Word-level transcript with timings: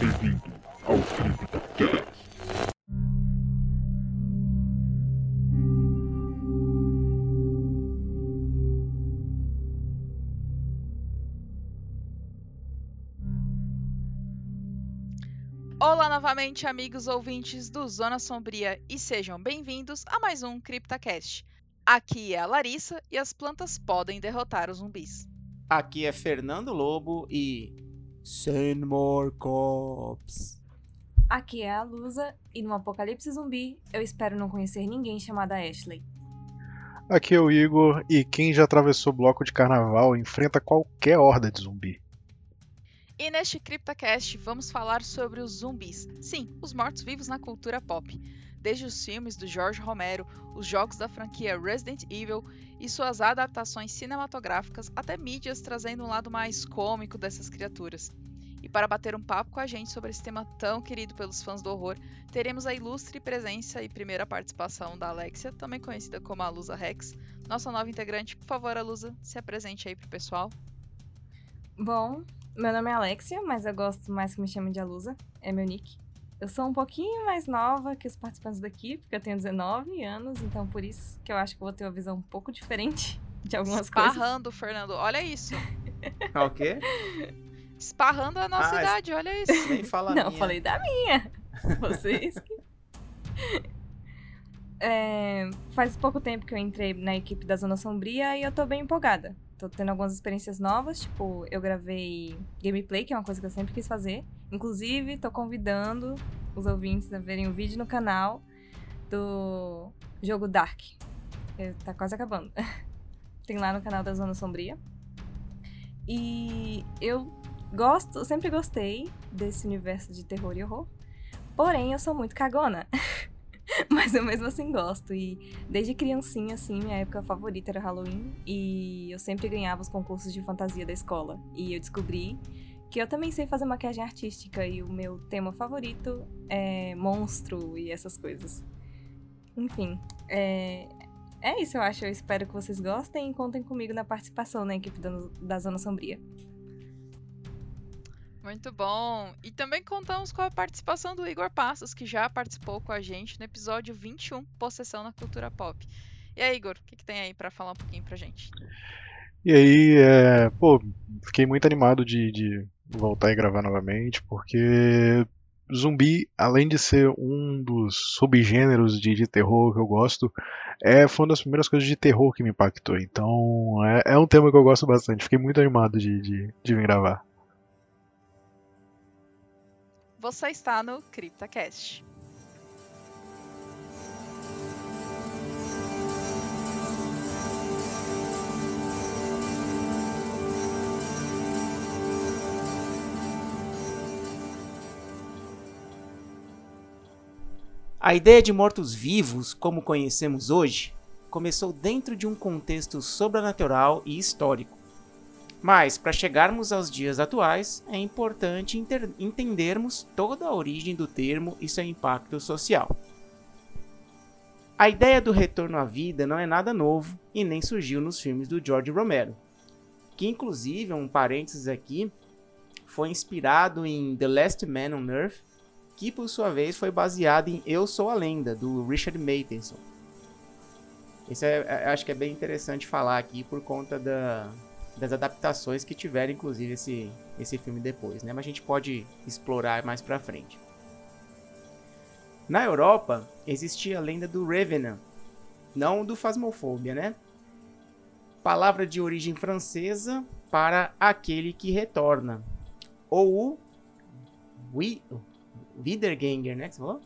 Bem-vindo 0.00 0.42
ao 0.84 0.96
CryptoCast. 0.96 2.04
Olá 15.80 16.08
novamente, 16.08 16.64
amigos 16.64 17.08
ouvintes 17.08 17.68
do 17.68 17.88
Zona 17.88 18.20
Sombria, 18.20 18.80
e 18.88 19.00
sejam 19.00 19.42
bem-vindos 19.42 20.04
a 20.06 20.20
mais 20.20 20.44
um 20.44 20.60
CryptoCast. 20.60 21.44
Aqui 21.84 22.34
é 22.34 22.38
a 22.38 22.46
Larissa 22.46 23.02
e 23.10 23.18
as 23.18 23.32
plantas 23.32 23.80
podem 23.80 24.20
derrotar 24.20 24.70
os 24.70 24.78
zumbis. 24.78 25.26
Aqui 25.68 26.06
é 26.06 26.12
Fernando 26.12 26.72
Lobo 26.72 27.26
e. 27.28 27.87
Send 28.24 28.84
more 28.84 29.30
cops. 29.38 30.60
Aqui 31.28 31.62
é 31.62 31.74
a 31.74 31.82
Lusa 31.82 32.34
e 32.54 32.62
no 32.62 32.72
apocalipse 32.72 33.30
zumbi 33.30 33.78
eu 33.92 34.00
espero 34.00 34.36
não 34.36 34.48
conhecer 34.48 34.86
ninguém 34.86 35.20
chamada 35.20 35.56
Ashley. 35.56 36.02
Aqui 37.08 37.34
é 37.34 37.40
o 37.40 37.50
Igor 37.50 38.04
e 38.08 38.24
quem 38.24 38.52
já 38.52 38.64
atravessou 38.64 39.12
bloco 39.12 39.44
de 39.44 39.52
carnaval 39.52 40.16
enfrenta 40.16 40.60
qualquer 40.60 41.18
horda 41.18 41.50
de 41.50 41.62
zumbi. 41.62 42.00
E 43.18 43.30
neste 43.30 43.58
CryptoCast 43.58 44.38
vamos 44.38 44.70
falar 44.70 45.02
sobre 45.02 45.40
os 45.40 45.58
zumbis. 45.58 46.06
Sim, 46.20 46.56
os 46.62 46.72
mortos-vivos 46.72 47.26
na 47.26 47.38
cultura 47.38 47.80
pop. 47.80 48.06
Desde 48.60 48.84
os 48.84 49.04
filmes 49.04 49.36
do 49.36 49.46
George 49.46 49.80
Romero, 49.80 50.26
os 50.54 50.66
jogos 50.66 50.96
da 50.96 51.08
franquia 51.08 51.58
Resident 51.58 52.04
Evil 52.10 52.44
e 52.80 52.88
suas 52.88 53.20
adaptações 53.20 53.92
cinematográficas, 53.92 54.90
até 54.94 55.16
mídias 55.16 55.60
trazendo 55.60 56.04
um 56.04 56.08
lado 56.08 56.30
mais 56.30 56.64
cômico 56.64 57.16
dessas 57.16 57.48
criaturas. 57.48 58.10
E 58.62 58.68
para 58.68 58.88
bater 58.88 59.14
um 59.14 59.22
papo 59.22 59.52
com 59.52 59.60
a 59.60 59.66
gente 59.66 59.90
sobre 59.90 60.10
esse 60.10 60.22
tema 60.22 60.44
tão 60.58 60.82
querido 60.82 61.14
pelos 61.14 61.42
fãs 61.42 61.62
do 61.62 61.70
horror, 61.70 61.96
teremos 62.32 62.66
a 62.66 62.74
ilustre 62.74 63.20
presença 63.20 63.82
e 63.82 63.88
primeira 63.88 64.26
participação 64.26 64.98
da 64.98 65.08
Alexia, 65.08 65.52
também 65.52 65.78
conhecida 65.78 66.20
como 66.20 66.42
a 66.42 66.48
Lusa 66.48 66.74
Rex, 66.74 67.14
nossa 67.48 67.70
nova 67.70 67.88
integrante. 67.88 68.36
Por 68.36 68.46
favor, 68.46 68.76
Alusa, 68.76 69.14
se 69.22 69.38
apresente 69.38 69.88
aí 69.88 69.94
pro 69.94 70.08
pessoal. 70.08 70.50
Bom, 71.78 72.24
meu 72.56 72.72
nome 72.72 72.90
é 72.90 72.94
Alexia, 72.94 73.40
mas 73.42 73.64
eu 73.64 73.72
gosto 73.72 74.10
mais 74.10 74.34
que 74.34 74.40
me 74.40 74.48
chamem 74.48 74.72
de 74.72 74.80
Alusa, 74.80 75.16
é 75.40 75.52
meu 75.52 75.64
nick. 75.64 75.96
Eu 76.40 76.48
sou 76.48 76.66
um 76.66 76.72
pouquinho 76.72 77.26
mais 77.26 77.46
nova 77.46 77.96
que 77.96 78.06
os 78.06 78.14
participantes 78.16 78.60
daqui, 78.60 78.98
porque 78.98 79.16
eu 79.16 79.20
tenho 79.20 79.36
19 79.36 80.04
anos, 80.04 80.40
então 80.40 80.66
por 80.66 80.84
isso 80.84 81.20
que 81.24 81.32
eu 81.32 81.36
acho 81.36 81.56
que 81.56 81.62
eu 81.62 81.66
vou 81.66 81.72
ter 81.72 81.84
uma 81.84 81.90
visão 81.90 82.16
um 82.16 82.22
pouco 82.22 82.52
diferente 82.52 83.20
de 83.42 83.56
algumas 83.56 83.90
coisas. 83.90 84.12
Esparrando, 84.12 84.52
Fernando, 84.52 84.90
olha 84.92 85.20
isso. 85.20 85.54
Ah, 86.32 86.44
o 86.44 86.50
quê? 86.50 86.78
Esparrando 87.76 88.38
a 88.38 88.48
nossa 88.48 88.76
Ah, 88.76 88.82
idade, 88.82 89.12
olha 89.12 89.42
isso. 89.42 89.68
Nem 89.68 89.82
fala 89.82 90.14
Não, 90.14 90.26
minha. 90.28 90.38
falei 90.38 90.60
da 90.60 90.78
minha. 90.78 91.30
Vocês 91.80 92.38
que... 92.38 92.56
É, 94.80 95.50
faz 95.70 95.96
pouco 95.96 96.20
tempo 96.20 96.46
que 96.46 96.54
eu 96.54 96.58
entrei 96.58 96.94
na 96.94 97.16
equipe 97.16 97.44
da 97.44 97.56
Zona 97.56 97.76
Sombria 97.76 98.36
e 98.36 98.42
eu 98.44 98.52
tô 98.52 98.64
bem 98.64 98.82
empolgada. 98.82 99.36
Tô 99.58 99.68
tendo 99.68 99.88
algumas 99.88 100.14
experiências 100.14 100.60
novas, 100.60 101.00
tipo, 101.00 101.44
eu 101.50 101.60
gravei 101.60 102.38
gameplay, 102.62 103.04
que 103.04 103.12
é 103.12 103.16
uma 103.16 103.24
coisa 103.24 103.40
que 103.40 103.46
eu 103.46 103.50
sempre 103.50 103.74
quis 103.74 103.88
fazer. 103.88 104.24
Inclusive, 104.52 105.16
tô 105.16 105.32
convidando 105.32 106.14
os 106.54 106.64
ouvintes 106.64 107.12
a 107.12 107.18
verem 107.18 107.48
o 107.48 107.52
vídeo 107.52 107.76
no 107.76 107.84
canal 107.84 108.40
do 109.10 109.90
jogo 110.22 110.46
Dark. 110.46 110.78
que 110.78 111.72
Tá 111.84 111.92
quase 111.92 112.14
acabando. 112.14 112.52
Tem 113.46 113.58
lá 113.58 113.72
no 113.72 113.82
canal 113.82 114.04
da 114.04 114.14
Zona 114.14 114.32
Sombria. 114.32 114.78
E 116.06 116.84
eu 117.00 117.28
gosto, 117.74 118.18
eu 118.18 118.24
sempre 118.24 118.50
gostei 118.50 119.10
desse 119.32 119.66
universo 119.66 120.12
de 120.12 120.24
terror 120.24 120.56
e 120.56 120.62
horror. 120.62 120.86
Porém, 121.56 121.92
eu 121.92 121.98
sou 121.98 122.14
muito 122.14 122.34
cagona. 122.34 122.86
Mas 123.90 124.14
eu 124.14 124.24
mesmo 124.24 124.46
assim 124.46 124.72
gosto. 124.72 125.14
E 125.14 125.38
desde 125.68 125.94
criancinha, 125.94 126.54
assim, 126.54 126.78
minha 126.78 126.96
época 126.96 127.22
favorita 127.22 127.70
era 127.70 127.80
Halloween. 127.80 128.34
E 128.46 129.10
eu 129.10 129.18
sempre 129.18 129.48
ganhava 129.48 129.82
os 129.82 129.88
concursos 129.88 130.32
de 130.32 130.42
fantasia 130.42 130.84
da 130.86 130.92
escola. 130.92 131.40
E 131.54 131.74
eu 131.74 131.80
descobri 131.80 132.38
que 132.90 133.00
eu 133.00 133.06
também 133.06 133.30
sei 133.30 133.46
fazer 133.46 133.64
maquiagem 133.64 134.02
artística. 134.02 134.66
E 134.66 134.82
o 134.82 134.88
meu 134.88 135.18
tema 135.28 135.52
favorito 135.52 136.26
é 136.48 136.94
monstro 136.94 137.76
e 137.76 137.90
essas 137.90 138.16
coisas. 138.16 138.64
Enfim, 139.56 139.98
é, 140.28 140.88
é 141.40 141.60
isso, 141.60 141.76
eu 141.76 141.82
acho. 141.82 142.04
Eu 142.04 142.10
espero 142.10 142.46
que 142.46 142.52
vocês 142.52 142.80
gostem 142.80 143.30
e 143.30 143.34
contem 143.34 143.62
comigo 143.62 143.92
na 143.92 144.04
participação 144.04 144.64
na 144.64 144.76
equipe 144.76 144.98
da, 145.40 145.58
Zona 145.58 145.78
Sombria. 145.78 146.20
Muito 148.48 148.72
bom. 148.72 149.34
E 149.44 149.50
também 149.50 149.82
contamos 149.82 150.32
com 150.32 150.40
a 150.40 150.50
participação 150.50 151.14
do 151.14 151.28
Igor 151.28 151.50
Passos, 151.50 151.92
que 151.92 152.06
já 152.06 152.30
participou 152.30 152.80
com 152.80 152.92
a 152.92 152.98
gente 152.98 153.38
no 153.38 153.44
episódio 153.44 153.94
21, 153.94 154.42
Possessão 154.58 155.04
na 155.04 155.12
Cultura 155.12 155.50
Pop. 155.50 155.86
E 156.34 156.40
aí, 156.40 156.56
Igor, 156.56 156.74
o 156.80 156.86
que, 156.86 156.96
que 156.96 157.04
tem 157.04 157.20
aí 157.20 157.34
pra 157.34 157.50
falar 157.50 157.72
um 157.72 157.76
pouquinho 157.76 158.02
pra 158.04 158.16
gente? 158.16 158.50
E 159.44 159.52
aí, 159.52 159.96
é, 159.98 160.48
pô, 160.58 160.82
fiquei 161.26 161.44
muito 161.44 161.66
animado 161.66 162.06
de, 162.06 162.32
de 162.32 162.66
voltar 162.88 163.30
e 163.30 163.36
gravar 163.36 163.60
novamente, 163.60 164.22
porque 164.22 165.26
zumbi, 165.70 166.26
além 166.38 166.66
de 166.66 166.78
ser 166.78 167.10
um 167.18 167.62
dos 167.62 168.14
subgêneros 168.16 168.98
de, 168.98 169.12
de 169.12 169.26
terror 169.26 169.74
que 169.74 169.78
eu 169.78 169.86
gosto, 169.86 170.32
é, 170.82 171.06
foi 171.06 171.24
uma 171.24 171.32
das 171.32 171.42
primeiras 171.42 171.68
coisas 171.68 171.86
de 171.86 171.96
terror 171.96 172.32
que 172.32 172.42
me 172.42 172.48
impactou. 172.48 172.96
Então, 172.96 173.84
é, 173.84 174.14
é 174.14 174.18
um 174.18 174.26
tema 174.26 174.50
que 174.50 174.56
eu 174.56 174.64
gosto 174.64 174.86
bastante. 174.86 175.24
Fiquei 175.24 175.38
muito 175.38 175.60
animado 175.60 175.98
de, 175.98 176.18
de, 176.22 176.54
de 176.64 176.74
vir 176.74 176.84
gravar. 176.84 177.27
Você 180.20 180.48
está 180.48 180.82
no 180.82 181.00
CryptaCast. 181.00 182.04
A 198.00 198.14
ideia 198.14 198.42
de 198.42 198.52
mortos-vivos, 198.52 199.54
como 199.54 199.82
conhecemos 199.82 200.50
hoje, 200.50 200.92
começou 201.30 201.72
dentro 201.72 202.16
de 202.16 202.26
um 202.26 202.34
contexto 202.34 203.00
sobrenatural 203.00 204.02
e 204.04 204.18
histórico. 204.18 204.77
Mas, 205.60 205.98
para 205.98 206.12
chegarmos 206.12 206.72
aos 206.72 206.90
dias 206.90 207.18
atuais, 207.18 207.82
é 207.88 207.96
importante 207.98 208.78
entendermos 209.18 210.06
toda 210.14 210.46
a 210.46 210.54
origem 210.54 210.94
do 210.94 211.06
termo 211.06 211.56
e 211.60 211.68
seu 211.68 211.84
impacto 211.84 212.38
social. 212.38 212.96
A 214.78 214.88
ideia 214.88 215.20
do 215.20 215.32
retorno 215.32 215.76
à 215.76 215.84
vida 215.84 216.24
não 216.24 216.38
é 216.38 216.46
nada 216.46 216.72
novo 216.72 217.18
e 217.34 217.42
nem 217.42 217.60
surgiu 217.60 218.00
nos 218.00 218.20
filmes 218.20 218.46
do 218.46 218.64
George 218.64 218.92
Romero, 218.92 219.36
que 220.16 220.28
inclusive, 220.28 220.92
um 220.92 221.08
parênteses 221.08 221.66
aqui, 221.66 222.12
foi 222.86 223.08
inspirado 223.10 223.84
em 223.84 224.16
The 224.16 224.28
Last 224.28 224.64
Man 224.64 224.94
on 224.96 225.10
Earth, 225.10 225.42
que 225.96 226.12
por 226.12 226.28
sua 226.28 226.50
vez 226.50 226.76
foi 226.76 226.92
baseado 226.92 227.48
em 227.48 227.60
Eu 227.66 227.84
Sou 227.88 228.08
a 228.08 228.14
Lenda, 228.14 228.54
do 228.54 228.86
Richard 228.86 229.18
Matheson. 229.18 229.76
Isso 231.28 231.44
é, 231.44 231.58
é- 231.66 231.90
acho 231.90 232.06
que 232.06 232.12
é 232.12 232.14
bem 232.14 232.32
interessante 232.32 232.86
falar 232.86 233.18
aqui 233.18 233.42
por 233.42 233.60
conta 233.60 233.98
da- 233.98 234.48
das 234.98 235.12
adaptações 235.12 235.84
que 235.84 235.94
tiveram, 235.94 236.32
inclusive, 236.32 236.72
esse, 236.74 237.10
esse 237.38 237.56
filme 237.58 237.80
depois, 237.80 238.22
né? 238.22 238.32
Mas 238.32 238.44
a 238.44 238.48
gente 238.48 238.62
pode 238.62 239.06
explorar 239.26 239.84
mais 239.84 240.02
pra 240.02 240.18
frente. 240.18 240.58
Na 242.48 242.64
Europa, 242.64 243.28
existia 243.46 243.98
a 243.98 244.00
lenda 244.00 244.26
do 244.26 244.46
Revenant, 244.46 244.98
não 245.74 246.04
do 246.04 246.16
Phasmophobia, 246.16 246.94
né? 246.94 247.14
Palavra 248.42 248.86
de 248.86 249.00
origem 249.00 249.34
francesa 249.34 250.24
para 250.50 250.92
aquele 250.98 251.52
que 251.52 251.70
retorna. 251.70 252.42
Ou 253.10 253.52
o 253.52 253.58
Wi- 254.74 255.02
Wiedergänger, 255.84 256.56
né? 256.56 256.68
Que 256.68 256.74
você 256.74 256.80
falou? 256.80 257.00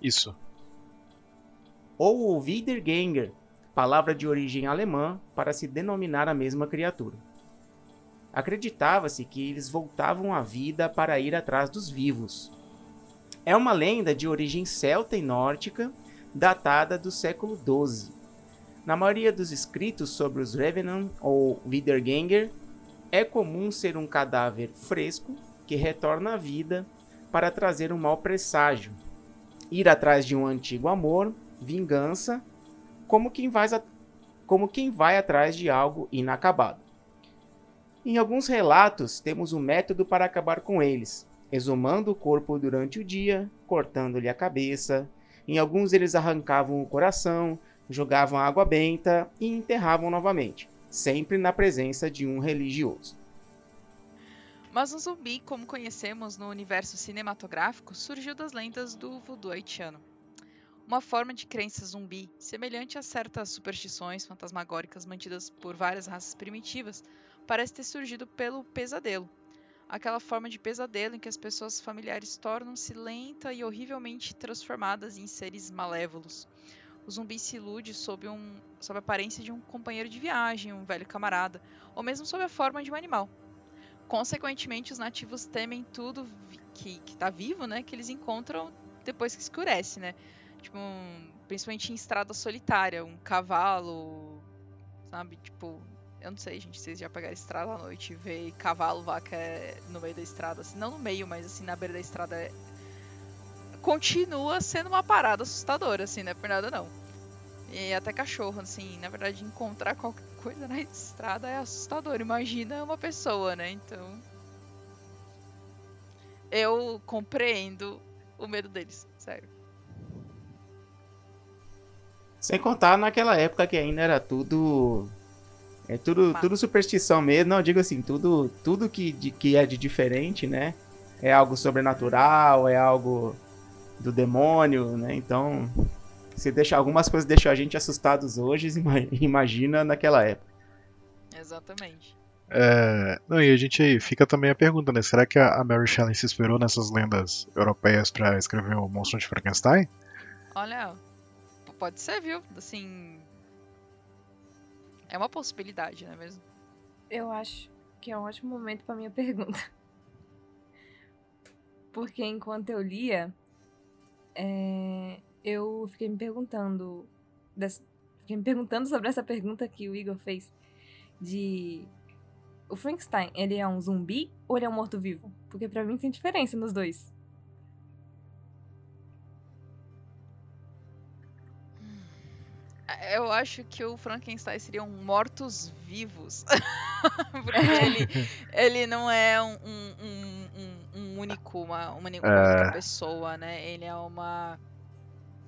Isso. 0.00 0.34
Ou 1.98 2.30
o 2.30 2.38
Wiedergänger, 2.38 3.32
palavra 3.74 4.14
de 4.14 4.26
origem 4.28 4.66
alemã 4.66 5.20
para 5.34 5.52
se 5.52 5.66
denominar 5.66 6.28
a 6.28 6.34
mesma 6.34 6.66
criatura. 6.66 7.16
Acreditava-se 8.34 9.24
que 9.24 9.48
eles 9.48 9.68
voltavam 9.68 10.34
à 10.34 10.42
vida 10.42 10.88
para 10.88 11.20
ir 11.20 11.34
atrás 11.36 11.70
dos 11.70 11.88
vivos. 11.88 12.50
É 13.46 13.56
uma 13.56 13.72
lenda 13.72 14.12
de 14.14 14.26
origem 14.26 14.64
celta 14.64 15.16
e 15.16 15.22
nórdica, 15.22 15.92
datada 16.34 16.98
do 16.98 17.12
século 17.12 17.56
XII. 17.56 18.12
Na 18.84 18.96
maioria 18.96 19.32
dos 19.32 19.52
escritos 19.52 20.10
sobre 20.10 20.42
os 20.42 20.54
Revenant 20.54 21.10
ou 21.20 21.62
Wiedergänger, 21.64 22.50
é 23.12 23.24
comum 23.24 23.70
ser 23.70 23.96
um 23.96 24.06
cadáver 24.06 24.70
fresco 24.74 25.36
que 25.66 25.76
retorna 25.76 26.34
à 26.34 26.36
vida 26.36 26.84
para 27.30 27.50
trazer 27.50 27.92
um 27.92 27.98
mau 27.98 28.16
presságio, 28.16 28.92
ir 29.70 29.88
atrás 29.88 30.26
de 30.26 30.34
um 30.34 30.44
antigo 30.44 30.88
amor, 30.88 31.32
vingança, 31.60 32.42
como 33.06 33.30
quem 33.30 33.48
vai, 33.48 33.68
como 34.46 34.68
quem 34.68 34.90
vai 34.90 35.16
atrás 35.16 35.56
de 35.56 35.70
algo 35.70 36.08
inacabado. 36.10 36.83
Em 38.06 38.18
alguns 38.18 38.46
relatos, 38.48 39.18
temos 39.18 39.54
um 39.54 39.58
método 39.58 40.04
para 40.04 40.26
acabar 40.26 40.60
com 40.60 40.82
eles. 40.82 41.26
exumando 41.50 42.10
o 42.10 42.14
corpo 42.16 42.58
durante 42.58 42.98
o 42.98 43.04
dia, 43.04 43.48
cortando-lhe 43.66 44.28
a 44.28 44.34
cabeça. 44.34 45.08
Em 45.46 45.56
alguns 45.56 45.92
eles 45.92 46.16
arrancavam 46.16 46.82
o 46.82 46.86
coração, 46.86 47.56
jogavam 47.88 48.38
água 48.38 48.64
benta 48.64 49.30
e 49.38 49.46
enterravam 49.46 50.10
novamente, 50.10 50.68
sempre 50.90 51.38
na 51.38 51.52
presença 51.52 52.10
de 52.10 52.26
um 52.26 52.40
religioso. 52.40 53.16
Mas 54.72 54.92
o 54.92 54.98
zumbi, 54.98 55.38
como 55.38 55.64
conhecemos 55.64 56.36
no 56.36 56.48
universo 56.48 56.96
cinematográfico, 56.96 57.94
surgiu 57.94 58.34
das 58.34 58.52
lendas 58.52 58.96
do 58.96 59.20
voodoo 59.20 59.52
haitiano. 59.52 60.00
Uma 60.86 61.00
forma 61.00 61.32
de 61.32 61.46
crença 61.46 61.86
zumbi, 61.86 62.28
semelhante 62.36 62.98
a 62.98 63.02
certas 63.02 63.50
superstições 63.50 64.26
fantasmagóricas 64.26 65.06
mantidas 65.06 65.48
por 65.48 65.76
várias 65.76 66.08
raças 66.08 66.34
primitivas, 66.34 67.04
parece 67.46 67.74
ter 67.74 67.84
surgido 67.84 68.26
pelo 68.26 68.64
pesadelo. 68.64 69.28
Aquela 69.88 70.18
forma 70.18 70.48
de 70.48 70.58
pesadelo 70.58 71.14
em 71.14 71.18
que 71.18 71.28
as 71.28 71.36
pessoas 71.36 71.80
familiares 71.80 72.36
tornam-se 72.36 72.94
lenta 72.94 73.52
e 73.52 73.62
horrivelmente 73.62 74.34
transformadas 74.34 75.18
em 75.18 75.26
seres 75.26 75.70
malévolos. 75.70 76.48
O 77.06 77.10
zumbi 77.10 77.38
se 77.38 77.56
ilude 77.56 77.92
sob, 77.92 78.26
um, 78.26 78.56
sob 78.80 78.96
a 78.96 79.00
aparência 79.00 79.44
de 79.44 79.52
um 79.52 79.60
companheiro 79.60 80.08
de 80.08 80.18
viagem, 80.18 80.72
um 80.72 80.84
velho 80.84 81.06
camarada, 81.06 81.60
ou 81.94 82.02
mesmo 82.02 82.24
sob 82.24 82.42
a 82.42 82.48
forma 82.48 82.82
de 82.82 82.90
um 82.90 82.94
animal. 82.94 83.28
Consequentemente, 84.08 84.92
os 84.92 84.98
nativos 84.98 85.44
temem 85.44 85.84
tudo 85.84 86.26
que, 86.74 86.98
que 87.00 87.16
tá 87.16 87.28
vivo, 87.28 87.66
né? 87.66 87.82
Que 87.82 87.94
eles 87.94 88.08
encontram 88.08 88.72
depois 89.04 89.36
que 89.36 89.42
escurece, 89.42 90.00
né? 90.00 90.14
Tipo, 90.62 90.78
um, 90.78 91.30
principalmente 91.46 91.92
em 91.92 91.94
estrada 91.94 92.32
solitária, 92.32 93.04
um 93.04 93.18
cavalo, 93.18 94.42
sabe? 95.10 95.36
Tipo, 95.36 95.80
eu 96.24 96.30
não 96.30 96.38
sei, 96.38 96.58
gente, 96.58 96.80
vocês 96.80 96.98
já 96.98 97.10
pegaram 97.10 97.34
estrada 97.34 97.72
à 97.72 97.78
noite 97.78 98.14
e 98.14 98.16
ver 98.16 98.50
cavalo, 98.52 99.02
vaca 99.02 99.36
é, 99.36 99.76
no 99.90 100.00
meio 100.00 100.14
da 100.14 100.22
estrada, 100.22 100.62
assim, 100.62 100.78
não 100.78 100.92
no 100.92 100.98
meio, 100.98 101.26
mas 101.26 101.44
assim, 101.44 101.64
na 101.64 101.76
beira 101.76 101.92
da 101.92 102.00
estrada 102.00 102.34
é... 102.34 102.50
continua 103.82 104.58
sendo 104.62 104.88
uma 104.88 105.02
parada 105.02 105.42
assustadora, 105.42 106.04
assim, 106.04 106.22
não 106.22 106.30
é 106.30 106.34
por 106.34 106.48
nada 106.48 106.70
não. 106.70 106.88
E 107.70 107.92
até 107.92 108.10
cachorro, 108.10 108.58
assim, 108.60 108.98
na 109.00 109.10
verdade, 109.10 109.44
encontrar 109.44 109.94
qualquer 109.96 110.24
coisa 110.42 110.66
na 110.66 110.80
estrada 110.80 111.48
é 111.48 111.58
assustador. 111.58 112.20
Imagina 112.20 112.84
uma 112.84 112.96
pessoa, 112.96 113.56
né? 113.56 113.70
Então. 113.70 114.22
Eu 116.50 117.02
compreendo 117.04 118.00
o 118.38 118.46
medo 118.46 118.68
deles, 118.68 119.08
sério. 119.18 119.48
Sem 122.38 122.60
contar 122.60 122.96
naquela 122.96 123.36
época 123.36 123.66
que 123.66 123.76
ainda 123.76 124.02
era 124.02 124.20
tudo. 124.20 125.10
É 125.88 125.98
tudo, 125.98 126.34
tudo 126.40 126.56
superstição 126.56 127.20
mesmo. 127.20 127.50
Não, 127.50 127.62
digo 127.62 127.78
assim, 127.78 128.00
tudo, 128.00 128.50
tudo 128.62 128.88
que, 128.88 129.12
de, 129.12 129.30
que 129.30 129.56
é 129.56 129.66
de 129.66 129.76
diferente, 129.76 130.46
né? 130.46 130.74
É 131.20 131.32
algo 131.32 131.56
sobrenatural, 131.56 132.68
é 132.68 132.76
algo 132.76 133.36
do 134.00 134.10
demônio, 134.10 134.96
né? 134.96 135.14
Então, 135.14 135.70
se 136.34 136.50
deixa 136.50 136.76
algumas 136.76 137.08
coisas 137.08 137.26
deixam 137.26 137.52
a 137.52 137.54
gente 137.54 137.76
assustados 137.76 138.38
hoje, 138.38 138.68
imagina 139.12 139.84
naquela 139.84 140.24
época. 140.24 140.52
Exatamente. 141.38 142.16
É, 142.50 143.18
não, 143.28 143.42
e 143.42 143.50
a 143.50 143.56
gente 143.56 143.98
fica 144.00 144.26
também 144.26 144.50
a 144.50 144.54
pergunta, 144.54 144.92
né? 144.92 145.02
Será 145.02 145.26
que 145.26 145.38
a 145.38 145.62
Mary 145.64 145.86
Shelley 145.86 146.14
se 146.14 146.26
inspirou 146.26 146.58
nessas 146.58 146.90
lendas 146.90 147.48
europeias 147.56 148.10
para 148.10 148.38
escrever 148.38 148.76
o 148.76 148.88
Monstro 148.88 149.18
de 149.18 149.26
Frankenstein? 149.26 149.88
Olha, 150.54 150.94
pode 151.78 152.00
ser, 152.00 152.20
viu? 152.20 152.42
Assim, 152.56 153.18
é 155.14 155.16
uma 155.16 155.28
possibilidade, 155.28 156.04
não 156.04 156.12
é 156.12 156.16
mesmo? 156.16 156.42
Eu 157.08 157.30
acho 157.30 157.70
que 158.00 158.10
é 158.10 158.18
um 158.18 158.22
ótimo 158.22 158.50
momento 158.50 158.82
para 158.82 158.96
minha 158.96 159.10
pergunta. 159.10 159.58
Porque 161.92 162.24
enquanto 162.24 162.70
eu 162.70 162.82
lia, 162.82 163.32
é, 164.34 165.20
eu 165.44 165.86
fiquei 165.92 166.08
me 166.08 166.16
perguntando. 166.16 167.06
Fiquei 168.22 168.36
me 168.36 168.42
perguntando 168.42 168.88
sobre 168.88 169.08
essa 169.08 169.22
pergunta 169.22 169.68
que 169.68 169.88
o 169.88 169.94
Igor 169.94 170.16
fez. 170.16 170.52
De. 171.20 171.86
O 172.68 172.74
Frankenstein, 172.74 173.30
ele 173.36 173.54
é 173.54 173.68
um 173.68 173.80
zumbi 173.80 174.32
ou 174.48 174.56
ele 174.56 174.66
é 174.66 174.68
um 174.68 174.72
morto-vivo? 174.72 175.30
Porque 175.48 175.68
para 175.68 175.84
mim 175.84 175.96
tem 175.96 176.10
diferença 176.10 176.56
nos 176.56 176.72
dois. 176.72 177.13
Eu 183.12 183.30
acho 183.32 183.64
que 183.64 183.84
o 183.84 183.96
Frankenstein 183.96 184.58
seria 184.58 184.82
um 184.82 185.02
mortos-vivos. 185.04 186.44
Porque 187.44 187.58
ele, 187.58 188.28
ele 188.52 188.86
não 188.86 189.10
é 189.10 189.42
um, 189.42 189.56
um, 189.64 190.48
um, 190.56 191.00
um 191.00 191.18
único, 191.18 191.62
uma, 191.62 191.90
uma 191.90 192.08
única 192.08 192.26
é... 192.26 192.72
pessoa, 192.72 193.36
né? 193.36 193.64
Ele 193.66 193.84
é 193.84 193.94
uma 193.94 194.58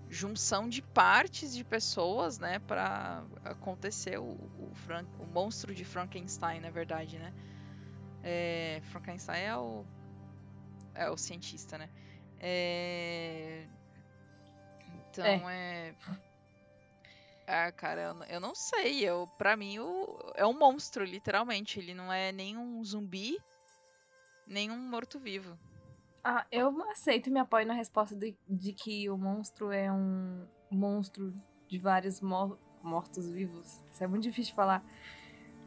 junção 0.09 0.69
de 0.69 0.81
partes 0.83 1.55
de 1.55 1.65
pessoas, 1.65 2.39
né, 2.39 2.61
para 2.61 3.25
acontecer 3.45 4.19
o, 4.19 4.25
o, 4.25 4.71
Frank, 4.75 5.09
o 5.19 5.27
monstro 5.27 5.75
de 5.75 5.85
Frankenstein, 5.85 6.61
na 6.61 6.71
verdade, 6.71 7.19
né? 7.19 7.33
É, 8.23 8.81
Frankenstein 8.91 9.43
é 9.43 9.57
o 9.57 9.85
é 10.95 11.11
o 11.11 11.17
cientista, 11.17 11.77
né? 11.77 11.89
É, 12.41 13.67
então 15.11 15.25
é. 15.25 15.89
é... 15.89 15.95
Ah, 17.47 17.71
cara, 17.71 18.03
eu, 18.03 18.35
eu 18.35 18.41
não 18.41 18.55
sei. 18.55 19.05
Eu, 19.05 19.29
pra 19.39 19.57
mim, 19.57 19.79
o, 19.79 20.19
é 20.35 20.45
um 20.47 20.59
monstro, 20.59 21.05
literalmente. 21.05 21.79
Ele 21.79 21.95
não 21.95 22.13
é 22.13 22.33
nem 22.33 22.57
um 22.57 22.83
zumbi, 22.83 23.39
nem 24.47 24.71
um 24.71 24.79
morto-vivo. 24.79 25.57
Ah, 26.25 26.45
eu 26.51 26.83
aceito 26.91 27.29
e 27.29 27.33
me 27.33 27.39
apoio 27.39 27.67
na 27.67 27.75
resposta 27.75 28.17
de, 28.17 28.37
de 28.49 28.73
que 28.73 29.09
o 29.09 29.17
monstro 29.17 29.71
é 29.71 29.93
um 29.93 30.45
monstro 30.71 31.33
de 31.69 31.79
vários 31.79 32.21
mor 32.21 32.59
mortos-vivos. 32.83 33.85
Isso 33.93 34.03
é 34.03 34.07
muito 34.07 34.25
difícil 34.25 34.51
de 34.51 34.57
falar. 34.57 34.85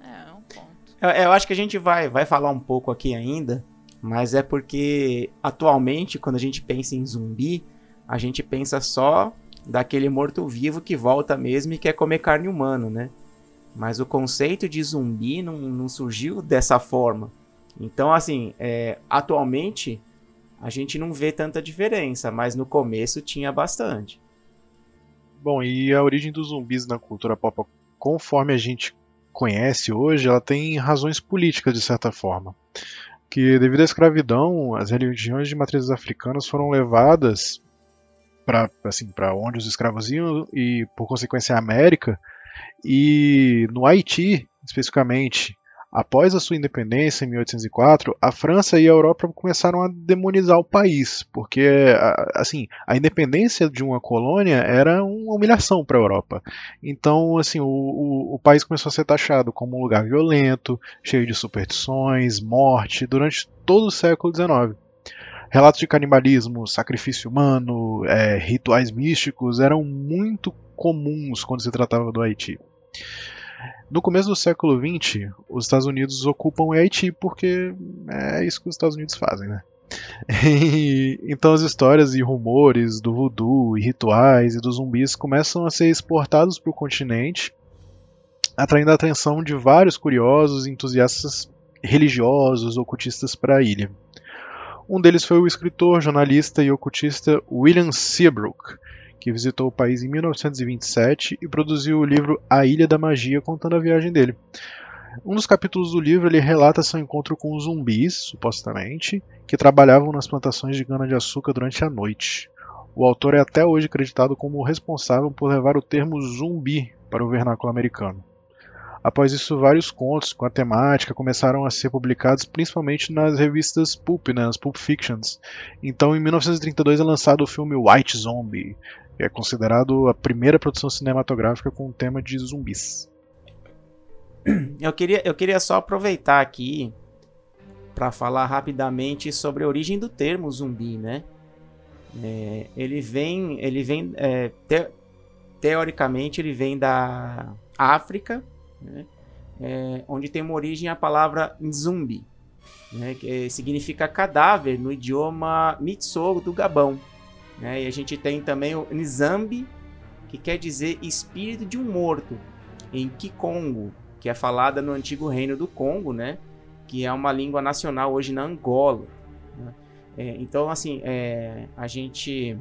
É, 0.02 0.30
é 0.30 0.34
um 0.34 0.42
ponto. 0.42 0.98
Eu, 1.02 1.10
eu, 1.10 1.32
acho 1.32 1.48
que 1.48 1.54
a 1.54 1.56
gente 1.56 1.78
vai, 1.78 2.10
vai 2.10 2.26
falar 2.26 2.50
um 2.50 2.60
pouco 2.60 2.92
aqui 2.92 3.14
ainda, 3.14 3.64
mas 4.02 4.34
é 4.34 4.42
porque 4.42 5.30
atualmente, 5.44 6.18
quando 6.18 6.36
a 6.36 6.40
gente 6.40 6.62
pensa 6.62 6.96
em 6.96 7.06
zumbi, 7.06 7.64
a 8.08 8.18
gente 8.18 8.42
pensa 8.42 8.82
só 8.82 9.34
daquele 9.70 10.10
morto-vivo 10.10 10.82
que 10.82 10.96
volta 10.96 11.38
mesmo 11.38 11.74
e 11.74 11.78
quer 11.78 11.94
comer 11.94 12.20
carne 12.20 12.48
humana, 12.48 12.90
né? 12.90 13.10
Mas 13.76 14.00
o 14.00 14.06
conceito 14.06 14.68
de 14.68 14.82
zumbi 14.84 15.44
não, 15.44 15.58
não 15.58 15.88
surgiu 15.88 16.42
dessa 16.42 16.80
forma. 16.80 17.32
Então, 17.80 18.12
assim, 18.12 18.54
é, 18.60 18.98
atualmente 19.08 20.02
a 20.60 20.72
gente 20.72 20.98
não 20.98 21.14
vê 21.14 21.32
tanta 21.32 21.62
diferença, 21.62 22.32
mas 22.32 22.56
no 22.56 22.66
começo 22.66 23.22
tinha 23.22 23.52
bastante. 23.52 24.20
Bom, 25.42 25.62
e 25.62 25.94
a 25.94 26.04
origem 26.04 26.32
dos 26.32 26.50
zumbis 26.50 26.88
na 26.88 26.98
cultura 26.98 27.38
pop, 27.38 27.62
conforme 27.98 28.54
a 28.54 28.58
gente 28.58 28.96
conhece 29.32 29.94
hoje, 29.94 30.28
ela 30.28 30.42
tem 30.42 30.78
razões 30.78 31.20
políticas 31.20 31.76
de 31.76 31.82
certa 31.82 32.12
forma. 32.12 32.56
Que 33.30 33.60
devido 33.60 33.82
à 33.82 33.84
escravidão, 33.84 34.76
as 34.76 34.90
religiões 34.90 35.48
de 35.48 35.56
matrizes 35.56 35.92
africanas 35.92 36.48
foram 36.48 36.72
levadas 36.72 37.62
para 38.50 38.68
assim, 38.84 39.08
onde 39.36 39.60
os 39.60 39.68
escravos 39.68 40.10
iam 40.12 40.48
e, 40.52 40.88
por 40.98 41.08
consequência, 41.08 41.56
a 41.56 41.60
América. 41.60 42.20
E 42.84 43.68
no 43.72 43.86
Haiti, 43.86 44.50
especificamente, 44.66 45.56
Após 45.92 46.36
a 46.36 46.40
sua 46.40 46.56
independência, 46.56 47.26
em 47.26 47.30
1804, 47.30 48.16
a 48.22 48.32
França 48.32 48.80
e 48.80 48.86
a 48.86 48.92
Europa 48.92 49.28
começaram 49.34 49.82
a 49.82 49.90
demonizar 49.92 50.60
o 50.60 50.64
país, 50.64 51.24
porque 51.34 51.68
assim, 52.36 52.68
a 52.86 52.96
independência 52.96 53.68
de 53.68 53.84
uma 53.84 54.00
colônia 54.00 54.58
era 54.58 55.04
uma 55.04 55.34
humilhação 55.34 55.84
para 55.84 55.98
a 55.98 56.02
Europa. 56.02 56.44
Então, 56.84 57.40
assim, 57.40 57.60
o, 57.60 57.66
o, 57.66 58.36
o, 58.36 58.40
país 58.40 58.64
começou 58.64 58.92
a 58.92 58.94
ser 58.94 59.04
taxado 59.04 59.52
como 59.52 59.78
um 59.78 59.82
lugar 59.82 60.04
violento, 60.04 60.80
cheio 61.04 61.26
de 61.26 61.34
superstições, 61.34 62.40
morte, 62.40 63.08
durante 63.08 63.50
todo 63.66 63.88
o 63.88 63.92
século 63.92 64.32
XIX. 64.32 64.89
Relatos 65.50 65.80
de 65.80 65.88
canibalismo, 65.88 66.68
sacrifício 66.68 67.30
humano, 67.30 68.06
é, 68.06 68.38
rituais 68.38 68.92
místicos 68.92 69.60
eram 69.60 69.84
muito 69.84 70.52
comuns 70.76 71.44
quando 71.44 71.64
se 71.64 71.72
tratava 71.72 72.12
do 72.12 72.22
Haiti. 72.22 72.60
No 73.90 74.02
começo 74.02 74.30
do 74.30 74.36
século 74.36 74.80
XX, 74.80 75.32
os 75.50 75.66
Estados 75.66 75.88
Unidos 75.88 76.26
ocupam 76.26 76.66
o 76.66 76.72
Haiti 76.74 77.12
porque 77.12 77.74
é 78.08 78.46
isso 78.46 78.62
que 78.62 78.70
os 78.70 78.76
Estados 78.76 78.96
Unidos 78.96 79.16
fazem, 79.16 79.50
né? 79.50 79.62
Então 81.28 81.54
as 81.54 81.62
histórias 81.62 82.14
e 82.14 82.22
rumores 82.22 83.02
do 83.02 83.14
voodoo 83.14 83.78
e 83.78 83.82
rituais 83.82 84.56
e 84.56 84.60
dos 84.60 84.76
zumbis 84.76 85.16
começam 85.16 85.66
a 85.66 85.72
ser 85.72 85.90
exportados 85.90 86.60
para 86.60 86.70
o 86.70 86.74
continente, 86.74 87.52
atraindo 88.56 88.92
a 88.92 88.94
atenção 88.94 89.44
de 89.44 89.56
vários 89.56 89.98
curiosos 89.98 90.68
e 90.68 90.72
entusiastas 90.72 91.50
religiosos, 91.84 92.78
ocultistas 92.78 93.34
para 93.36 93.58
a 93.58 93.64
ilha. 93.64 93.90
Um 94.90 95.00
deles 95.00 95.24
foi 95.24 95.38
o 95.38 95.46
escritor, 95.46 96.02
jornalista 96.02 96.64
e 96.64 96.72
ocultista 96.72 97.40
William 97.48 97.92
Seabrook, 97.92 98.76
que 99.20 99.32
visitou 99.32 99.68
o 99.68 99.72
país 99.72 100.02
em 100.02 100.08
1927 100.08 101.38
e 101.40 101.48
produziu 101.48 102.00
o 102.00 102.04
livro 102.04 102.42
A 102.50 102.66
Ilha 102.66 102.88
da 102.88 102.98
Magia, 102.98 103.40
contando 103.40 103.76
a 103.76 103.80
viagem 103.80 104.12
dele. 104.12 104.36
Um 105.24 105.36
dos 105.36 105.46
capítulos 105.46 105.92
do 105.92 106.00
livro 106.00 106.28
ele 106.28 106.40
relata 106.40 106.82
seu 106.82 107.00
encontro 107.00 107.38
com 107.38 107.60
zumbis, 107.60 108.16
supostamente, 108.16 109.22
que 109.46 109.56
trabalhavam 109.56 110.12
nas 110.12 110.28
plantações 110.28 110.76
de 110.76 110.84
cana-de-açúcar 110.84 111.54
durante 111.54 111.86
a 111.86 111.90
noite. 111.90 112.50
O 112.96 113.06
autor 113.06 113.36
é 113.36 113.40
até 113.40 113.64
hoje 113.64 113.86
acreditado 113.86 114.36
como 114.36 114.58
o 114.58 114.64
responsável 114.64 115.30
por 115.30 115.52
levar 115.52 115.78
o 115.78 115.84
termo 115.84 116.20
zumbi 116.20 116.92
para 117.12 117.24
o 117.24 117.30
vernáculo 117.30 117.70
americano. 117.70 118.24
Após 119.04 119.32
isso, 119.32 119.58
vários 119.58 119.92
contos 119.92 120.34
com 120.34 120.46
a 120.46 120.50
temática 120.50 121.14
começaram 121.14 121.66
a 121.66 121.70
ser 121.70 121.90
publicados 121.90 122.46
principalmente 122.46 123.14
nas 123.14 123.40
revistas 123.40 123.96
Pulp, 123.96 124.30
né, 124.30 124.48
as 124.48 124.58
Pulp 124.58 124.78
Fictions. 124.78 125.40
Então, 125.82 126.16
em 126.16 126.20
1932 126.20 127.00
é 127.00 127.04
lançado 127.04 127.42
o 127.42 127.48
filme 127.48 127.76
White 127.76 128.18
Zombie, 128.18 128.76
que 129.18 129.24
é 129.24 129.30
considerado 129.30 130.08
a 130.08 130.14
primeira 130.14 130.60
produção 130.60 130.90
cinematográfica 130.90 131.72
com 131.72 131.90
o 131.90 131.94
tema 131.94 132.22
de 132.22 132.38
zumbis. 132.38 133.10
Eu 134.80 134.94
queria, 134.94 135.22
eu 135.26 135.36
queria 135.36 135.60
só 135.60 135.76
aproveitar 135.76 136.40
aqui 136.40 136.94
para 137.94 138.12
falar 138.12 138.46
rapidamente 138.46 139.32
sobre 139.32 139.64
a 139.64 139.68
origem 139.68 140.00
do 140.00 140.08
termo 140.08 140.50
zumbi, 140.50 140.98
né? 140.98 141.24
É, 142.24 142.68
ele 142.76 143.02
vem, 143.02 143.60
ele 143.60 143.84
vem 143.84 144.14
é, 144.16 144.52
te, 144.68 144.90
teoricamente 145.60 146.40
ele 146.40 146.54
vem 146.54 146.78
da 146.78 147.54
África, 147.78 148.42
né? 148.82 149.06
é, 149.62 150.04
onde 150.08 150.30
tem 150.30 150.42
uma 150.42 150.54
origem 150.54 150.90
a 150.90 150.96
palavra 150.96 151.56
zumbi, 151.72 152.24
né? 152.92 153.14
que 153.14 153.50
significa 153.50 154.08
cadáver 154.08 154.80
no 154.80 154.92
idioma 154.92 155.78
Mitsogo 155.80 156.40
do 156.40 156.54
Gabão. 156.54 157.00
Né? 157.60 157.84
E 157.84 157.88
a 157.88 157.92
gente 157.92 158.18
tem 158.18 158.42
também 158.42 158.76
o 158.76 158.88
Nzambi, 158.92 159.68
que 160.28 160.38
quer 160.38 160.58
dizer 160.58 160.98
espírito 161.02 161.66
de 161.66 161.78
um 161.78 161.84
morto, 161.84 162.38
em 162.94 163.10
Kikongo, 163.10 163.92
que 164.20 164.30
é 164.30 164.34
falada 164.34 164.82
no 164.82 164.94
antigo 164.94 165.28
reino 165.28 165.58
do 165.58 165.68
Congo, 165.68 166.14
né? 166.14 166.38
que 166.88 167.06
é 167.06 167.12
uma 167.12 167.32
língua 167.32 167.62
nacional 167.62 168.14
hoje 168.14 168.34
na 168.34 168.44
Angola. 168.44 169.06
Né? 169.58 169.74
É, 170.18 170.36
então, 170.38 170.70
assim, 170.70 171.02
é, 171.04 171.68
a 171.76 171.88
gente 171.88 172.58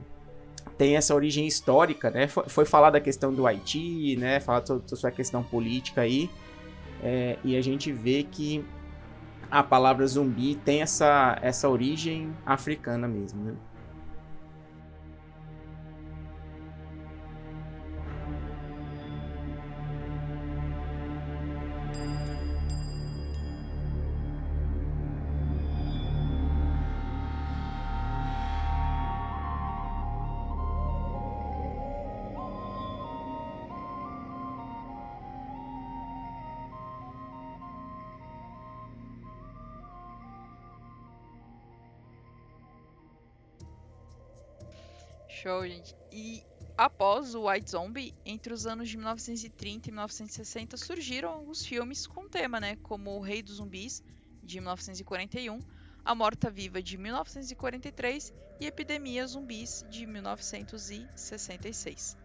tem 0.78 0.96
essa 0.96 1.14
origem 1.14 1.46
histórica, 1.46 2.10
né? 2.10 2.28
Foi, 2.28 2.44
foi 2.48 2.64
falada 2.64 2.96
a 2.96 3.00
questão 3.00 3.34
do 3.34 3.46
Haiti, 3.46 4.16
né? 4.16 4.38
Falado 4.38 4.68
sobre, 4.68 4.88
sobre 4.88 5.08
a 5.08 5.10
questão 5.10 5.42
política 5.42 6.02
aí, 6.02 6.30
é, 7.02 7.36
e 7.44 7.56
a 7.56 7.60
gente 7.60 7.92
vê 7.92 8.22
que 8.22 8.64
a 9.50 9.62
palavra 9.62 10.06
zumbi 10.06 10.54
tem 10.54 10.82
essa, 10.82 11.38
essa 11.42 11.68
origem 11.68 12.32
africana 12.46 13.08
mesmo, 13.08 13.42
né? 13.42 13.54
Show, 45.38 45.66
gente. 45.68 45.94
E 46.10 46.42
após 46.76 47.36
o 47.36 47.48
White 47.48 47.70
Zombie, 47.70 48.12
entre 48.26 48.52
os 48.52 48.66
anos 48.66 48.88
de 48.88 48.96
1930 48.96 49.88
e 49.88 49.92
1960 49.92 50.76
surgiram 50.76 51.30
alguns 51.30 51.64
filmes 51.64 52.08
com 52.08 52.28
tema, 52.28 52.58
né, 52.58 52.74
como 52.82 53.16
O 53.16 53.20
Rei 53.20 53.40
dos 53.40 53.58
Zumbis 53.58 54.02
de 54.42 54.58
1941, 54.58 55.60
A 56.04 56.12
Morta 56.12 56.50
Viva 56.50 56.82
de 56.82 56.98
1943 56.98 58.34
e 58.60 58.66
Epidemia 58.66 59.24
Zumbis 59.28 59.86
de 59.88 60.06
1966. 60.06 62.16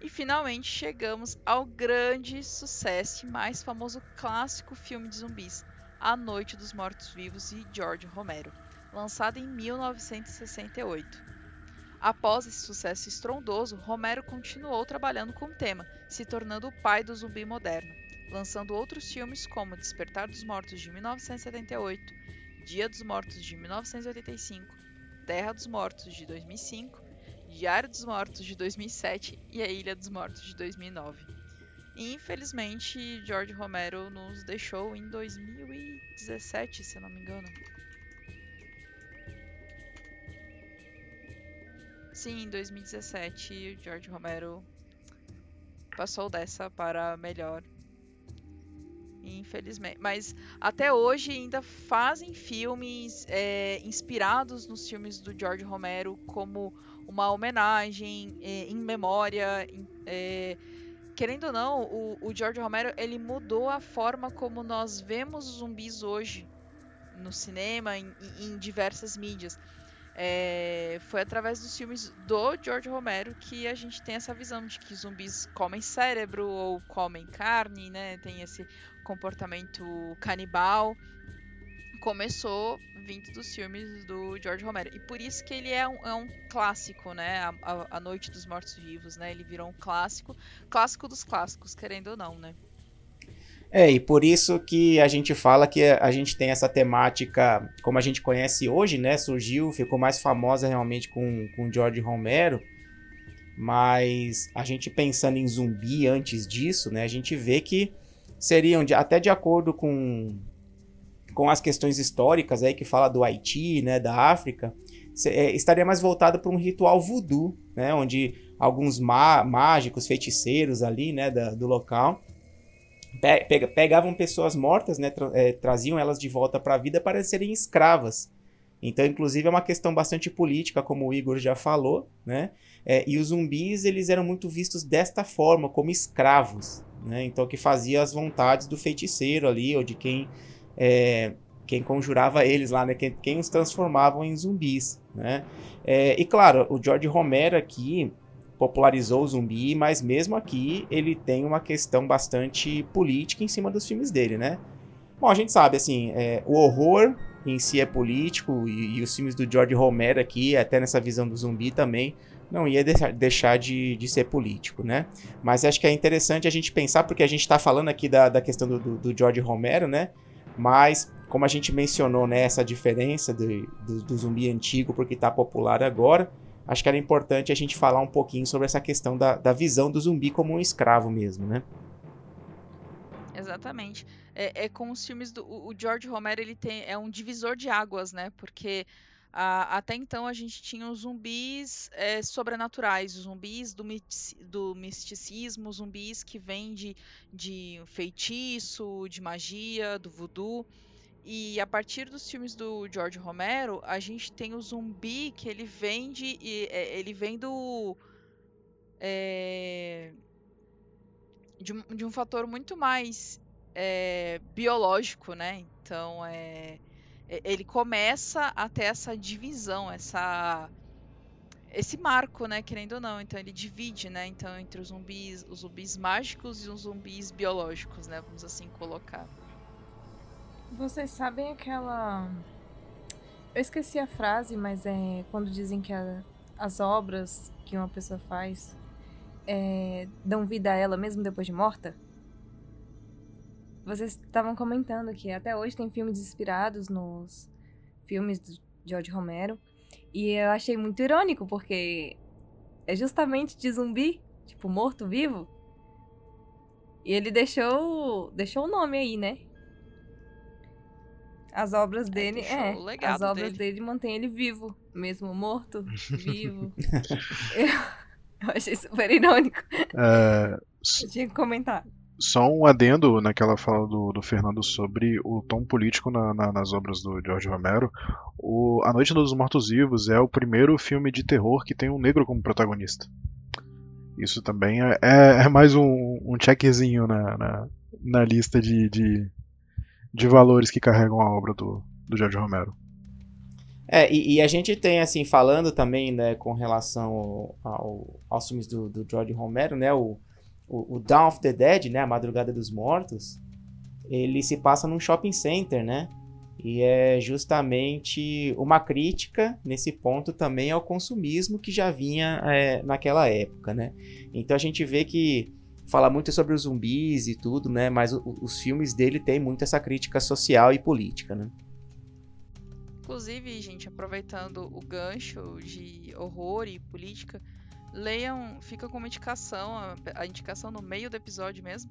E 0.00 0.08
finalmente 0.08 0.68
chegamos 0.68 1.36
ao 1.44 1.66
grande 1.66 2.44
sucesso 2.44 3.26
e 3.26 3.28
mais 3.28 3.64
famoso 3.64 4.00
clássico 4.14 4.76
filme 4.76 5.08
de 5.08 5.16
zumbis, 5.16 5.64
A 5.98 6.16
Noite 6.16 6.56
dos 6.56 6.72
Mortos-Vivos 6.72 7.50
de 7.50 7.66
George 7.72 8.06
Romero, 8.06 8.52
lançado 8.92 9.38
em 9.38 9.46
1968. 9.48 11.25
Após 12.06 12.46
esse 12.46 12.64
sucesso 12.64 13.08
estrondoso, 13.08 13.74
Romero 13.74 14.22
continuou 14.22 14.86
trabalhando 14.86 15.32
com 15.32 15.46
o 15.46 15.54
tema, 15.56 15.84
se 16.08 16.24
tornando 16.24 16.68
o 16.68 16.72
pai 16.80 17.02
do 17.02 17.12
zumbi 17.12 17.44
moderno, 17.44 17.92
lançando 18.30 18.76
outros 18.76 19.12
filmes 19.12 19.44
como 19.44 19.76
Despertar 19.76 20.28
dos 20.28 20.44
Mortos 20.44 20.80
de 20.80 20.88
1978, 20.88 22.00
Dia 22.64 22.88
dos 22.88 23.02
Mortos 23.02 23.42
de 23.42 23.56
1985, 23.56 24.72
Terra 25.26 25.52
dos 25.52 25.66
Mortos 25.66 26.14
de 26.14 26.24
2005, 26.26 26.96
Diário 27.48 27.88
dos 27.88 28.04
Mortos 28.04 28.46
de 28.46 28.54
2007 28.54 29.36
e 29.50 29.60
A 29.60 29.66
Ilha 29.66 29.96
dos 29.96 30.08
Mortos 30.08 30.42
de 30.42 30.54
2009. 30.54 31.26
E, 31.96 32.14
infelizmente, 32.14 33.20
George 33.26 33.52
Romero 33.52 34.10
nos 34.10 34.44
deixou 34.44 34.94
em 34.94 35.08
2017, 35.08 36.84
se 36.84 37.00
não 37.00 37.08
me 37.10 37.20
engano. 37.20 37.48
Sim, 42.16 42.44
em 42.44 42.48
2017, 42.48 43.76
o 43.78 43.84
George 43.84 44.08
Romero 44.08 44.64
passou 45.94 46.30
dessa 46.30 46.70
para 46.70 47.14
melhor. 47.18 47.62
Infelizmente. 49.22 49.98
Mas 50.00 50.34
até 50.58 50.90
hoje 50.90 51.32
ainda 51.32 51.60
fazem 51.60 52.32
filmes 52.32 53.26
é, 53.28 53.82
inspirados 53.84 54.66
nos 54.66 54.88
filmes 54.88 55.20
do 55.20 55.38
George 55.38 55.62
Romero 55.62 56.16
como 56.26 56.72
uma 57.06 57.30
homenagem 57.30 58.38
é, 58.40 58.64
em 58.64 58.76
memória. 58.76 59.66
Em, 59.70 59.86
é, 60.06 60.56
querendo 61.14 61.48
ou 61.48 61.52
não, 61.52 61.82
o, 61.82 62.16
o, 62.18 62.34
George 62.34 62.58
Romero 62.58 62.94
ele 62.96 63.18
mudou 63.18 63.68
a 63.68 63.78
forma 63.78 64.30
como 64.30 64.62
nós 64.62 65.02
vemos 65.02 65.44
zumbis 65.44 66.02
hoje 66.02 66.48
no 67.14 67.30
cinema, 67.30 67.98
em, 67.98 68.16
em 68.38 68.56
diversas 68.56 69.18
mídias. 69.18 69.60
É, 70.18 70.96
foi 71.02 71.20
através 71.20 71.60
dos 71.60 71.76
filmes 71.76 72.10
do 72.26 72.56
George 72.62 72.88
Romero 72.88 73.34
que 73.38 73.66
a 73.66 73.74
gente 73.74 74.02
tem 74.02 74.14
essa 74.14 74.32
visão 74.32 74.64
de 74.64 74.78
que 74.78 74.94
zumbis 74.94 75.44
comem 75.52 75.82
cérebro 75.82 76.48
ou 76.48 76.80
comem 76.88 77.26
carne, 77.26 77.90
né? 77.90 78.16
Tem 78.18 78.40
esse 78.40 78.66
comportamento 79.04 80.16
canibal. 80.18 80.96
Começou 82.00 82.80
vindo 83.04 83.30
dos 83.32 83.54
filmes 83.54 84.06
do 84.06 84.38
George 84.42 84.64
Romero. 84.64 84.88
E 84.94 84.98
por 85.00 85.20
isso 85.20 85.44
que 85.44 85.52
ele 85.52 85.70
é 85.70 85.86
um, 85.86 86.06
é 86.06 86.14
um 86.14 86.28
clássico, 86.48 87.12
né? 87.12 87.40
A, 87.40 87.54
a, 87.60 87.96
a 87.98 88.00
Noite 88.00 88.30
dos 88.30 88.46
Mortos-Vivos, 88.46 89.18
né? 89.18 89.30
Ele 89.30 89.44
virou 89.44 89.68
um 89.68 89.74
clássico. 89.74 90.34
Clássico 90.70 91.08
dos 91.08 91.24
clássicos, 91.24 91.74
querendo 91.74 92.08
ou 92.08 92.16
não, 92.16 92.38
né? 92.38 92.54
É, 93.78 93.90
e 93.90 94.00
por 94.00 94.24
isso 94.24 94.58
que 94.58 94.98
a 95.00 95.06
gente 95.06 95.34
fala 95.34 95.66
que 95.66 95.84
a 95.84 96.10
gente 96.10 96.34
tem 96.34 96.48
essa 96.48 96.66
temática, 96.66 97.70
como 97.82 97.98
a 97.98 98.00
gente 98.00 98.22
conhece 98.22 98.70
hoje, 98.70 98.96
né? 98.96 99.18
Surgiu, 99.18 99.70
ficou 99.70 99.98
mais 99.98 100.18
famosa 100.18 100.66
realmente 100.66 101.10
com, 101.10 101.46
com 101.54 101.70
George 101.70 102.00
Romero. 102.00 102.58
Mas 103.54 104.48
a 104.54 104.64
gente 104.64 104.88
pensando 104.88 105.36
em 105.36 105.46
zumbi 105.46 106.06
antes 106.06 106.48
disso, 106.48 106.90
né? 106.90 107.02
A 107.02 107.06
gente 107.06 107.36
vê 107.36 107.60
que 107.60 107.92
seriam, 108.38 108.82
de, 108.82 108.94
até 108.94 109.20
de 109.20 109.28
acordo 109.28 109.74
com, 109.74 110.38
com 111.34 111.50
as 111.50 111.60
questões 111.60 111.98
históricas 111.98 112.62
aí 112.62 112.72
que 112.72 112.84
fala 112.86 113.10
do 113.10 113.22
Haiti, 113.22 113.82
né? 113.82 114.00
Da 114.00 114.16
África, 114.16 114.72
é, 115.26 115.50
estaria 115.50 115.84
mais 115.84 116.00
voltado 116.00 116.38
para 116.38 116.50
um 116.50 116.56
ritual 116.56 116.98
voodoo, 116.98 117.54
né? 117.76 117.92
Onde 117.92 118.36
alguns 118.58 118.98
mágicos, 118.98 120.06
feiticeiros 120.06 120.82
ali, 120.82 121.12
né? 121.12 121.30
Da, 121.30 121.50
do 121.50 121.66
local 121.66 122.22
pegavam 123.74 124.14
pessoas 124.14 124.56
mortas, 124.56 124.98
né, 124.98 125.10
tra 125.10 125.30
é, 125.34 125.52
traziam 125.52 125.98
elas 125.98 126.18
de 126.18 126.28
volta 126.28 126.58
para 126.58 126.74
a 126.74 126.78
vida 126.78 127.00
para 127.00 127.22
serem 127.22 127.52
escravas. 127.52 128.30
Então, 128.82 129.04
inclusive, 129.04 129.46
é 129.46 129.50
uma 129.50 129.62
questão 129.62 129.94
bastante 129.94 130.30
política, 130.30 130.82
como 130.82 131.06
o 131.06 131.14
Igor 131.14 131.38
já 131.38 131.54
falou, 131.54 132.08
né? 132.24 132.50
É, 132.84 133.04
e 133.06 133.18
os 133.18 133.28
zumbis, 133.28 133.84
eles 133.84 134.08
eram 134.08 134.22
muito 134.22 134.48
vistos 134.48 134.84
desta 134.84 135.24
forma, 135.24 135.68
como 135.68 135.90
escravos, 135.90 136.84
né? 137.04 137.24
Então, 137.24 137.46
que 137.46 137.56
fazia 137.56 138.02
as 138.02 138.12
vontades 138.12 138.66
do 138.66 138.76
feiticeiro 138.76 139.48
ali, 139.48 139.74
ou 139.76 139.82
de 139.82 139.94
quem, 139.94 140.28
é, 140.76 141.32
quem 141.66 141.82
conjurava 141.82 142.44
eles 142.44 142.70
lá, 142.70 142.84
né? 142.84 142.94
Quem, 142.94 143.16
quem 143.22 143.38
os 143.38 143.48
transformavam 143.48 144.22
em 144.22 144.36
zumbis, 144.36 145.00
né? 145.14 145.44
É, 145.84 146.20
e, 146.20 146.24
claro, 146.24 146.66
o 146.68 146.80
George 146.82 147.08
Romero 147.08 147.56
aqui, 147.56 148.12
popularizou 148.58 149.22
o 149.22 149.26
zumbi, 149.26 149.74
mas 149.74 150.00
mesmo 150.00 150.34
aqui 150.34 150.86
ele 150.90 151.14
tem 151.14 151.44
uma 151.44 151.60
questão 151.60 152.06
bastante 152.06 152.82
política 152.92 153.44
em 153.44 153.48
cima 153.48 153.70
dos 153.70 153.86
filmes 153.86 154.10
dele, 154.10 154.38
né? 154.38 154.58
Bom, 155.20 155.28
a 155.28 155.34
gente 155.34 155.50
sabe, 155.50 155.76
assim, 155.76 156.12
é, 156.14 156.42
o 156.46 156.58
horror 156.58 157.14
em 157.46 157.58
si 157.58 157.80
é 157.80 157.86
político 157.86 158.66
e, 158.66 158.98
e, 158.98 159.02
os 159.02 159.14
filmes 159.14 159.34
do 159.34 159.50
George 159.50 159.74
Romero 159.74 160.20
aqui, 160.20 160.56
até 160.56 160.80
nessa 160.80 161.00
visão 161.00 161.26
do 161.26 161.36
zumbi 161.36 161.70
também, 161.70 162.14
não 162.50 162.66
ia 162.68 162.84
deixar, 162.84 163.12
deixar 163.12 163.58
de, 163.58 163.96
de 163.96 164.08
ser 164.08 164.24
político, 164.24 164.82
né? 164.82 165.06
Mas 165.42 165.64
acho 165.64 165.80
que 165.80 165.86
é 165.86 165.90
interessante 165.90 166.46
a 166.46 166.50
gente 166.50 166.70
pensar, 166.70 167.04
porque 167.04 167.22
a 167.22 167.26
gente 167.26 167.40
está 167.40 167.58
falando 167.58 167.88
aqui 167.88 168.08
da, 168.08 168.28
da 168.28 168.40
questão 168.40 168.68
do, 168.68 168.78
do, 168.78 169.16
George 169.16 169.40
Romero, 169.40 169.88
né? 169.88 170.10
Mas, 170.56 171.12
como 171.28 171.44
a 171.44 171.48
gente 171.48 171.72
mencionou, 171.72 172.26
né, 172.26 172.40
essa 172.40 172.64
diferença 172.64 173.32
do, 173.32 173.66
do 174.02 174.16
zumbi 174.16 174.50
antigo 174.50 174.92
porque 174.94 175.14
está 175.14 175.30
popular 175.30 175.82
agora, 175.82 176.30
acho 176.66 176.82
que 176.82 176.88
era 176.88 176.98
importante 176.98 177.52
a 177.52 177.54
gente 177.54 177.76
falar 177.76 178.00
um 178.00 178.06
pouquinho 178.06 178.46
sobre 178.46 178.64
essa 178.64 178.80
questão 178.80 179.16
da, 179.16 179.36
da 179.36 179.52
visão 179.52 179.90
do 179.90 180.00
zumbi 180.00 180.30
como 180.30 180.54
um 180.54 180.60
escravo 180.60 181.10
mesmo, 181.10 181.46
né? 181.46 181.62
Exatamente. 183.34 184.06
É, 184.34 184.64
é 184.64 184.68
com 184.68 184.90
os 184.90 185.06
filmes 185.06 185.30
do 185.30 185.46
o 185.46 185.72
George 185.76 186.08
Romero, 186.08 186.40
ele 186.40 186.56
tem 186.56 186.84
é 186.84 186.96
um 186.96 187.08
divisor 187.08 187.54
de 187.54 187.68
águas, 187.68 188.12
né? 188.12 188.30
Porque 188.36 188.86
a, 189.32 189.76
até 189.76 189.94
então 189.94 190.26
a 190.26 190.32
gente 190.32 190.62
tinha 190.62 190.88
os 190.88 191.00
zumbis 191.00 191.90
é, 191.92 192.22
sobrenaturais, 192.22 193.14
os 193.16 193.24
zumbis 193.24 193.74
do, 193.74 193.84
do 194.40 194.74
misticismo, 194.74 195.70
zumbis 195.70 196.24
que 196.24 196.38
vêm 196.38 196.72
de, 196.72 196.96
de 197.30 197.82
feitiço, 197.84 199.06
de 199.10 199.20
magia, 199.20 199.98
do 199.98 200.08
voodoo. 200.08 200.66
E 201.28 201.60
a 201.60 201.66
partir 201.66 202.08
dos 202.08 202.30
filmes 202.30 202.54
do 202.54 202.86
George 202.88 203.18
Romero, 203.18 203.80
a 203.84 203.98
gente 203.98 204.32
tem 204.32 204.54
o 204.54 204.62
zumbi 204.62 205.32
que 205.32 205.48
ele 205.48 205.64
vem 205.64 206.12
de. 206.12 206.38
É, 206.70 206.98
ele 206.98 207.12
vem 207.12 207.36
do. 207.36 207.96
É, 209.00 210.12
de, 211.60 211.72
um, 211.72 211.82
de 211.96 212.04
um 212.04 212.12
fator 212.12 212.46
muito 212.46 212.76
mais 212.76 213.40
é, 213.74 214.38
biológico, 214.54 215.34
né? 215.34 215.66
Então 215.82 216.24
é 216.24 216.78
ele 217.28 217.64
começa 217.64 218.52
a 218.54 218.68
ter 218.68 218.84
essa 218.84 219.16
divisão, 219.18 219.90
essa 219.90 220.70
esse 221.70 221.98
marco, 221.98 222.46
né, 222.46 222.62
querendo 222.62 222.92
ou 222.92 223.00
não. 223.00 223.20
Então 223.20 223.38
ele 223.38 223.52
divide, 223.52 224.08
né, 224.08 224.26
então 224.26 224.58
entre 224.58 224.80
os 224.80 224.88
zumbis, 224.88 225.44
os 225.48 225.60
zumbis 225.60 225.96
mágicos 225.96 226.64
e 226.64 226.68
os 226.68 226.82
zumbis 226.82 227.32
biológicos, 227.32 228.06
né, 228.06 228.22
vamos 228.22 228.44
assim 228.44 228.70
colocar. 228.70 229.28
Vocês 230.76 231.10
sabem 231.10 231.52
aquela 231.52 232.30
eu 233.54 233.62
esqueci 233.62 233.98
a 233.98 234.06
frase, 234.06 234.54
mas 234.54 234.84
é 234.84 235.24
quando 235.30 235.50
dizem 235.50 235.80
que 235.80 235.90
a, 235.90 236.22
as 236.58 236.78
obras 236.80 237.50
que 237.64 237.74
uma 237.74 237.88
pessoa 237.88 238.20
faz 238.28 238.76
é, 239.46 240.06
dão 240.22 240.44
vida 240.44 240.70
a 240.70 240.74
ela 240.74 240.94
mesmo 240.98 241.22
depois 241.22 241.46
de 241.46 241.54
morta? 241.54 241.96
Vocês 243.86 244.20
estavam 244.22 244.54
comentando 244.54 245.14
que 245.14 245.30
até 245.30 245.56
hoje 245.56 245.74
tem 245.74 245.88
filmes 245.88 246.20
inspirados 246.20 246.90
nos 246.90 247.48
filmes 248.06 248.38
do 248.38 248.60
George 248.84 249.10
Romero. 249.10 249.58
E 250.12 250.32
eu 250.32 250.50
achei 250.50 250.76
muito 250.76 251.00
irônico, 251.00 251.46
porque 251.46 252.18
é 252.86 252.94
justamente 252.94 253.56
de 253.56 253.72
zumbi, 253.72 254.20
tipo, 254.44 254.68
morto-vivo. 254.68 255.48
E 257.02 257.14
ele 257.14 257.30
deixou, 257.30 258.30
deixou 258.32 258.64
o 258.64 258.68
nome 258.68 258.98
aí, 258.98 259.16
né? 259.16 259.45
As 261.56 261.72
obras 261.72 262.06
é, 262.08 262.10
dele, 262.10 262.40
é, 262.40 262.76
é 263.00 263.06
as 263.06 263.22
obras 263.22 263.50
dele. 263.54 263.72
dele 263.72 263.80
mantêm 263.80 264.14
ele 264.14 264.28
vivo, 264.28 264.76
mesmo 264.94 265.34
morto, 265.34 265.82
vivo. 266.10 266.70
eu, 267.56 267.66
eu, 268.44 268.50
achei 268.54 268.76
super 268.76 269.10
irônico. 269.10 269.58
Uh, 269.94 270.60
eu 271.02 271.10
tinha 271.10 271.26
que 271.26 271.34
comentar. 271.34 271.82
Só 272.18 272.46
um 272.46 272.66
adendo 272.66 273.22
naquela 273.22 273.56
fala 273.56 273.86
do, 273.86 274.12
do 274.12 274.20
Fernando 274.20 274.62
sobre 274.62 275.18
o 275.24 275.42
tom 275.48 275.64
político 275.64 276.10
na, 276.10 276.34
na, 276.34 276.52
nas 276.52 276.74
obras 276.74 277.00
do 277.02 277.22
George 277.24 277.48
Romero. 277.48 277.90
O 278.38 278.82
A 278.84 278.92
Noite 278.92 279.14
dos 279.14 279.34
Mortos-Vivos 279.34 280.10
é 280.10 280.20
o 280.20 280.28
primeiro 280.28 280.76
filme 280.76 281.10
de 281.10 281.24
terror 281.24 281.64
que 281.64 281.74
tem 281.74 281.88
um 281.88 281.98
negro 281.98 282.26
como 282.26 282.42
protagonista. 282.42 283.06
Isso 284.18 284.42
também 284.42 284.82
é, 284.82 284.98
é, 285.02 285.44
é 285.44 285.48
mais 285.48 285.74
um, 285.74 286.18
um 286.22 286.36
checkzinho 286.38 287.06
na, 287.06 287.38
na, 287.38 287.66
na 288.02 288.24
lista 288.24 288.60
de, 288.60 288.90
de, 288.90 289.30
de, 290.16 290.28
valores 290.28 290.70
que 290.70 290.80
carregam 290.80 291.20
a 291.20 291.30
obra 291.30 291.54
do, 291.54 291.82
do 292.08 292.16
George 292.16 292.36
Romero. 292.36 292.74
É, 293.88 294.12
e, 294.12 294.34
e, 294.34 294.40
a 294.40 294.48
gente 294.48 294.74
tem, 294.74 295.00
assim, 295.00 295.24
falando 295.24 295.70
também, 295.70 296.10
né, 296.10 296.34
com 296.34 296.52
relação 296.52 297.12
ao, 297.12 297.58
ao, 297.62 298.20
aos 298.28 298.48
filmes 298.48 298.66
do, 298.66 298.88
do 298.88 299.06
George 299.08 299.32
Romero, 299.32 299.76
né, 299.76 299.92
o, 299.92 300.18
o, 300.66 300.96
o 300.96 300.98
Dawn 300.98 301.28
of 301.28 301.40
the 301.40 301.52
Dead, 301.52 301.86
né, 301.86 302.00
a 302.00 302.06
Madrugada 302.06 302.52
dos 302.52 302.70
Mortos, 302.70 303.38
ele 304.08 304.42
se 304.42 304.56
passa 304.56 304.88
num 304.88 305.00
shopping 305.00 305.32
center, 305.32 305.84
né? 305.84 306.08
E 306.62 306.80
é 306.80 307.20
justamente 307.20 308.54
uma 308.56 308.80
crítica 308.80 309.58
nesse 309.64 309.92
ponto 309.92 310.32
também 310.32 310.70
ao 310.70 310.80
consumismo 310.80 311.58
que 311.58 311.70
já 311.70 311.90
vinha 311.90 312.40
é, 312.44 312.82
naquela 312.82 313.28
época, 313.28 313.74
né? 313.74 313.92
Então 314.32 314.54
a 314.54 314.58
gente 314.58 314.84
vê 314.84 315.04
que 315.04 315.54
fala 315.88 316.10
muito 316.10 316.32
sobre 316.32 316.54
os 316.54 316.62
zumbis 316.62 317.28
e 317.28 317.34
tudo, 317.34 317.68
né? 317.68 317.88
Mas 317.88 318.12
o, 318.12 318.22
os 318.42 318.60
filmes 318.60 318.94
dele 318.94 319.20
têm 319.20 319.38
muito 319.38 319.62
essa 319.62 319.78
crítica 319.78 320.20
social 320.20 320.72
e 320.72 320.78
política, 320.78 321.34
né? 321.34 321.50
Inclusive, 323.00 323.60
gente, 323.62 323.86
aproveitando 323.86 324.68
o 324.72 324.80
gancho 324.80 325.58
de 325.62 326.12
horror 326.16 326.66
e 326.66 326.80
política, 326.80 327.40
leiam, 327.92 328.60
fica 328.60 328.88
como 328.88 329.06
indicação, 329.06 329.78
a, 329.78 329.96
a, 330.16 330.26
indicação 330.26 330.72
no 330.72 330.82
meio 330.82 331.08
do 331.08 331.16
episódio 331.16 331.62
mesmo, 331.62 331.90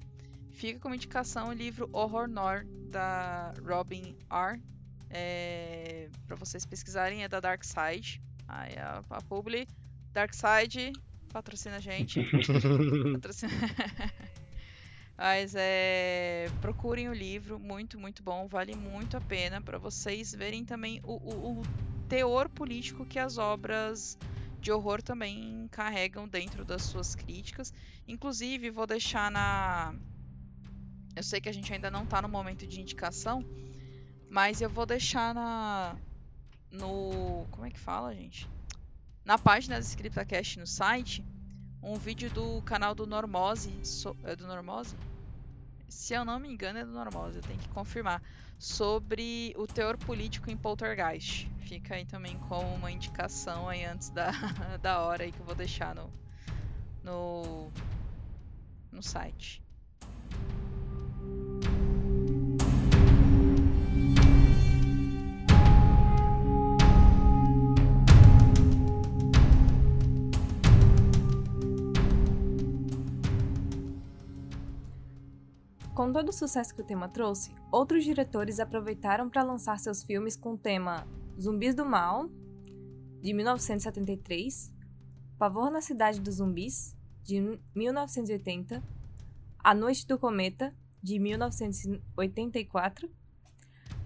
fica 0.50 0.78
como 0.78 0.94
indicação 0.94 1.48
o 1.48 1.52
livro 1.52 1.88
Horror 1.92 2.28
Nor, 2.28 2.66
da 2.90 3.54
Robin 3.64 4.14
R. 4.30 4.62
É, 5.08 6.10
para 6.26 6.36
vocês 6.36 6.66
pesquisarem, 6.66 7.24
é 7.24 7.28
da 7.28 7.40
Dark 7.40 7.64
Side. 7.64 8.22
Aí 8.46 8.76
a, 8.76 9.02
a 9.08 9.22
Publi, 9.22 9.66
Dark 10.12 10.34
Side, 10.34 10.92
patrocina 11.36 11.76
a 11.76 11.80
gente. 11.80 12.20
patrocina... 13.12 13.52
Mas 15.18 15.54
é. 15.54 16.46
Procurem 16.62 17.10
o 17.10 17.12
livro, 17.12 17.58
muito, 17.58 17.98
muito 17.98 18.22
bom, 18.22 18.46
vale 18.48 18.74
muito 18.74 19.18
a 19.18 19.20
pena 19.20 19.60
para 19.60 19.76
vocês 19.76 20.34
verem 20.34 20.64
também 20.64 20.98
o, 21.04 21.12
o, 21.12 21.60
o 21.60 21.62
teor 22.08 22.48
político 22.48 23.04
que 23.04 23.18
as 23.18 23.36
obras 23.36 24.18
de 24.60 24.72
horror 24.72 25.02
também 25.02 25.68
carregam 25.70 26.26
dentro 26.26 26.64
das 26.64 26.82
suas 26.82 27.14
críticas. 27.14 27.72
Inclusive, 28.08 28.70
vou 28.70 28.86
deixar 28.86 29.30
na. 29.30 29.94
Eu 31.14 31.22
sei 31.22 31.38
que 31.38 31.50
a 31.50 31.52
gente 31.52 31.70
ainda 31.72 31.90
não 31.90 32.04
está 32.04 32.22
no 32.22 32.28
momento 32.28 32.66
de 32.66 32.80
indicação, 32.80 33.44
mas 34.30 34.62
eu 34.62 34.70
vou 34.70 34.86
deixar 34.86 35.34
na. 35.34 35.96
No. 36.70 37.46
Como 37.50 37.66
é 37.66 37.70
que 37.70 37.78
fala, 37.78 38.14
gente? 38.14 38.48
Na 39.26 39.36
página 39.36 39.76
do 39.80 39.82
ScriptaCast 39.82 40.60
no 40.60 40.68
site, 40.68 41.24
um 41.82 41.96
vídeo 41.96 42.30
do 42.30 42.62
canal 42.62 42.94
do 42.94 43.08
Normose. 43.08 43.72
So... 43.84 44.16
É 44.22 44.36
do 44.36 44.46
Normose? 44.46 44.96
Se 45.88 46.14
eu 46.14 46.24
não 46.24 46.38
me 46.38 46.48
engano, 46.48 46.78
é 46.78 46.84
do 46.84 46.92
Normose, 46.92 47.38
eu 47.38 47.42
tenho 47.42 47.58
que 47.58 47.68
confirmar. 47.70 48.22
Sobre 48.56 49.52
o 49.56 49.66
teor 49.66 49.98
político 49.98 50.48
em 50.48 50.56
Poltergeist. 50.56 51.50
Fica 51.58 51.96
aí 51.96 52.06
também 52.06 52.38
como 52.48 52.72
uma 52.76 52.88
indicação 52.88 53.68
aí 53.68 53.84
antes 53.84 54.10
da, 54.10 54.30
da 54.80 55.00
hora 55.00 55.24
aí 55.24 55.32
que 55.32 55.40
eu 55.40 55.44
vou 55.44 55.56
deixar 55.56 55.92
no, 55.92 56.08
no, 57.02 57.68
no 58.92 59.02
site. 59.02 59.60
Com 75.96 76.12
todo 76.12 76.28
o 76.28 76.32
sucesso 76.32 76.74
que 76.74 76.82
o 76.82 76.84
tema 76.84 77.08
trouxe, 77.08 77.54
outros 77.72 78.04
diretores 78.04 78.60
aproveitaram 78.60 79.30
para 79.30 79.42
lançar 79.42 79.78
seus 79.78 80.02
filmes 80.04 80.36
com 80.36 80.52
o 80.52 80.58
tema 80.58 81.08
Zumbis 81.40 81.74
do 81.74 81.86
Mal, 81.86 82.28
de 83.22 83.32
1973, 83.32 84.74
Pavor 85.38 85.70
na 85.70 85.80
Cidade 85.80 86.20
dos 86.20 86.34
Zumbis, 86.34 86.94
de 87.24 87.58
1980, 87.74 88.82
A 89.58 89.74
Noite 89.74 90.06
do 90.06 90.18
Cometa, 90.18 90.76
de 91.02 91.18
1984, 91.18 93.10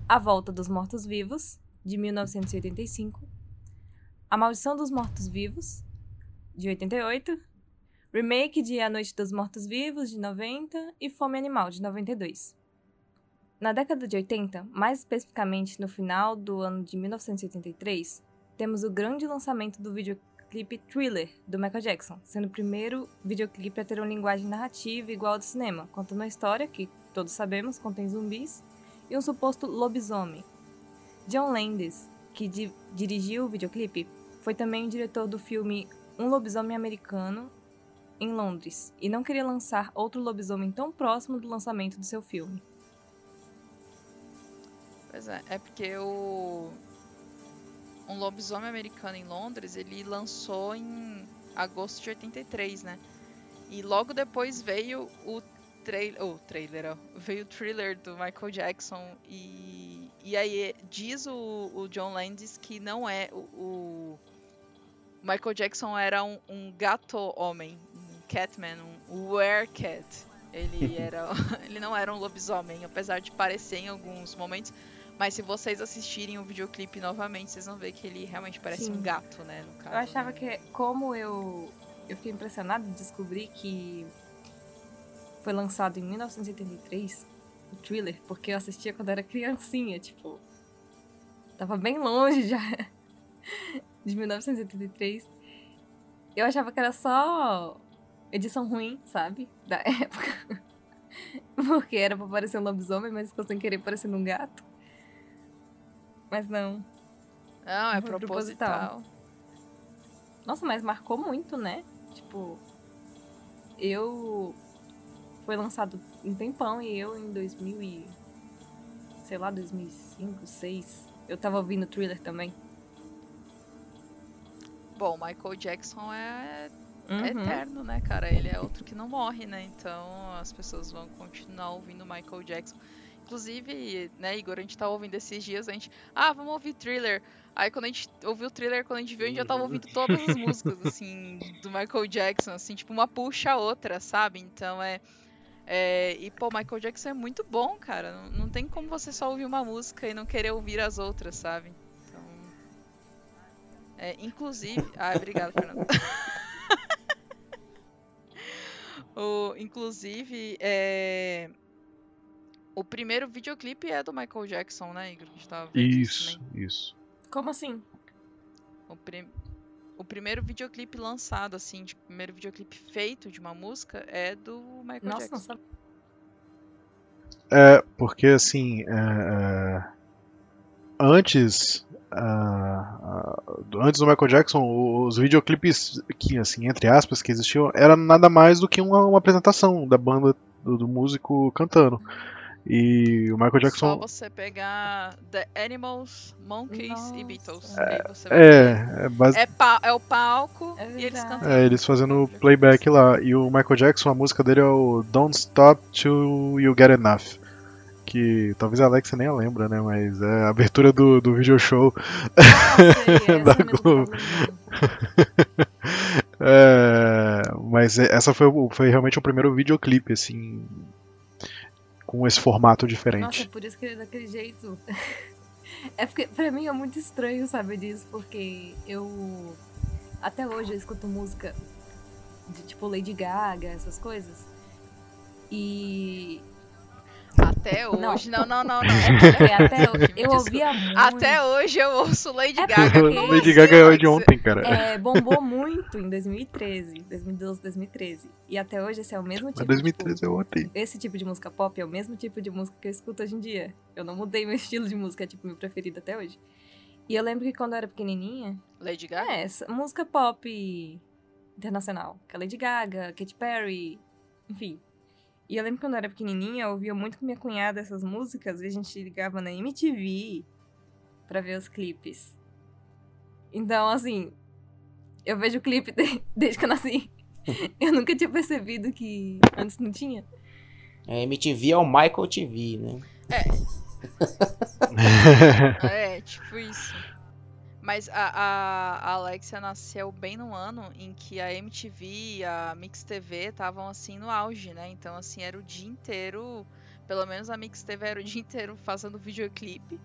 A 0.08 0.18
Volta 0.20 0.52
dos 0.52 0.68
Mortos-Vivos, 0.68 1.58
de 1.84 1.96
1985, 1.96 3.28
A 4.30 4.36
Maldição 4.36 4.76
dos 4.76 4.92
Mortos-Vivos, 4.92 5.82
de 6.54 6.68
88, 6.68 7.36
remake 8.12 8.60
de 8.60 8.80
A 8.80 8.90
Noite 8.90 9.14
dos 9.14 9.30
Mortos-Vivos, 9.30 10.10
de 10.10 10.18
90 10.18 10.94
e 11.00 11.08
Fome 11.08 11.38
Animal, 11.38 11.70
de 11.70 11.80
92. 11.80 12.56
Na 13.60 13.72
década 13.72 14.08
de 14.08 14.16
80, 14.16 14.66
mais 14.72 14.98
especificamente 14.98 15.80
no 15.80 15.86
final 15.86 16.34
do 16.34 16.60
ano 16.60 16.82
de 16.82 16.96
1983, 16.96 18.20
temos 18.56 18.82
o 18.82 18.90
grande 18.90 19.28
lançamento 19.28 19.80
do 19.80 19.92
videoclipe 19.92 20.78
Thriller, 20.88 21.30
do 21.46 21.56
Michael 21.56 21.82
Jackson, 21.82 22.18
sendo 22.24 22.46
o 22.46 22.50
primeiro 22.50 23.08
videoclipe 23.24 23.80
a 23.80 23.84
ter 23.84 24.00
uma 24.00 24.08
linguagem 24.08 24.48
narrativa 24.48 25.12
igual 25.12 25.34
ao 25.34 25.38
do 25.38 25.44
cinema, 25.44 25.88
contando 25.92 26.18
uma 26.18 26.26
história 26.26 26.66
que, 26.66 26.88
todos 27.14 27.32
sabemos, 27.32 27.78
contém 27.78 28.08
zumbis 28.08 28.64
e 29.08 29.16
um 29.16 29.20
suposto 29.20 29.68
lobisomem. 29.68 30.42
John 31.28 31.52
Landis, 31.52 32.10
que 32.34 32.48
di 32.48 32.72
dirigiu 32.92 33.44
o 33.44 33.48
videoclipe, 33.48 34.08
foi 34.40 34.52
também 34.52 34.86
o 34.86 34.90
diretor 34.90 35.28
do 35.28 35.38
filme 35.38 35.86
um 36.18 36.28
lobisomem 36.28 36.76
americano 36.76 37.48
em 38.20 38.32
Londres 38.32 38.92
e 39.00 39.08
não 39.08 39.22
queria 39.22 39.44
lançar 39.44 39.90
outro 39.94 40.20
lobisomem 40.20 40.70
tão 40.70 40.92
próximo 40.92 41.40
do 41.40 41.48
lançamento 41.48 41.98
do 41.98 42.04
seu 42.04 42.20
filme. 42.20 42.62
Pois 45.10 45.26
é, 45.26 45.42
é 45.48 45.58
porque 45.58 45.96
o. 45.96 46.70
Um 48.08 48.18
lobisomem 48.18 48.68
americano 48.68 49.16
em 49.16 49.24
Londres, 49.24 49.76
ele 49.76 50.02
lançou 50.02 50.74
em 50.74 51.26
agosto 51.54 52.02
de 52.02 52.10
83, 52.10 52.82
né? 52.82 52.98
E 53.70 53.82
logo 53.82 54.12
depois 54.12 54.60
veio 54.60 55.08
o 55.24 55.40
trailer. 55.84 56.22
O 56.22 56.38
trailer. 56.38 56.96
Veio 57.16 57.42
o 57.42 57.46
thriller 57.46 57.98
do 57.98 58.12
Michael 58.12 58.50
Jackson. 58.50 59.16
E, 59.28 60.10
e 60.24 60.36
aí 60.36 60.74
diz 60.90 61.26
o, 61.26 61.70
o 61.74 61.88
John 61.88 62.12
Landis 62.12 62.58
que 62.58 62.80
não 62.80 63.08
é. 63.08 63.28
O, 63.32 63.38
o 63.56 64.18
Michael 65.22 65.54
Jackson 65.54 65.96
era 65.96 66.24
um, 66.24 66.38
um 66.48 66.72
gato 66.76 67.16
homem. 67.36 67.78
Catman, 68.30 68.78
um 69.08 69.28
werecat. 69.30 70.06
Ele 70.52 70.94
era. 70.96 71.28
ele 71.66 71.80
não 71.80 71.96
era 71.96 72.14
um 72.14 72.18
lobisomem, 72.18 72.84
apesar 72.84 73.20
de 73.20 73.32
parecer 73.32 73.78
em 73.78 73.88
alguns 73.88 74.36
momentos. 74.36 74.72
Mas 75.18 75.34
se 75.34 75.42
vocês 75.42 75.82
assistirem 75.82 76.38
o 76.38 76.44
videoclipe 76.44 76.98
novamente, 76.98 77.50
vocês 77.50 77.66
vão 77.66 77.76
ver 77.76 77.92
que 77.92 78.06
ele 78.06 78.24
realmente 78.24 78.58
parece 78.58 78.84
Sim. 78.84 78.92
um 78.92 79.02
gato, 79.02 79.42
né? 79.42 79.62
No 79.62 79.74
caso, 79.74 79.94
Eu 79.94 79.98
achava 79.98 80.30
né? 80.30 80.32
que, 80.32 80.58
como 80.72 81.14
eu, 81.14 81.70
eu 82.08 82.16
fiquei 82.16 82.32
impressionada 82.32 82.84
de 82.84 82.92
descobrir 82.92 83.48
que 83.48 84.06
foi 85.42 85.52
lançado 85.52 85.98
em 85.98 86.02
1983, 86.02 87.26
o 87.70 87.76
thriller, 87.76 88.18
porque 88.26 88.52
eu 88.52 88.56
assistia 88.56 88.94
quando 88.94 89.10
era 89.10 89.22
criancinha, 89.22 89.98
tipo. 89.98 90.38
Tava 91.58 91.76
bem 91.76 91.98
longe 91.98 92.48
já 92.48 92.58
de 94.02 94.16
1983. 94.16 95.28
Eu 96.34 96.46
achava 96.46 96.72
que 96.72 96.80
era 96.80 96.92
só 96.92 97.78
edição 98.32 98.68
ruim, 98.68 99.00
sabe? 99.04 99.48
Da 99.66 99.76
época. 99.84 100.62
Porque 101.54 101.96
era 101.96 102.16
pra 102.16 102.26
parecer 102.26 102.58
um 102.58 102.62
lobisomem, 102.62 103.12
mas 103.12 103.30
ficou 103.30 103.44
sem 103.44 103.58
querer 103.58 103.78
parecendo 103.78 104.16
um 104.16 104.24
gato. 104.24 104.64
Mas 106.30 106.48
não. 106.48 106.84
Não, 107.64 107.92
é 107.92 108.00
Foi 108.00 108.10
proposital. 108.10 109.02
Nossa, 110.46 110.64
mas 110.64 110.82
marcou 110.82 111.18
muito, 111.18 111.56
né? 111.56 111.84
Tipo, 112.14 112.58
eu 113.78 114.54
foi 115.44 115.56
lançado 115.56 116.00
um 116.24 116.34
tempão 116.34 116.80
e 116.80 116.98
eu 116.98 117.16
em 117.16 117.32
2000 117.32 117.82
e 117.82 118.06
sei 119.24 119.38
lá, 119.38 119.48
2005, 119.48 120.32
2006, 120.32 121.08
eu 121.28 121.36
tava 121.36 121.58
ouvindo 121.58 121.84
o 121.84 121.86
Thriller 121.86 122.18
também. 122.18 122.52
Bom, 124.98 125.16
Michael 125.16 125.54
Jackson 125.54 126.12
é 126.12 126.68
Uhum. 127.10 127.26
eterno, 127.26 127.82
né, 127.82 128.00
cara? 128.00 128.32
Ele 128.32 128.48
é 128.48 128.60
outro 128.60 128.84
que 128.84 128.94
não 128.94 129.08
morre, 129.08 129.44
né? 129.44 129.62
Então 129.62 130.32
as 130.34 130.52
pessoas 130.52 130.92
vão 130.92 131.08
continuar 131.18 131.70
ouvindo 131.70 132.06
Michael 132.06 132.44
Jackson. 132.44 132.76
Inclusive, 133.24 134.10
né, 134.18 134.36
Igor, 134.38 134.58
a 134.58 134.60
gente 134.60 134.78
tava 134.78 134.92
ouvindo 134.92 135.14
esses 135.14 135.42
dias, 135.44 135.68
a 135.68 135.72
gente. 135.72 135.90
Ah, 136.14 136.32
vamos 136.32 136.52
ouvir 136.52 136.72
thriller. 136.74 137.20
Aí 137.54 137.70
quando 137.70 137.86
a 137.86 137.88
gente 137.88 138.08
ouviu 138.24 138.46
o 138.46 138.50
thriller, 138.50 138.84
quando 138.84 138.98
a 138.98 139.02
gente 139.02 139.16
viu, 139.16 139.26
a 139.26 139.28
gente 139.28 139.38
já 139.38 139.44
tava 139.44 139.62
ouvindo 139.62 139.88
todas 139.88 140.20
as 140.28 140.34
músicas, 140.36 140.86
assim, 140.86 141.40
do 141.62 141.68
Michael 141.68 142.06
Jackson, 142.06 142.52
assim, 142.52 142.74
tipo, 142.76 142.92
uma 142.92 143.08
puxa 143.08 143.52
a 143.52 143.56
outra, 143.56 143.98
sabe? 143.98 144.38
Então 144.40 144.80
é. 144.80 145.00
é, 145.66 146.16
e, 146.18 146.30
pô, 146.30 146.48
Michael 146.52 146.80
Jackson 146.80 147.08
é 147.10 147.14
muito 147.14 147.44
bom, 147.48 147.76
cara. 147.78 148.12
Não, 148.12 148.30
não 148.30 148.48
tem 148.48 148.68
como 148.68 148.88
você 148.88 149.12
só 149.12 149.30
ouvir 149.30 149.44
uma 149.44 149.64
música 149.64 150.08
e 150.08 150.14
não 150.14 150.24
querer 150.24 150.52
ouvir 150.52 150.80
as 150.80 150.98
outras, 150.98 151.36
sabe? 151.36 151.72
Então. 152.08 152.22
É, 153.98 154.16
inclusive. 154.20 154.84
Ah, 154.96 155.12
obrigado, 155.16 155.52
Fernando. 155.52 155.86
O, 159.16 159.54
inclusive, 159.56 160.56
é, 160.60 161.50
o 162.74 162.84
primeiro 162.84 163.28
videoclipe 163.28 163.90
é 163.90 164.02
do 164.02 164.12
Michael 164.12 164.46
Jackson, 164.46 164.92
né, 164.92 165.12
Igor? 165.12 165.28
A 165.28 165.32
gente 165.32 165.48
tava 165.48 165.70
vendo 165.72 165.88
Isso, 165.94 166.38
também. 166.38 166.64
isso. 166.64 166.96
Como 167.30 167.50
assim? 167.50 167.82
O, 168.88 168.96
prim- 168.96 169.28
o 169.98 170.04
primeiro 170.04 170.42
videoclipe 170.42 170.96
lançado, 170.98 171.54
assim, 171.54 171.84
de 171.84 171.94
primeiro 171.94 172.32
videoclipe 172.32 172.76
feito 172.92 173.30
de 173.30 173.38
uma 173.40 173.54
música 173.54 174.04
é 174.08 174.34
do 174.34 174.60
Michael 174.82 175.00
Nossa, 175.02 175.18
não 175.30 175.38
Jackson. 175.38 175.38
sabia. 175.38 175.64
É, 177.52 177.82
porque 177.96 178.28
assim, 178.28 178.82
é, 178.82 178.92
é, 178.92 179.84
antes, 181.00 181.84
ah, 182.12 183.38
do- 183.66 183.80
antes 183.80 184.00
do 184.00 184.06
Michael 184.06 184.28
Jackson, 184.28 185.04
os 185.06 185.16
videoclipes 185.16 186.00
que, 186.18 186.38
assim, 186.38 186.68
entre 186.68 186.88
aspas, 186.88 187.22
que 187.22 187.30
existiam, 187.32 187.70
era 187.74 187.96
nada 187.96 188.28
mais 188.28 188.60
do 188.60 188.68
que 188.68 188.80
uma, 188.80 189.04
uma 189.06 189.18
apresentação 189.18 189.86
da 189.86 189.96
banda 189.98 190.34
do, 190.64 190.76
do 190.76 190.88
músico 190.88 191.50
cantando. 191.52 192.00
E 192.66 193.32
o 193.32 193.36
Michael 193.38 193.52
Só 193.52 193.58
Jackson 193.58 193.98
você 193.98 194.28
pegar 194.28 195.14
The 195.30 195.48
Animals, 195.64 196.36
Monkeys 196.46 196.88
e 196.88 196.88
Nossa. 196.90 197.24
Beatles. 197.24 197.76
você 198.06 198.28
vai 198.28 198.38
ver. 198.38 198.44
é, 198.44 199.04
é, 199.04 199.08
basi- 199.08 199.38
É, 199.38 199.46
pa- 199.46 199.80
é 199.82 199.92
o 199.94 199.98
palco 199.98 200.74
É 200.78 200.86
e 200.90 201.04
eles 201.06 201.24
cantam. 201.24 201.50
é, 201.50 201.64
eles 201.64 201.82
fazendo 201.82 202.28
playback 202.38 202.86
lá. 202.90 203.18
E 203.18 203.34
o 203.34 203.46
Michael 203.46 203.76
Jackson, 203.76 204.10
a 204.10 204.14
música 204.14 204.44
dele 204.44 204.60
é 204.60 204.64
o 204.64 205.02
Don't 205.10 205.34
Stop 205.34 205.80
Till 205.90 206.60
You 206.60 206.74
Get 206.78 206.90
Enough. 206.90 207.39
Que 208.10 208.56
talvez 208.58 208.80
a 208.80 208.86
Alexa 208.86 209.16
nem 209.16 209.28
a 209.28 209.32
lembra, 209.32 209.68
né? 209.68 209.80
Mas 209.80 210.20
é 210.20 210.42
a 210.42 210.48
abertura 210.48 210.92
do, 210.92 211.20
do 211.20 211.32
video 211.36 211.56
show. 211.60 211.94
Sei, 213.24 213.38
Da 213.44 213.54
Globo. 213.54 214.10
É, 216.42 217.42
mas 217.64 217.98
é- 217.98 218.14
essa 218.14 218.32
foi, 218.32 218.48
foi 218.72 218.88
realmente 218.88 219.18
o 219.18 219.22
primeiro 219.22 219.54
videoclipe, 219.54 220.14
assim, 220.14 220.66
com 222.06 222.26
esse 222.26 222.40
formato 222.40 222.86
Nossa, 222.86 222.96
diferente. 222.96 223.46
por 223.48 223.62
isso 223.62 223.76
que 223.78 223.84
ele 223.84 223.94
é 223.94 223.98
daquele 223.98 224.26
jeito. 224.26 224.76
É 225.96 226.04
porque, 226.04 226.26
pra 226.26 226.50
mim, 226.50 226.66
é 226.66 226.72
muito 226.72 226.98
estranho 226.98 227.46
saber 227.46 227.76
disso, 227.78 228.04
porque 228.10 228.74
eu. 228.86 229.56
Até 230.20 230.46
hoje 230.46 230.72
eu 230.72 230.76
escuto 230.76 231.06
música 231.06 231.54
de 232.48 232.62
tipo 232.64 232.86
Lady 232.86 233.12
Gaga, 233.14 233.68
essas 233.68 233.98
coisas. 233.98 234.44
E. 235.50 236.40
Até 237.38 237.88
hoje. 237.88 238.30
Não, 238.30 238.46
não, 238.46 238.64
não, 238.64 238.82
não. 238.82 238.82
É 238.82 239.32
porque 239.32 239.52
até 239.52 239.86
eu, 239.86 239.92
Me 240.14 240.22
eu 240.22 240.30
ouvia 240.30 240.72
muito. 240.72 240.98
Até 240.98 241.42
hoje 241.42 241.78
eu 241.78 241.90
ouço 241.90 242.32
Lady 242.32 242.60
É 242.60 242.66
Gaga. 242.66 243.02
Lady 243.02 243.50
assim, 243.50 243.54
Gaga 243.54 243.76
é 243.76 243.96
de 243.96 244.06
ontem, 244.06 244.38
cara. 244.38 244.60
É, 244.66 244.98
bombou 244.98 245.40
muito 245.40 245.98
em 245.98 246.08
2013, 246.08 246.94
2012, 247.08 247.62
2013. 247.62 248.30
E 248.48 248.58
até 248.58 248.82
hoje 248.82 249.00
esse 249.00 249.14
é 249.14 249.18
o 249.18 249.22
mesmo 249.22 249.48
tipo 249.48 249.60
Mas 249.60 249.66
2013 249.66 250.24
é 250.24 250.28
ontem. 250.28 250.70
Esse 250.74 250.98
tipo 250.98 251.16
de 251.16 251.24
música 251.24 251.50
pop 251.50 251.80
é 251.80 251.84
o 251.84 251.88
mesmo 251.88 252.16
tipo 252.16 252.40
de 252.40 252.50
música 252.50 252.76
que 252.80 252.88
eu 252.88 252.92
escuto 252.92 253.22
hoje 253.22 253.34
em 253.34 253.40
dia. 253.40 253.74
Eu 253.94 254.04
não 254.04 254.16
mudei 254.16 254.44
meu 254.44 254.54
estilo 254.56 254.88
de 254.88 254.94
música, 254.94 255.24
é 255.24 255.26
tipo 255.26 255.46
meu 255.46 255.56
preferido 255.56 255.98
até 255.98 256.16
hoje. 256.16 256.38
E 257.08 257.14
eu 257.14 257.22
lembro 257.22 257.44
que 257.44 257.52
quando 257.52 257.72
eu 257.72 257.78
era 257.78 257.88
pequenininha, 257.88 258.56
Lady 258.80 259.06
Gaga? 259.06 259.32
é, 259.32 259.42
essa 259.42 259.66
música 259.68 260.04
pop 260.04 261.00
internacional, 261.56 262.18
que 262.28 262.36
é 262.36 262.38
Lady 262.38 262.56
Gaga, 262.56 263.12
Katy 263.12 263.34
Perry, 263.34 264.00
enfim. 264.48 264.80
E 265.50 265.56
eu 265.56 265.64
lembro 265.64 265.78
que 265.78 265.84
quando 265.84 265.94
eu 265.94 265.98
era 265.98 266.08
pequenininha, 266.08 266.62
eu 266.66 266.70
ouvia 266.70 266.94
muito 266.94 267.18
com 267.18 267.26
minha 267.26 267.36
cunhada 267.36 267.80
essas 267.80 268.04
músicas 268.04 268.60
e 268.60 268.66
a 268.66 268.70
gente 268.70 269.02
ligava 269.02 269.40
na 269.40 269.52
MTV 269.52 270.44
pra 271.26 271.40
ver 271.40 271.58
os 271.58 271.68
clipes. 271.68 272.36
Então, 273.52 273.88
assim, 273.88 274.30
eu 275.26 275.36
vejo 275.36 275.58
o 275.58 275.60
clipe 275.60 275.90
de- 275.90 276.22
desde 276.36 276.56
que 276.56 276.64
eu 276.64 276.68
nasci. 276.68 277.10
Eu 277.80 277.92
nunca 277.92 278.14
tinha 278.14 278.30
percebido 278.30 278.92
que 278.92 279.40
antes 279.56 279.76
não 279.78 279.90
tinha. 279.90 280.24
É, 281.08 281.22
MTV 281.22 281.72
é 281.72 281.76
o 281.76 281.84
Michael 281.84 282.28
TV, 282.28 282.76
né? 282.76 283.00
É, 285.90 286.20
tipo 286.20 286.58
isso. 286.58 286.94
Mas 287.90 288.08
a, 288.08 288.28
a, 288.28 289.12
Alexia 289.14 289.60
nasceu 289.60 290.12
bem 290.12 290.36
no 290.36 290.54
ano 290.54 290.92
em 290.94 291.12
que 291.12 291.40
a 291.40 291.52
MTV 291.52 292.06
e 292.36 292.44
a 292.44 292.72
Mix 292.76 293.02
TV 293.02 293.48
estavam 293.48 293.88
assim 293.88 294.16
no 294.16 294.30
auge, 294.30 294.72
né? 294.72 294.88
Então, 294.90 295.16
assim, 295.16 295.42
era 295.42 295.58
o 295.58 295.62
dia 295.64 295.88
inteiro. 295.88 296.64
Pelo 297.08 297.26
menos 297.26 297.50
a 297.50 297.56
Mix 297.56 297.82
TV 297.82 298.06
era 298.06 298.20
o 298.20 298.22
dia 298.22 298.40
inteiro 298.42 298.76
fazendo 298.76 299.18
videoclipe. 299.18 299.98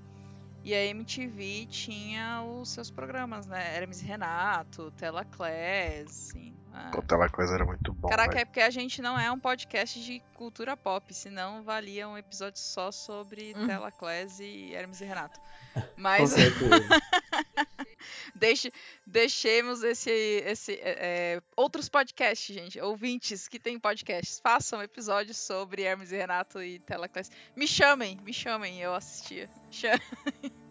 E 0.65 0.73
a 0.73 0.83
MTV 0.85 1.67
tinha 1.69 2.41
os 2.41 2.69
seus 2.69 2.89
programas, 2.89 3.45
né? 3.45 3.77
Hermes 3.77 4.01
e 4.01 4.05
Renato, 4.05 4.89
Tela 4.97 5.23
Class, 5.23 6.31
assim. 6.31 6.55
ah. 6.73 6.89
Pô, 6.91 7.01
aquela 7.01 7.29
coisa 7.29 7.53
era 7.53 7.63
muito 7.63 7.93
bom. 7.93 8.09
Caraca, 8.09 8.31
velho. 8.31 8.41
é 8.41 8.45
porque 8.45 8.61
a 8.61 8.71
gente 8.71 8.99
não 8.99 9.17
é 9.17 9.31
um 9.31 9.39
podcast 9.39 10.03
de 10.03 10.19
cultura 10.33 10.75
pop, 10.75 11.13
senão 11.13 11.61
valia 11.63 12.09
um 12.09 12.17
episódio 12.17 12.59
só 12.59 12.91
sobre 12.91 13.53
Hum. 13.55 13.67
Tela 13.67 13.91
Class 13.91 14.39
e 14.39 14.73
Hermes 14.73 15.01
e 15.01 15.05
Renato. 15.05 15.39
Com 15.75 15.81
Mas 15.97 16.31
certeza. 16.31 16.89
deixe, 18.35 18.71
deixemos 19.05 19.83
esse, 19.83 20.11
esse 20.11 20.73
é, 20.73 21.37
é, 21.37 21.41
outros 21.55 21.89
podcasts, 21.89 22.53
gente, 22.53 22.79
ouvintes 22.79 23.47
que 23.47 23.59
têm 23.59 23.79
podcasts, 23.79 24.39
façam 24.39 24.81
episódios 24.81 25.37
sobre 25.37 25.83
Hermes 25.83 26.11
e 26.11 26.17
Renato 26.17 26.61
e 26.61 26.79
Tela 26.79 27.07
Class. 27.07 27.31
Me 27.55 27.67
chamem, 27.67 28.17
me 28.23 28.33
chamem, 28.33 28.79
eu 28.79 28.93
assistia. 28.93 29.49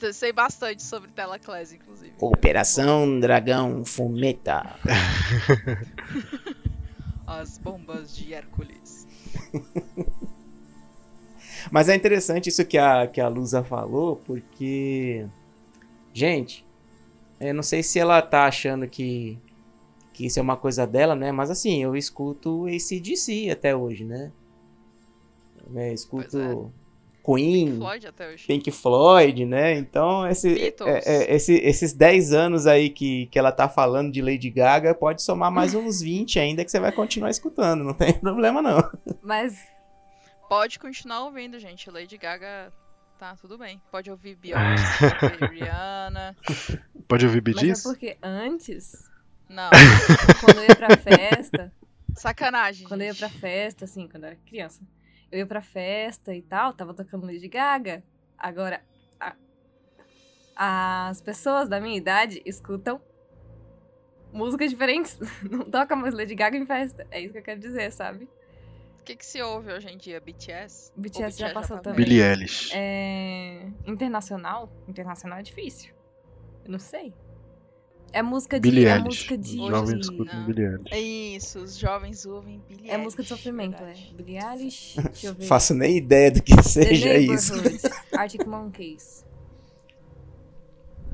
Eu 0.00 0.12
sei 0.12 0.30
bastante 0.30 0.82
sobre 0.82 1.10
Telaclass, 1.10 1.72
inclusive. 1.72 2.12
Operação 2.20 3.18
Dragão 3.18 3.82
Fumeta. 3.84 4.76
As 7.26 7.56
bombas 7.58 8.14
de 8.14 8.34
Hércules. 8.34 9.06
Mas 11.70 11.88
é 11.88 11.94
interessante 11.94 12.48
isso 12.48 12.64
que 12.64 12.78
a, 12.78 13.06
que 13.06 13.20
a 13.20 13.28
Lusa 13.28 13.64
falou, 13.64 14.16
porque. 14.16 15.26
Gente, 16.16 16.64
eu 17.38 17.52
não 17.52 17.62
sei 17.62 17.82
se 17.82 17.98
ela 17.98 18.22
tá 18.22 18.46
achando 18.46 18.88
que, 18.88 19.38
que 20.14 20.24
isso 20.24 20.38
é 20.38 20.42
uma 20.42 20.56
coisa 20.56 20.86
dela, 20.86 21.14
né? 21.14 21.30
Mas 21.30 21.50
assim, 21.50 21.82
eu 21.82 21.94
escuto 21.94 22.64
ACDC 22.66 23.50
até 23.50 23.76
hoje, 23.76 24.02
né? 24.02 24.32
né? 25.68 25.92
Escuto 25.92 26.72
Queen, 27.22 27.76
Floyd 27.76 28.06
até 28.06 28.28
hoje. 28.32 28.46
Pink 28.46 28.70
Floyd, 28.70 29.44
né? 29.44 29.74
Então, 29.76 30.26
esse, 30.26 30.54
Beatles. 30.54 31.06
é- 31.06 31.24
é- 31.24 31.34
esse- 31.34 31.56
esses 31.62 31.92
10 31.92 32.32
anos 32.32 32.66
aí 32.66 32.88
que, 32.88 33.26
que 33.26 33.38
ela 33.38 33.52
tá 33.52 33.68
falando 33.68 34.10
de 34.10 34.22
Lady 34.22 34.48
Gaga, 34.48 34.94
pode 34.94 35.20
somar 35.20 35.50
mais 35.52 35.74
uns 35.76 36.00
20 36.00 36.38
ainda 36.38 36.64
que 36.64 36.70
você 36.70 36.80
vai 36.80 36.92
continuar 36.92 37.28
escutando, 37.28 37.84
não 37.84 37.92
tem 37.92 38.14
problema 38.20 38.62
não. 38.62 38.78
Mas 39.20 39.54
Pode 40.48 40.78
continuar 40.78 41.24
ouvindo, 41.24 41.58
gente. 41.58 41.90
Lady 41.90 42.16
Gaga 42.16 42.72
tá 43.18 43.36
tudo 43.36 43.56
bem. 43.58 43.80
Pode 43.90 44.10
ouvir 44.10 44.36
Beyoncé, 44.36 45.10
pode 45.20 45.44
ouvir 45.44 45.60
Rihanna. 45.64 46.36
Pode 47.08 47.26
ouvir 47.26 47.40
Bee 47.40 47.54
Mas 47.54 47.80
é 47.80 47.88
porque 47.88 48.18
antes, 48.22 49.10
Não, 49.48 49.70
quando 50.40 50.58
eu 50.58 50.64
ia 50.64 50.76
pra 50.76 50.96
festa, 50.96 51.72
sacanagem. 52.14 52.86
quando 52.86 53.00
eu 53.02 53.06
ia 53.08 53.12
gente. 53.12 53.20
pra 53.30 53.40
festa, 53.40 53.84
assim, 53.84 54.08
quando 54.08 54.24
eu 54.24 54.28
era 54.30 54.36
criança, 54.46 54.82
eu 55.30 55.38
ia 55.38 55.46
pra 55.46 55.62
festa 55.62 56.34
e 56.34 56.42
tal, 56.42 56.72
tava 56.72 56.92
tocando 56.94 57.26
Lady 57.26 57.48
Gaga. 57.48 58.02
Agora, 58.38 58.82
a- 59.20 59.34
as 60.56 61.20
pessoas 61.20 61.68
da 61.68 61.80
minha 61.80 61.96
idade 61.96 62.42
escutam 62.44 63.00
músicas 64.32 64.70
diferentes. 64.70 65.18
Não 65.50 65.60
toca 65.70 65.94
mais 65.96 66.14
Lady 66.14 66.34
Gaga 66.34 66.56
em 66.56 66.66
festa. 66.66 67.06
É 67.10 67.20
isso 67.20 67.32
que 67.32 67.38
eu 67.38 67.42
quero 67.42 67.60
dizer, 67.60 67.90
sabe? 67.92 68.28
O 69.06 69.08
que, 69.08 69.14
que 69.14 69.24
se 69.24 69.40
ouve 69.40 69.72
hoje 69.72 69.86
em 69.88 69.96
dia? 69.96 70.20
BTS? 70.20 70.90
Ou 70.96 71.00
BTS 71.00 71.38
já 71.38 71.52
passou 71.52 71.76
tá 71.76 71.82
também. 71.84 72.04
Billie 72.04 72.20
Eilish. 72.20 72.72
É... 72.74 73.68
Internacional? 73.86 74.68
Internacional 74.88 75.38
é 75.38 75.42
difícil. 75.42 75.94
Eu 76.64 76.72
não 76.72 76.80
sei. 76.80 77.14
É 78.12 78.20
música 78.20 78.58
de. 78.58 78.68
Billie 78.68 78.84
é 78.86 78.94
Eilish. 78.96 79.04
música 79.04 79.38
de. 79.38 79.60
Os 79.60 79.68
jovens 79.68 79.90
Hoje, 79.90 80.00
escutam. 80.00 80.44
Billie 80.46 80.66
Eilish. 80.66 80.88
É 80.92 81.00
isso, 81.00 81.58
os 81.60 81.78
jovens 81.78 82.26
ouvem 82.26 82.60
Billie 82.68 82.90
É 82.90 82.96
música 82.96 83.22
de 83.22 83.28
sofrimento, 83.28 83.76
verdade. 83.78 84.10
é. 84.12 84.16
Billie 84.20 84.38
Eilish. 84.44 84.96
Deixa 85.00 85.26
eu 85.28 85.34
ver. 85.36 85.46
Faço 85.46 85.72
nem 85.72 85.98
ideia 85.98 86.32
do 86.32 86.42
que 86.42 86.56
The 86.56 86.62
seja 86.64 87.14
isso. 87.16 87.52
Arctic 88.12 88.44
Monkeys. 88.44 89.24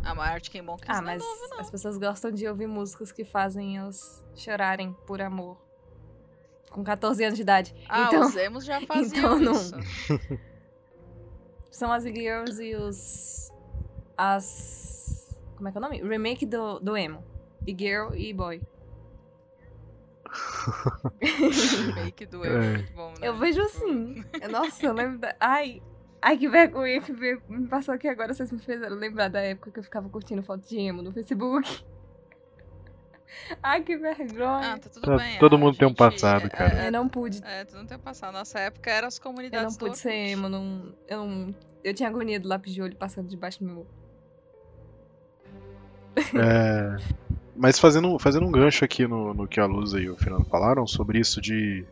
Ah, 0.02 0.14
mas 0.14 0.30
Arctic 0.30 0.62
Monkeys 0.64 0.88
Ah, 0.88 0.98
é 0.98 1.02
mas 1.02 1.22
novo, 1.22 1.48
não. 1.50 1.60
as 1.60 1.70
pessoas 1.70 1.98
gostam 1.98 2.30
de 2.30 2.48
ouvir 2.48 2.66
músicas 2.66 3.12
que 3.12 3.22
fazem 3.22 3.76
elas 3.76 4.24
chorarem 4.34 4.96
por 5.06 5.20
amor. 5.20 5.58
Com 6.72 6.82
14 6.82 7.22
anos 7.24 7.36
de 7.36 7.42
idade. 7.42 7.74
Ah, 7.88 8.04
então, 8.08 8.26
os 8.26 8.36
emos 8.36 8.64
já 8.64 8.80
faziam 8.86 9.36
então 9.36 9.38
não. 9.38 9.52
isso. 9.52 9.74
são 11.70 11.92
as 11.92 12.04
girls 12.04 12.62
e 12.62 12.74
os. 12.74 13.50
As. 14.16 15.38
Como 15.56 15.68
é 15.68 15.72
que 15.72 15.78
é 15.78 15.80
o 15.80 15.82
nome? 15.82 16.02
Remake 16.02 16.46
do, 16.46 16.78
do 16.80 16.96
emo. 16.96 17.22
E 17.66 17.76
girl 17.78 18.14
e 18.14 18.32
boy. 18.32 18.60
Remake 21.20 22.26
do 22.26 22.44
emo, 22.44 22.56
É. 22.56 22.72
muito 22.74 22.92
bom, 22.94 23.10
né? 23.10 23.28
Eu 23.28 23.36
vejo 23.36 23.60
Tipo, 23.66 23.76
assim. 23.84 24.24
Nossa, 24.50 24.86
eu 24.86 24.92
lembro 24.92 25.18
da. 25.18 25.34
Ai. 25.38 25.82
Ai, 26.24 26.38
que 26.38 26.48
vergonha 26.48 27.00
que 27.00 27.12
me 27.48 27.66
passou 27.66 27.92
aqui 27.94 28.06
agora. 28.06 28.32
Vocês 28.32 28.50
me 28.52 28.58
fizeram 28.60 28.94
lembrar 28.96 29.28
da 29.28 29.40
época 29.40 29.72
que 29.72 29.78
eu 29.80 29.82
ficava 29.84 30.08
curtindo 30.08 30.42
foto 30.42 30.66
de 30.68 30.78
emo 30.78 31.02
no 31.02 31.12
Facebook. 31.12 31.84
Ai, 33.62 33.82
que 33.82 33.96
vergonha. 33.96 34.72
Ah, 34.74 34.78
tá 34.78 34.88
tudo 34.88 35.04
Tá- 35.06 35.16
bem. 35.16 35.38
todo 35.38 35.56
a 35.56 35.58
mundo 35.58 35.76
tem 35.76 35.86
um 35.86 35.90
gente- 35.90 35.98
passado, 35.98 36.46
é- 36.46 36.48
cara. 36.48 36.82
É, 36.84 36.88
Eu 36.88 36.92
não 36.92 37.08
pude. 37.08 37.40
é, 37.44 37.64
tu 37.64 37.76
não 37.76 37.84
tem 37.86 37.96
um 37.96 38.00
passado. 38.00 38.32
Nossa 38.32 38.58
época 38.60 38.90
era 38.90 39.06
as 39.06 39.16
Eu 39.16 39.22
comunidades 39.22 39.72
não 39.72 39.78
pude 39.78 39.90
do 39.92 39.96
ser 39.96 40.12
emo. 40.12 40.48
Não, 40.48 40.92
eu, 41.08 41.26
não, 41.26 41.54
eu 41.82 41.92
tinha 41.94 42.08
agonia 42.08 42.38
do 42.38 42.48
lápis 42.48 42.72
de 42.74 42.80
olho 42.82 42.96
passando 42.96 43.28
debaixo 43.28 43.58
do 43.60 43.66
meu. 43.66 43.86
É, 46.34 46.96
mas 47.56 47.78
fazendo, 47.78 48.18
fazendo 48.18 48.46
um 48.46 48.52
gancho 48.52 48.84
aqui 48.84 49.06
no, 49.06 49.32
no 49.34 49.48
que 49.48 49.60
a 49.60 49.66
Luz 49.66 49.92
e 49.94 50.08
o 50.08 50.16
Fernando 50.16 50.44
falaram 50.46 50.86
sobre 50.86 51.18
isso 51.18 51.40
de. 51.40 51.84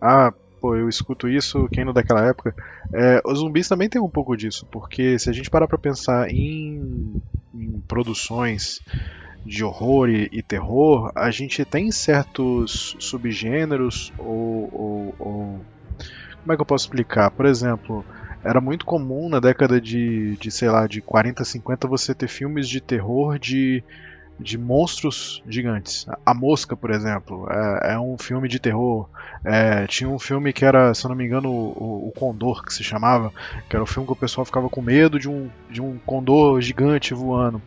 Ah, 0.00 0.32
pô, 0.60 0.76
eu 0.76 0.88
escuto 0.88 1.28
isso, 1.28 1.68
quem 1.72 1.84
não 1.84 1.92
daquela 1.92 2.24
época. 2.26 2.54
É, 2.92 3.20
os 3.24 3.38
zumbis 3.38 3.68
também 3.68 3.88
tem 3.88 4.00
um 4.00 4.08
pouco 4.10 4.36
disso, 4.36 4.66
porque 4.70 5.18
se 5.18 5.30
a 5.30 5.32
gente 5.32 5.50
parar 5.50 5.66
pra 5.66 5.78
pensar 5.78 6.28
em, 6.30 7.20
em 7.54 7.80
produções 7.88 8.80
de 9.44 9.64
horror 9.64 10.08
e, 10.10 10.28
e 10.32 10.42
terror, 10.42 11.10
a 11.16 11.30
gente 11.30 11.64
tem 11.64 11.90
certos 11.92 12.96
subgêneros 13.00 14.12
ou, 14.16 14.68
ou- 14.72 15.16
ou- 15.18 15.66
Como 16.42 16.52
é 16.52 16.56
que 16.56 16.62
eu 16.62 16.66
posso 16.66 16.84
explicar? 16.86 17.30
Por 17.30 17.46
exemplo, 17.46 18.06
era 18.44 18.60
muito 18.60 18.84
comum 18.84 19.28
na 19.28 19.40
década 19.40 19.80
de, 19.80 20.36
de 20.40 20.50
sei 20.50 20.68
lá, 20.70 20.86
de 20.86 21.02
40, 21.02 21.44
50 21.44 21.88
você 21.88 22.14
ter 22.14 22.28
filmes 22.28 22.68
de 22.68 22.80
terror 22.80 23.38
de, 23.38 23.84
de 24.38 24.58
monstros 24.58 25.42
gigantes. 25.48 26.06
A- 26.24 26.34
Mosca, 26.34 26.76
por 26.76 26.90
exemplo, 26.90 27.46
é, 27.50 27.94
é 27.94 27.98
um 27.98 28.18
filme 28.18 28.48
de 28.48 28.58
terror. 28.58 29.08
É, 29.44 29.86
tinha 29.86 30.08
um 30.08 30.18
filme 30.18 30.52
que 30.52 30.64
era, 30.64 30.92
se 30.94 31.04
eu 31.04 31.08
não 31.08 31.16
me 31.16 31.24
engano, 31.24 31.48
o, 31.50 32.08
o 32.08 32.12
Condor, 32.12 32.62
que 32.64 32.72
se 32.72 32.82
chamava, 32.82 33.32
que 33.68 33.76
era 33.76 33.82
o 33.82 33.86
filme 33.86 34.06
que 34.06 34.12
o 34.12 34.16
pessoal 34.16 34.44
ficava 34.44 34.68
com 34.68 34.82
medo 34.82 35.18
de 35.18 35.28
um, 35.28 35.48
de 35.70 35.80
um 35.80 35.98
condor 35.98 36.60
gigante 36.60 37.14
voando. 37.14 37.62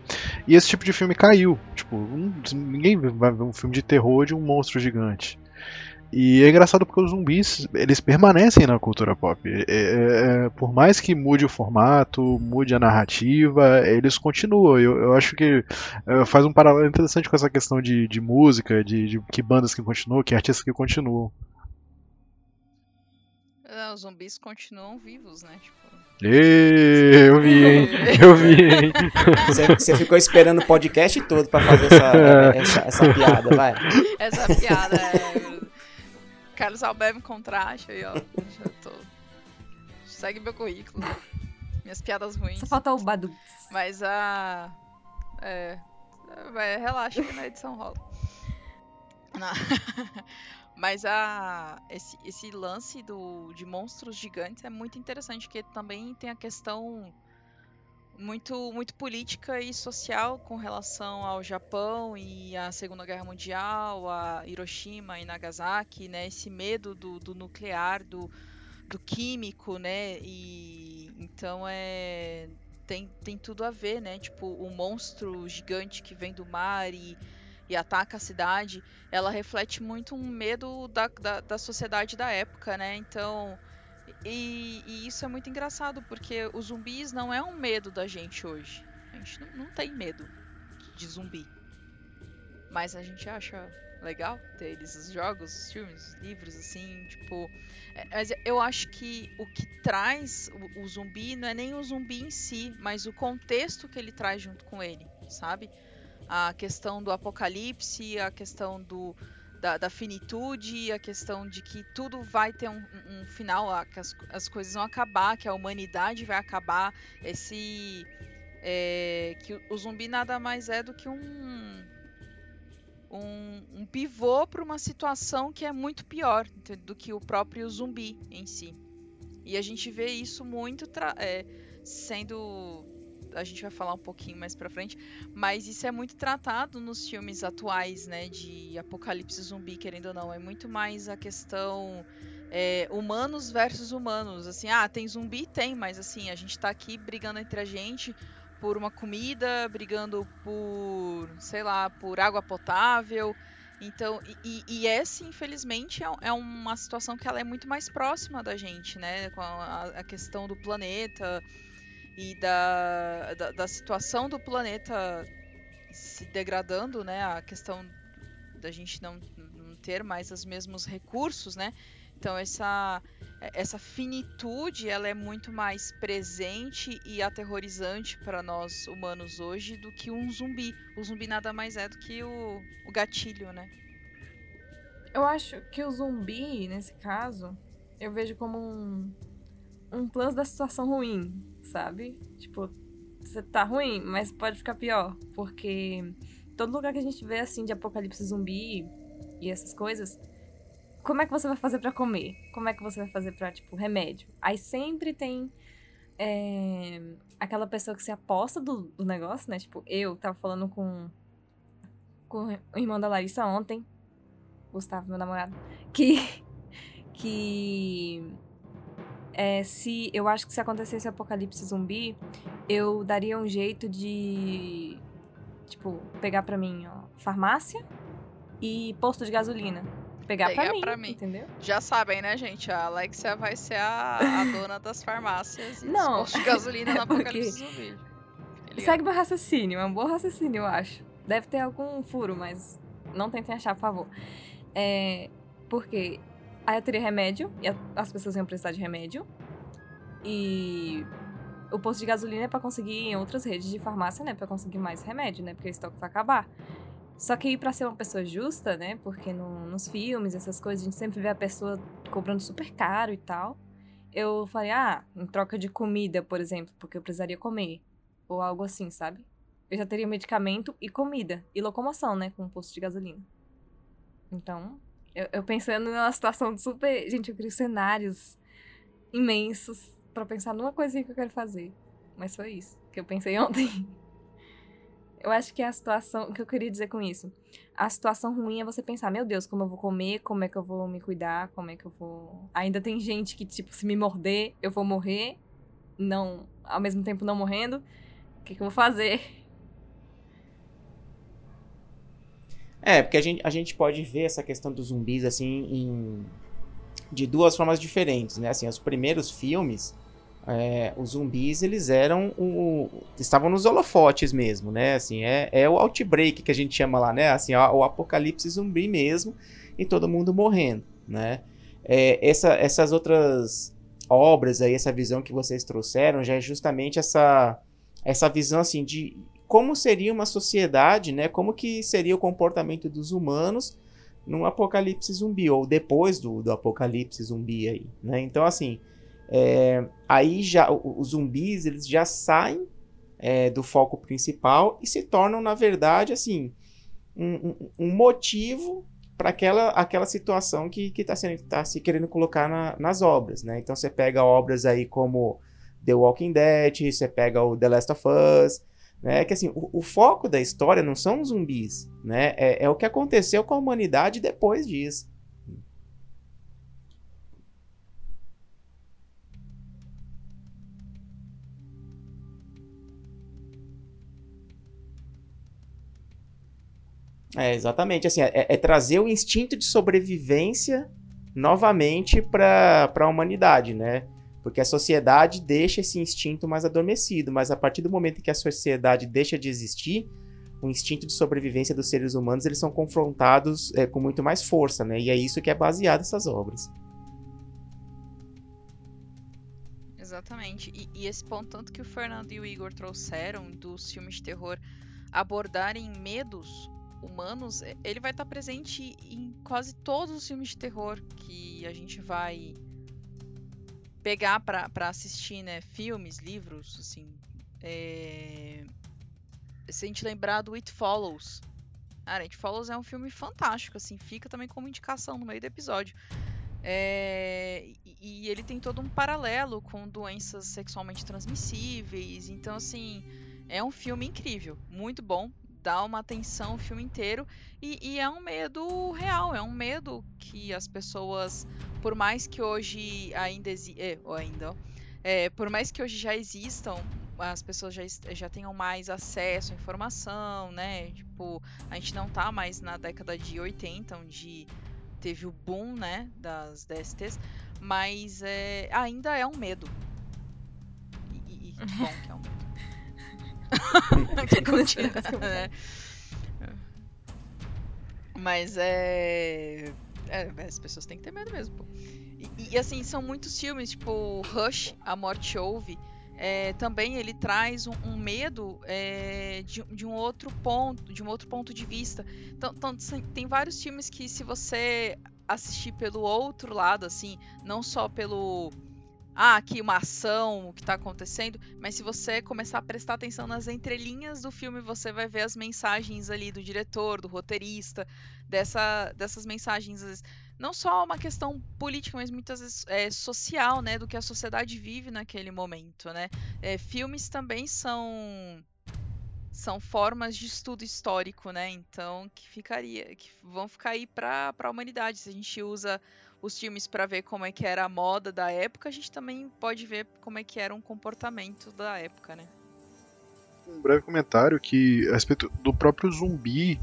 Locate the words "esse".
0.56-0.68, 51.92-52.18, 52.26-52.50, 66.28-66.50, 117.24-118.06, 385.82-386.00, 401.08-401.26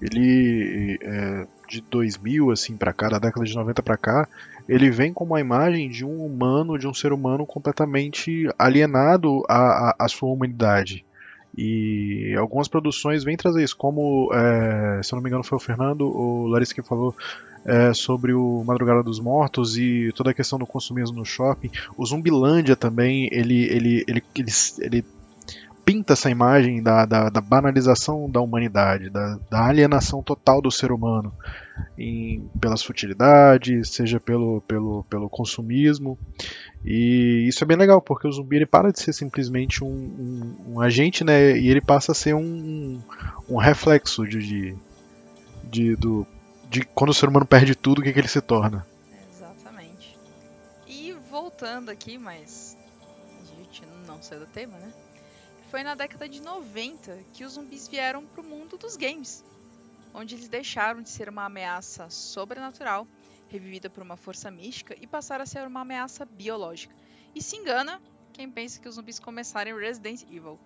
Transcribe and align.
ele 0.00 0.98
é, 1.00 1.46
de 1.68 1.80
2000 1.80 2.50
assim 2.50 2.76
para 2.76 2.92
cá, 2.92 3.08
da 3.08 3.18
década 3.18 3.44
de 3.44 3.54
90 3.54 3.82
para 3.82 3.96
cá, 3.96 4.28
ele 4.68 4.90
vem 4.90 5.12
como 5.12 5.34
a 5.34 5.40
imagem 5.40 5.88
de 5.88 6.04
um 6.04 6.24
humano, 6.24 6.78
de 6.78 6.88
um 6.88 6.94
ser 6.94 7.12
humano 7.12 7.46
completamente 7.46 8.48
alienado 8.58 9.42
à, 9.48 9.90
à, 9.90 9.96
à 10.00 10.08
sua 10.08 10.30
humanidade. 10.30 11.04
E 11.56 12.34
algumas 12.36 12.66
produções 12.66 13.22
vêm 13.22 13.36
trazer 13.36 13.62
isso, 13.62 13.76
como, 13.76 14.28
é, 14.32 15.00
se 15.02 15.12
eu 15.12 15.16
não 15.16 15.22
me 15.22 15.28
engano, 15.28 15.44
foi 15.44 15.56
o 15.56 15.60
Fernando 15.60 16.02
ou 16.02 16.46
Larissa 16.46 16.74
que 16.74 16.82
falou 16.82 17.14
é, 17.64 17.94
sobre 17.94 18.34
o 18.34 18.62
Madrugada 18.64 19.02
dos 19.02 19.20
Mortos 19.20 19.78
e 19.78 20.12
toda 20.14 20.30
a 20.30 20.34
questão 20.34 20.58
do 20.58 20.66
consumismo 20.66 21.16
no 21.16 21.24
shopping. 21.24 21.70
O 21.96 22.04
Zumbilândia 22.04 22.76
também, 22.76 23.28
ele, 23.32 23.64
ele, 23.64 24.04
ele, 24.06 24.22
ele, 24.36 24.52
ele 24.80 25.04
pinta 25.84 26.14
essa 26.14 26.30
imagem 26.30 26.82
da, 26.82 27.04
da, 27.04 27.28
da 27.28 27.40
banalização 27.40 28.28
da 28.28 28.40
humanidade, 28.40 29.10
da, 29.10 29.38
da, 29.50 29.66
alienação 29.66 30.22
total 30.22 30.60
do 30.60 30.70
ser 30.70 30.90
humano, 30.90 31.32
em, 31.98 32.48
pelas 32.60 32.82
futilidades, 32.82 33.90
seja 33.90 34.18
pelo, 34.18 34.60
pelo, 34.62 35.04
pelo 35.04 35.28
consumismo. 35.28 36.18
E 36.84 37.46
isso 37.48 37.64
é 37.64 37.66
bem 37.66 37.76
legal, 37.76 38.00
porque 38.02 38.28
o 38.28 38.32
zumbi 38.32 38.56
ele 38.56 38.66
para 38.66 38.92
de 38.92 39.00
ser 39.00 39.12
simplesmente 39.12 39.82
um, 39.82 39.88
um, 39.88 40.74
um 40.74 40.80
agente, 40.80 41.24
né? 41.24 41.56
E 41.56 41.68
ele 41.68 41.80
passa 41.80 42.12
a 42.12 42.14
ser 42.14 42.34
um, 42.34 43.00
um 43.48 43.56
reflexo 43.56 44.26
de, 44.26 44.38
de, 44.38 44.76
de, 45.64 45.96
do, 45.96 46.26
de 46.68 46.84
quando 46.84 47.10
o 47.10 47.14
ser 47.14 47.28
humano 47.28 47.46
perde 47.46 47.74
tudo, 47.74 48.00
o 48.00 48.02
que, 48.02 48.12
que 48.12 48.18
ele 48.18 48.28
se 48.28 48.40
torna. 48.40 48.86
Exatamente. 49.30 50.18
E 50.86 51.14
voltando 51.30 51.90
aqui, 51.90 52.18
mas 52.18 52.76
a 53.40 53.62
gente 53.62 53.82
não 54.06 54.22
saiu 54.22 54.40
do 54.40 54.46
tema, 54.46 54.76
né? 54.76 54.92
foi 55.74 55.82
na 55.82 55.96
década 55.96 56.28
de 56.28 56.40
90 56.40 57.18
que 57.32 57.44
os 57.44 57.54
zumbis 57.54 57.88
vieram 57.88 58.24
para 58.24 58.40
o 58.40 58.44
mundo 58.44 58.78
dos 58.78 58.96
games, 58.96 59.42
onde 60.14 60.36
eles 60.36 60.46
deixaram 60.46 61.02
de 61.02 61.10
ser 61.10 61.28
uma 61.28 61.46
ameaça 61.46 62.08
sobrenatural, 62.08 63.08
revivida 63.54 63.88
por 63.88 64.02
uma 64.02 64.16
força 64.16 64.50
mística, 64.50 64.96
e 65.00 65.06
passaram 65.06 65.44
a 65.44 65.46
ser 65.46 65.66
uma 65.66 65.80
ameaça 65.80 66.24
biológica. 66.24 66.94
E 67.34 67.40
se 67.40 67.56
engana 67.56 68.00
quem 68.32 68.50
pensa 68.50 68.80
que 68.80 68.88
os 68.88 68.96
zumbis 68.96 69.20
começaram 69.20 69.70
em 69.70 69.80
Resident 69.80 70.22
Evil. 70.22 70.58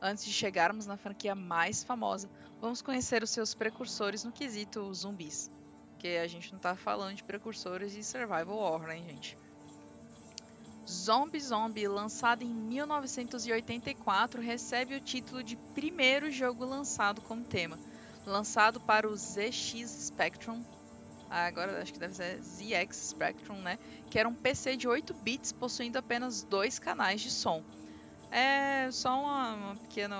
Antes 0.00 0.24
de 0.24 0.32
chegarmos 0.32 0.86
na 0.86 0.96
franquia 0.96 1.34
mais 1.34 1.82
famosa, 1.82 2.30
vamos 2.60 2.80
conhecer 2.80 3.22
os 3.22 3.30
seus 3.30 3.54
precursores 3.54 4.22
no 4.22 4.30
quesito 4.30 4.94
zumbis. 4.94 5.50
Porque 5.90 6.08
a 6.08 6.26
gente 6.28 6.52
não 6.52 6.58
está 6.58 6.76
falando 6.76 7.16
de 7.16 7.24
precursores 7.24 7.92
de 7.92 8.04
survival 8.04 8.58
horror, 8.58 8.86
né, 8.86 8.96
gente? 8.98 9.36
Zombie 10.88 11.40
Zombie, 11.40 11.88
lançado 11.88 12.44
em 12.44 12.48
1984, 12.48 14.40
recebe 14.40 14.94
o 14.94 15.00
título 15.00 15.42
de 15.42 15.56
primeiro 15.74 16.30
jogo 16.30 16.64
lançado 16.64 17.20
como 17.22 17.42
tema. 17.42 17.76
Lançado 18.24 18.80
para 18.80 19.08
o 19.08 19.16
ZX 19.16 20.06
Spectrum, 20.06 20.62
agora 21.30 21.80
acho 21.82 21.92
que 21.92 21.98
deve 21.98 22.14
ser 22.14 22.40
ZX 22.42 22.96
Spectrum, 23.10 23.60
né? 23.60 23.78
Que 24.10 24.18
era 24.18 24.28
um 24.28 24.34
PC 24.34 24.76
de 24.76 24.88
8 24.88 25.14
bits 25.14 25.52
possuindo 25.52 25.98
apenas 25.98 26.42
dois 26.42 26.78
canais 26.78 27.20
de 27.20 27.30
som. 27.30 27.62
É 28.30 28.90
só 28.90 29.20
uma, 29.20 29.54
uma 29.54 29.76
pequena 29.76 30.16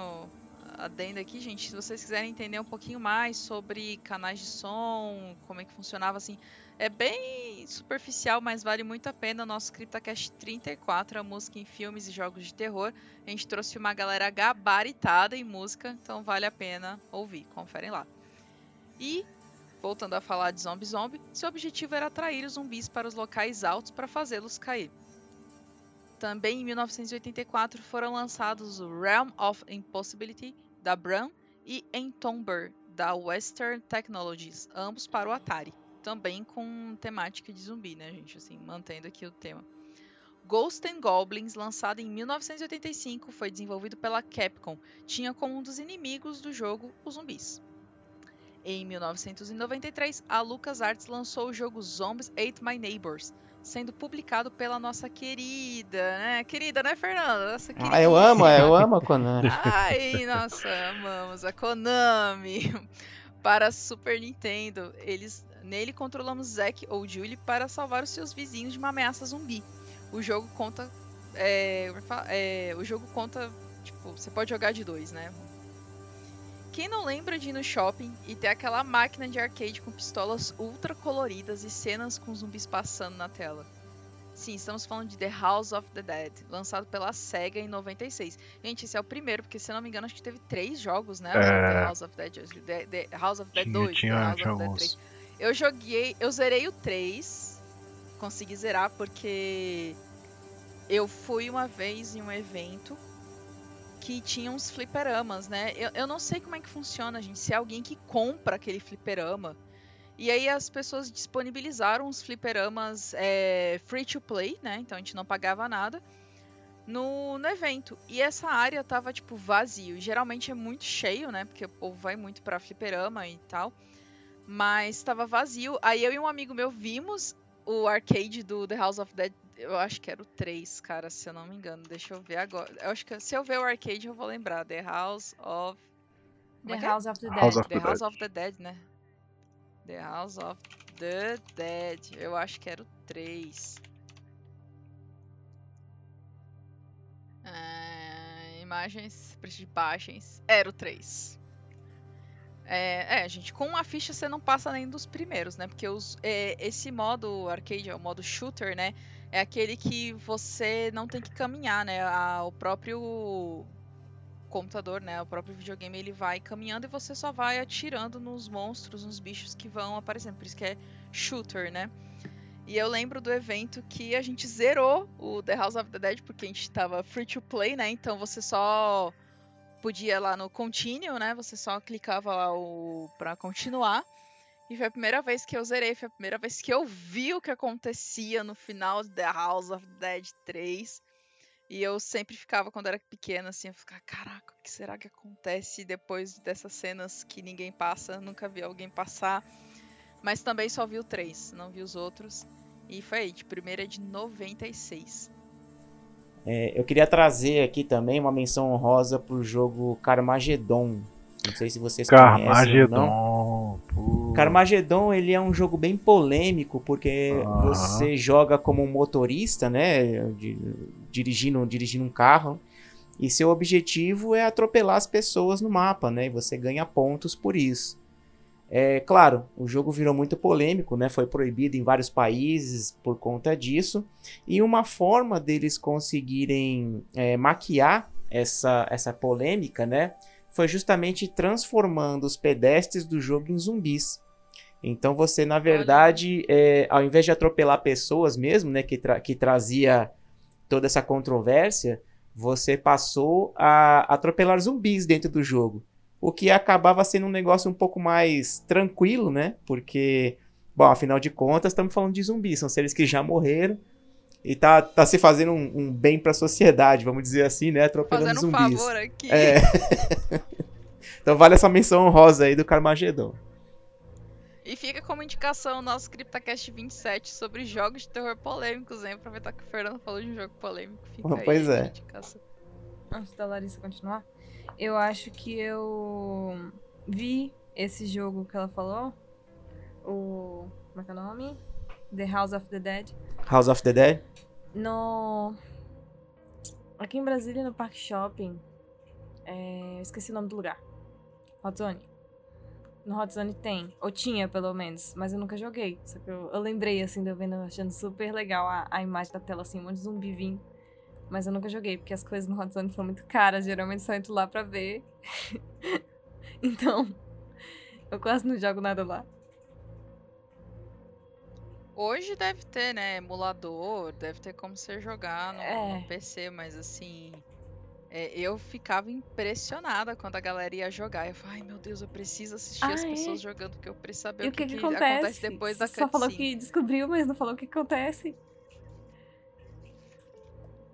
adenda 0.78 1.20
aqui, 1.20 1.40
gente. 1.40 1.68
Se 1.68 1.74
vocês 1.74 2.02
quiserem 2.02 2.30
entender 2.30 2.61
um 2.61 2.64
pouquinho 2.64 3.00
mais 3.00 3.36
sobre 3.36 3.96
canais 3.98 4.38
de 4.38 4.46
som, 4.46 5.36
como 5.46 5.61
é 5.61 5.64
que 5.64 5.72
funcionava 5.72 6.18
assim, 6.18 6.38
é 6.78 6.88
bem 6.88 7.66
superficial, 7.66 8.40
mas 8.40 8.62
vale 8.62 8.82
muito 8.82 9.07
a 9.09 9.12
pena. 9.12 9.42
O 9.42 9.46
nosso 9.46 9.72
CryptoCast 9.72 10.32
34, 10.32 11.20
a 11.20 11.22
música 11.22 11.59
em 11.59 11.64
filmes 11.64 12.07
e 12.07 12.12
jogos 12.12 12.44
de 12.44 12.54
terror. 12.54 12.92
A 13.26 13.30
gente 13.30 13.46
trouxe 13.46 13.78
uma 13.78 13.94
galera 13.94 14.28
gabaritada 14.30 15.36
em 15.36 15.44
música, 15.44 15.96
então 16.02 16.22
vale 16.22 16.44
a 16.44 16.50
pena 16.50 17.00
ouvir. 17.11 17.46
Conferem 17.54 17.90
lá. 17.90 18.07
E, 19.00 19.24
voltando 19.87 20.14
a 20.14 20.20
falar 20.20 20.51
de 20.51 20.61
Zombie 20.61 20.84
Zombie, 20.84 21.20
seu 21.32 21.49
objetivo 21.49 21.95
era 21.95 22.07
atrair 22.07 22.45
os 22.45 22.55
zumbis 22.55 22.89
para 22.89 23.07
os 23.07 23.14
locais 23.14 23.62
altos 23.62 23.93
para 23.93 24.09
fazê-los 24.09 24.59
cair. 24.59 24.91
Também 26.18 26.61
em 26.61 26.64
1984 26.64 27.80
foram 27.82 28.12
lançados 28.12 28.80
Realm 28.80 29.28
of 29.39 29.64
Impossibility 29.68 30.57
da 30.82 30.97
Bram 30.97 31.30
e 31.64 31.84
Entomber 31.95 32.72
da 32.97 33.14
Western 33.14 33.80
Technologies, 33.80 34.68
ambos 34.74 35.07
para 35.07 35.28
o 35.28 35.32
Atari 35.32 35.72
também 36.03 36.45
com 36.45 36.97
temática 37.01 37.53
de 37.53 37.61
zumbi, 37.61 37.97
né, 37.97 38.12
gente? 38.12 38.39
Assim, 38.39 38.57
mantendo 38.59 39.09
aqui 39.09 39.26
o 39.26 39.30
tema. 39.32 39.64
Ghost 40.45 40.87
and 40.87 41.01
Goblins, 41.01 41.55
lançado 41.55 41.99
em 41.99 42.07
1985, 42.07 43.32
foi 43.32 43.51
desenvolvido 43.51 43.97
pela 43.97 44.22
Capcom. 44.22 44.78
Tinha 45.05 45.34
como 45.34 45.57
um 45.57 45.62
dos 45.62 45.80
inimigos 45.80 46.41
do 46.41 46.53
jogo 46.53 46.93
os 47.05 47.14
zumbis. 47.14 47.61
Em 48.69 48.85
1993, 48.85 50.25
a 50.29 50.41
LucasArts 50.41 51.07
lançou 51.07 51.51
o 51.51 51.53
jogo 51.53 51.81
Zombies 51.81 52.33
Ate 52.33 52.64
My 52.64 52.77
Neighbors, 52.77 53.33
sendo 53.62 53.93
publicado 53.93 54.51
pela 54.51 54.81
nossa 54.81 55.09
querida, 55.09 56.19
né? 56.19 56.43
Querida, 56.43 56.83
né, 56.83 56.97
Fernanda? 56.97 57.53
Nossa 57.53 57.73
querida. 57.73 57.95
Ah, 57.95 58.03
eu 58.03 58.17
amo, 58.17 58.45
eu 58.45 58.75
amo 58.75 58.97
a 58.97 59.01
Konami. 59.01 59.49
Ai, 59.62 60.27
nossa, 60.27 60.69
amamos 60.89 61.45
a 61.45 61.53
Konami. 61.53 62.75
Para 63.41 63.71
Super 63.71 64.21
Nintendo, 64.21 64.93
eles 64.99 65.47
Nele 65.62 65.93
controlamos 65.93 66.49
Zack 66.49 66.87
ou 66.91 67.07
Julie 67.07 67.37
para 67.37 67.69
salvar 67.69 68.03
os 68.03 68.11
seus 68.11 68.33
vizinhos 68.33 68.73
de 68.73 68.81
uma 68.81 68.89
ameaça 68.89 69.25
zumbi. 69.27 69.62
O 70.12 70.21
jogo 70.21 70.49
conta. 70.57 70.91
É, 71.37 71.93
é, 72.27 72.75
o 72.77 72.83
jogo 72.83 73.07
conta. 73.14 73.49
Tipo, 73.85 74.11
você 74.11 74.29
pode 74.29 74.51
jogar 74.51 74.73
de 74.73 74.83
dois, 74.83 75.12
né? 75.12 75.33
Quem 76.77 76.89
não 76.89 77.07
lembra 77.07 77.39
de 77.39 77.49
ir 77.49 77.53
no 77.55 77.64
shopping 77.64 78.14
e 78.29 78.35
ter 78.37 78.49
aquela 78.49 78.85
máquina 78.85 79.27
de 79.27 79.39
arcade 79.39 79.81
com 79.81 79.91
pistolas 79.91 80.55
ultra 80.59 80.95
coloridas 80.95 81.64
e 81.64 81.70
cenas 81.70 82.18
com 82.18 82.35
zumbis 82.35 82.66
passando 82.66 83.16
na 83.16 83.31
tela? 83.31 83.64
Sim, 84.35 84.55
estamos 84.57 84.85
falando 84.85 85.09
de 85.09 85.16
The 85.16 85.31
House 85.31 85.72
of 85.72 85.89
the 85.95 86.03
Dead, 86.03 86.33
lançado 86.51 86.85
pela 86.85 87.11
SEGA 87.14 87.61
em 87.61 87.66
96. 87.66 88.39
Gente, 88.62 88.85
esse 88.85 88.95
é 88.95 89.01
o 89.01 89.05
primeiro, 89.05 89.43
porque 89.43 89.59
se 89.59 89.70
eu 89.70 89.74
não 89.74 89.81
me 89.81 89.89
engano, 89.89 90.05
acho 90.05 90.16
que 90.16 90.22
teve 90.22 90.39
três 90.41 90.79
jogos, 90.79 91.18
né? 91.18 91.31
É. 91.31 91.72
The 91.72 91.85
House 91.85 92.03
of 92.03 92.14
the 92.14 92.29
Dead, 92.29 92.51
The, 92.66 93.07
The 93.07 93.16
House 93.16 93.41
of 93.41 93.51
the 93.53 93.64
Dead 93.64 93.72
Tinha- 93.72 93.87
2, 93.87 93.97
tinha- 93.97 94.14
The 94.14 94.20
House 94.27 94.37
tinha 94.37 94.53
of 94.53 94.59
the 94.59 94.64
Dead 94.64 94.72
alguns. 94.72 94.79
3. 94.95 94.99
Eu 95.41 95.55
joguei, 95.55 96.14
eu 96.20 96.31
zerei 96.31 96.68
o 96.68 96.72
3, 96.72 97.59
consegui 98.18 98.55
zerar 98.55 98.91
porque 98.91 99.97
eu 100.91 101.09
fui 101.09 101.49
uma 101.49 101.66
vez 101.66 102.14
em 102.14 102.20
um 102.20 102.31
evento 102.31 102.99
que 104.07 104.20
tinha 104.20 104.52
uns 104.52 104.70
fliperamas, 104.70 105.48
né? 105.48 105.72
Eu, 105.74 105.90
eu 105.92 106.07
não 106.07 106.20
sei 106.20 106.38
como 106.38 106.54
é 106.54 106.61
que 106.61 106.68
funciona, 106.68 107.20
gente, 107.20 107.40
se 107.40 107.52
é 107.52 107.57
alguém 107.57 107.82
que 107.82 107.96
compra 108.07 108.54
aquele 108.54 108.78
fliperama. 108.78 109.57
E 110.16 110.30
aí 110.30 110.48
as 110.48 110.70
pessoas 110.70 111.11
disponibilizaram 111.11 112.07
os 112.07 112.22
fliperamas 112.22 113.14
é, 113.14 113.80
free 113.84 114.04
to 114.04 114.20
play, 114.20 114.61
né? 114.62 114.76
Então 114.78 114.94
a 114.94 115.00
gente 115.00 115.16
não 115.16 115.24
pagava 115.24 115.68
nada 115.68 116.00
no, 116.86 117.36
no 117.36 117.48
evento. 117.48 117.98
E 118.09 118.22
essa 118.22 118.48
área 118.48 118.84
tava, 118.84 119.12
tipo, 119.12 119.34
vazio. 119.34 120.00
Geralmente 120.00 120.52
é 120.52 120.54
muito 120.54 120.84
cheio, 120.84 121.32
né? 121.32 121.44
Porque 121.44 121.64
o 121.64 121.68
povo 121.68 121.96
vai 121.96 122.14
muito 122.14 122.42
pra 122.42 122.61
fliperama 122.61 123.26
e 123.26 123.38
tal. 123.48 123.72
Mas 124.46 125.02
tava 125.02 125.26
vazio. 125.26 125.80
Aí 125.82 126.04
eu 126.04 126.12
e 126.12 126.18
um 126.18 126.28
amigo 126.28 126.54
meu 126.54 126.70
vimos 126.70 127.34
o 127.64 127.88
arcade 127.88 128.44
do 128.44 128.68
The 128.68 128.76
House 128.76 129.00
of 129.00 129.12
Dead. 129.16 129.32
Eu 129.57 129.76
acho 129.78 130.00
que 130.00 130.11
era 130.11 130.22
o 130.22 130.26
3, 130.26 130.80
cara, 130.80 131.09
se 131.09 131.28
eu 131.28 131.32
não 131.32 131.46
me 131.46 131.54
engano. 131.54 131.82
Deixa 131.84 132.14
eu 132.14 132.20
ver 132.20 132.36
agora. 132.36 132.72
Eu 132.80 132.90
acho 132.90 133.07
que 133.07 133.18
se 133.20 133.34
eu 133.34 133.42
ver 133.42 133.59
o 133.59 133.64
arcade 133.64 134.07
eu 134.07 134.14
vou 134.14 134.26
lembrar. 134.26 134.64
The 134.64 134.82
House 134.82 135.34
of. 135.38 135.80
Como 136.61 136.68
The 136.68 136.74
é 136.74 136.78
que 136.78 136.84
é? 136.84 136.88
House 136.88 137.07
of 137.07 137.20
the 137.20 137.28
Dead. 137.28 137.38
House 137.38 137.57
of 137.57 137.68
The 137.68 137.74
the 137.74 137.80
House 137.80 137.98
Dead. 138.00 138.09
of 138.09 138.18
the 138.18 138.28
Dead, 138.28 138.54
né? 138.59 138.78
The 139.86 140.00
House 140.00 140.38
of 140.38 140.61
the 140.98 141.36
Dead. 141.54 142.16
Eu 142.16 142.36
acho 142.36 142.61
que 142.61 142.68
era 142.68 142.82
o 142.82 142.86
3. 143.07 143.76
Ah, 147.44 148.61
imagens, 148.61 149.38
imagens. 149.61 150.42
Era 150.46 150.68
o 150.68 150.72
3. 150.72 151.38
É, 152.68 153.22
é, 153.22 153.28
gente, 153.28 153.52
com 153.52 153.64
uma 153.64 153.84
ficha 153.84 154.12
você 154.12 154.28
não 154.28 154.40
passa 154.40 154.72
nem 154.72 154.88
dos 154.88 155.07
primeiros, 155.07 155.57
né? 155.57 155.68
Porque 155.68 155.88
os, 155.88 156.18
é, 156.22 156.57
esse 156.59 156.90
modo 156.90 157.48
arcade, 157.48 157.88
é 157.88 157.94
o 157.94 158.00
modo 158.00 158.22
shooter, 158.22 158.76
né? 158.76 158.92
É 159.33 159.41
aquele 159.41 159.77
que 159.77 160.12
você 160.14 160.91
não 160.95 161.07
tem 161.07 161.20
que 161.20 161.31
caminhar, 161.31 161.85
né? 161.85 162.03
A- 162.03 162.45
o 162.45 162.53
próprio 162.53 163.66
computador, 164.49 165.01
né? 165.01 165.20
O 165.20 165.27
próprio 165.27 165.55
videogame 165.55 165.99
ele 165.99 166.12
vai 166.12 166.41
caminhando 166.41 166.87
e 166.87 166.91
você 166.91 167.14
só 167.14 167.33
vai 167.33 167.59
atirando 167.59 168.18
nos 168.20 168.49
monstros, 168.49 169.05
nos 169.05 169.18
bichos 169.20 169.55
que 169.55 169.68
vão 169.68 169.97
aparecendo. 169.97 170.37
Por 170.37 170.47
isso 170.47 170.57
que 170.57 170.64
é 170.64 170.77
shooter, 171.12 171.70
né? 171.72 171.91
E 172.66 172.77
eu 172.77 172.89
lembro 172.89 173.20
do 173.20 173.33
evento 173.33 173.83
que 173.89 174.16
a 174.16 174.22
gente 174.22 174.47
zerou 174.47 175.09
o 175.18 175.43
The 175.43 175.55
House 175.55 175.77
of 175.77 175.91
the 175.91 175.99
Dead 175.99 176.20
porque 176.22 176.45
a 176.47 176.49
gente 176.49 176.70
tava 176.70 177.03
free 177.03 177.27
to 177.27 177.41
play, 177.43 177.77
né? 177.77 177.89
Então 177.91 178.18
você 178.18 178.43
só 178.43 179.12
podia 179.83 180.18
lá 180.18 180.37
no 180.37 180.49
continue, 180.51 181.18
né? 181.18 181.35
Você 181.35 181.57
só 181.57 181.81
clicava 181.81 182.35
lá 182.35 182.53
o 182.53 183.09
para 183.18 183.37
continuar. 183.37 184.03
E 184.69 184.77
foi 184.77 184.87
a 184.87 184.91
primeira 184.91 185.23
vez 185.23 185.45
que 185.45 185.57
eu 185.57 185.64
zerei, 185.64 185.95
foi 185.95 186.09
a 186.09 186.11
primeira 186.11 186.39
vez 186.39 186.61
que 186.61 186.73
eu 186.73 186.85
vi 186.85 187.33
o 187.33 187.41
que 187.41 187.51
acontecia 187.51 188.43
no 188.43 188.55
final 188.55 189.03
de 189.03 189.11
The 189.11 189.33
House 189.33 189.71
of 189.71 189.87
Dead 190.01 190.27
3. 190.45 191.01
E 191.69 191.83
eu 191.83 191.99
sempre 191.99 192.37
ficava, 192.37 192.71
quando 192.71 192.87
era 192.87 192.99
pequena, 192.99 193.49
assim, 193.49 193.69
eu 193.69 193.75
ficava, 193.75 194.01
caraca, 194.07 194.55
o 194.59 194.62
que 194.62 194.71
será 194.71 194.97
que 194.97 195.09
acontece 195.09 195.85
depois 195.85 196.39
dessas 196.39 196.73
cenas 196.73 197.25
que 197.25 197.43
ninguém 197.43 197.73
passa? 197.73 198.21
Nunca 198.21 198.49
vi 198.49 198.62
alguém 198.62 198.89
passar. 198.89 199.45
Mas 200.23 200.43
também 200.43 200.69
só 200.69 200.87
vi 200.87 200.99
o 200.99 201.05
3, 201.05 201.53
não 201.53 201.71
vi 201.71 201.83
os 201.83 201.95
outros. 201.95 202.47
E 202.89 203.03
foi 203.03 203.19
aí, 203.19 203.33
de 203.33 203.45
primeira 203.45 203.83
é 203.83 203.87
de 203.87 204.01
96. 204.01 205.31
É, 206.45 206.79
eu 206.79 206.85
queria 206.85 207.07
trazer 207.07 207.62
aqui 207.62 207.83
também 207.83 208.21
uma 208.21 208.31
menção 208.31 208.73
honrosa 208.73 209.19
pro 209.19 209.43
jogo 209.43 209.97
Carmageddon. 210.03 211.03
Não 211.45 211.57
sei 211.57 211.69
se 211.69 211.79
vocês 211.81 212.09
conhecem 212.09 212.83
ou 212.83 212.89
não. 212.89 213.81
Carmageddon. 213.81 213.81
Pô. 214.37 214.43
Carmageddon 214.43 215.12
ele 215.12 215.32
é 215.32 215.41
um 215.41 215.53
jogo 215.53 215.76
bem 215.76 215.97
polêmico 215.97 216.80
porque 216.80 217.45
Aham. 217.47 217.62
você 217.62 218.16
joga 218.16 218.59
como 218.59 218.82
um 218.82 218.91
motorista, 218.91 219.68
né, 219.68 220.32
dirigindo, 221.11 221.64
dirigindo 221.66 222.05
um 222.05 222.11
carro 222.11 222.61
e 223.18 223.30
seu 223.30 223.49
objetivo 223.49 224.34
é 224.34 224.45
atropelar 224.45 224.97
as 224.97 225.07
pessoas 225.07 225.61
no 225.61 225.70
mapa, 225.70 226.11
né, 226.11 226.26
e 226.26 226.30
você 226.30 226.57
ganha 226.57 226.84
pontos 226.84 227.34
por 227.34 227.57
isso. 227.57 227.99
É 228.68 228.99
claro, 229.01 229.45
o 229.57 229.68
jogo 229.68 229.93
virou 229.93 230.12
muito 230.12 230.37
polêmico, 230.37 230.97
né, 230.97 231.09
foi 231.09 231.26
proibido 231.26 231.76
em 231.76 231.82
vários 231.82 232.11
países 232.11 232.97
por 233.03 233.16
conta 233.16 233.57
disso 233.57 234.05
e 234.47 234.61
uma 234.61 234.84
forma 234.84 235.39
deles 235.39 235.78
conseguirem 235.78 237.05
é, 237.14 237.37
maquiar 237.37 238.11
essa, 238.28 238.87
essa 238.91 239.12
polêmica, 239.12 239.87
né, 239.87 240.14
foi 240.51 240.66
justamente 240.66 241.28
transformando 241.28 242.24
os 242.24 242.37
pedestres 242.37 243.05
do 243.05 243.20
jogo 243.20 243.53
em 243.53 243.59
zumbis. 243.59 244.20
Então 244.89 245.16
você, 245.16 245.45
na 245.45 245.59
verdade, 245.59 246.45
é, 246.49 246.87
ao 246.89 247.03
invés 247.03 247.24
de 247.24 247.32
atropelar 247.32 247.82
pessoas 247.82 248.37
mesmo, 248.37 248.70
né, 248.70 248.84
que, 248.84 248.97
tra- 248.97 249.18
que 249.18 249.34
trazia 249.34 250.09
toda 250.68 250.87
essa 250.87 251.03
controvérsia, 251.03 252.01
você 252.32 252.76
passou 252.76 253.53
a 253.57 254.01
atropelar 254.14 254.61
zumbis 254.61 255.05
dentro 255.05 255.28
do 255.28 255.43
jogo. 255.43 255.82
O 256.20 256.30
que 256.30 256.51
acabava 256.53 257.03
sendo 257.03 257.26
um 257.26 257.30
negócio 257.30 257.68
um 257.68 257.74
pouco 257.74 257.99
mais 257.99 258.61
tranquilo, 258.61 259.28
né? 259.28 259.55
Porque, 259.66 260.37
bom, 260.74 260.84
afinal 260.84 261.18
de 261.18 261.30
contas, 261.30 261.72
estamos 261.72 261.93
falando 261.93 262.14
de 262.14 262.22
zumbis, 262.22 262.61
são 262.61 262.68
seres 262.68 262.95
que 262.95 263.07
já 263.07 263.24
morreram 263.24 263.76
e 264.45 264.55
tá, 264.55 264.80
tá 264.80 265.05
se 265.05 265.18
fazendo 265.18 265.51
um, 265.51 265.72
um 265.74 265.93
bem 265.93 266.16
para 266.16 266.30
a 266.30 266.34
sociedade, 266.34 267.05
vamos 267.05 267.24
dizer 267.24 267.45
assim, 267.45 267.72
né? 267.72 267.84
Atropelando 267.87 268.28
Fazendo 268.37 268.55
um 268.55 268.59
zumbis. 268.59 268.78
favor 268.80 268.97
aqui. 268.97 269.32
É. 269.32 269.57
então 271.20 271.37
vale 271.37 271.55
essa 271.57 271.68
menção 271.68 272.07
honrosa 272.07 272.45
aí 272.45 272.55
do 272.55 272.64
Carmageddon. 272.64 273.34
E 274.67 274.75
fica 274.75 275.01
como 275.01 275.23
indicação 275.23 275.79
o 275.79 275.83
nosso 275.83 276.11
CryptoCast 276.11 276.73
27 276.73 277.33
sobre 277.33 277.64
jogos 277.64 278.03
de 278.03 278.09
terror 278.09 278.37
polêmicos, 278.37 279.05
hein? 279.05 279.12
Aproveitar 279.12 279.53
que 279.53 279.62
o 279.62 279.67
Fernando 279.69 280.01
falou 280.01 280.21
de 280.21 280.29
um 280.29 280.35
jogo 280.35 280.53
polêmico. 280.61 280.99
Fica 281.14 281.29
aí 281.39 281.45
Pois 281.45 281.71
a 281.71 281.77
é. 281.79 281.87
indicação. 281.87 282.41
Antes 283.12 283.33
da 283.37 283.47
Larissa 283.47 283.81
continuar, 283.81 284.25
eu 284.77 284.97
acho 284.97 285.31
que 285.31 285.57
eu 285.57 286.73
vi 287.07 287.55
esse 287.77 288.07
jogo 288.07 288.45
que 288.45 288.57
ela 288.57 288.67
falou. 288.67 289.14
O. 290.05 290.69
Como 290.91 291.01
é 291.01 291.05
que 291.05 291.11
é 291.12 291.14
o 291.14 291.17
nome? 291.17 291.57
The 292.14 292.27
House 292.27 292.53
of 292.53 292.67
the 292.67 292.81
Dead. 292.81 293.11
House 293.49 293.69
of 293.69 293.81
the 293.85 293.93
Dead? 293.93 294.21
No. 294.75 295.55
Aqui 296.99 297.19
em 297.19 297.25
Brasília, 297.25 297.62
no 297.62 297.73
Park 297.73 297.95
Shopping. 297.95 298.59
É... 299.45 299.99
eu 299.99 300.03
Esqueci 300.03 300.33
o 300.33 300.35
nome 300.35 300.49
do 300.49 300.57
lugar. 300.57 300.81
Hot 301.62 301.79
Zone. 301.79 302.16
No 303.07 303.16
Hot 303.20 303.32
Zone 303.32 303.54
tem. 303.54 303.94
Ou 304.00 304.11
tinha, 304.11 304.48
pelo 304.48 304.74
menos. 304.74 305.14
Mas 305.14 305.32
eu 305.32 305.38
nunca 305.38 305.57
joguei. 305.57 305.96
Só 306.04 306.18
que 306.18 306.28
eu, 306.28 306.50
eu 306.52 306.61
lembrei, 306.61 307.00
assim, 307.02 307.22
de 307.22 307.30
eu 307.30 307.36
vendo, 307.36 307.54
achando 307.54 307.92
super 307.92 308.32
legal 308.34 308.66
a, 308.66 308.88
a 308.90 309.00
imagem 309.00 309.32
da 309.32 309.38
tela, 309.38 309.62
assim, 309.62 309.78
um 309.78 309.84
monte 309.84 309.94
de 309.94 310.00
zumbi 310.00 310.34
vindo. 310.34 310.61
Mas 311.30 311.46
eu 311.46 311.52
nunca 311.52 311.68
joguei, 311.68 311.96
porque 311.96 312.12
as 312.12 312.24
coisas 312.24 312.48
no 312.48 312.61
Hot 312.61 312.74
Zone 312.74 312.90
são 312.90 313.04
muito 313.04 313.24
caras. 313.26 313.64
Geralmente 313.64 314.02
só 314.02 314.12
entro 314.12 314.34
lá 314.34 314.46
pra 314.48 314.64
ver. 314.64 315.04
então. 316.61 317.14
Eu 318.11 318.18
quase 318.18 318.44
não 318.46 318.59
jogo 318.59 318.80
nada 318.80 319.04
lá. 319.04 319.24
Hoje 321.94 322.36
deve 322.36 322.64
ter, 322.66 322.92
né? 322.92 323.16
Emulador, 323.16 324.12
deve 324.12 324.40
ter 324.40 324.52
como 324.52 324.76
você 324.76 325.00
jogar 325.00 325.54
no, 325.54 325.61
É. 325.62 325.94
no 326.00 326.07
PC, 326.09 326.50
mas 326.50 326.76
assim. 326.76 327.32
É, 328.11 328.38
eu 328.38 328.57
ficava 328.59 329.11
impressionada 329.11 330.14
quando 330.16 330.36
a 330.36 330.40
galera 330.40 330.74
ia 330.74 330.90
jogar. 330.90 331.28
Eu 331.28 331.34
falava, 331.34 331.59
ai 331.59 331.62
meu 331.62 331.78
Deus, 331.78 332.00
eu 332.00 332.09
preciso 332.09 332.54
assistir 332.54 332.84
Ah, 332.84 332.92
as 332.92 333.04
é? 333.04 333.11
pessoas 333.11 333.40
jogando, 333.40 333.72
porque 333.72 333.88
eu 333.88 333.94
preciso 333.94 334.22
saber 334.22 334.44
E 334.44 334.48
o 334.48 334.52
que, 334.52 334.66
que, 334.66 334.76
que 334.76 334.86
acontece? 334.86 335.50
depois 335.50 335.78
da 335.78 335.86
Só 335.86 336.09
falou 336.09 336.28
que 336.28 336.54
descobriu, 336.57 337.09
mas 337.09 337.26
não 337.26 337.34
falou 337.34 337.54
o 337.54 337.57
que 337.57 337.64
acontece. 337.66 338.34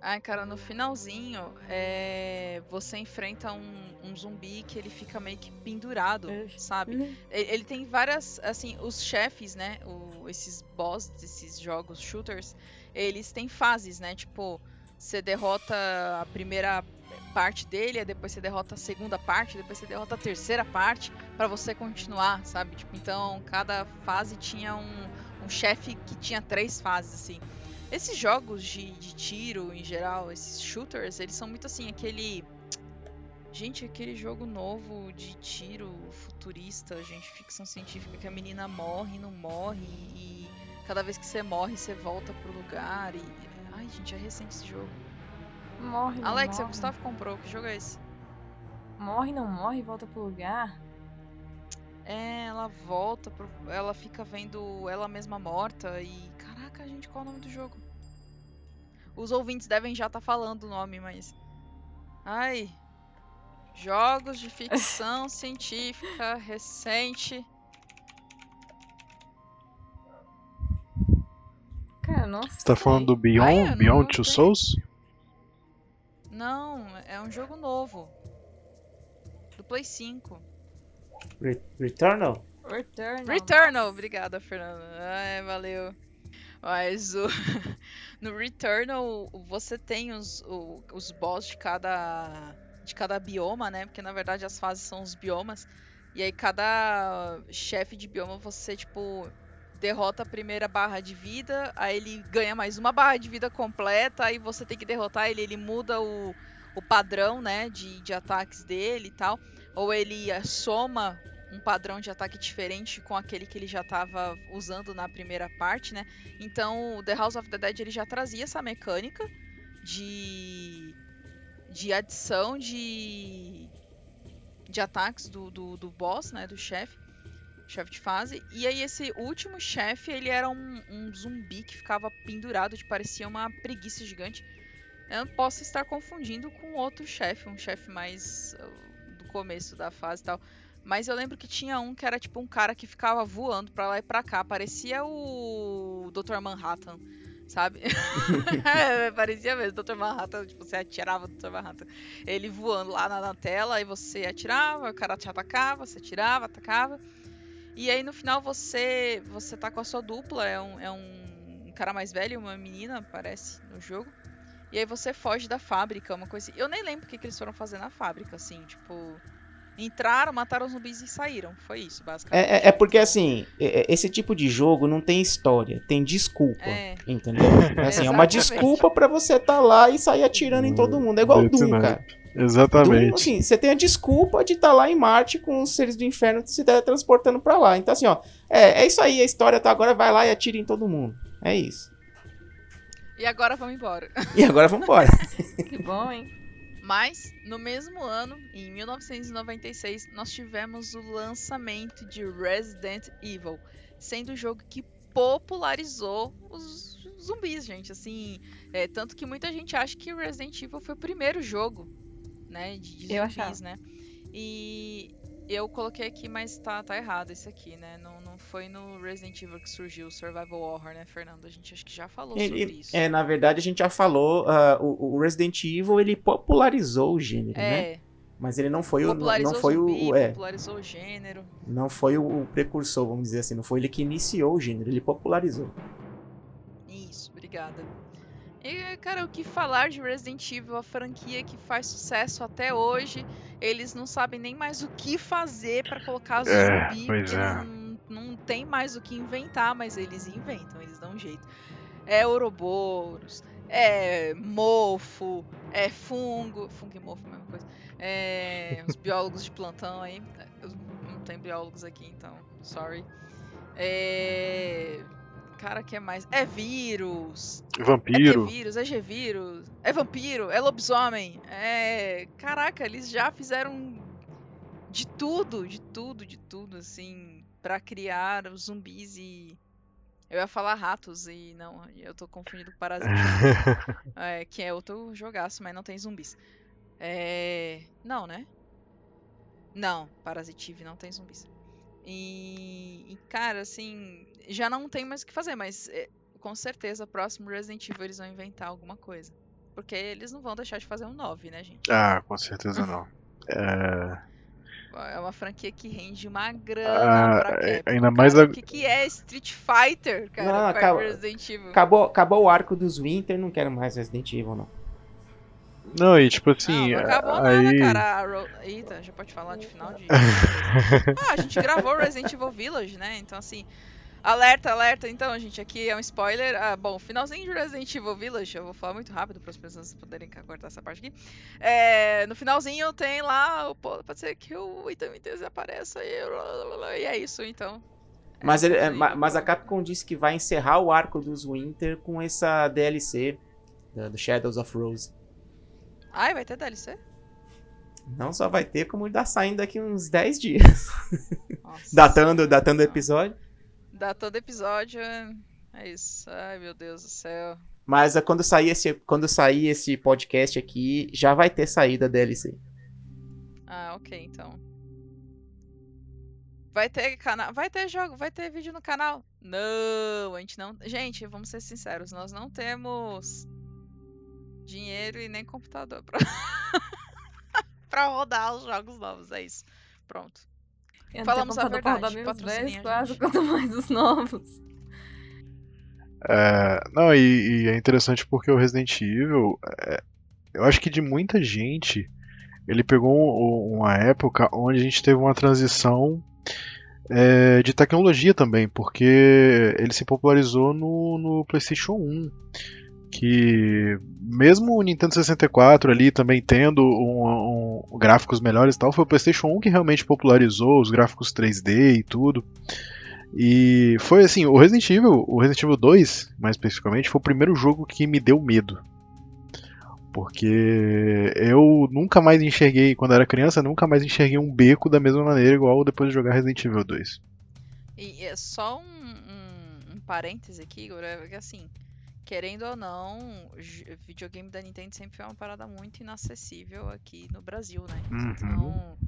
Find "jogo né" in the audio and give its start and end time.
211.41-212.76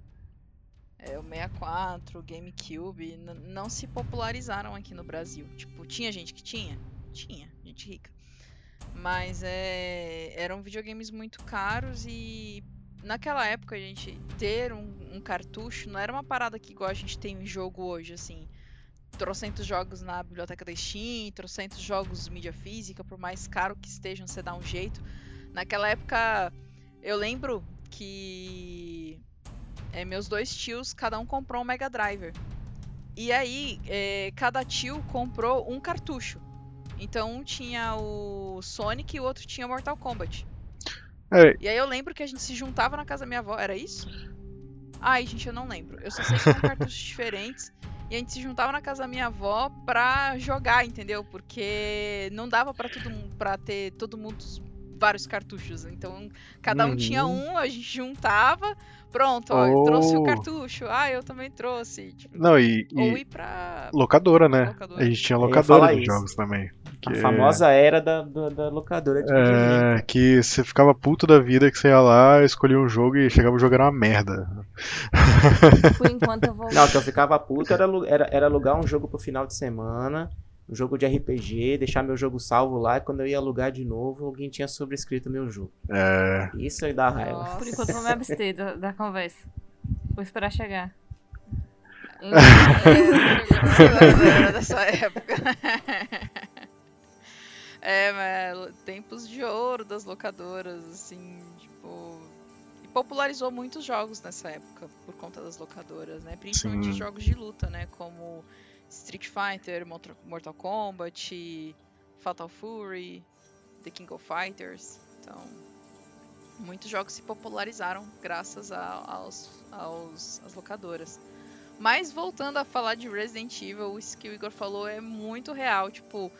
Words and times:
é, 0.98 1.18
o 1.18 1.22
64, 1.22 2.18
o 2.18 2.22
GameCube, 2.22 3.16
não 3.16 3.70
se 3.70 3.86
popularizaram 3.86 4.74
aqui 4.74 4.92
no 4.92 5.02
Brasil. 5.02 5.48
Tipo, 5.56 5.86
tinha 5.86 6.12
gente 6.12 6.34
que 6.34 6.42
tinha? 6.42 6.78
Tinha, 7.14 7.50
gente 7.64 7.88
rica. 7.88 8.12
Mas 8.94 9.42
é, 9.42 10.34
eram 10.38 10.60
videogames 10.60 11.10
muito 11.10 11.42
caros 11.44 12.04
e 12.06 12.62
naquela 13.02 13.46
época 13.46 13.74
a 13.74 13.78
gente 13.78 14.18
ter 14.38 14.70
um, 14.70 15.16
um 15.16 15.20
cartucho 15.22 15.88
não 15.88 15.98
era 15.98 16.12
uma 16.12 16.22
parada 16.22 16.58
que 16.58 16.72
igual 16.72 16.90
a 16.90 16.94
gente 16.94 17.18
tem 17.18 17.38
em 17.38 17.46
jogo 17.46 17.84
hoje, 17.84 18.12
assim. 18.12 18.46
Trocentos 19.18 19.64
jogos 19.64 20.02
na 20.02 20.22
biblioteca 20.22 20.64
da 20.64 20.74
Steam, 20.74 21.30
trocentos 21.32 21.78
jogos 21.78 22.28
mídia 22.28 22.52
física, 22.52 23.04
por 23.04 23.18
mais 23.18 23.46
caro 23.46 23.76
que 23.76 23.88
estejam, 23.88 24.26
você 24.26 24.42
dá 24.42 24.54
um 24.54 24.62
jeito. 24.62 25.00
Naquela 25.52 25.88
época, 25.88 26.52
eu 27.02 27.16
lembro 27.16 27.62
que 27.90 29.20
é, 29.92 30.04
meus 30.04 30.26
dois 30.26 30.54
tios, 30.54 30.92
cada 30.92 31.18
um 31.18 31.24
comprou 31.24 31.62
um 31.62 31.64
Mega 31.64 31.88
Driver. 31.88 32.32
E 33.16 33.30
aí, 33.30 33.80
é, 33.86 34.32
cada 34.34 34.64
tio 34.64 35.00
comprou 35.12 35.70
um 35.70 35.78
cartucho. 35.78 36.40
Então, 36.98 37.36
um 37.36 37.44
tinha 37.44 37.94
o 37.96 38.60
Sonic 38.62 39.16
e 39.16 39.20
o 39.20 39.22
outro 39.22 39.46
tinha 39.46 39.68
Mortal 39.68 39.96
Kombat. 39.96 40.44
É. 41.30 41.56
E 41.60 41.68
aí 41.68 41.76
eu 41.76 41.86
lembro 41.86 42.14
que 42.14 42.22
a 42.22 42.26
gente 42.26 42.42
se 42.42 42.54
juntava 42.54 42.96
na 42.96 43.04
casa 43.04 43.20
da 43.20 43.26
minha 43.26 43.40
avó, 43.40 43.58
era 43.58 43.76
isso? 43.76 44.08
Ai, 45.00 45.26
gente, 45.26 45.46
eu 45.46 45.52
não 45.52 45.68
lembro. 45.68 46.00
Eu 46.00 46.10
só 46.10 46.22
sei 46.22 46.38
que 46.38 46.48
eram 46.48 46.60
cartuchos 46.62 46.94
diferentes. 46.94 47.72
E 48.10 48.14
a 48.14 48.18
gente 48.18 48.32
se 48.32 48.40
juntava 48.40 48.70
na 48.70 48.80
casa 48.82 49.02
da 49.02 49.08
minha 49.08 49.26
avó 49.26 49.70
pra 49.86 50.38
jogar, 50.38 50.84
entendeu? 50.86 51.24
Porque 51.24 52.28
não 52.32 52.48
dava 52.48 52.72
pra 52.74 52.88
todo 52.88 53.10
mundo, 53.10 53.34
para 53.36 53.56
ter 53.56 53.92
todo 53.92 54.16
mundo 54.18 54.38
os 54.40 54.62
vários 54.98 55.26
cartuchos. 55.26 55.84
Então, 55.84 56.28
cada 56.62 56.86
um 56.86 56.90
Uhum. 56.90 56.96
tinha 56.96 57.26
um, 57.26 57.56
a 57.56 57.66
gente 57.66 57.82
juntava. 57.82 58.76
Pronto, 59.10 59.52
ó, 59.54 59.66
eu 59.66 59.84
trouxe 59.84 60.16
o 60.16 60.20
Oh. 60.20 60.24
cartucho. 60.24 60.84
Ah, 60.88 61.10
eu 61.10 61.22
também 61.22 61.50
trouxe. 61.50 62.12
Tipo, 62.12 62.36
Não, 62.36 62.58
e, 62.58 62.86
e 62.92 63.00
ou 63.00 63.16
ir 63.16 63.24
pra. 63.24 63.90
locadora, 63.92 64.48
né? 64.48 64.66
Locadora. 64.66 65.02
A 65.02 65.06
gente 65.06 65.22
tinha 65.22 65.38
locadora 65.38 65.94
de 65.94 66.02
isso. 66.02 66.06
jogos 66.12 66.34
também. 66.34 66.68
A 67.06 67.12
que- 67.12 67.20
famosa 67.20 67.68
era 67.70 68.00
da, 68.00 68.22
da, 68.22 68.48
da 68.48 68.68
locadora 68.68 69.22
de 69.22 69.32
videogame. 69.32 69.98
É, 69.98 70.02
que 70.02 70.42
você 70.42 70.64
ficava 70.64 70.94
puto 70.94 71.26
da 71.26 71.38
vida 71.38 71.70
que 71.70 71.78
você 71.78 71.88
ia 71.88 72.00
lá, 72.00 72.42
escolhia 72.42 72.78
um 72.78 72.88
jogo 72.88 73.16
e 73.16 73.30
chegava 73.30 73.54
o 73.54 73.58
jogo 73.58 73.74
era 73.74 73.84
uma 73.84 73.92
merda. 73.92 74.48
Por 75.98 76.10
enquanto 76.10 76.44
eu 76.44 76.54
vou. 76.54 76.72
Não, 76.72 76.88
que 76.88 76.96
eu 76.96 77.02
ficava 77.02 77.38
puto 77.38 77.72
era, 77.72 77.84
era, 78.06 78.28
era 78.30 78.46
alugar 78.46 78.78
um 78.78 78.86
jogo 78.86 79.06
pro 79.08 79.18
final 79.18 79.46
de 79.46 79.54
semana, 79.54 80.30
um 80.68 80.74
jogo 80.74 80.96
de 80.98 81.06
RPG, 81.06 81.78
deixar 81.78 82.02
meu 82.02 82.16
jogo 82.16 82.40
salvo 82.40 82.78
lá 82.78 82.96
e 82.96 83.00
quando 83.00 83.20
eu 83.20 83.26
ia 83.26 83.36
alugar 83.38 83.70
de 83.70 83.84
novo, 83.84 84.24
alguém 84.26 84.48
tinha 84.48 84.66
sobrescrito 84.66 85.30
meu 85.30 85.48
jogo. 85.50 85.70
É, 85.90 86.50
Isso 86.56 86.84
aí 86.86 86.92
dá 86.92 87.08
raiva. 87.10 87.32
Nossa. 87.32 87.58
Por 87.58 87.68
enquanto 87.68 87.90
eu 87.90 87.94
vou 87.96 88.04
me 88.04 88.10
abster 88.10 88.54
da, 88.56 88.74
da 88.74 88.92
conversa. 88.92 89.38
Vou 90.14 90.22
esperar 90.22 90.50
chegar. 90.50 90.90
Era 92.24 92.32
dessa 94.52 94.80
época. 94.80 95.34
É, 97.86 98.12
mas 98.12 98.74
tempos 98.86 99.28
de 99.28 99.44
ouro 99.44 99.84
das 99.84 100.04
locadoras, 100.04 100.82
assim, 100.88 101.38
tipo. 101.58 102.18
E 102.82 102.88
popularizou 102.88 103.50
muitos 103.50 103.84
jogos 103.84 104.22
nessa 104.22 104.48
época 104.50 104.88
por 105.04 105.14
conta 105.16 105.42
das 105.42 105.58
locadoras, 105.58 106.24
né? 106.24 106.34
Principalmente 106.36 106.84
Sim. 106.84 106.90
os 106.92 106.96
jogos 106.96 107.22
de 107.22 107.34
luta, 107.34 107.68
né? 107.68 107.86
Como 107.98 108.42
Street 108.88 109.28
Fighter, 109.28 109.86
Mortal- 109.86 110.16
Mortal 110.24 110.54
Kombat, 110.54 111.76
Fatal 112.20 112.48
Fury, 112.48 113.22
The 113.82 113.90
King 113.90 114.10
of 114.14 114.24
Fighters. 114.26 114.98
Então, 115.20 115.38
muitos 116.60 116.88
jogos 116.88 117.12
se 117.12 117.20
popularizaram 117.20 118.08
graças 118.22 118.72
a- 118.72 119.04
aos, 119.06 119.50
aos, 119.70 120.40
às 120.42 120.54
locadoras. 120.54 121.20
Mas 121.78 122.12
voltando 122.12 122.56
a 122.58 122.64
falar 122.64 122.94
de 122.94 123.08
Resident 123.10 123.60
Evil, 123.60 123.98
isso 123.98 124.16
que 124.16 124.28
o 124.28 124.32
Igor 124.32 124.50
falou 124.50 124.86
é 124.88 125.00
muito 125.02 125.52
real. 125.52 125.90
Tipo, 125.90 126.30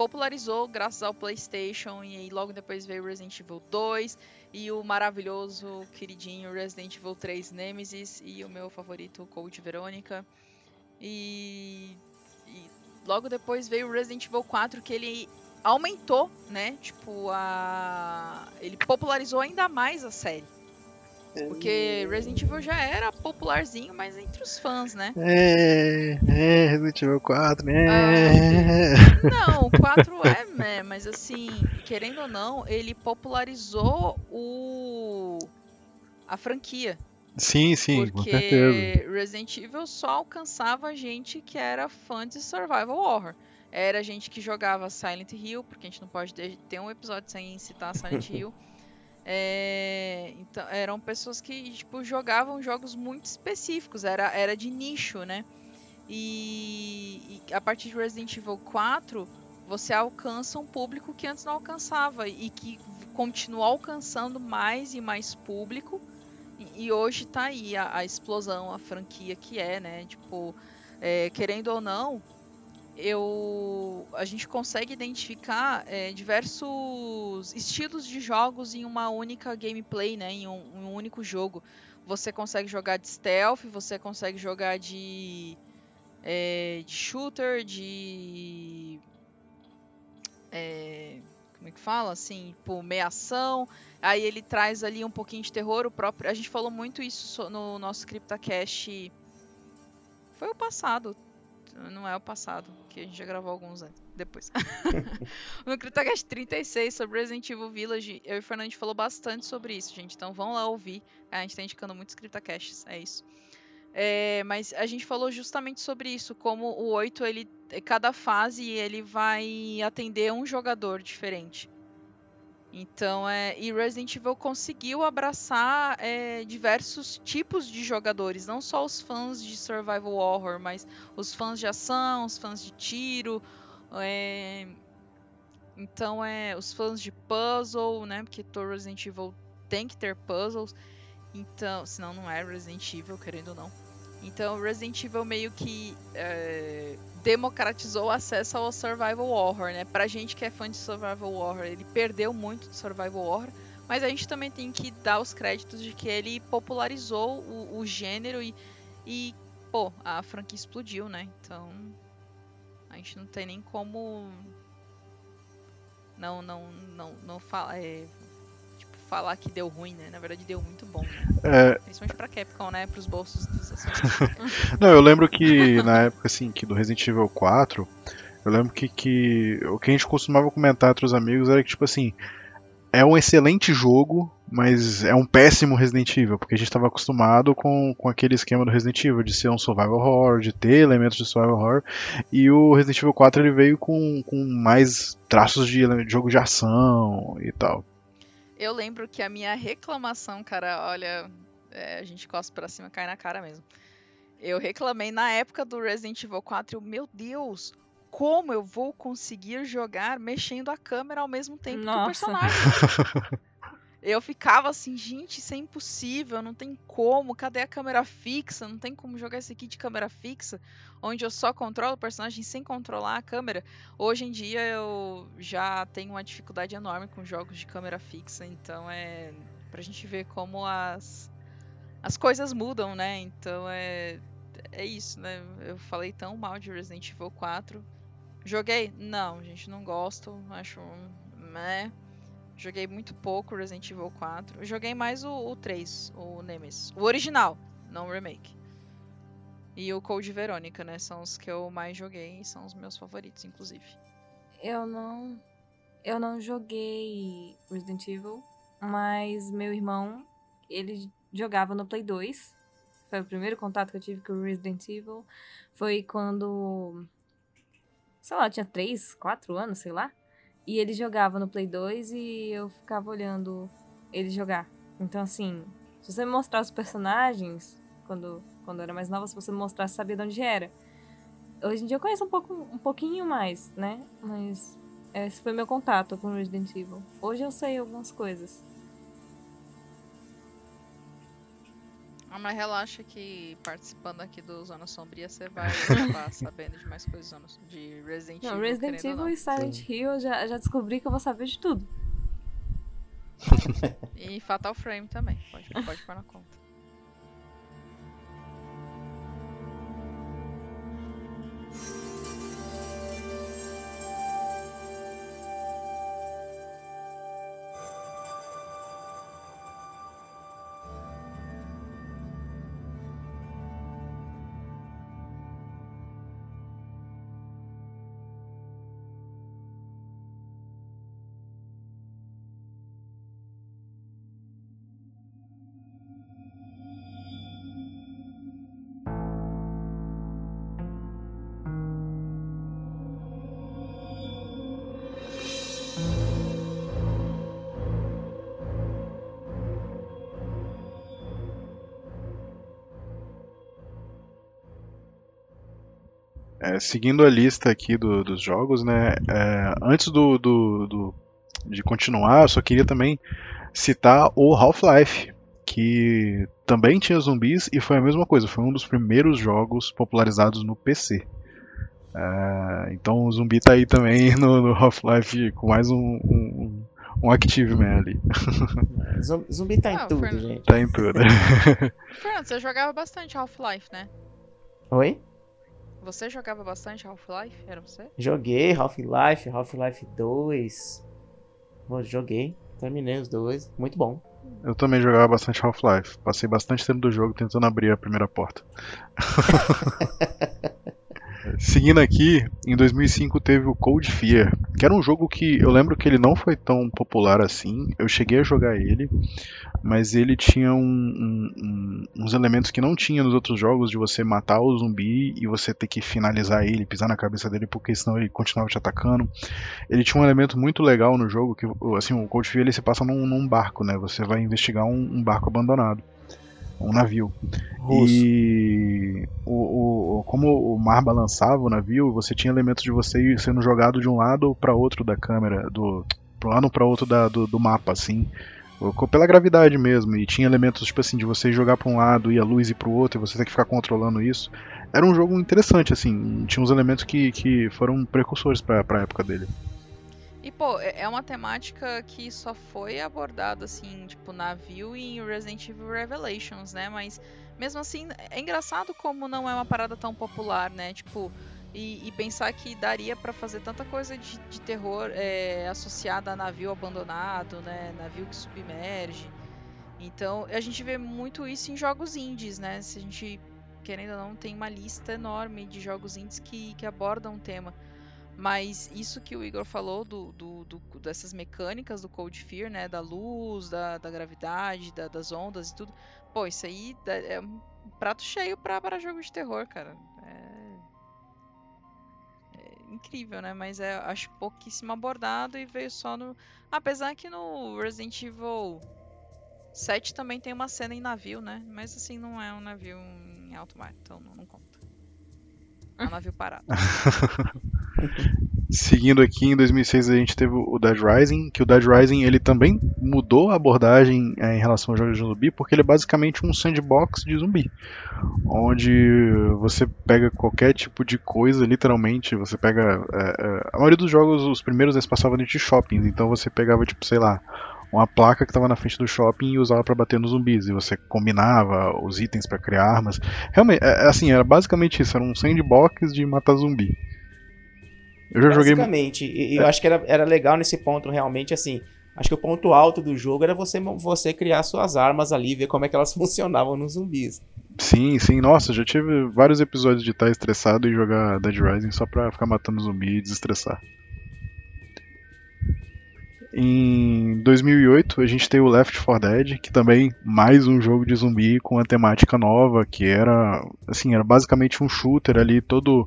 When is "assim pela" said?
437.92-439.26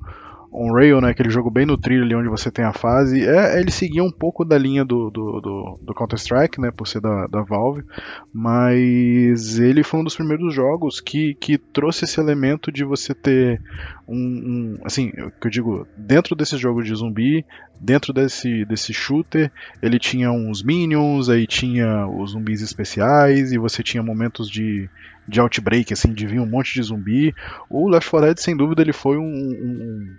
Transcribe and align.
on 0.53 0.71
rail, 0.73 1.01
né, 1.01 1.09
aquele 1.09 1.29
jogo 1.29 1.49
bem 1.49 1.65
no 1.65 1.77
trilho 1.77 2.03
ali 2.03 2.15
onde 2.15 2.29
você 2.29 2.51
tem 2.51 2.63
a 2.63 2.73
fase. 2.73 3.27
É, 3.27 3.59
ele 3.59 3.71
seguia 3.71 4.03
um 4.03 4.11
pouco 4.11 4.45
da 4.45 4.57
linha 4.57 4.85
do, 4.85 5.09
do, 5.09 5.41
do, 5.41 5.79
do 5.81 5.93
Counter-Strike, 5.93 6.61
né, 6.61 6.71
por 6.71 6.87
ser 6.87 7.01
da, 7.01 7.27
da 7.27 7.41
Valve, 7.41 7.83
mas 8.31 9.57
ele 9.59 9.83
foi 9.83 9.99
um 9.99 10.03
dos 10.03 10.15
primeiros 10.15 10.53
jogos 10.53 10.99
que, 11.01 11.33
que 11.35 11.57
trouxe 11.57 12.05
esse 12.05 12.19
elemento 12.19 12.71
de 12.71 12.83
você 12.83 13.13
ter 13.13 13.61
um, 14.07 14.15
um 14.15 14.77
assim, 14.83 15.11
que 15.11 15.47
eu 15.47 15.51
digo, 15.51 15.87
dentro 15.97 16.35
desse 16.35 16.57
jogo 16.57 16.83
de 16.83 16.93
zumbi, 16.93 17.45
dentro 17.79 18.13
desse, 18.13 18.65
desse 18.65 18.93
shooter, 18.93 19.51
ele 19.81 19.97
tinha 19.99 20.31
uns 20.31 20.63
minions, 20.63 21.29
aí 21.29 21.47
tinha 21.47 22.07
os 22.07 22.31
zumbis 22.31 22.61
especiais, 22.61 23.51
e 23.51 23.57
você 23.57 23.81
tinha 23.81 24.03
momentos 24.03 24.49
de, 24.49 24.89
de 25.27 25.39
outbreak, 25.39 25.91
assim, 25.93 26.13
de 26.13 26.25
vir 26.27 26.39
um 26.39 26.45
monte 26.45 26.73
de 26.73 26.83
zumbi. 26.83 27.33
O 27.69 27.89
Left 27.89 28.09
4 28.09 28.27
Dead, 28.27 28.37
sem 28.37 28.55
dúvida, 28.55 28.81
ele 28.81 28.93
foi 28.93 29.17
um- 29.17 29.23
um- 29.23 30.15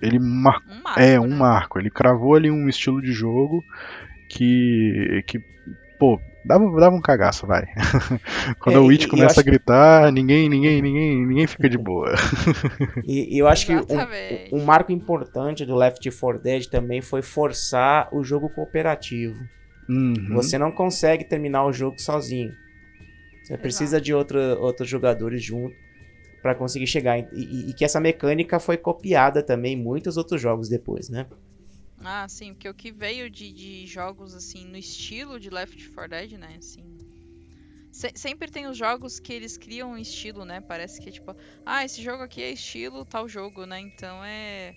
ele 0.00 0.18
mar... 0.18 0.62
Um 0.68 0.82
marco, 0.82 1.00
É, 1.00 1.20
um 1.20 1.26
né? 1.26 1.36
marco. 1.36 1.78
Ele 1.78 1.90
cravou 1.90 2.34
ali 2.34 2.50
um 2.50 2.68
estilo 2.68 3.02
de 3.02 3.12
jogo 3.12 3.62
que. 4.28 5.22
que 5.26 5.40
pô, 5.98 6.20
dava, 6.44 6.64
dava 6.80 6.94
um 6.94 7.00
cagaço, 7.00 7.46
vai. 7.46 7.66
Quando 8.60 8.76
É, 8.76 8.78
o 8.78 8.86
Witch 8.86 9.04
eu 9.04 9.10
começa 9.10 9.40
a 9.40 9.42
gritar, 9.42 10.12
ninguém, 10.12 10.48
ninguém, 10.48 10.80
ninguém, 10.80 11.26
ninguém 11.26 11.46
fica 11.46 11.68
de 11.68 11.78
boa. 11.78 12.14
E, 13.04 13.34
e 13.34 13.38
eu 13.38 13.48
acho 13.48 13.66
que 13.66 13.72
Exatamente. 13.72 14.54
um, 14.54 14.60
um 14.60 14.64
marco 14.64 14.92
importante 14.92 15.66
do 15.66 15.74
Left 15.74 16.08
4 16.10 16.42
Dead 16.42 16.66
também 16.66 17.00
foi 17.00 17.22
forçar 17.22 18.08
o 18.12 18.22
jogo 18.22 18.48
cooperativo. 18.50 19.38
Uhum. 19.88 20.34
Você 20.34 20.58
não 20.58 20.70
consegue 20.70 21.24
terminar 21.24 21.64
o 21.64 21.72
jogo 21.72 21.98
sozinho. 21.98 22.52
Você 23.42 23.56
precisa 23.56 23.98
de 23.98 24.12
outro, 24.12 24.38
outros 24.60 24.86
jogadores 24.88 25.42
junto 25.42 25.74
para 26.42 26.54
conseguir 26.54 26.86
chegar. 26.86 27.18
E, 27.18 27.26
e- 27.32 27.70
e 27.70 27.74
que 27.74 27.84
essa 27.84 28.00
mecânica 28.00 28.58
foi 28.60 28.76
copiada 28.76 29.42
também 29.42 29.74
em 29.74 29.82
muitos 29.82 30.16
outros 30.16 30.40
jogos 30.40 30.68
depois, 30.68 31.08
né? 31.08 31.26
Ah, 32.00 32.28
sim, 32.28 32.54
porque 32.54 32.68
o 32.68 32.74
que 32.74 32.90
veio 32.92 33.30
de, 33.30 33.52
de 33.52 33.86
jogos 33.86 34.34
assim 34.34 34.64
no 34.66 34.76
estilo 34.76 35.38
de 35.38 35.50
Left 35.50 35.90
4 35.92 36.10
Dead, 36.10 36.32
né? 36.38 36.56
Assim, 36.58 36.98
se- 37.92 38.12
sempre 38.16 38.50
tem 38.50 38.66
os 38.66 38.76
jogos 38.78 39.18
que 39.20 39.32
eles 39.32 39.56
criam 39.58 39.92
um 39.92 39.98
estilo, 39.98 40.44
né? 40.44 40.60
Parece 40.60 41.00
que 41.00 41.08
é 41.10 41.12
tipo, 41.12 41.36
ah, 41.66 41.84
esse 41.84 42.02
jogo 42.02 42.22
aqui 42.22 42.42
é 42.42 42.50
estilo 42.52 43.04
tal 43.04 43.28
jogo, 43.28 43.66
né? 43.66 43.80
Então 43.80 44.24
é 44.24 44.76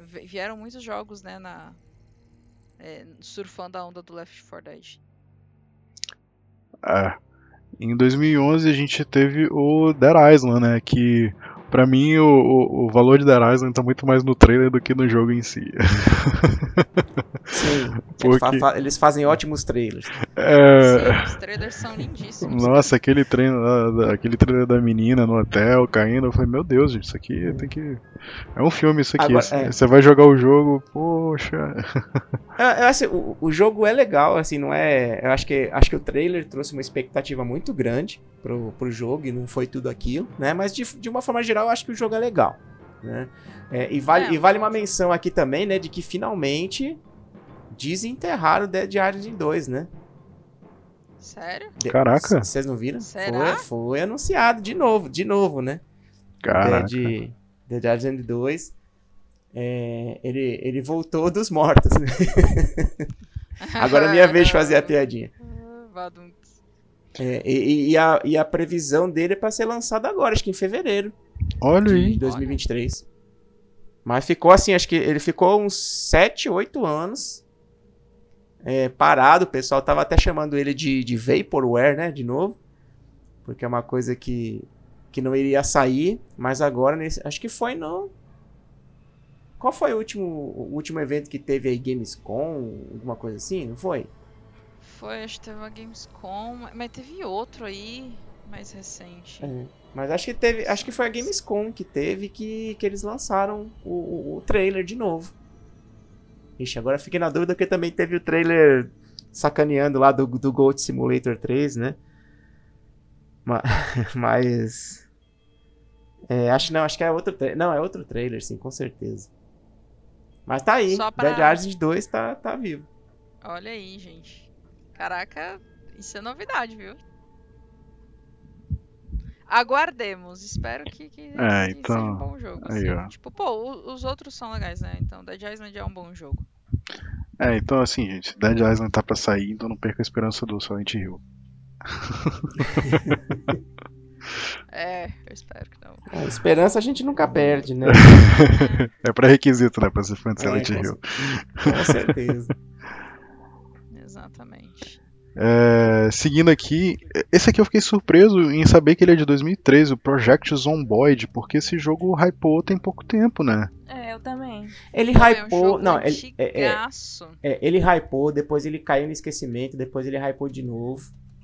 vi- 0.00 0.26
vieram 0.26 0.56
muitos 0.58 0.82
jogos, 0.84 1.22
né? 1.22 1.38
Na 1.38 1.74
é, 2.78 3.06
surfando 3.20 3.78
a 3.78 3.86
onda 3.86 4.02
do 4.02 4.14
Left 4.14 4.42
4 4.48 4.72
Dead. 4.72 5.00
É. 6.86 7.29
Em 7.78 7.96
2011 7.96 8.68
a 8.68 8.72
gente 8.72 9.04
teve 9.04 9.48
o 9.50 9.92
Dead 9.92 10.34
Island, 10.34 10.60
né? 10.60 10.80
Que 10.80 11.32
pra 11.70 11.86
mim 11.86 12.16
o, 12.16 12.26
o, 12.26 12.86
o 12.86 12.90
valor 12.90 13.18
de 13.18 13.24
Dead 13.24 13.54
Island 13.54 13.72
tá 13.74 13.82
muito 13.82 14.06
mais 14.06 14.24
no 14.24 14.34
trailer 14.34 14.70
do 14.70 14.80
que 14.80 14.94
no 14.94 15.08
jogo 15.08 15.30
em 15.32 15.42
si. 15.42 15.60
Sim. 17.44 17.66
Eles, 17.68 17.92
Porque- 18.38 18.38
fa- 18.38 18.52
fa- 18.72 18.78
eles 18.78 18.96
fazem 18.96 19.24
ótimos 19.26 19.64
trailers. 19.64 20.06
É, 20.36 20.98
Sim, 20.98 21.24
os 21.26 21.36
trailers 21.36 21.74
são 21.74 21.94
lindíssimos. 21.96 22.62
Nossa, 22.66 22.96
aquele 22.96 23.24
treino, 23.24 23.96
da- 23.96 24.12
aquele 24.12 24.36
trailer 24.36 24.66
da 24.66 24.80
menina 24.80 25.26
no 25.26 25.38
hotel 25.38 25.86
caindo, 25.88 26.26
eu 26.26 26.32
falei, 26.32 26.48
meu 26.48 26.62
Deus, 26.62 26.92
gente, 26.92 27.04
isso 27.04 27.16
aqui 27.16 27.52
tem 27.58 27.68
que. 27.68 27.96
É 28.54 28.62
um 28.62 28.70
filme 28.70 29.02
isso 29.02 29.16
aqui. 29.16 29.26
Agora, 29.32 29.42
Você 29.42 29.54
é. 29.56 29.72
você 29.72 29.86
vai 29.86 30.02
jogar 30.02 30.26
o 30.26 30.36
jogo, 30.36 30.82
poxa. 30.92 31.74
Eu 32.60 32.86
acho, 32.86 33.06
o, 33.06 33.36
o 33.40 33.50
jogo 33.50 33.86
é 33.86 33.92
legal, 33.92 34.36
assim, 34.36 34.58
não 34.58 34.72
é. 34.72 35.18
Eu 35.24 35.30
acho 35.30 35.46
que, 35.46 35.70
acho 35.72 35.88
que 35.88 35.96
o 35.96 36.00
trailer 36.00 36.46
trouxe 36.46 36.72
uma 36.74 36.82
expectativa 36.82 37.42
muito 37.42 37.72
grande 37.72 38.20
pro, 38.42 38.74
pro 38.78 38.90
jogo 38.92 39.26
e 39.26 39.32
não 39.32 39.46
foi 39.46 39.66
tudo 39.66 39.88
aquilo, 39.88 40.28
né? 40.38 40.52
Mas 40.52 40.74
de, 40.74 40.84
de 40.98 41.08
uma 41.08 41.22
forma 41.22 41.42
geral, 41.42 41.64
eu 41.66 41.70
acho 41.70 41.86
que 41.86 41.92
o 41.92 41.94
jogo 41.94 42.14
é 42.14 42.18
legal. 42.18 42.56
Né? 43.02 43.26
É, 43.72 43.90
e, 43.90 43.98
vale, 43.98 44.26
É, 44.26 44.32
e 44.32 44.36
vale 44.36 44.58
uma 44.58 44.68
menção 44.68 45.10
aqui 45.10 45.30
também, 45.30 45.64
né? 45.64 45.78
De 45.78 45.88
que 45.88 46.02
finalmente 46.02 46.98
desenterraram 47.80 48.64
o 48.66 48.68
Dead 48.68 48.92
Island 48.94 49.30
2, 49.30 49.68
né? 49.68 49.86
Sério? 51.18 51.70
De- 51.78 51.90
Caraca. 51.90 52.42
Vocês 52.44 52.64
não 52.66 52.76
viram? 52.76 53.00
Será? 53.00 53.56
Foi, 53.56 53.88
foi 53.90 54.00
anunciado 54.00 54.60
de 54.62 54.74
novo, 54.74 55.08
de 55.08 55.24
novo, 55.24 55.60
né? 55.62 55.80
Caraca. 56.42 56.86
Dead, 56.86 57.30
Dead 57.68 57.84
Island 57.96 58.22
2. 58.22 58.74
é, 59.54 60.20
ele, 60.22 60.58
ele 60.62 60.80
voltou 60.82 61.30
dos 61.30 61.50
mortos, 61.50 61.92
né? 61.98 62.06
Agora 63.74 64.06
é 64.06 64.10
minha 64.12 64.26
vez 64.26 64.46
de 64.46 64.52
fazer 64.52 64.76
a 64.76 64.82
piadinha. 64.82 65.30
É, 67.18 67.42
e, 67.44 67.90
e 67.90 67.96
a, 67.98 68.20
e 68.24 68.36
a 68.38 68.44
previsão 68.44 69.10
dele 69.10 69.32
é 69.32 69.36
pra 69.36 69.50
ser 69.50 69.64
lançado 69.64 70.06
agora, 70.06 70.32
acho 70.32 70.44
que 70.44 70.50
em 70.50 70.54
fevereiro 70.54 71.12
Olha 71.60 71.86
de 71.86 71.94
aí. 71.94 72.16
2023. 72.16 73.04
Mas 74.04 74.24
ficou 74.24 74.52
assim, 74.52 74.74
acho 74.74 74.88
que 74.88 74.94
ele 74.94 75.18
ficou 75.18 75.60
uns 75.60 75.74
7, 76.08 76.48
8 76.48 76.86
anos 76.86 77.44
é, 78.64 78.88
parado. 78.88 79.44
O 79.44 79.48
pessoal 79.48 79.82
tava 79.82 80.02
até 80.02 80.16
chamando 80.16 80.56
ele 80.56 80.74
de, 80.74 81.02
de 81.04 81.16
Vaporware, 81.16 81.96
né? 81.96 82.10
De 82.10 82.24
novo. 82.24 82.58
Porque 83.44 83.64
é 83.64 83.68
uma 83.68 83.82
coisa 83.82 84.14
que, 84.14 84.62
que 85.10 85.20
não 85.20 85.34
iria 85.34 85.62
sair. 85.62 86.20
Mas 86.36 86.60
agora, 86.60 86.96
nesse, 86.96 87.20
acho 87.26 87.40
que 87.40 87.48
foi 87.48 87.74
no. 87.74 88.10
Qual 89.58 89.72
foi 89.72 89.92
o 89.92 89.98
último, 89.98 90.24
o 90.24 90.74
último 90.74 91.00
evento 91.00 91.28
que 91.28 91.38
teve 91.38 91.68
aí? 91.68 91.78
Gamescom? 91.78 92.86
Alguma 92.92 93.16
coisa 93.16 93.36
assim? 93.36 93.66
Não 93.66 93.76
foi? 93.76 94.06
Foi, 94.80 95.22
acho 95.22 95.38
que 95.38 95.46
teve 95.46 95.58
uma 95.58 95.68
Gamescom, 95.68 96.68
mas 96.74 96.90
teve 96.90 97.22
outro 97.24 97.64
aí, 97.64 98.12
mais 98.50 98.72
recente. 98.72 99.44
É, 99.44 99.66
mas 99.94 100.10
acho 100.10 100.26
que 100.26 100.34
teve, 100.34 100.66
acho 100.66 100.84
que 100.84 100.92
foi 100.92 101.06
a 101.06 101.08
Gamescom 101.08 101.72
que 101.72 101.84
teve 101.84 102.28
que, 102.28 102.74
que 102.74 102.86
eles 102.86 103.02
lançaram 103.02 103.70
o, 103.84 103.90
o, 103.90 104.36
o 104.36 104.40
trailer 104.42 104.84
de 104.84 104.96
novo. 104.96 105.32
Ixi, 106.60 106.78
agora 106.78 106.96
eu 106.96 107.00
fiquei 107.00 107.18
na 107.18 107.30
dúvida 107.30 107.54
porque 107.54 107.66
também 107.66 107.90
teve 107.90 108.16
o 108.16 108.20
trailer 108.20 108.90
sacaneando 109.32 109.98
lá 109.98 110.12
do, 110.12 110.26
do 110.26 110.52
Goat 110.52 110.80
Simulator 110.80 111.36
3, 111.38 111.76
né? 111.76 111.94
Ma- 113.44 113.62
Mas. 114.14 115.06
É, 116.28 116.50
acho 116.50 116.72
não, 116.72 116.82
acho 116.84 116.96
que 116.96 117.04
é 117.04 117.10
outro 117.10 117.32
trailer. 117.32 117.56
Não, 117.58 117.72
é 117.72 117.80
outro 117.80 118.04
trailer, 118.04 118.42
sim, 118.42 118.56
com 118.56 118.70
certeza. 118.70 119.28
Mas 120.46 120.62
tá 120.62 120.74
aí. 120.74 120.96
Só 120.96 121.10
pra- 121.10 121.34
Dead 121.34 121.54
Island 121.54 121.76
2 121.78 122.06
tá, 122.06 122.34
tá 122.34 122.56
vivo. 122.56 122.84
Olha 123.44 123.70
aí, 123.70 123.98
gente. 123.98 124.50
Caraca, 124.94 125.60
isso 125.98 126.16
é 126.18 126.20
novidade, 126.20 126.76
viu? 126.76 126.96
Aguardemos. 129.46 130.42
Espero 130.42 130.84
que, 130.84 131.10
que, 131.10 131.22
É, 131.38 131.66
que 131.66 131.84
seja 131.84 131.98
então, 132.00 132.14
um 132.14 132.16
bom 132.18 132.38
jogo. 132.38 132.62
aí, 132.70 132.88
assim. 132.88 133.08
Tipo, 133.08 133.30
pô, 133.30 133.92
os 133.92 134.04
outros 134.04 134.34
são 134.34 134.52
legais, 134.52 134.80
né? 134.80 134.98
Então, 135.00 135.24
Dead 135.24 135.42
Island 135.42 135.76
é 135.76 135.84
um 135.84 135.92
bom 135.92 136.14
jogo. 136.14 136.46
É, 137.38 137.56
então 137.56 137.80
assim, 137.80 138.10
gente, 138.10 138.38
Dead 138.38 138.58
Island 138.58 138.90
tá 138.90 139.02
pra 139.02 139.16
sair, 139.16 139.52
então 139.52 139.68
não 139.68 139.76
perca 139.76 140.00
a 140.00 140.02
esperança 140.02 140.44
do 140.44 140.60
Silent 140.60 140.94
Hill. 140.94 141.20
É, 144.70 145.06
eu 145.26 145.32
espero 145.32 145.68
que 145.70 145.78
não. 145.82 145.94
A 146.12 146.24
esperança 146.24 146.78
a 146.78 146.82
gente 146.82 147.02
nunca 147.02 147.26
perde, 147.26 147.74
né? 147.74 147.86
É 149.02 149.12
pré-requisito, 149.12 149.80
né, 149.80 149.88
pra 149.90 150.02
ser 150.02 150.16
fã 150.16 150.34
de 150.34 150.42
É, 150.42 150.44
Silent 150.44 150.68
com 150.68 150.84
Hill. 150.84 150.98
Com 151.64 151.84
certeza. 151.84 152.54
É, 155.36 156.08
seguindo 156.10 156.50
aqui, 156.50 156.96
esse 157.32 157.50
aqui 157.50 157.60
eu 157.60 157.64
fiquei 157.64 157.80
surpreso 157.80 158.50
em 158.50 158.66
saber 158.66 158.94
que 158.94 159.04
ele 159.04 159.12
é 159.12 159.16
de 159.16 159.24
2013, 159.24 159.94
o 159.94 159.96
Project 159.96 160.54
Zomboid, 160.56 161.28
porque 161.28 161.58
esse 161.58 161.78
jogo 161.78 162.14
hypou 162.14 162.62
tem 162.62 162.76
pouco 162.76 163.04
tempo, 163.04 163.44
né? 163.44 163.68
É, 163.88 164.12
eu 164.12 164.20
também. 164.20 164.66
Ele 164.92 165.12
Pô, 165.12 165.18
é 165.18 165.22
um 165.22 165.44
hypou. 165.44 165.78
não, 165.78 166.00
ele, 166.00 166.34
é, 166.36 166.62
é. 166.62 166.86
É, 167.42 167.58
ele 167.62 167.78
hypou, 167.78 168.32
depois 168.32 168.66
ele 168.66 168.78
caiu 168.78 169.06
no 169.06 169.12
esquecimento, 169.12 169.76
depois 169.76 170.06
ele 170.06 170.18
hypou 170.18 170.48
de 170.48 170.62
novo. 170.62 171.02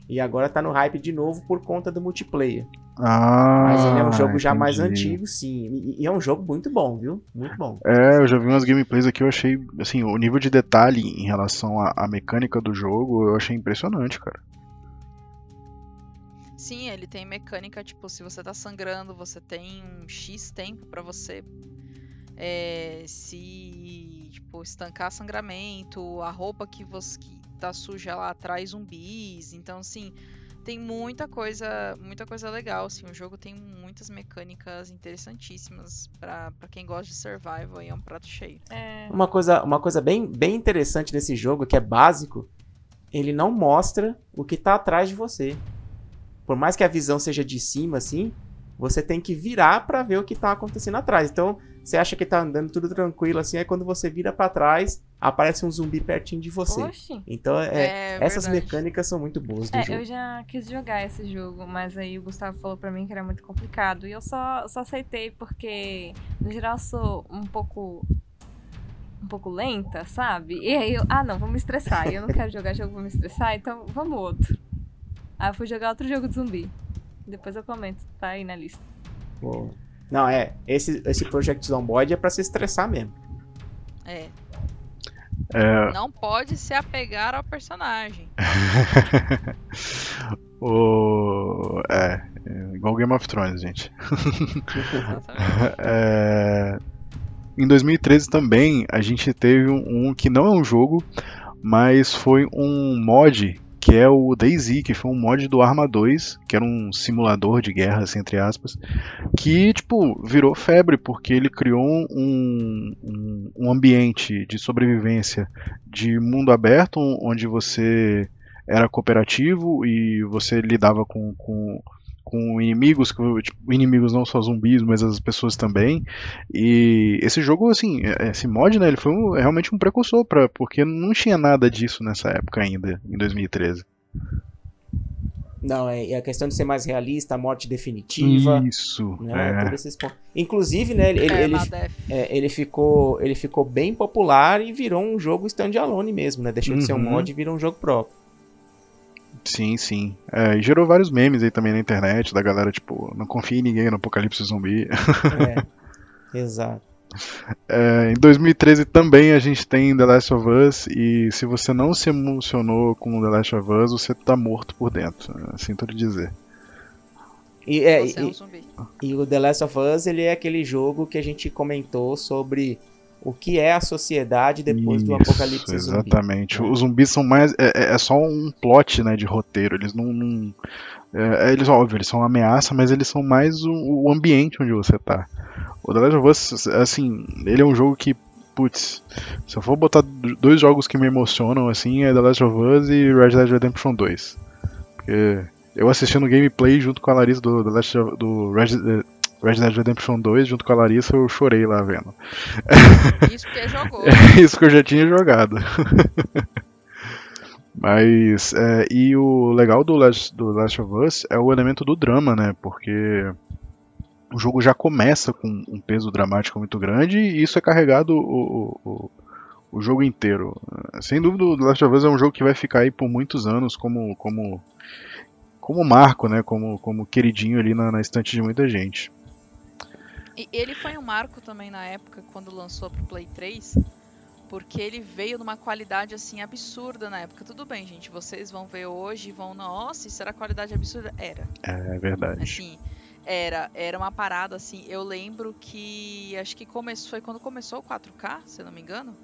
E 0.08 0.20
agora 0.20 0.48
tá 0.48 0.62
no 0.62 0.70
hype 0.70 1.00
de 1.00 1.12
novo 1.12 1.44
por 1.48 1.64
conta 1.64 1.90
do 1.90 2.00
multiplayer. 2.00 2.64
Ah, 2.98 3.64
Mas 3.64 3.84
ele 3.84 4.00
é 4.00 4.04
um 4.04 4.12
jogo 4.12 4.38
já 4.38 4.54
mais 4.54 4.80
antigo, 4.80 5.26
sim. 5.26 5.94
E, 5.98 6.06
é 6.06 6.10
um 6.10 6.20
jogo 6.20 6.42
muito 6.42 6.70
bom, 6.70 6.96
viu? 6.98 7.22
Muito 7.34 7.56
bom. 7.56 7.78
É, 7.84 8.16
eu 8.16 8.26
já 8.26 8.38
vi 8.38 8.46
umas 8.46 8.64
gameplays 8.64 9.06
aqui, 9.06 9.22
eu 9.22 9.28
achei, 9.28 9.58
assim, 9.78 10.02
o 10.02 10.16
nível 10.16 10.38
de 10.38 10.48
detalhe 10.48 11.02
em 11.02 11.26
relação 11.26 11.78
à, 11.78 11.92
à 11.96 12.08
mecânica 12.08 12.60
do 12.60 12.72
jogo, 12.74 13.28
eu 13.28 13.36
achei 13.36 13.54
impressionante, 13.54 14.18
cara. 14.18 14.40
Sim, 16.56 16.88
ele 16.88 17.06
tem 17.06 17.26
mecânica, 17.26 17.84
tipo, 17.84 18.08
se 18.08 18.22
você 18.22 18.42
tá 18.42 18.54
sangrando, 18.54 19.14
você 19.14 19.40
tem 19.40 19.84
um 19.84 20.08
X 20.08 20.50
tempo 20.50 20.86
pra 20.86 21.02
você 21.02 21.44
é, 22.36 23.04
se, 23.06 24.28
tipo, 24.32 24.62
estancar 24.62 25.10
sangramento, 25.10 26.20
a 26.22 26.30
roupa 26.30 26.66
que 26.66 26.84
você 26.84 27.18
que 27.18 27.40
tá 27.60 27.72
suja 27.72 28.14
lá 28.14 28.34
traz 28.34 28.70
zumbis, 28.70 29.52
então 29.52 29.78
assim, 29.78 30.12
tem 30.66 30.80
muita 30.80 31.28
coisa, 31.28 31.96
muita 32.00 32.26
coisa 32.26 32.50
legal, 32.50 32.86
assim, 32.86 33.06
o 33.08 33.14
jogo 33.14 33.38
tem 33.38 33.54
muitas 33.54 34.10
mecânicas 34.10 34.90
interessantíssimas 34.90 36.10
pra 36.18 36.50
pra 36.58 36.68
quem 36.68 36.84
gosta 36.84 37.04
de 37.04 37.14
survival 37.14 37.80
e 37.80 37.88
é 37.88 37.94
um 37.94 38.00
prato 38.00 38.26
cheio. 38.26 38.60
É, 38.68 39.08
Uma 39.08 39.28
coisa, 39.28 39.62
uma 39.62 39.78
coisa 39.78 40.00
bem, 40.00 40.26
bem 40.26 40.56
interessante 40.56 41.12
desse 41.12 41.36
jogo, 41.36 41.64
que 41.64 41.76
é 41.76 41.80
básico, 41.80 42.48
ele 43.12 43.32
não 43.32 43.52
mostra 43.52 44.18
o 44.34 44.44
que 44.44 44.56
tá 44.56 44.74
atrás 44.74 45.08
de 45.08 45.14
você. 45.14 45.56
Por 46.44 46.56
mais 46.56 46.74
que 46.74 46.82
a 46.82 46.88
visão 46.88 47.20
seja 47.20 47.44
de 47.44 47.60
cima, 47.60 47.98
assim, 47.98 48.32
você 48.76 49.00
tem 49.00 49.20
que 49.20 49.36
virar 49.36 49.86
pra 49.86 50.02
ver 50.02 50.18
o 50.18 50.24
que 50.24 50.34
tá 50.34 50.50
acontecendo 50.50 50.96
atrás. 50.96 51.30
Então, 51.30 51.58
você 51.86 51.96
acha 51.96 52.16
que 52.16 52.26
tá 52.26 52.40
andando 52.40 52.70
tudo 52.72 52.88
tranquilo, 52.88 53.38
assim, 53.38 53.56
aí 53.58 53.64
quando 53.64 53.84
você 53.84 54.10
vira 54.10 54.32
pra 54.32 54.48
trás, 54.48 55.00
aparece 55.20 55.64
um 55.64 55.70
zumbi 55.70 56.00
pertinho 56.00 56.40
de 56.42 56.50
você. 56.50 56.82
Oxi. 56.82 57.22
Então, 57.26 57.58
é, 57.60 57.68
É, 57.68 58.18
essas 58.20 58.44
verdade. 58.44 58.64
mecânicas 58.64 59.06
são 59.06 59.18
muito 59.20 59.40
boas 59.40 59.70
do 59.70 59.76
É, 59.78 59.82
jogo. 59.84 60.00
eu 60.00 60.04
já 60.04 60.44
quis 60.48 60.68
jogar 60.68 61.04
esse 61.04 61.24
jogo, 61.32 61.64
mas 61.66 61.96
aí 61.96 62.18
o 62.18 62.22
Gustavo 62.22 62.58
falou 62.58 62.76
pra 62.76 62.90
mim 62.90 63.06
que 63.06 63.12
era 63.12 63.22
muito 63.22 63.42
complicado. 63.42 64.06
E 64.06 64.10
eu 64.10 64.20
só, 64.20 64.66
só 64.66 64.80
aceitei 64.80 65.30
porque, 65.30 66.12
no 66.40 66.50
geral, 66.50 66.74
eu 66.74 66.78
sou 66.78 67.24
um 67.30 67.42
pouco. 67.46 68.04
um 69.22 69.28
pouco 69.28 69.48
lenta, 69.48 70.04
sabe? 70.04 70.58
E 70.58 70.76
aí 70.76 70.94
eu. 70.94 71.04
Ah, 71.08 71.22
não, 71.24 71.38
vou 71.38 71.48
me 71.48 71.56
estressar. 71.56 72.08
E 72.08 72.14
eu 72.16 72.22
não 72.22 72.28
quero 72.28 72.50
jogar 72.50 72.74
jogo 72.74 72.92
pra 72.94 73.02
me 73.02 73.08
estressar, 73.08 73.54
então 73.54 73.84
vamos 73.86 74.18
outro. 74.18 74.58
Aí 75.38 75.50
eu 75.50 75.54
fui 75.54 75.66
jogar 75.66 75.90
outro 75.90 76.06
jogo 76.08 76.26
de 76.28 76.34
zumbi. 76.34 76.68
Depois 77.26 77.54
eu 77.56 77.62
comento, 77.62 78.02
tá 78.20 78.28
aí 78.28 78.44
na 78.44 78.54
lista. 78.56 78.80
Pô. 79.40 79.70
Não, 80.10 80.28
é. 80.28 80.52
Esse, 80.66 81.02
esse 81.04 81.24
Project 81.24 81.66
Zomboid 81.66 82.12
é 82.12 82.16
pra 82.16 82.30
se 82.30 82.40
estressar 82.40 82.88
mesmo. 82.88 83.12
É, 84.04 84.26
É, 85.54 85.92
não 85.92 86.10
pode 86.10 86.56
se 86.56 86.74
apegar 86.74 87.34
ao 87.34 87.44
personagem. 87.44 88.28
o... 90.60 91.80
é, 91.90 92.20
é 92.46 92.74
igual 92.74 92.94
Game 92.96 93.12
of 93.12 93.26
Thrones, 93.26 93.60
gente. 93.60 93.92
É, 95.78 96.78
Em 97.58 97.66
2013 97.66 98.28
também 98.28 98.86
a 98.90 99.00
gente 99.00 99.32
teve 99.32 99.70
um, 99.70 100.08
um 100.08 100.14
que 100.14 100.30
não 100.30 100.46
é 100.46 100.50
um 100.50 100.64
jogo, 100.64 101.02
mas 101.62 102.14
foi 102.14 102.46
um 102.52 103.00
mod 103.04 103.60
que 103.86 103.94
é 103.94 104.08
o 104.08 104.34
DayZ, 104.34 104.82
que 104.82 104.94
foi 104.94 105.12
um 105.12 105.14
mod 105.14 105.46
do 105.46 105.62
Arma 105.62 105.86
2, 105.86 106.40
que 106.48 106.56
era 106.56 106.64
um 106.64 106.92
simulador 106.92 107.62
de 107.62 107.72
guerra, 107.72 108.02
assim, 108.02 108.18
entre 108.18 108.36
aspas, 108.36 108.76
que, 109.38 109.72
tipo, 109.72 110.20
virou 110.26 110.56
febre, 110.56 110.98
porque 110.98 111.32
ele 111.32 111.48
criou 111.48 111.80
um, 111.80 112.96
um, 113.00 113.52
um 113.56 113.70
ambiente 113.70 114.44
de 114.46 114.58
sobrevivência 114.58 115.46
de 115.86 116.18
mundo 116.18 116.50
aberto, 116.50 116.98
onde 117.22 117.46
você 117.46 118.28
era 118.68 118.88
cooperativo 118.88 119.86
e 119.86 120.24
você 120.24 120.60
lidava 120.60 121.04
com, 121.04 121.32
com, 121.38 121.80
com 122.28 122.60
inimigos, 122.60 123.12
que, 123.12 123.22
tipo, 123.40 123.72
inimigos 123.72 124.12
não 124.12 124.24
só 124.26 124.40
zumbis, 124.40 124.82
mas 124.82 125.00
as 125.00 125.20
pessoas 125.20 125.54
também. 125.54 126.02
E 126.52 127.20
esse 127.22 127.40
jogo, 127.40 127.70
assim, 127.70 128.02
esse 128.28 128.48
mod, 128.48 128.80
né, 128.80 128.88
ele 128.88 128.96
foi 128.96 129.12
um- 129.12 129.30
realmente 129.30 129.72
um 129.72 129.78
precursor, 129.78 130.24
pra, 130.24 130.48
porque 130.48 130.84
não 130.84 131.12
tinha 131.12 131.38
nada 131.38 131.70
disso 131.70 132.02
nessa 132.02 132.30
época 132.30 132.60
ainda, 132.60 133.00
em 133.08 133.16
2013. 133.16 133.84
Não, 135.62 135.88
é, 135.88 136.10
é 136.10 136.16
a 136.16 136.22
questão 136.22 136.48
de 136.48 136.54
ser 136.54 136.64
mais 136.64 136.84
realista, 136.84 137.34
a 137.34 137.38
morte 137.38 137.68
definitiva. 137.68 138.62
Isso. 138.66 139.16
Né, 139.20 139.50
é. 139.62 140.10
Inclusive, 140.34 140.94
né, 140.94 141.10
ele, 141.10 141.20
ele, 141.20 141.56
é, 142.10 142.36
ele 142.36 142.48
ficou, 142.48 143.20
ele 143.22 143.34
ficou 143.34 143.64
bem 143.64 143.94
popular 143.94 144.60
e 144.60 144.72
virou 144.72 145.02
um 145.02 145.18
jogo 145.18 145.46
standalone 145.46 146.12
mesmo, 146.12 146.42
né? 146.42 146.52
Deixou 146.52 146.76
de 146.76 146.84
ser 146.84 146.92
um 146.92 146.96
Uhum. 146.96 147.02
mod 147.10 147.30
e 147.30 147.34
virou 147.34 147.54
um 147.54 147.58
jogo 147.58 147.78
próprio. 147.80 148.15
Sim, 149.46 149.76
sim. 149.76 150.16
É, 150.32 150.56
e 150.56 150.62
gerou 150.62 150.86
vários 150.86 151.10
memes 151.10 151.42
aí 151.42 151.50
também 151.50 151.72
na 151.72 151.78
internet 151.78 152.34
da 152.34 152.42
galera, 152.42 152.72
tipo, 152.72 153.14
não 153.16 153.24
confia 153.26 153.58
em 153.58 153.62
ninguém 153.62 153.88
no 153.90 153.96
apocalipse 153.96 154.42
zumbi. 154.44 154.88
É, 156.32 156.36
exato. 156.38 156.82
É, 157.68 158.10
em 158.10 158.14
2013 158.14 158.84
também 158.84 159.32
a 159.32 159.38
gente 159.38 159.66
tem 159.66 159.96
The 159.96 160.04
Last 160.04 160.34
of 160.34 160.48
Us, 160.48 160.86
e 160.88 161.30
se 161.30 161.46
você 161.46 161.72
não 161.72 161.94
se 161.94 162.10
emocionou 162.10 162.94
com 162.96 163.22
The 163.22 163.28
Last 163.28 163.54
of 163.54 163.70
Us, 163.72 163.92
você 163.92 164.12
tá 164.14 164.36
morto 164.36 164.74
por 164.74 164.90
dentro. 164.90 165.32
é, 165.54 165.56
Sinto 165.58 165.86
lhe 165.86 165.94
dizer. 165.94 166.32
E, 167.66 167.80
é, 167.80 168.02
é 168.02 168.06
e- 168.06 168.24
um 168.24 168.32
zumbi. 168.32 168.64
E 169.02 169.14
o 169.14 169.24
The 169.26 169.38
Last 169.38 169.64
of 169.64 169.78
Us, 169.78 170.06
ele 170.06 170.22
é 170.22 170.32
aquele 170.32 170.64
jogo 170.64 171.06
que 171.06 171.16
a 171.18 171.22
gente 171.22 171.48
comentou 171.48 172.16
sobre 172.16 172.78
o 173.22 173.32
que 173.32 173.58
é 173.58 173.72
a 173.74 173.80
sociedade 173.80 174.62
depois 174.62 175.02
do 175.02 175.12
Isso, 175.16 175.22
apocalipse 175.30 175.78
zumbi. 175.78 175.98
Exatamente. 175.98 176.62
né? 176.62 176.68
Os 176.68 176.78
zumbis 176.80 177.10
são 177.10 177.24
mais. 177.24 177.52
É, 177.58 177.72
é- 177.74 177.94
é 177.94 177.98
só 177.98 178.14
um 178.16 178.52
plot 178.62 179.02
né, 179.02 179.16
de 179.16 179.24
roteiro. 179.24 179.74
Eles 179.76 179.92
não. 179.94 180.04
não- 180.12 180.54
é, 181.14 181.52
eles, 181.52 181.68
óbvio, 181.68 181.96
eles 181.96 182.06
são 182.08 182.20
uma 182.20 182.26
ameaça, 182.26 182.74
mas 182.74 182.90
eles 182.90 183.08
são 183.08 183.22
mais 183.22 183.62
o, 183.64 183.72
o 183.72 184.12
ambiente 184.12 184.62
onde 184.62 184.72
você 184.72 184.98
tá. 184.98 185.26
O 185.82 185.94
The 185.94 186.00
Last 186.00 186.16
of 186.16 186.28
Us, 186.28 186.66
assim, 186.68 187.24
ele 187.46 187.62
é 187.62 187.64
um 187.64 187.74
jogo 187.74 187.96
que. 187.96 188.14
Putz, 188.54 189.02
se 189.46 189.56
eu 189.58 189.60
for 189.62 189.76
botar 189.76 190.02
dois 190.40 190.58
jogos 190.60 190.86
que 190.88 190.96
me 190.96 191.06
emocionam, 191.06 191.68
assim, 191.68 192.04
é 192.04 192.12
The 192.14 192.20
Last 192.20 192.42
of 192.42 192.56
Us 192.56 192.88
e 192.88 193.12
Red 193.12 193.28
Dead 193.36 193.50
Redemption 193.50 193.94
2. 193.94 194.38
Porque 194.96 195.40
eu 195.76 195.90
assistindo 195.90 196.26
gameplay 196.26 196.80
junto 196.80 197.02
com 197.02 197.10
a 197.10 197.14
Larissa 197.14 197.40
do, 197.42 197.62
The 197.62 197.70
Last 197.70 197.98
of- 197.98 198.16
do 198.16 198.52
Red, 198.52 198.68
Red 199.46 199.60
Dead 199.60 199.76
Redemption 199.76 200.20
2, 200.20 200.48
junto 200.48 200.64
com 200.64 200.72
a 200.72 200.76
Larissa, 200.76 201.16
eu 201.16 201.28
chorei 201.28 201.64
lá 201.66 201.80
vendo. 201.82 202.12
Isso 203.32 203.46
porque 203.46 203.68
jogou. 203.68 204.04
Isso 204.42 204.58
que 204.58 204.64
eu 204.64 204.70
já 204.70 204.82
tinha 204.82 205.06
jogado. 205.06 205.56
Mas, 207.78 208.52
é, 208.54 208.86
e 208.90 209.14
o 209.14 209.52
legal 209.52 209.84
do 209.84 209.94
Last, 209.94 210.34
do 210.34 210.50
Last 210.50 210.80
of 210.80 210.92
Us 210.92 211.26
é 211.30 211.38
o 211.38 211.52
elemento 211.52 211.84
do 211.84 211.94
drama, 211.94 212.34
né? 212.34 212.56
Porque 212.60 213.30
o 214.32 214.38
jogo 214.38 214.60
já 214.60 214.74
começa 214.74 215.32
com 215.32 215.62
um 215.68 215.80
peso 215.80 216.10
dramático 216.10 216.58
muito 216.58 216.78
grande 216.78 217.18
e 217.18 217.42
isso 217.42 217.58
é 217.58 217.60
carregado 217.60 218.16
o, 218.16 218.80
o, 218.84 219.10
o, 219.70 219.80
jogo 219.80 220.02
inteiro. 220.02 220.56
Sem 221.00 221.20
dúvida, 221.20 221.44
o 221.44 221.56
Last 221.56 221.84
of 221.84 221.94
Us 221.94 222.04
é 222.04 222.08
um 222.08 222.18
jogo 222.18 222.32
que 222.32 222.42
vai 222.42 222.54
ficar 222.54 222.80
aí 222.80 222.90
por 222.90 223.08
muitos 223.08 223.46
anos 223.46 223.76
como, 223.76 224.16
como, 224.16 224.60
como 225.60 225.84
marco, 225.84 226.28
né? 226.28 226.42
Como, 226.42 226.78
como 226.78 227.06
queridinho 227.06 227.60
ali 227.60 227.74
na, 227.74 227.92
na 227.92 228.00
estante 228.00 228.32
de 228.32 228.42
muita 228.42 228.66
gente. 228.66 229.12
E 230.36 230.48
ele 230.52 230.74
foi 230.74 230.98
um 230.98 231.02
marco 231.02 231.40
também 231.40 231.70
na 231.70 231.86
época, 231.86 232.22
quando 232.32 232.54
lançou 232.54 232.90
pro 232.90 233.06
Play 233.06 233.26
3, 233.34 233.74
porque 234.48 234.80
ele 234.80 235.00
veio 235.00 235.38
numa 235.38 235.56
qualidade 235.56 236.14
assim 236.14 236.40
absurda 236.40 237.08
na 237.08 237.20
época. 237.20 237.44
Tudo 237.44 237.64
bem, 237.64 237.86
gente, 237.86 238.10
vocês 238.10 238.50
vão 238.50 238.66
ver 238.66 238.86
hoje 238.86 239.30
e 239.30 239.32
vão, 239.32 239.54
nossa, 239.54 240.08
isso 240.08 240.22
era 240.22 240.32
qualidade 240.32 240.74
absurda. 240.74 241.12
Era. 241.16 241.48
É 241.62 241.98
verdade. 241.98 242.42
Assim, 242.42 242.78
era, 243.24 243.70
era 243.74 243.96
uma 243.96 244.12
parada 244.12 244.56
assim. 244.56 244.84
Eu 244.86 245.02
lembro 245.02 245.54
que 245.58 246.36
acho 246.36 246.56
que 246.56 246.66
começou, 246.66 247.10
foi 247.10 247.20
quando 247.20 247.40
começou 247.40 247.78
o 247.78 247.82
4K, 247.82 248.42
se 248.46 248.60
eu 248.60 248.66
não 248.66 248.72
me 248.72 248.80
engano. 248.80 249.16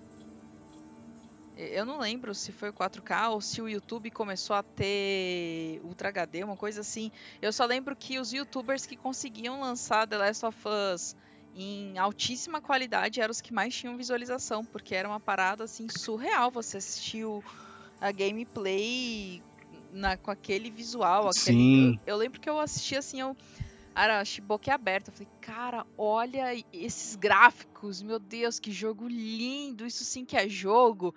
Eu 1.57 1.85
não 1.85 1.99
lembro 1.99 2.35
se 2.35 2.51
foi 2.51 2.71
o 2.71 2.73
4K 2.73 3.31
ou 3.31 3.41
se 3.41 3.61
o 3.61 3.69
YouTube 3.69 4.11
começou 4.11 4.57
a 4.57 4.63
ter 4.63 5.81
Ultra 5.85 6.09
HD, 6.09 6.43
uma 6.45 6.57
coisa 6.57 6.81
assim. 6.81 7.11
Eu 7.43 7.53
só 7.53 7.65
lembro 7.67 7.95
que 7.95 8.19
os 8.19 8.33
YouTubers 8.33 8.87
que 8.87 8.97
conseguiam 8.97 9.61
lançar 9.61 10.07
The 10.07 10.17
Last 10.17 10.47
of 10.47 10.59
Us 10.67 11.15
em 11.55 11.99
altíssima 11.99 12.61
qualidade 12.63 13.21
eram 13.21 13.31
os 13.31 13.41
que 13.41 13.53
mais 13.53 13.75
tinham 13.75 13.97
visualização, 13.97 14.65
porque 14.65 14.95
era 14.95 15.07
uma 15.07 15.21
parada 15.21 15.65
assim 15.65 15.87
surreal. 15.91 16.51
Você 16.51 16.79
assistiu 16.79 17.45
a 18.01 18.11
gameplay 18.11 19.43
na, 19.93 20.17
com 20.17 20.31
aquele 20.31 20.71
visual, 20.71 21.29
aquele, 21.29 21.59
Sim. 21.59 22.01
eu, 22.07 22.15
eu 22.15 22.17
lembro 22.17 22.41
que 22.41 22.49
eu 22.49 22.59
assisti 22.59 22.97
assim, 22.97 23.21
eu 23.21 23.37
era 23.97 24.21
achei 24.21 24.45
boquiaberta. 24.45 25.11
Eu 25.11 25.15
falei, 25.15 25.29
cara, 25.41 25.87
olha 25.97 26.53
esses 26.73 27.17
gráficos, 27.17 28.03
meu 28.03 28.19
Deus, 28.19 28.59
que 28.59 28.73
jogo 28.73 29.09
lindo, 29.09 29.87
isso 29.87 30.05
sim 30.05 30.25
que 30.25 30.37
é 30.37 30.49
jogo. 30.49 31.15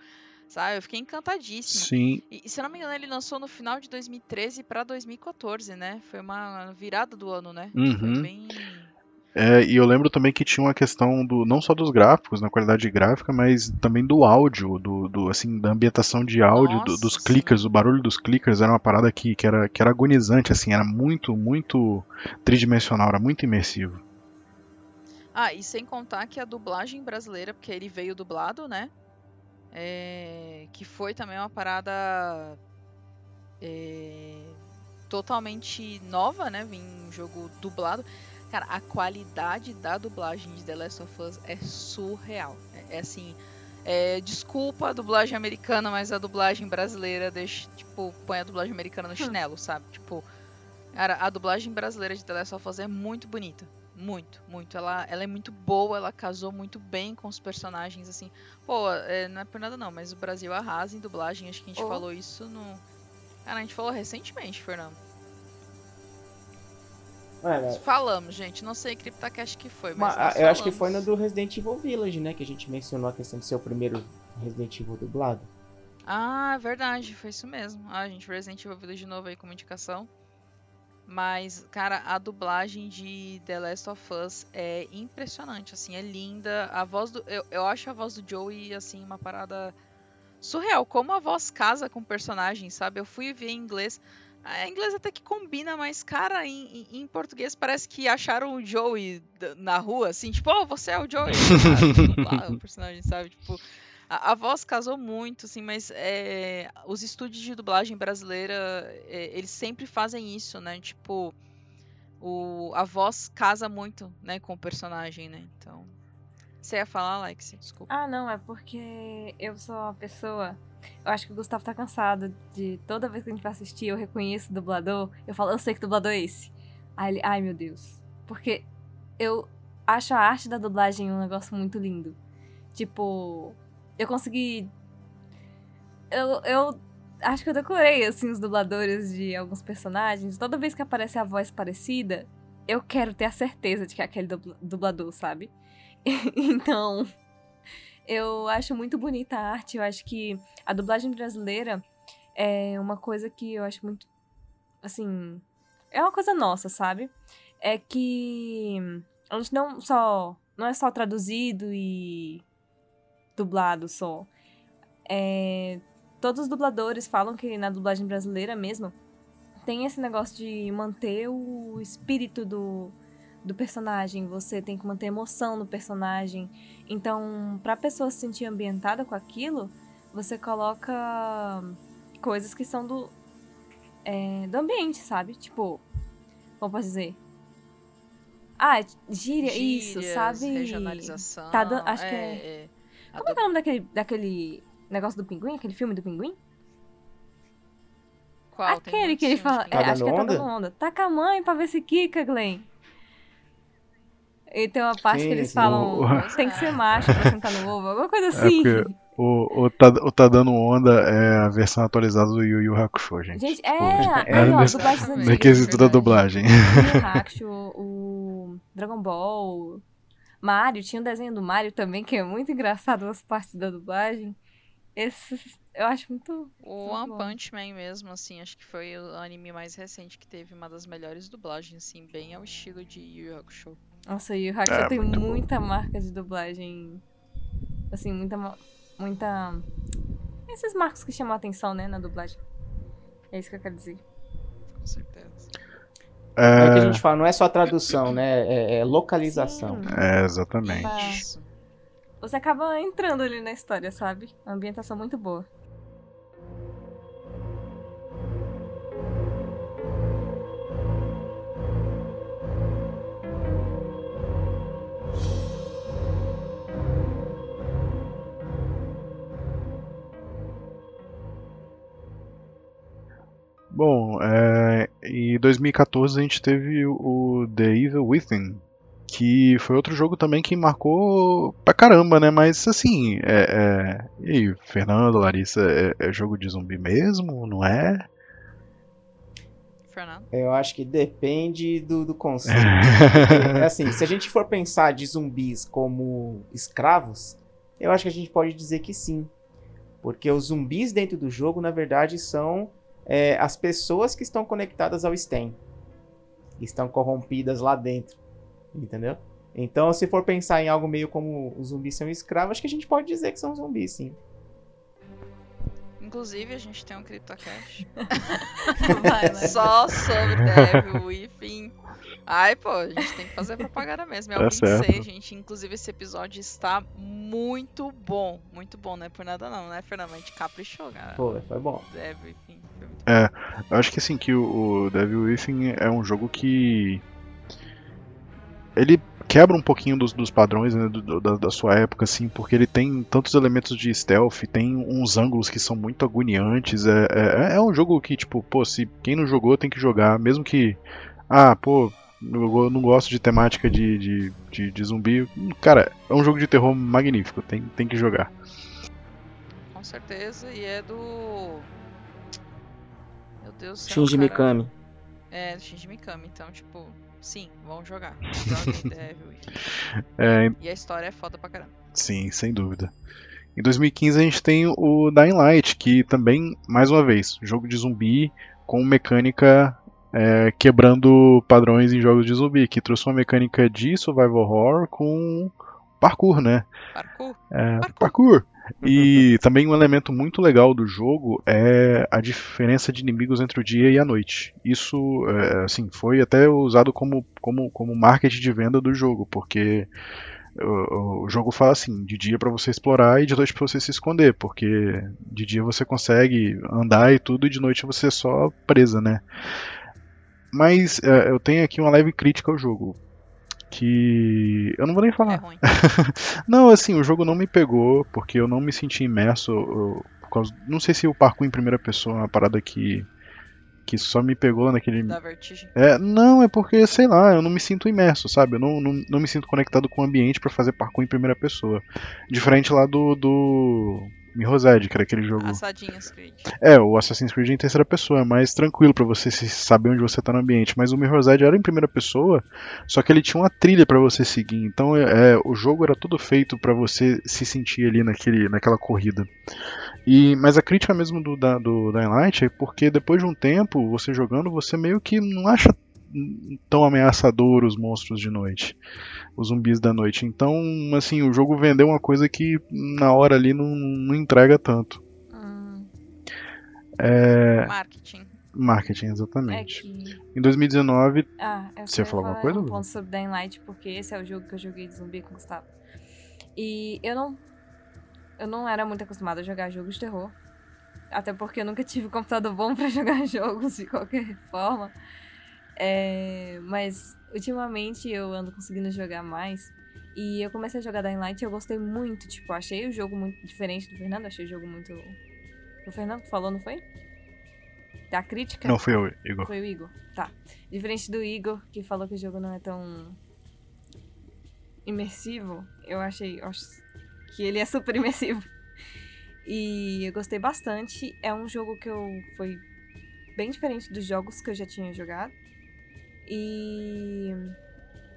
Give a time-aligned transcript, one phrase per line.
[0.48, 0.78] Sabe?
[0.78, 1.86] Eu fiquei encantadíssima.
[1.86, 5.76] Sim, E, se eu não me engano, ele lançou no final de 2013 pra 2014,
[5.76, 6.02] né?
[6.10, 7.72] Foi uma virada do ano, né?
[7.74, 8.22] Foi Uhum.
[8.22, 8.95] bem.
[9.38, 12.50] É, e eu lembro também que tinha uma questão do não só dos gráficos, na
[12.50, 17.18] qualidade gráfica, mas também do áudio, do, do, assim, da ambientação de áudio, do- dos
[17.18, 20.74] clickers, o barulho dos clickers era uma parada que, que, era, que era agonizante, assim,
[20.74, 22.06] era muito, muito
[22.46, 24.00] tridimensional, era muito imersivo.
[25.34, 28.90] Ah, e sem contar que a dublagem brasileira, porque ele veio dublado, né?
[29.72, 32.60] É, que foi também uma parada
[33.62, 34.56] é,
[35.10, 36.66] totalmente nova, né?
[36.66, 38.04] Vim um jogo dublado.
[38.52, 42.56] Cara, a qualidade da dublagem de The Last of Us é surreal.
[42.90, 43.36] É, é assim.
[43.84, 49.08] é, desculpa a dublagem americana, mas a dublagem brasileira deixa, tipo, põe a dublagem americana
[49.10, 49.86] no chinelo, sabe?
[49.92, 50.24] Tipo,
[50.94, 53.68] cara, a dublagem brasileira de The Last of Us é muito bonita.
[53.98, 54.76] Muito, muito.
[54.78, 58.30] Ela, ela é muito boa, ela casou muito bem com os personagens, assim.
[58.66, 61.48] Pô, é, não é por nada não, mas o Brasil arrasa em dublagem.
[61.48, 61.88] Acho que a gente Oh.
[61.88, 62.78] falou isso no.
[63.46, 64.96] Cara, a gente falou recentemente, Fernando.
[67.46, 68.66] Mano, Falamos, gente.
[68.66, 70.18] Não sei que CryptoCast que foi, ma- mas.
[70.18, 72.34] nós eu acho que foi no do Resident Evil Village, né?
[72.34, 74.04] Que a gente mencionou a questão de ser o primeiro
[74.44, 75.42] Resident Evil dublado.
[76.06, 77.86] Ah, verdade, foi isso mesmo.
[77.90, 80.08] Ah, gente, Resident Evil Village de novo aí como indicação.
[81.08, 86.66] Mas, cara, a dublagem de The Last of Us é impressionante, assim, é linda.
[86.74, 87.24] A voz do.
[87.28, 89.72] Eu, eu acho a voz do Joey, assim, uma parada
[90.42, 90.84] surreal.
[90.84, 93.00] Como a voz casa com o personagem, sabe?
[93.00, 94.02] Eu fui ver em inglês.
[94.46, 99.24] A inglês até que combina, mas, cara, em, em- português parece que acharam o Joey
[99.58, 101.34] na rua, assim, tipo, oh, você é o Joey.
[101.34, 101.94] sabe?
[102.16, 103.30] Dublar o personagem, sabe?
[103.32, 103.60] Tipo,
[104.08, 108.54] a, a voz casou muito, assim, mas é, os estúdios de dublagem brasileira,
[109.08, 110.80] é, eles sempre fazem isso, né?
[110.80, 111.34] Tipo,
[112.22, 115.44] o, a voz casa muito, né, com o personagem, né?
[115.58, 115.86] Então.
[116.62, 117.54] Você ia falar, Alex?
[117.60, 117.94] Desculpa.
[117.94, 120.58] Ah, não, é porque eu sou uma pessoa.
[121.04, 123.88] Eu acho que o Gustavo tá cansado de toda vez que a gente vai assistir,
[123.88, 126.52] eu reconheço o dublador, eu falo, eu sei que dublador é esse.
[126.96, 128.02] Aí ele, ai meu Deus.
[128.26, 128.64] Porque
[129.20, 129.48] eu
[129.86, 132.16] acho a arte da dublagem um negócio muito lindo.
[132.74, 133.54] Tipo,
[133.98, 134.70] eu consegui.
[136.12, 136.80] Eu, eu
[137.22, 140.38] acho que eu decorei, assim, os dubladores de alguns personagens.
[140.38, 142.28] Toda vez que aparece a voz parecida,
[142.68, 145.50] eu quero ter a certeza de que é aquele dubla- dublador, sabe?
[146.36, 147.06] então,
[148.08, 149.78] eu acho muito bonita a arte.
[149.78, 151.84] Eu acho que a dublagem brasileira
[152.36, 154.08] é uma coisa que eu acho muito
[154.84, 155.42] assim,
[155.92, 157.10] é uma coisa nossa, sabe?
[157.60, 158.78] É que
[159.30, 162.42] a gente não só não é só traduzido e
[163.36, 164.26] dublado só.
[165.10, 165.80] É,
[166.22, 168.94] todos os dubladores falam que na dublagem brasileira mesmo
[169.66, 172.92] tem esse negócio de manter o espírito do,
[173.46, 176.50] do personagem, você tem que manter emoção no personagem.
[176.90, 179.70] Então, pra pessoa se sentir ambientada com aquilo,
[180.14, 180.94] você coloca
[182.22, 183.08] coisas que são do,
[184.04, 185.36] é, do ambiente, sabe?
[185.36, 185.80] Tipo,
[186.60, 187.16] como posso dizer?
[188.58, 190.46] Ah, gíria, isso, Gírias, sabe?
[190.52, 191.52] Regionalização.
[191.52, 192.70] Tá dan- acho que é- é.
[193.18, 195.56] Como é que é o nome daquele, daquele negócio do pinguim?
[195.56, 196.36] Aquele filme do pinguim?
[198.52, 198.78] Qual?
[198.78, 199.66] Aquele que ele fala.
[199.66, 200.72] Tá É, acho que é dando Tá dando onda.
[200.72, 202.62] Taca a mãe pra ver se quica, Glenn.
[204.58, 205.54] E tem uma parte Sim, que eles sim.
[205.54, 206.00] falam.
[206.00, 208.64] O- Tem que ser macho pra sentar no ovo, alguma coisa É assim.
[208.64, 212.76] porque o, o, tá, o Tá Dando Onda é a versão atualizada do Yu Yu
[212.76, 213.42] Hakusho, gente.
[213.42, 214.24] Gente, Tipo, é.
[214.28, 216.46] é aí, ó, nesse- dublagens no quesito da dublagem.
[216.46, 219.82] Yu Yu Hakusho, o Dragon Ball,
[220.42, 224.36] Mario, tinha um desenho do Mario também, que é muito engraçado as partes da dublagem.
[224.96, 226.50] Esses eu acho muito.
[226.64, 227.18] O Muito One bom.
[227.18, 230.86] Punch Man mesmo, assim, acho que foi o anime mais recente que teve uma das
[230.88, 233.78] melhores dublagens, assim, bem ao estilo de Yu Yu Hakusho.
[234.06, 235.28] Nossa, Yu Yu Hakusho É, tem muito bom.
[235.28, 237.02] muita marca de dublagem.
[237.92, 238.38] Assim, muita.
[239.00, 239.56] Muita.
[240.48, 242.38] Esses marcos que chamam a atenção, né, na dublagem.
[243.32, 243.98] É isso que eu quero dizer.
[244.80, 245.50] Com certeza.
[246.38, 248.46] É o que a É, gente fala, não é só tradução, né?
[248.48, 249.82] É, é localização.
[249.82, 249.90] Sim.
[249.98, 250.84] é, exatamente.
[250.84, 251.10] Tá.
[251.10, 251.44] Isso.
[252.22, 254.30] Você acaba entrando ali na história, sabe?
[254.46, 255.46] Uma ambientação muito boa.
[273.76, 278.56] Bom, é, em 2014 a gente teve o The Evil Within,
[279.06, 282.32] que foi outro jogo também que marcou pra caramba, né?
[282.32, 284.06] Mas assim, é, é...
[284.22, 285.60] e aí, Fernando, Larissa,
[286.00, 288.08] é, é jogo de zumbi mesmo, não é?
[289.90, 290.24] Fernando?
[290.32, 292.58] Eu acho que depende do, do conceito.
[293.44, 297.38] Porque, assim, se a gente for pensar de zumbis como escravos,
[297.78, 299.28] eu acho que a gente pode dizer que sim.
[300.02, 302.70] Porque os zumbis dentro do jogo, na verdade, são
[303.06, 305.56] é, as pessoas que estão conectadas ao STEM.
[306.62, 308.18] Estão corrompidas lá dentro.
[308.74, 309.18] Entendeu?
[309.54, 312.70] Então, se for pensar em algo meio como os zumbis são escravos, acho que a
[312.70, 314.14] gente pode dizer que são zumbis, sim.
[316.02, 317.88] Inclusive, a gente tem um CryptoCast
[319.48, 321.72] só sobre Devil Within.
[322.26, 324.34] Ai, pô, a gente tem que fazer propaganda mesmo.
[324.34, 325.04] É o Tá 26, certo.
[325.04, 325.36] gente.
[325.36, 328.40] Inclusive, esse episódio está muito bom.
[328.52, 330.14] Muito bom, não é por nada não, né, Fernando?
[330.14, 331.14] A gente caprichou, cara.
[331.16, 331.84] Pô, foi bom.
[331.92, 332.96] Devil Within muito
[333.70, 337.00] Eu acho que assim, que o, o Devil Within é um jogo que.
[338.76, 342.28] Ele quebra um pouquinho dos, dos padrões né, do- do- da, da sua época, assim,
[342.28, 346.86] porque ele tem tantos elementos de stealth, tem uns ângulos que são muito agoniantes.
[346.86, 350.20] É, é, é um jogo que, tipo, pô, se quem não jogou tem que jogar,
[350.20, 350.76] mesmo que.
[351.30, 351.92] Ah, pô,
[352.22, 355.28] eu não gosto de temática de, de, de, de zumbi.
[355.62, 358.32] Cara, é um jogo de terror magnífico, tem, tem que jogar.
[359.74, 361.60] Com certeza, e é do.
[363.44, 364.06] Meu Deus do céu.
[364.06, 364.18] Shinji.
[364.18, 364.68] Mikami.
[365.30, 366.28] É, do Shinji Mikami.
[366.34, 366.88] Então, tipo,
[367.22, 368.16] sim, vamos jogar.
[370.18, 371.72] É, E a história é foda pra caramba.
[371.94, 372.92] Sim, sem dúvida.
[373.58, 377.78] Em 2015 a gente tem o Dying Light, que também, mais uma vez, jogo de
[377.78, 378.32] zumbi
[378.66, 379.78] com mecânica
[380.16, 385.52] é, quebrando padrões em jogos de zumbi, que trouxe uma mecânica de survival horror com
[386.00, 386.64] parkour, né?
[386.94, 387.36] Parkour.
[387.52, 388.00] É, Parkour.
[388.00, 388.46] parkour.
[388.84, 393.64] E também um elemento muito legal do jogo é a diferença de inimigos entre o
[393.64, 394.56] dia e a noite.
[394.64, 394.98] Isso,
[395.28, 399.86] é, assim, foi até usado como, como, como marketing de venda do jogo, porque
[400.60, 403.80] o, o jogo fala assim, de dia para você explorar e de noite para você
[403.80, 408.12] se esconder, porque de dia você consegue andar e tudo e de noite você é
[408.12, 409.20] só presa, né?
[410.56, 412.96] Mas é, eu tenho aqui uma leve crítica ao jogo,
[413.70, 415.36] que eu não vou nem É falar.
[415.36, 415.58] ruim.
[416.48, 419.52] Não, assim, o jogo não me pegou, porque eu não me senti imerso.
[419.52, 423.06] eu- por causa- não sei se o parkour em primeira pessoa é uma parada que,
[423.86, 425.04] que só me pegou naquele.
[425.04, 425.70] Da vertigem.
[425.76, 428.56] É, não, é porque, sei lá, eu não me sinto imerso, sabe?
[428.56, 431.36] Eu não, não, não me sinto conectado com o ambiente pra fazer parkour em primeira
[431.36, 431.82] pessoa.
[432.30, 435.46] Diferente lá do, do, Mirror's que era aquele jogo.
[435.46, 436.34] Assadinhas Creed.
[436.62, 440.22] É, o Assassin's Creed em terceira pessoa, é mais tranquilo pra você saber onde você
[440.22, 440.74] tá no ambiente.
[440.78, 442.44] Mas o Mirror's Edge era em primeira pessoa,
[442.88, 444.66] só que ele tinha uma trilha pra você seguir.
[444.66, 448.78] Então é, é, o jogo era todo feito pra você se sentir ali naquele, naquela
[448.78, 449.26] corrida.
[450.06, 453.34] E, mas a crítica mesmo do, da, do Dying Light é porque depois de um
[453.34, 455.74] tempo, você jogando, você meio que não acha
[456.70, 458.78] tão ameaçador os monstros de noite,
[459.36, 460.26] os zumbis da noite.
[460.26, 460.54] Então,
[460.96, 465.04] assim, o jogo vendeu uma coisa que na hora ali não, não entrega tanto.
[465.34, 465.86] Hum,
[466.98, 468.26] É, Marketing.
[468.54, 469.82] marketing, é exatamente.
[469.82, 470.20] que.
[470.36, 473.90] Em 2019, Ah, eu Você falar alguma falar coisa, Um ponto sobre Dying Light, porque
[473.90, 475.66] esse é o jogo que eu joguei de zumbi com o Gustavo.
[476.58, 477.38] E eu não.
[478.40, 480.30] Eu não era muito acostumada a jogar jogos de terror.
[481.12, 484.92] Até porque eu nunca tive computador bom pra jogar jogos de qualquer forma.
[485.78, 489.72] É, mas ultimamente eu ando conseguindo jogar mais.
[490.16, 492.28] E eu comecei a jogar Dying Light e eu gostei muito.
[492.28, 494.26] Tipo, achei o jogo muito diferente do Fernando.
[494.26, 494.94] Achei o jogo muito.
[495.86, 496.82] O Fernando falou, não foi?
[498.10, 498.68] Da crítica?
[498.68, 499.46] não fui eu, Igor.
[499.46, 499.90] Foi o Igor.
[500.16, 500.32] Tá.
[500.72, 503.14] Diferente do Igor, que falou que o jogo não é tão
[504.86, 506.62] imersivo, eu achei eu acho
[507.36, 508.44] que ele é super imersivo.
[509.46, 511.16] E eu gostei bastante.
[511.22, 512.58] É um jogo que eu foi
[513.36, 515.34] bem diferente dos jogos que eu já tinha jogado.
[516.28, 517.30] E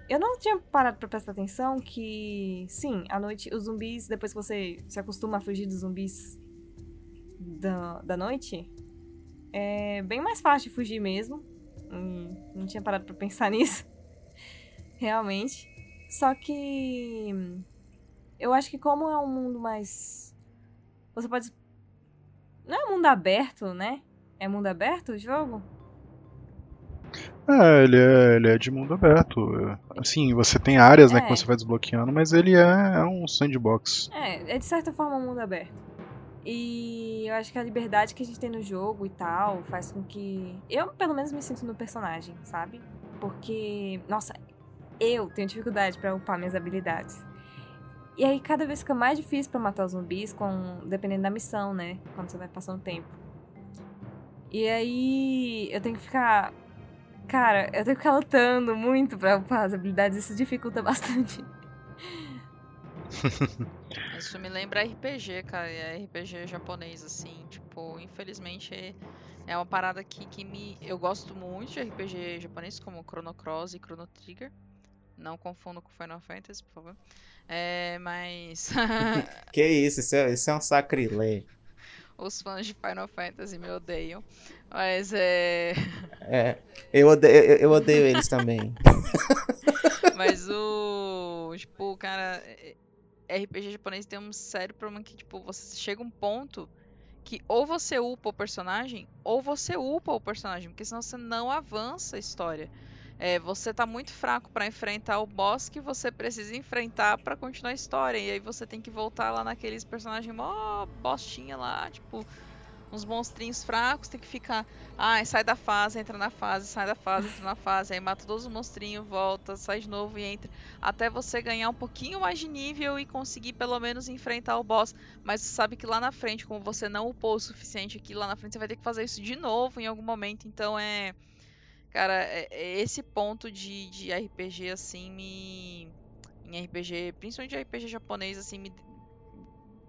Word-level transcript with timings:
eu 0.08 0.18
não 0.18 0.38
tinha 0.38 0.58
parado 0.58 0.98
pra 0.98 1.08
prestar 1.08 1.32
atenção 1.32 1.78
que, 1.78 2.64
sim, 2.68 3.04
à 3.10 3.20
noite 3.20 3.54
os 3.54 3.64
zumbis, 3.64 4.08
depois 4.08 4.32
que 4.32 4.36
você 4.36 4.78
se 4.88 4.98
acostuma 4.98 5.36
a 5.36 5.40
fugir 5.40 5.66
dos 5.66 5.80
zumbis 5.80 6.38
da, 7.38 8.00
da 8.00 8.16
noite, 8.16 8.70
é 9.52 10.02
bem 10.02 10.20
mais 10.20 10.40
fácil 10.40 10.70
fugir 10.70 11.00
mesmo. 11.00 11.44
Hum, 11.92 12.34
não 12.54 12.66
tinha 12.66 12.82
parado 12.82 13.04
pra 13.04 13.14
pensar 13.14 13.50
nisso. 13.52 13.86
Realmente. 14.96 15.68
Só 16.08 16.34
que. 16.34 17.34
Eu 18.38 18.52
acho 18.52 18.70
que, 18.70 18.78
como 18.78 19.10
é 19.10 19.18
um 19.18 19.26
mundo 19.26 19.58
mais. 19.58 20.34
Você 21.14 21.28
pode. 21.28 21.52
Não 22.66 22.88
é 22.88 22.90
mundo 22.90 23.06
aberto, 23.06 23.74
né? 23.74 24.02
É 24.38 24.48
mundo 24.48 24.66
aberto 24.66 25.10
o 25.12 25.18
jogo? 25.18 25.62
É, 27.48 27.82
ele 27.84 27.96
é, 27.96 28.36
ele 28.36 28.48
é 28.48 28.58
de 28.58 28.70
mundo 28.70 28.92
aberto. 28.94 29.40
É, 29.70 29.78
Assim, 29.98 30.34
você 30.34 30.58
tem 30.58 30.76
áreas 30.78 31.12
né, 31.12 31.20
É. 31.20 31.22
que 31.22 31.30
você 31.30 31.46
vai 31.46 31.56
desbloqueando, 31.56 32.12
mas 32.12 32.32
ele 32.32 32.54
é, 32.54 32.60
é 32.96 33.04
um 33.04 33.26
sandbox. 33.26 34.10
É, 34.12 34.56
é 34.56 34.58
de 34.58 34.64
certa 34.64 34.92
forma 34.92 35.16
um 35.16 35.26
mundo 35.26 35.40
aberto. 35.40 35.72
E 36.44 37.26
eu 37.26 37.34
acho 37.34 37.52
que 37.52 37.58
a 37.58 37.62
liberdade 37.62 38.14
que 38.14 38.22
a 38.22 38.26
gente 38.26 38.38
tem 38.38 38.48
no 38.50 38.62
jogo 38.62 39.04
e 39.06 39.10
tal 39.10 39.62
faz 39.64 39.92
com 39.92 40.02
que. 40.02 40.58
Eu, 40.68 40.88
pelo 40.88 41.14
menos, 41.14 41.32
me 41.32 41.42
sinto 41.42 41.64
no 41.66 41.74
personagem, 41.74 42.34
sabe? 42.42 42.80
Porque, 43.20 44.00
nossa, 44.08 44.34
eu 45.00 45.28
tenho 45.28 45.48
dificuldade 45.48 45.98
pra 45.98 46.14
upar 46.14 46.38
minhas 46.38 46.54
habilidades. 46.54 47.22
E 48.16 48.24
aí 48.24 48.40
cada 48.40 48.66
vez 48.66 48.80
fica 48.80 48.94
mais 48.94 49.18
difícil 49.18 49.50
pra 49.50 49.60
matar 49.60 49.84
os 49.84 49.92
zumbis, 49.92 50.32
com, 50.32 50.80
dependendo 50.86 51.22
da 51.22 51.30
missão, 51.30 51.72
né? 51.74 51.98
Quando 52.14 52.30
você 52.30 52.36
vai 52.38 52.48
passando 52.48 52.80
tempo. 52.82 53.06
E 54.50 54.68
aí 54.68 55.68
eu 55.72 55.80
tenho 55.80 55.96
que 55.96 56.02
ficar. 56.02 56.52
Cara, 57.28 57.66
eu 57.66 57.84
tenho 57.84 57.96
que 57.96 58.02
ficar 58.02 58.16
lutando 58.16 58.74
muito 58.74 59.18
pra 59.18 59.36
upar 59.36 59.64
as 59.66 59.74
habilidades, 59.74 60.18
isso 60.18 60.34
dificulta 60.34 60.82
bastante. 60.82 61.44
Isso 64.18 64.38
me 64.38 64.48
lembra 64.48 64.82
RPG, 64.82 65.42
cara. 65.44 65.70
É 65.70 65.96
RPG 66.04 66.46
japonês, 66.46 67.02
assim. 67.02 67.46
Tipo, 67.48 67.98
infelizmente 68.00 68.74
é- 69.46 69.56
uma 69.56 69.66
parada 69.66 70.04
que, 70.04 70.26
que 70.26 70.44
me. 70.44 70.76
Eu 70.80 70.98
gosto 70.98 71.34
muito 71.34 71.72
de 71.72 71.80
RPG 71.80 72.40
japonês, 72.40 72.78
como 72.78 73.02
Chrono 73.02 73.32
Cross 73.34 73.74
e 73.74 73.78
Chrono 73.78 74.06
Trigger. 74.08 74.52
Não 75.16 75.38
confundo 75.38 75.82
com 75.82 75.90
Final 75.90 76.20
Fantasy, 76.20 76.62
por 76.64 76.74
favor. 76.74 76.96
É, 77.48 77.98
mas. 78.00 78.70
Que 79.52 79.66
isso, 79.66 80.00
isso 80.00 80.14
é, 80.16 80.32
isso 80.32 80.50
é 80.50 80.54
um 80.56 80.60
sacrilégio. 80.60 81.48
Os 82.18 82.42
fãs 82.42 82.66
de 82.66 82.74
Final 82.74 83.08
Fantasy 83.08 83.58
me 83.58 83.70
odeiam. 83.70 84.22
Mas 84.70 85.12
é. 85.12 85.72
É, 86.22 86.58
eu 86.92 87.08
odeio, 87.08 87.44
eu, 87.44 87.56
eu 87.56 87.70
odeio 87.70 88.06
eles 88.06 88.28
também. 88.28 88.72
Mas 90.14 90.48
o. 90.48 91.54
Tipo, 91.56 91.96
cara. 91.96 92.42
é- 92.46 92.76
RPG 93.30 93.72
japonês 93.72 94.06
tem 94.06 94.18
um 94.18 94.32
sério 94.32 94.74
problema 94.74 95.04
que, 95.04 95.14
tipo, 95.14 95.40
você 95.40 95.76
chega 95.76 96.02
um 96.02 96.10
ponto 96.10 96.66
que 97.24 97.42
ou 97.46 97.66
você 97.66 97.98
upa 97.98 98.30
o 98.30 98.32
personagem, 98.32 99.06
ou 99.22 99.42
você 99.42 99.76
upa 99.76 100.12
o 100.12 100.20
personagem, 100.20 100.70
porque 100.70 100.82
senão 100.82 101.02
você 101.02 101.18
não 101.18 101.50
avança 101.50 102.16
a 102.16 102.18
história. 102.18 102.70
É, 103.18 103.38
você 103.38 103.74
tá 103.74 103.84
muito 103.84 104.12
fraco 104.12 104.48
pra 104.50 104.66
enfrentar 104.66 105.18
o 105.18 105.26
boss 105.26 105.68
que 105.68 105.80
você 105.80 106.10
precisa 106.10 106.56
enfrentar 106.56 107.18
pra 107.18 107.36
continuar 107.36 107.72
a 107.72 107.74
história. 107.74 108.16
E 108.16 108.30
aí 108.30 108.40
você 108.40 108.66
tem 108.66 108.80
que 108.80 108.90
voltar 108.90 109.30
lá 109.30 109.44
naqueles 109.44 109.84
personagens 109.84 110.34
mó 110.34 110.86
postinha 111.02 111.56
lá, 111.56 111.90
tipo, 111.90 112.24
uns 112.90 113.04
monstrinhos 113.04 113.62
fracos, 113.64 114.08
tem 114.08 114.18
que 114.20 114.26
ficar. 114.28 114.66
Ai, 114.96 115.24
sai 115.26 115.44
da 115.44 115.56
fase, 115.56 115.98
entra 115.98 116.16
na 116.18 116.30
fase, 116.30 116.66
sai 116.68 116.86
da 116.86 116.94
fase, 116.94 117.28
entra 117.28 117.44
na 117.44 117.56
fase, 117.56 117.92
aí 117.94 118.00
mata 118.00 118.26
todos 118.26 118.44
os 118.46 118.52
monstrinhos, 118.52 119.06
volta, 119.06 119.56
sai 119.56 119.80
de 119.80 119.88
novo 119.88 120.18
e 120.18 120.22
entra. 120.24 120.50
Até 120.80 121.10
você 121.10 121.42
ganhar 121.42 121.68
um 121.68 121.74
pouquinho 121.74 122.20
mais 122.20 122.38
de 122.38 122.48
nível 122.48 122.98
e 122.98 123.06
conseguir 123.06 123.52
pelo 123.54 123.78
menos 123.80 124.08
enfrentar 124.08 124.58
o 124.58 124.64
boss. 124.64 124.94
Mas 125.22 125.42
você 125.42 125.50
sabe 125.50 125.76
que 125.76 125.86
lá 125.86 126.00
na 126.00 126.12
frente, 126.12 126.46
como 126.46 126.60
você 126.60 126.88
não 126.88 127.08
upou 127.08 127.34
o 127.36 127.40
suficiente 127.40 127.96
aqui, 127.98 128.14
lá 128.14 128.26
na 128.26 128.36
frente 128.36 128.52
você 128.54 128.58
vai 128.58 128.68
ter 128.68 128.76
que 128.76 128.82
fazer 128.82 129.04
isso 129.04 129.20
de 129.22 129.36
novo 129.36 129.80
em 129.80 129.86
algum 129.86 130.02
momento. 130.02 130.46
Então 130.48 130.78
é. 130.78 131.12
Cara, 131.90 132.14
é- 132.24 132.48
é 132.50 132.80
esse 132.80 133.02
ponto 133.02 133.50
de, 133.50 133.90
de 133.90 134.12
RPG 134.12 134.70
assim 134.70 135.10
me. 135.10 135.92
Em 136.44 136.56
RPG, 136.58 137.12
principalmente 137.18 137.56
RPG 137.56 137.88
japonês, 137.88 138.38
assim, 138.38 138.58
me. 138.58 138.72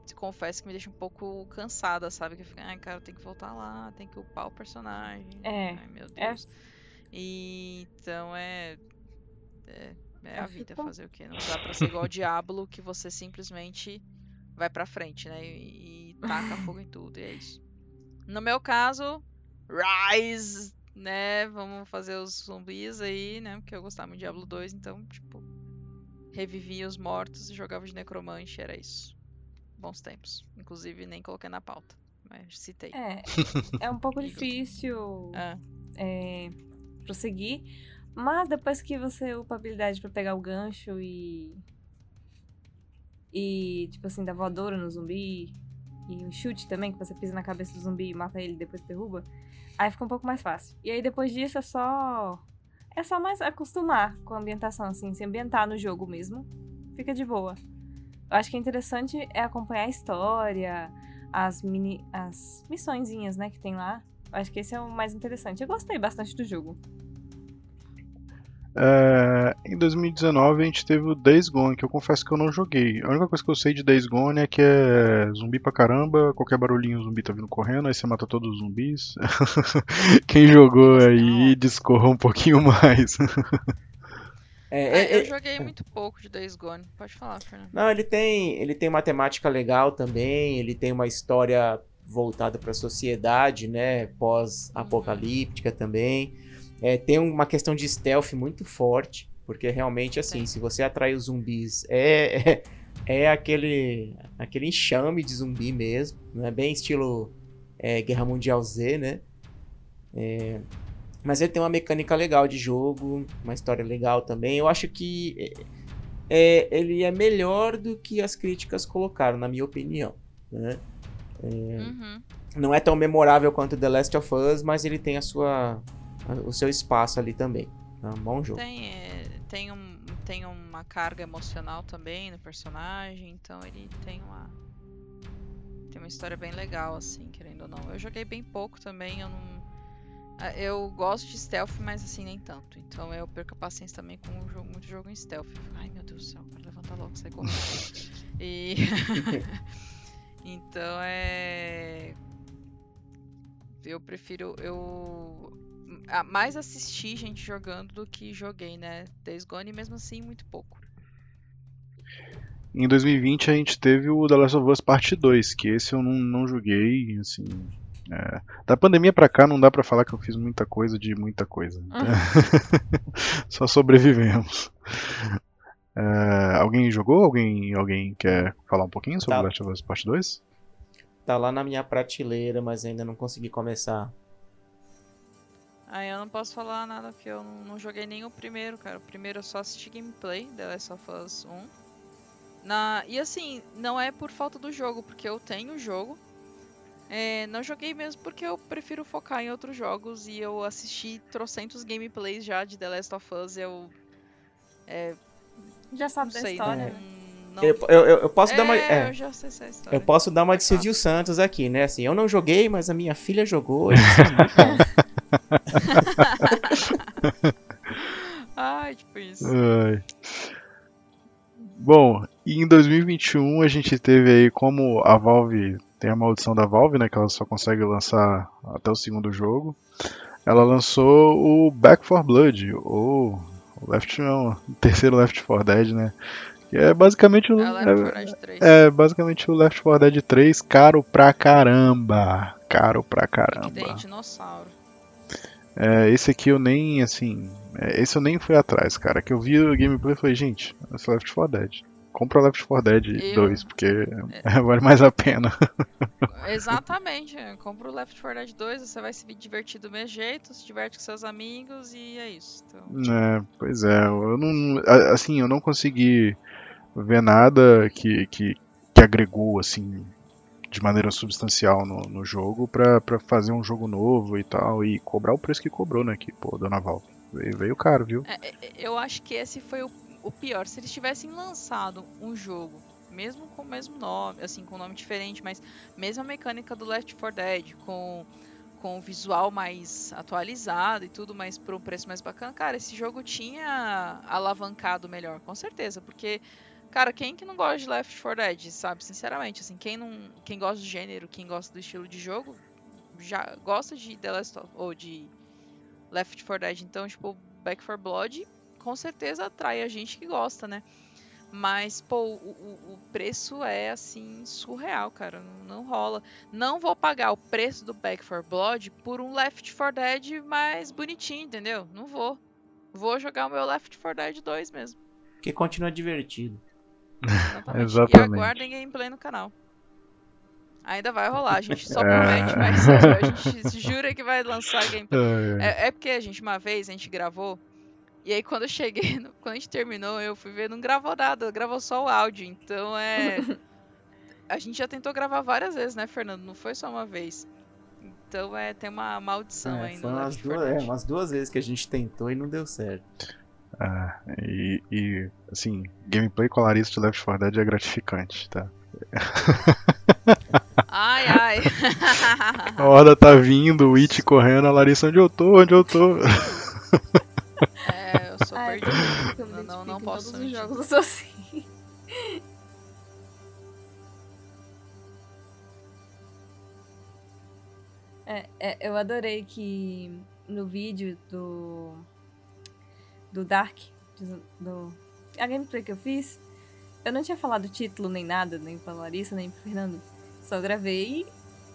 Te 0.10 0.16
Confesso 0.16 0.62
que 0.62 0.68
me 0.68 0.74
deixa 0.74 0.90
um 0.90 0.94
pouco 0.94 1.46
cansada, 1.48 2.10
sabe? 2.12 2.36
Que 2.36 2.42
eu 2.42 2.46
fico, 2.46 2.60
ai, 2.62 2.78
cara, 2.80 3.00
tem 3.02 3.16
que 3.16 3.22
voltar 3.24 3.54
lá, 3.54 3.92
tem 3.94 4.08
que 4.08 4.20
upar 4.20 4.48
o 4.48 4.52
personagem. 4.52 5.42
É, 5.44 5.70
Ai, 5.72 5.88
meu 5.88 6.08
é. 6.16 6.28
Deus. 6.30 6.48
E 7.12 7.88
então 8.02 8.36
é. 8.36 8.78
É, 9.68 9.96
é 10.24 10.40
a 10.40 10.46
vida 10.48 10.76
fico- 10.76 10.84
fazer 10.86 11.06
o 11.06 11.10
quê? 11.10 11.28
Não 11.28 11.38
dá 11.38 11.58
pra 11.60 11.74
ser 11.74 11.88
igual 11.88 12.04
o 12.04 12.10
Diablo 12.10 12.68
que 12.68 12.82
você 12.82 13.10
simplesmente 13.10 14.02
vai 14.56 14.70
pra 14.70 14.86
frente, 14.86 15.30
né? 15.30 15.44
E, 15.44 16.12
e 16.12 16.14
taca 16.16 16.56
fogo 16.66 16.80
em 16.80 16.86
tudo, 16.88 17.18
e 17.18 17.24
é 17.24 17.34
isso. 17.34 17.62
No 18.28 18.42
meu 18.42 18.60
caso, 18.60 19.24
Rise, 20.12 20.74
né? 20.96 21.48
Vamos 21.50 21.88
fazer 21.90 22.16
os 22.16 22.44
zumbis 22.46 23.00
aí, 23.02 23.40
né? 23.42 23.56
Porque 23.58 23.76
eu 23.76 23.82
gostava 23.82 24.08
muito 24.08 24.20
de 24.20 24.26
Diablo 24.26 24.46
2, 24.46 24.74
então, 24.74 25.06
tipo, 25.08 25.42
revivia 26.34 26.88
os 26.88 26.98
mortos 26.98 27.50
e 27.50 27.56
jogava 27.56 27.86
de 27.86 27.94
necromante, 27.94 28.62
era 28.62 28.78
isso. 28.80 29.16
Bons 29.80 30.02
tempos. 30.02 30.46
Inclusive, 30.58 31.06
nem 31.06 31.22
coloquei 31.22 31.50
na 31.50 31.62
pauta, 31.62 31.96
mas 32.30 32.60
citei. 32.60 32.92
É, 32.94 33.22
é 33.80 33.90
um 33.90 33.98
pouco 33.98 34.22
difícil 34.22 35.32
Ah, 35.34 35.58
é, 35.96 36.52
prosseguir, 37.06 37.64
mas 38.14 38.50
depois 38.50 38.82
que 38.82 38.98
você 38.98 39.34
upa 39.36 39.56
a 39.56 39.58
habilidade 39.58 40.02
pra 40.02 40.10
pegar 40.10 40.36
o 40.36 40.42
gancho 40.42 41.00
e. 41.00 41.58
E, 43.32 43.88
tipo 43.92 44.08
assim, 44.08 44.26
dar 44.26 44.34
voadora 44.34 44.76
no 44.76 44.90
zumbi, 44.90 45.54
e 46.10 46.26
o 46.26 46.32
chute 46.32 46.68
também, 46.68 46.92
que 46.92 46.98
você 46.98 47.14
pisa 47.14 47.34
na 47.34 47.44
cabeça 47.44 47.74
do 47.74 47.80
zumbi 47.80 48.10
e 48.10 48.14
mata 48.14 48.42
ele 48.42 48.54
e 48.54 48.58
depois 48.58 48.82
derruba, 48.82 49.24
aí 49.78 49.92
fica 49.92 50.04
um 50.04 50.08
pouco 50.08 50.26
mais 50.26 50.42
fácil. 50.42 50.76
E 50.84 50.90
aí 50.90 51.02
depois 51.02 51.32
disso 51.32 51.58
é 51.58 51.62
só. 51.62 52.44
É 52.96 53.04
só 53.04 53.20
mais 53.20 53.40
acostumar 53.40 54.18
com 54.26 54.34
a 54.34 54.40
ambientação, 54.40 54.88
assim, 54.88 55.14
se 55.14 55.24
ambientar 55.24 55.70
no 55.70 55.78
jogo 55.78 56.08
mesmo, 56.08 56.46
fica 56.96 57.14
de 57.14 57.24
boa. 57.24 57.56
Eu 58.30 58.38
acho 58.38 58.50
que 58.50 58.58
é 58.58 58.60
interessante 58.60 59.18
é 59.34 59.42
acompanhar 59.42 59.86
a 59.86 59.90
história, 59.90 60.92
as 61.34 61.64
mini. 61.64 62.06
as 62.14 62.66
missõezinhas, 62.70 63.36
né, 63.36 63.50
que 63.50 63.60
tem 63.60 63.76
lá. 63.76 64.02
Eu 64.32 64.40
acho 64.40 64.52
que 64.52 64.60
esse 64.60 64.76
é 64.76 64.80
o 64.80 64.90
mais 64.90 65.14
interessante. 65.14 65.62
Eu 65.62 65.68
gostei 65.68 65.98
bastante 65.98 66.36
do 66.36 66.44
jogo. 66.44 66.78
É, 68.76 69.56
em 69.66 69.78
2019 69.78 70.62
a 70.62 70.66
gente 70.66 70.86
teve 70.86 71.04
o 71.04 71.16
Days 71.16 71.50
Gone, 71.50 71.76
que 71.76 71.84
eu 71.84 71.90
confesso 71.90 72.24
que 72.24 72.32
eu 72.32 72.38
não 72.38 72.52
joguei. 72.52 73.02
A 73.02 73.10
única 73.10 73.28
coisa 73.28 73.44
que 73.44 73.50
eu 73.50 73.56
sei 73.56 73.74
de 73.74 73.84
Days 73.84 74.06
Gone 74.06 74.42
é 74.42 74.48
que 74.48 74.62
é 74.62 75.30
zumbi 75.34 75.60
pra 75.60 75.72
caramba, 75.72 76.34
qualquer 76.34 76.58
barulhinho 76.58 77.00
o 77.00 77.04
zumbi 77.04 77.24
tá 77.24 77.34
vindo 77.34 77.48
correndo, 77.48 77.88
aí 77.88 77.94
você 77.94 78.06
mata 78.06 78.28
todos 78.28 78.50
os 78.50 78.60
zumbis. 78.60 79.16
Quem 80.28 80.48
jogou 80.48 80.98
aí 80.98 81.56
discorra 81.56 82.10
um 82.10 82.18
pouquinho 82.18 82.62
mais. 82.62 83.18
É, 84.72 84.82
É, 84.82 85.00
é, 85.12 85.16
eu 85.16 85.20
é- 85.22 85.26
joguei 85.26 85.60
muito 85.60 85.84
pouco 85.84 86.22
de 86.22 86.30
Days 86.30 86.56
Gone. 86.56 86.86
Pode 86.98 87.14
falar, 87.16 87.42
Fernando. 87.42 87.70
Não, 87.74 87.90
ele 87.90 88.04
tem, 88.04 88.56
ele 88.62 88.76
tem 88.76 88.88
uma 88.90 89.02
temática 89.02 89.50
legal 89.50 89.92
também, 89.92 90.60
ele 90.60 90.76
tem 90.76 90.92
uma 90.92 91.08
história 91.08 91.80
voltada 92.06 92.58
para 92.58 92.72
a 92.72 92.74
sociedade, 92.74 93.68
né, 93.68 94.08
pós-apocalíptica 94.18 95.72
também. 95.72 96.34
É, 96.82 96.98
tem 96.98 97.20
uma 97.20 97.46
questão 97.46 97.76
de 97.76 97.88
stealth 97.88 98.34
muito 98.34 98.66
forte, 98.66 99.30
porque 99.46 99.70
realmente 99.70 100.20
assim, 100.20 100.46
se 100.46 100.60
você 100.60 100.82
atrai 100.82 101.14
os 101.14 101.26
zumbis, 101.26 101.86
é, 101.90 102.62
é, 103.06 103.22
é 103.24 103.30
aquele 103.30 104.16
aquele 104.38 104.68
enxame 104.68 105.24
de 105.24 105.36
zumbi 105.36 105.72
mesmo, 105.72 106.18
né, 106.34 106.50
bem 106.52 106.72
estilo 106.74 107.32
é, 107.78 108.02
Guerra 108.02 108.26
Mundial 108.26 108.62
Z, 108.64 108.98
né? 108.98 109.20
É, 110.14 110.60
mas 111.24 111.42
ele 111.42 111.52
tem 111.52 111.62
uma 111.62 111.70
mecânica 111.70 112.16
legal 112.16 112.48
de 112.48 112.58
jogo, 112.58 113.26
uma 113.44 113.54
história 113.54 113.84
legal 113.84 114.22
também. 114.22 114.58
Eu 114.58 114.68
acho 114.68 114.88
que 114.88 115.54
é, 116.30 116.68
ele 116.72 117.04
é 117.04 117.12
melhor 117.12 117.78
do 117.78 117.98
que 117.98 118.22
as 118.22 118.36
críticas 118.36 118.86
colocaram, 118.86 119.38
na 119.38 119.48
minha 119.48 119.66
opinião. 119.66 120.14
Né? 120.52 120.80
Uhum. 121.42 122.22
Não 122.56 122.74
é 122.74 122.80
tão 122.80 122.96
memorável 122.96 123.52
quanto 123.52 123.78
The 123.78 123.90
Last 123.90 124.16
of 124.18 124.34
Us, 124.34 124.64
mas 124.64 124.84
ele 124.86 124.98
tem 125.00 125.18
a 125.18 125.22
sua, 125.22 125.82
a- 126.28 126.34
o 126.46 126.52
seu 126.52 126.68
espaço 126.68 127.20
ali 127.20 127.34
também. 127.34 127.68
É 128.02 128.08
um 128.08 128.14
bom 128.14 128.44
jogo. 128.44 128.60
Tem, 128.60 128.90
é, 128.94 129.24
tem, 129.50 129.72
um, 129.72 129.98
tem 130.26 130.46
uma 130.46 130.84
carga 130.84 131.24
emocional 131.24 131.84
também 131.84 132.32
no 132.32 132.40
personagem, 132.40 133.32
então 133.32 133.60
ele 133.66 133.90
tem 134.06 134.22
uma. 134.24 134.50
Tem 135.92 136.00
uma 136.02 136.08
história 136.08 136.38
bem 136.38 136.52
legal, 136.52 136.96
assim, 136.96 137.26
querendo 137.32 137.62
ou 137.64 137.68
não. 137.68 137.92
Eu 137.92 138.00
joguei 138.00 138.24
bem 138.24 138.44
pouco 138.44 138.80
também, 138.80 139.20
eu 139.22 139.28
não. 139.30 139.59
Ah, 140.40 140.58
Eu 140.58 140.90
gosto 140.92 141.28
de 141.28 141.38
stealth, 141.38 141.80
mas 141.80 142.04
assim, 142.04 142.24
nem 142.24 142.40
tanto. 142.40 142.80
Então 142.80 143.14
eu 143.14 143.28
perco 143.28 143.54
a 143.54 143.58
paciência 143.58 143.96
também 143.96 144.18
com 144.18 144.32
um 144.32 144.48
jogo, 144.48 144.70
muito 144.70 144.88
jogo 144.88 145.10
em 145.10 145.16
stealth. 145.16 145.48
Ai 145.76 145.90
meu 145.90 146.04
Deus 146.04 146.24
do 146.24 146.32
céu, 146.32 146.42
quero 146.52 146.66
levantar 146.66 146.96
logo, 146.96 147.16
sair 147.16 147.32
correndo. 147.32 147.54
e. 148.40 148.76
então 150.46 151.00
é. 151.02 152.16
Eu 153.84 154.00
prefiro. 154.00 154.56
Eu 154.60 155.58
mais 156.26 156.56
assisti 156.56 157.16
gente 157.16 157.44
jogando 157.44 157.94
do 157.94 158.08
que 158.08 158.34
joguei, 158.34 158.78
né? 158.78 159.06
Days 159.24 159.46
Gone, 159.46 159.70
e 159.70 159.74
mesmo 159.74 159.96
assim, 159.96 160.22
muito 160.22 160.46
pouco. 160.46 160.80
Em 162.74 162.88
2020 162.88 163.50
a 163.50 163.56
gente 163.56 163.80
teve 163.80 164.10
o 164.10 164.28
The 164.28 164.36
Last 164.36 164.58
of 164.58 164.72
Us 164.72 164.80
Parte 164.80 165.16
2, 165.16 165.56
que 165.56 165.70
esse 165.70 165.94
eu 165.94 166.04
não, 166.04 166.14
não 166.14 166.48
joguei, 166.48 167.18
assim. 167.20 167.46
É, 168.12 168.42
Da 168.66 168.76
pandemia 168.78 169.14
pra 169.14 169.30
cá 169.30 169.46
não 169.46 169.60
dá 169.60 169.70
pra 169.70 169.84
falar 169.84 170.06
que 170.06 170.14
eu 170.14 170.20
fiz 170.20 170.36
muita 170.36 170.66
coisa 170.66 170.98
de 170.98 171.16
muita 171.16 171.46
coisa. 171.46 171.82
Só 173.50 173.68
sobrevivemos. 173.68 174.72
É, 175.96 176.56
alguém 176.58 176.90
jogou? 176.92 177.24
Alguém, 177.24 177.74
alguém 177.76 178.16
quer 178.16 178.56
falar 178.70 178.86
um 178.86 178.90
pouquinho 178.90 179.20
sobre 179.20 179.36
Tá. 179.36 179.42
Last 179.42 179.62
of 179.64 179.72
Us 179.72 179.82
Parte 179.82 180.06
2? 180.06 180.42
Tá 181.26 181.38
lá 181.38 181.52
na 181.52 181.64
minha 181.64 181.84
prateleira, 181.84 182.62
mas 182.62 182.86
ainda 182.86 183.04
não 183.06 183.16
consegui 183.16 183.50
começar. 183.50 184.12
Aí 185.88 186.10
eu 186.10 186.20
não 186.20 186.30
posso 186.30 186.54
falar 186.54 186.86
nada 186.86 187.12
porque 187.12 187.30
eu 187.30 187.44
não, 187.44 187.64
não 187.66 187.80
joguei 187.80 188.06
nem 188.06 188.24
o 188.24 188.30
primeiro, 188.30 188.78
cara. 188.78 188.98
O 188.98 189.02
primeiro 189.02 189.40
eu 189.40 189.44
só 189.44 189.58
assisti 189.58 189.90
gameplay, 189.90 190.46
The 190.56 190.68
Last 190.68 190.94
of 190.94 191.12
Us 191.12 191.46
1. 191.46 191.68
Na... 192.64 193.04
E 193.08 193.20
assim, 193.20 193.62
não 193.76 194.00
é 194.00 194.12
por 194.12 194.30
falta 194.30 194.60
do 194.60 194.72
jogo, 194.72 195.02
porque 195.02 195.28
eu 195.28 195.40
tenho 195.40 195.74
o 195.74 195.80
jogo. 195.80 196.18
É, 197.10 197.48
não 197.48 197.64
joguei 197.64 197.94
mesmo 197.94 198.22
porque 198.22 198.46
eu 198.46 198.58
prefiro 198.58 199.04
focar 199.04 199.42
em 199.42 199.50
outros 199.50 199.76
jogos 199.76 200.28
e 200.28 200.40
eu 200.40 200.64
assisti 200.64 201.20
trocentos 201.32 201.84
gameplays 201.84 202.46
já 202.46 202.64
de 202.64 202.78
The 202.78 202.88
Last 202.90 203.16
of 203.16 203.26
Us. 203.34 203.58
Eu 203.58 203.90
Já 205.92 206.06
não 206.06 206.10
sabe 206.10 206.34
da 206.34 206.40
sei, 206.40 206.52
história. 206.54 206.94
não. 207.56 207.64
Eu, 207.64 207.76
eu, 207.90 208.06
eu- 208.06 208.30
posso 208.30 208.56
dar 208.56 208.64
uma. 208.64 208.76
É, 208.76 209.06
é, 209.06 209.10
eu 209.10 209.14
já 209.14 209.34
sei 209.34 209.48
essa 209.50 209.68
história. 209.68 209.98
eu 209.98 210.02
posso 210.02 210.30
dar 210.30 210.44
uma 210.44 210.56
de. 210.56 210.64
Silvio 210.64 210.94
Santos 210.94 211.40
aqui, 211.40 211.68
né? 211.68 211.84
Assim, 211.84 212.04
eu 212.06 212.14
não 212.14 212.28
joguei, 212.28 212.70
mas 212.70 212.92
a 212.92 212.94
minha 212.94 213.16
filha 213.16 213.44
jogou. 213.46 213.92
é. 213.92 213.96
Ai, 218.56 218.96
tipo 218.96 219.20
isso. 219.20 219.46
Ai. 219.48 220.04
Bom, 221.78 222.24
e 222.46 222.62
em 222.62 222.68
2021 222.68 223.62
a 223.62 223.68
gente 223.68 223.98
teve 223.98 224.30
aí 224.30 224.52
como 224.52 225.02
a 225.06 225.18
Valve 225.18 225.78
tem 226.00 226.10
a 226.10 226.16
maldição 226.16 226.56
da 226.56 226.66
Valve, 226.66 226.98
né, 226.98 227.10
que 227.10 227.18
ela 227.18 227.30
só 227.30 227.46
consegue 227.46 227.84
lançar 227.84 228.50
até 228.76 228.90
o 228.90 228.96
segundo 228.96 229.32
jogo. 229.32 229.76
Ela 230.46 230.64
lançou 230.64 231.38
o 231.68 231.70
Back 231.72 232.08
4 232.08 232.26
Blood, 232.26 232.74
ou 232.76 233.40
o 233.82 233.92
Left 233.92 234.20
não, 234.22 234.52
o 234.68 234.74
terceiro 234.80 235.16
Left 235.18 235.44
4 235.44 235.64
Dead, 235.66 235.92
né? 235.92 236.14
Que 236.70 236.78
é 236.78 236.94
basicamente 236.94 237.52
o 237.52 237.60
É 237.60 237.70
o 237.70 237.74
Left 237.74 238.02
4 238.02 238.14
Dead 238.26 238.36
3. 238.40 238.62
é 238.62 238.90
basicamente 238.92 239.52
o 239.52 239.54
Left 239.54 239.82
4 239.82 240.00
Dead 240.12 240.24
3 240.24 240.62
caro 240.62 241.04
pra 241.04 241.34
caramba. 241.34 242.56
Caro 242.70 243.04
pra 243.04 243.28
Que 243.28 243.36
tem 243.36 243.46
caramba. 243.46 243.94
dinossauro. 243.96 244.68
É, 245.76 246.10
esse 246.10 246.32
aqui 246.32 246.50
eu 246.50 246.60
nem, 246.60 247.02
assim. 247.02 247.50
é, 247.78 248.02
esse 248.02 248.18
eu 248.18 248.22
nem 248.22 248.38
fui 248.40 248.56
atrás, 248.56 248.98
cara. 248.98 249.22
Que 249.22 249.34
eu 249.34 249.40
vi 249.40 249.60
o 249.60 249.78
gameplay 249.78 250.14
e 250.14 250.18
falei, 250.18 250.36
gente, 250.36 250.76
esse 250.94 251.10
é 251.10 251.14
Left 251.14 251.34
4 251.34 251.60
Dead. 251.60 251.72
Compra 252.20 252.40
o 252.42 252.44
Left 252.44 252.68
4 252.68 252.84
Dead 253.00 253.24
Eu- 253.24 253.36
2, 253.48 253.64
porque 253.64 253.88
vale 254.66 254.82
mais 254.82 255.02
a 255.02 255.10
pena. 255.10 255.50
Exatamente. 256.48 257.38
é, 257.38 257.56
Compra 257.56 257.90
o 257.90 257.94
Left 257.94 258.22
4 258.22 258.40
Dead 258.40 258.54
2, 258.56 258.82
você 258.82 259.00
vai 259.02 259.14
se 259.14 259.26
divertir 259.34 259.80
do 259.80 259.90
mesmo 259.90 260.08
jeito, 260.10 260.54
se 260.54 260.66
diverte 260.66 260.98
com 260.98 261.04
seus 261.04 261.24
amigos 261.24 261.94
e 261.94 262.18
é 262.18 262.30
isso. 262.30 262.62
Então, 262.68 263.14
É, 263.16 263.42
pois 263.58 263.84
é, 263.84 264.06
eu 264.08 264.38
não. 264.38 264.82
Assim, 265.14 265.40
eu 265.40 265.48
não 265.48 265.62
consegui 265.62 266.36
ver 266.94 267.22
nada 267.22 267.90
que, 267.90 268.26
que, 268.28 268.54
que 268.94 269.02
agregou, 269.02 269.58
assim, 269.58 270.06
de 270.70 270.82
maneira 270.84 271.12
substancial 271.12 271.86
no, 271.86 272.02
no 272.10 272.26
jogo 272.26 272.68
pra, 272.68 273.00
pra 273.00 273.18
fazer 273.18 273.54
um 273.54 273.64
jogo 273.64 273.88
novo 273.88 274.38
e 274.38 274.44
tal. 274.44 274.84
E 274.84 275.00
cobrar 275.00 275.34
o 275.34 275.40
preço 275.40 275.62
que 275.62 275.70
cobrou, 275.70 276.04
né? 276.04 276.18
Que, 276.20 276.34
pô, 276.34 276.58
Dona 276.58 276.82
Val. 276.82 277.02
Veio, 277.32 277.58
veio 277.58 277.76
caro, 277.78 278.06
viu? 278.06 278.24
é, 278.28 278.48
é, 278.50 278.72
eu 278.78 278.98
acho 278.98 279.22
que 279.22 279.36
esse 279.36 279.62
foi 279.62 279.84
o, 279.84 279.90
o 280.24 280.32
pior. 280.32 280.68
Se 280.68 280.80
eles 280.80 280.92
tivessem 280.92 281.30
lançado 281.30 282.04
um 282.22 282.36
jogo, 282.36 282.82
mesmo 283.10 283.48
com 283.48 283.62
o 283.62 283.66
mesmo 283.66 283.98
nome, 283.98 284.44
assim, 284.44 284.66
com 284.66 284.76
um 284.76 284.78
nome 284.78 284.96
diferente, 284.96 285.44
mas 285.44 285.62
mesma 285.98 286.24
mecânica 286.24 286.76
do 286.76 286.86
Left 286.86 287.16
4 287.16 287.36
Dead, 287.36 287.76
com 287.86 288.26
com 288.82 288.98
o 288.98 289.02
visual 289.02 289.52
mais 289.52 290.14
atualizado 290.14 291.04
e 291.04 291.10
tudo, 291.10 291.36
mas 291.36 291.58
por 291.58 291.76
um 291.76 291.82
preço 291.82 292.08
mais 292.08 292.22
bacana, 292.22 292.54
cara, 292.54 292.78
esse 292.78 292.96
jogo 292.96 293.22
tinha 293.22 294.22
alavancado 294.26 295.10
melhor, 295.10 295.42
com 295.42 295.54
certeza, 295.54 296.00
porque 296.00 296.40
Cara, 296.92 297.14
quem 297.14 297.36
que 297.36 297.46
não 297.46 297.56
gosta 297.56 297.78
de 297.78 297.88
Left 297.88 298.22
4 298.22 298.44
Dead, 298.44 298.72
sabe? 298.72 299.04
Sinceramente, 299.04 299.62
assim, 299.62 299.78
quem 299.78 299.96
não, 299.96 300.32
quem 300.44 300.58
gosta 300.58 300.78
do 300.78 300.86
gênero, 300.86 301.28
quem 301.28 301.46
gosta 301.46 301.72
do 301.72 301.80
estilo 301.80 302.08
de 302.08 302.18
jogo, 302.18 302.56
já 303.20 303.56
gosta 303.64 303.96
de 303.96 304.18
The 304.18 304.32
Last 304.32 304.58
of, 304.58 304.70
ou 304.74 304.96
de 304.96 305.28
Left 306.10 306.44
4 306.44 306.60
Dead. 306.60 306.82
Então, 306.82 307.08
tipo, 307.08 307.38
Back 307.64 307.86
4 307.86 308.02
Blood 308.02 308.48
com 308.80 308.96
certeza 308.96 309.46
atrai 309.46 309.82
a 309.84 309.88
gente 309.88 310.18
que 310.18 310.26
gosta, 310.26 310.68
né? 310.68 310.82
Mas, 311.52 312.00
pô, 312.02 312.16
o, 312.26 312.30
o- 312.94 313.00
preço 313.12 313.64
é 313.64 313.90
assim 313.90 314.46
surreal, 314.46 315.10
cara. 315.10 315.40
Não, 315.42 315.64
não 315.78 315.84
rola. 315.84 316.22
Não 316.54 316.80
vou 316.80 316.96
pagar 316.96 317.32
o 317.32 317.38
preço 317.38 317.84
do 317.84 317.94
Back 317.94 318.24
4 318.24 318.48
Blood 318.48 318.92
por 319.04 319.20
um 319.20 319.34
Left 319.34 319.76
4 319.76 319.96
Dead 319.96 320.44
mais 320.46 320.92
bonitinho, 320.92 321.46
entendeu? 321.46 321.88
Não 321.92 322.06
vou. 322.06 322.38
Vou 322.94 323.20
jogar 323.20 323.48
o 323.48 323.50
meu 323.50 323.66
Left 323.66 323.98
4 323.98 324.16
Dead 324.24 324.44
2 324.44 324.72
mesmo. 324.72 325.00
Porque 325.36 325.52
continua 325.52 325.92
divertido. 325.92 326.60
Exatamente. 327.24 327.82
Exatamente. 327.92 328.18
E 328.18 328.22
aguardem 328.22 328.70
gameplay 328.70 329.10
no 329.10 329.18
canal. 329.18 329.52
Ainda 330.84 331.12
vai 331.12 331.30
rolar, 331.30 331.56
a 331.58 331.62
gente 331.62 331.88
só 331.88 332.02
É. 332.06 332.06
promete, 332.06 332.56
mas 332.58 332.90
a 332.90 333.22
gente 333.22 333.80
jura 333.80 334.14
que 334.14 334.24
vai 334.24 334.44
lançar 334.44 334.86
gameplay. 334.90 335.20
É, 335.62 335.86
É, 335.86 335.88
é 335.88 335.92
porque 335.92 336.10
a 336.10 336.20
gente, 336.20 336.42
uma 336.42 336.58
vez, 336.60 336.90
a 336.90 336.92
gente 336.92 337.10
gravou, 337.10 337.60
e 338.26 338.34
aí 338.34 338.44
quando 338.44 338.64
eu 338.64 338.68
cheguei, 338.70 339.18
no- 339.20 339.34
quando 339.42 339.54
a 339.54 339.56
gente 339.56 339.70
terminou, 339.70 340.20
eu 340.22 340.36
fui 340.36 340.52
ver, 340.52 340.70
não 340.70 340.80
gravou 340.80 341.16
nada, 341.16 341.52
gravou 341.52 341.80
só 341.80 342.06
o 342.06 342.08
áudio. 342.10 342.46
Então 342.46 342.98
é. 342.98 343.38
A 344.50 344.58
gente 344.58 344.78
já 344.80 344.88
tentou 344.88 345.14
gravar 345.14 345.42
várias 345.42 345.76
vezes, 345.76 345.96
né, 345.96 346.08
Fernando? 346.08 346.42
Não 346.44 346.56
foi 346.56 346.74
só 346.74 346.90
uma 346.90 347.06
vez. 347.06 347.46
Então 348.28 348.58
é, 348.58 348.74
tem 348.74 348.90
uma 348.90 349.20
maldição 349.22 349.84
É, 349.84 349.86
ainda. 349.86 350.02
foi 350.02 350.10
no 350.10 350.16
umas 350.18 350.36
Left 350.36 350.48
4 350.48 350.60
duas, 350.66 350.72
é, 350.72 350.86
umas 350.86 351.04
duas 351.04 351.30
vezes 351.32 351.50
que 351.52 351.58
a 351.60 351.62
gente 351.62 351.88
tentou 351.88 352.32
e 352.32 352.36
não 352.36 352.50
deu 352.50 352.66
certo. 352.66 353.04
E, 354.42 354.82
e, 354.92 355.30
assim, 355.52 355.84
gameplay 356.08 356.50
com 356.50 356.62
a 356.62 356.64
Larissa 356.64 356.92
de 356.92 357.00
Left 357.00 357.24
4 357.24 357.52
Dead 357.52 357.62
é 357.62 357.66
gratificante, 357.66 358.50
tá? 358.50 358.68
Ai, 360.88 361.26
ai. 361.28 361.58
A 362.76 362.86
horda 362.88 363.16
tá 363.16 363.36
vindo, 363.36 363.92
o 363.92 363.96
It 363.96 364.22
correndo, 364.24 364.68
a 364.68 364.72
Larissa, 364.72 365.08
onde 365.08 365.20
eu 365.20 365.30
tô, 365.30 365.60
onde 365.62 365.74
eu 365.74 365.84
tô? 365.84 366.18
É, 367.94 368.32
eu 368.32 368.46
sou 368.46 368.58
Ah, 368.58 368.78
eu 368.78 369.48
Não, 369.48 369.64
não, 369.64 369.86
não 369.86 370.02
posso 370.02 370.32
Todos 370.32 370.46
os 370.46 370.52
jogos 370.52 370.78
eu 370.78 370.84
sou 370.84 370.98
assim. 371.00 371.66
É, 378.26 378.48
é, 378.60 378.88
eu 378.88 378.96
adorei 378.96 379.44
que 379.44 380.22
no 380.48 380.68
vídeo 380.68 381.18
do. 381.32 381.96
do 383.32 383.44
Dark, 383.44 383.76
do, 384.60 384.94
a 385.36 385.48
gameplay 385.48 385.82
que 385.82 385.92
eu 385.92 385.98
fiz, 385.98 386.40
eu 387.04 387.12
não 387.12 387.24
tinha 387.24 387.36
falado 387.36 387.66
o 387.66 387.70
título 387.70 388.08
nem 388.08 388.24
nada, 388.24 388.60
nem 388.60 388.78
pra 388.78 388.94
Larissa, 388.94 389.36
nem 389.36 389.50
pro 389.50 389.64
Fernando. 389.64 390.00
Só 390.44 390.62
gravei 390.62 391.26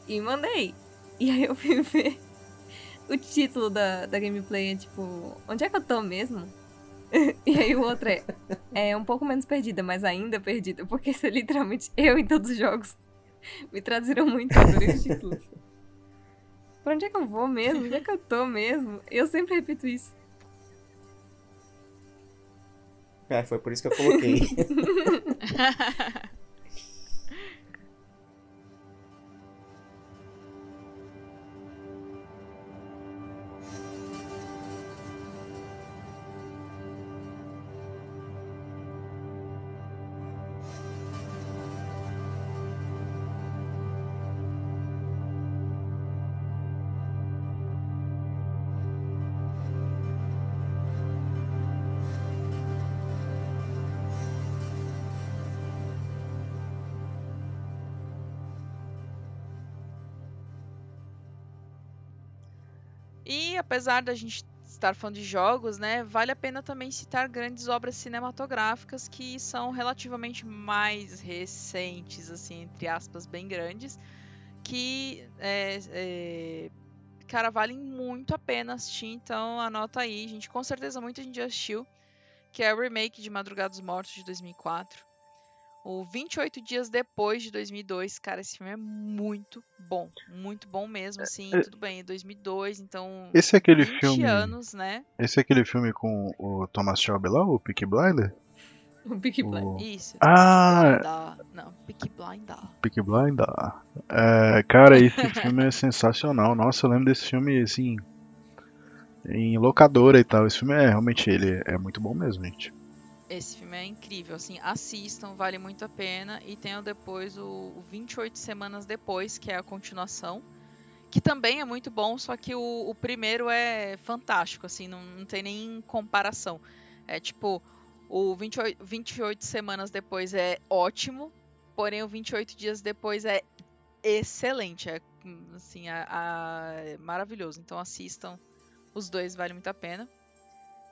e 0.07 0.21
mandei. 0.21 0.73
E 1.19 1.29
aí 1.31 1.43
eu 1.45 1.57
fui 1.57 1.83
ver 1.83 2.21
o 3.09 3.17
título 3.17 3.71
da, 3.71 4.07
da 4.07 4.19
gameplay, 4.19 4.73
é 4.73 4.77
tipo, 4.77 5.37
onde 5.49 5.65
é 5.65 5.69
que 5.69 5.77
eu 5.77 5.83
tô 5.83 6.01
mesmo? 6.01 6.47
e 7.47 7.59
aí 7.59 7.77
o 7.77 7.83
outro 7.83 8.09
é, 8.09 8.25
é 8.75 8.97
um 8.97 9.05
pouco 9.05 9.25
menos 9.25 9.45
perdida, 9.45 9.83
mas 9.83 10.05
ainda 10.05 10.41
perdida, 10.41 10.85
porque 10.87 11.11
isso 11.11 11.27
é 11.27 11.31
literalmente 11.31 11.91
eu 11.97 12.19
em 12.19 12.27
todos 12.27 12.51
os 12.51 12.57
jogos. 12.57 12.97
Me 13.73 13.81
traduziram 13.81 14.27
muito, 14.27 14.57
adorei 14.59 14.95
os 14.95 15.03
títulos. 15.03 15.43
Pra 16.83 16.95
onde 16.95 17.07
é 17.07 17.11
que 17.11 17.17
eu 17.17 17.27
vou 17.27 17.47
mesmo? 17.47 17.85
Onde 17.85 17.95
é 17.95 18.01
que 18.01 18.11
eu 18.11 18.19
tô 18.19 18.47
mesmo? 18.47 19.01
Eu 19.11 19.27
sempre 19.27 19.55
repito 19.55 19.87
isso. 19.87 20.15
É, 23.29 23.43
foi 23.43 23.59
por 23.59 23.73
isso 23.73 23.83
que 23.83 23.89
eu 23.89 23.97
coloquei. 23.97 24.41
apesar 63.65 64.03
da 64.03 64.15
gente 64.15 64.45
estar 64.67 64.95
falando 64.95 65.17
de 65.17 65.25
jogos, 65.25 65.79
né, 65.79 66.05
vale 66.05 66.31
a 66.31 66.37
pena 66.37 66.63
também 66.63 66.91
citar 66.91 67.29
grandes 67.29 67.69
obras 67.69 67.97
cinematográficas 67.97 69.09
que 69.09 69.39
são 69.39 69.71
relativamente 69.71 70.45
mais 70.45 71.21
recentes, 71.21 72.31
assim, 72.31 72.63
entre 72.63 72.87
aspas, 72.89 73.27
bem 73.27 73.49
grandes, 73.49 73.99
que, 74.63 75.27
é, 75.39 75.79
é, 75.91 76.71
cara, 77.27 77.51
valem 77.51 77.79
muito 77.79 78.35
a 78.35 78.39
pena 78.39 78.75
assistir, 78.75 79.07
então 79.07 79.61
anota 79.61 80.01
aí, 80.01 80.29
gente, 80.29 80.51
com 80.51 80.63
certeza 80.63 81.01
muita 81.01 81.23
gente 81.23 81.37
já 81.37 81.47
assistiu, 81.47 81.87
que 82.53 82.63
é 82.63 82.75
o 82.75 82.81
remake 82.81 83.23
de 83.23 83.31
Madrugada 83.31 83.71
dos 83.71 83.81
Mortos 83.81 84.15
de 84.15 84.25
2004. 84.25 85.14
O 85.85 86.03
28 86.07 86.63
Dias 86.63 86.89
Depois 86.89 87.43
de 87.43 87.51
2002, 87.51 88.19
cara, 88.19 88.41
esse 88.41 88.57
filme 88.57 88.73
é 88.73 88.77
muito 88.77 89.63
bom, 89.79 90.09
muito 90.29 90.67
bom 90.67 90.89
mesmo, 90.89 91.23
assim, 91.23 91.55
é- 91.55 91.61
tudo 91.61 91.77
bem, 91.77 92.01
é 92.01 92.03
2002, 92.03 92.81
então 92.81 93.31
Esse 93.35 93.55
é 93.55 93.59
aquele 93.59 93.85
20 93.85 94.01
filme. 94.01 94.25
anos, 94.25 94.73
né? 94.73 95.05
Esse 95.19 95.39
é 95.39 95.43
aquele 95.43 95.65
filme 95.65 95.93
com 95.93 96.31
o 96.39 96.67
Thomas 96.69 96.99
Shelby 96.99 97.29
lá, 97.29 97.45
o 97.45 97.61
Peaky 97.61 97.85
Blinder? 97.85 98.35
O 99.05 99.21
Peaky 99.21 99.43
Blinders. 99.43 99.83
O 99.83 99.85
Isso. 99.85 100.17
Ah! 100.23 101.37
Não, 101.53 101.75
Peaky 101.87 102.09
Blindar. 102.09 102.73
Peaky 102.81 103.03
Blinder. 103.03 103.47
É, 104.09 104.63
cara, 104.67 104.99
esse 104.99 105.29
filme 105.35 105.67
é 105.67 105.71
sensacional. 105.71 106.55
Nossa, 106.55 106.87
eu 106.87 106.91
lembro 106.91 107.05
desse 107.05 107.27
filme 107.29 107.61
assim. 107.61 107.97
Em 109.29 109.59
locadora 109.59 110.19
e 110.19 110.25
tal. 110.25 110.47
Esse 110.47 110.61
filme 110.61 110.73
é 110.73 110.89
realmente 110.89 111.29
ele 111.29 111.63
é 111.67 111.77
muito 111.77 112.01
bom 112.01 112.15
mesmo, 112.15 112.43
gente. 112.47 112.73
Esse 113.29 113.57
filme 113.57 113.77
é 113.77 113.85
incrível, 113.85 114.37
assim, 114.37 114.59
assistam, 114.61 115.35
vale 115.35 115.59
muito 115.59 115.85
a 115.85 115.89
pena. 115.89 116.41
E 116.45 116.57
tenham 116.57 116.83
depois 116.83 117.37
o, 117.39 117.73
o 117.77 117.83
28 117.91 118.39
Semanas 118.39 118.85
Depois, 118.85 119.39
que 119.39 119.51
é 119.51 119.57
a 119.57 119.63
continuação. 119.63 120.43
Que 121.11 121.21
também 121.21 121.61
é 121.61 121.65
muito 121.65 121.91
bom, 121.91 122.19
só 122.19 122.37
que 122.37 122.55
o, 122.55 122.91
o 122.91 122.95
primeiro 122.95 123.49
é 123.49 123.97
fantástico, 123.99 124.67
assim, 124.67 124.89
não, 124.89 125.03
não 125.03 125.25
tem 125.25 125.43
nem 125.43 125.81
comparação. 125.83 126.61
É 127.07 127.21
tipo, 127.21 127.63
o 128.11 128.35
28, 128.35 128.85
28 128.85 129.45
Semanas 129.45 129.91
Depois 129.91 130.35
é 130.35 130.59
ótimo, 130.69 131.33
porém 131.77 132.03
o 132.03 132.09
28 132.09 132.57
Dias 132.57 132.83
Depois 132.83 133.25
é 133.25 133.41
excelente. 134.03 134.91
É, 134.91 135.01
assim, 135.55 135.89
a- 135.89 136.07
a- 136.09 136.73
é 136.81 136.99
maravilhoso. 136.99 137.61
Então 137.61 137.79
assistam, 137.79 138.39
os 138.95 139.09
dois 139.09 139.35
vale 139.35 139.53
muito 139.55 139.69
a 139.69 139.75
pena. 139.75 140.09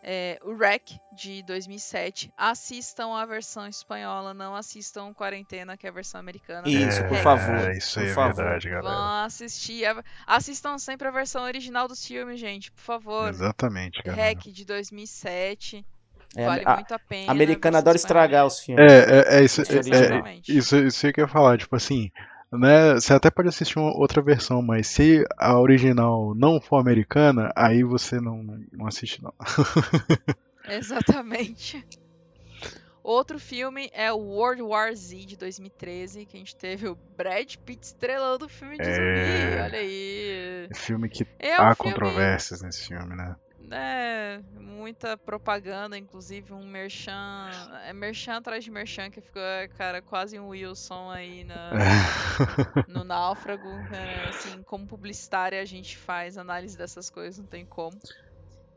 É, 0.04 0.36
o 0.42 0.52
REC 0.56 0.98
de 1.14 1.44
2007. 1.44 2.32
Assistam 2.36 3.14
a 3.14 3.24
versão 3.24 3.68
espanhola, 3.68 4.34
não 4.34 4.56
assistam 4.56 5.14
Quarentena, 5.14 5.76
que 5.76 5.86
é 5.86 5.90
a 5.90 5.92
versão 5.92 6.18
americana. 6.18 6.68
Isso, 6.68 7.04
por 7.04 7.16
É, 7.16 7.22
favor. 7.22 7.70
Isso 7.70 8.00
aí 8.00 8.06
por 8.06 8.10
é 8.10 8.14
favor. 8.14 8.34
verdade, 8.34 8.68
galera. 8.68 8.96
Vão 8.96 9.24
assistir. 9.24 9.84
a- 9.86 10.02
Assistam 10.26 10.76
sempre 10.78 11.06
a 11.06 11.10
versão 11.12 11.44
original 11.44 11.86
dos 11.86 12.04
filmes, 12.04 12.40
gente, 12.40 12.72
por 12.72 12.80
favor. 12.82 13.28
Exatamente, 13.28 14.02
cara. 14.02 14.16
REC 14.16 14.50
de 14.50 14.64
2007. 14.64 15.86
É, 16.34 16.46
vale 16.46 16.62
a- 16.64 16.74
muito 16.76 16.92
a 16.94 16.98
pena. 16.98 17.30
americano 17.30 17.76
versão 17.76 17.78
adora 17.78 17.96
espanhola. 17.96 18.24
estragar 18.24 18.46
os 18.46 18.58
filmes. 18.60 18.90
É, 18.90 18.96
é, 18.96 19.38
é, 19.40 19.44
isso, 19.44 19.62
Isso 19.62 19.72
é, 19.72 19.76
é 19.76 19.78
é, 19.78 20.40
isso, 20.48 20.76
isso 20.78 21.12
que 21.12 21.20
eu 21.20 21.24
ia 21.24 21.28
falar, 21.28 21.58
tipo 21.58 21.76
assim, 21.76 22.10
né? 22.52 22.94
Você 22.94 23.12
até 23.14 23.30
pode 23.30 23.48
assistir 23.48 23.78
uma 23.78 23.96
outra 23.96 24.22
versão, 24.22 24.62
mas 24.62 24.86
se 24.86 25.24
a 25.38 25.58
original 25.58 26.34
não 26.34 26.60
for 26.60 26.76
americana, 26.78 27.50
aí 27.56 27.82
você 27.82 28.20
não, 28.20 28.42
não 28.72 28.86
assiste, 28.86 29.22
não. 29.22 29.32
Exatamente. 30.68 31.84
Outro 33.02 33.38
filme 33.40 33.90
é 33.92 34.12
o 34.12 34.16
World 34.18 34.62
War 34.62 34.94
Z 34.94 35.24
de 35.26 35.36
2013, 35.36 36.24
que 36.24 36.36
a 36.36 36.38
gente 36.38 36.54
teve 36.54 36.86
o 36.86 36.96
Brad 37.16 37.56
Pitt 37.56 37.82
estrelando 37.84 38.46
o 38.46 38.48
filme 38.48 38.78
de 38.78 38.84
É. 38.88 38.92
zumbi. 38.92 39.60
Olha 39.64 39.78
aí. 39.80 40.68
Filme 40.72 41.08
que 41.08 41.26
É 41.40 41.54
há 41.54 41.74
filme, 41.74 41.92
controvérsias 41.92 42.62
nesse 42.62 42.86
filme, 42.86 43.16
né? 43.16 43.34
Né, 43.73 44.39
muita 44.53 45.16
propaganda, 45.16 45.97
inclusive 45.97 46.53
um 46.53 46.66
merchan, 46.66 47.11
é 47.86 47.93
merchan 47.94 48.36
atrás 48.36 48.62
de 48.62 48.70
merchan 48.70 49.11
que 49.11 49.23
ficou, 49.23 49.43
cara, 49.78 50.03
quase 50.03 50.39
um 50.39 50.49
Wilson 50.49 51.11
aí 51.11 51.43
na, 51.44 51.73
no 52.86 53.03
náufrago. 53.03 53.78
né, 53.89 54.28
assim, 54.28 54.62
como 54.65 54.86
publicitária 54.86 55.61
a 55.61 55.65
gente 55.65 55.97
faz 55.97 56.36
análise 56.36 56.77
dessas 56.77 57.09
coisas, 57.09 57.39
não 57.39 57.47
tem 57.47 57.65
como. 57.65 57.99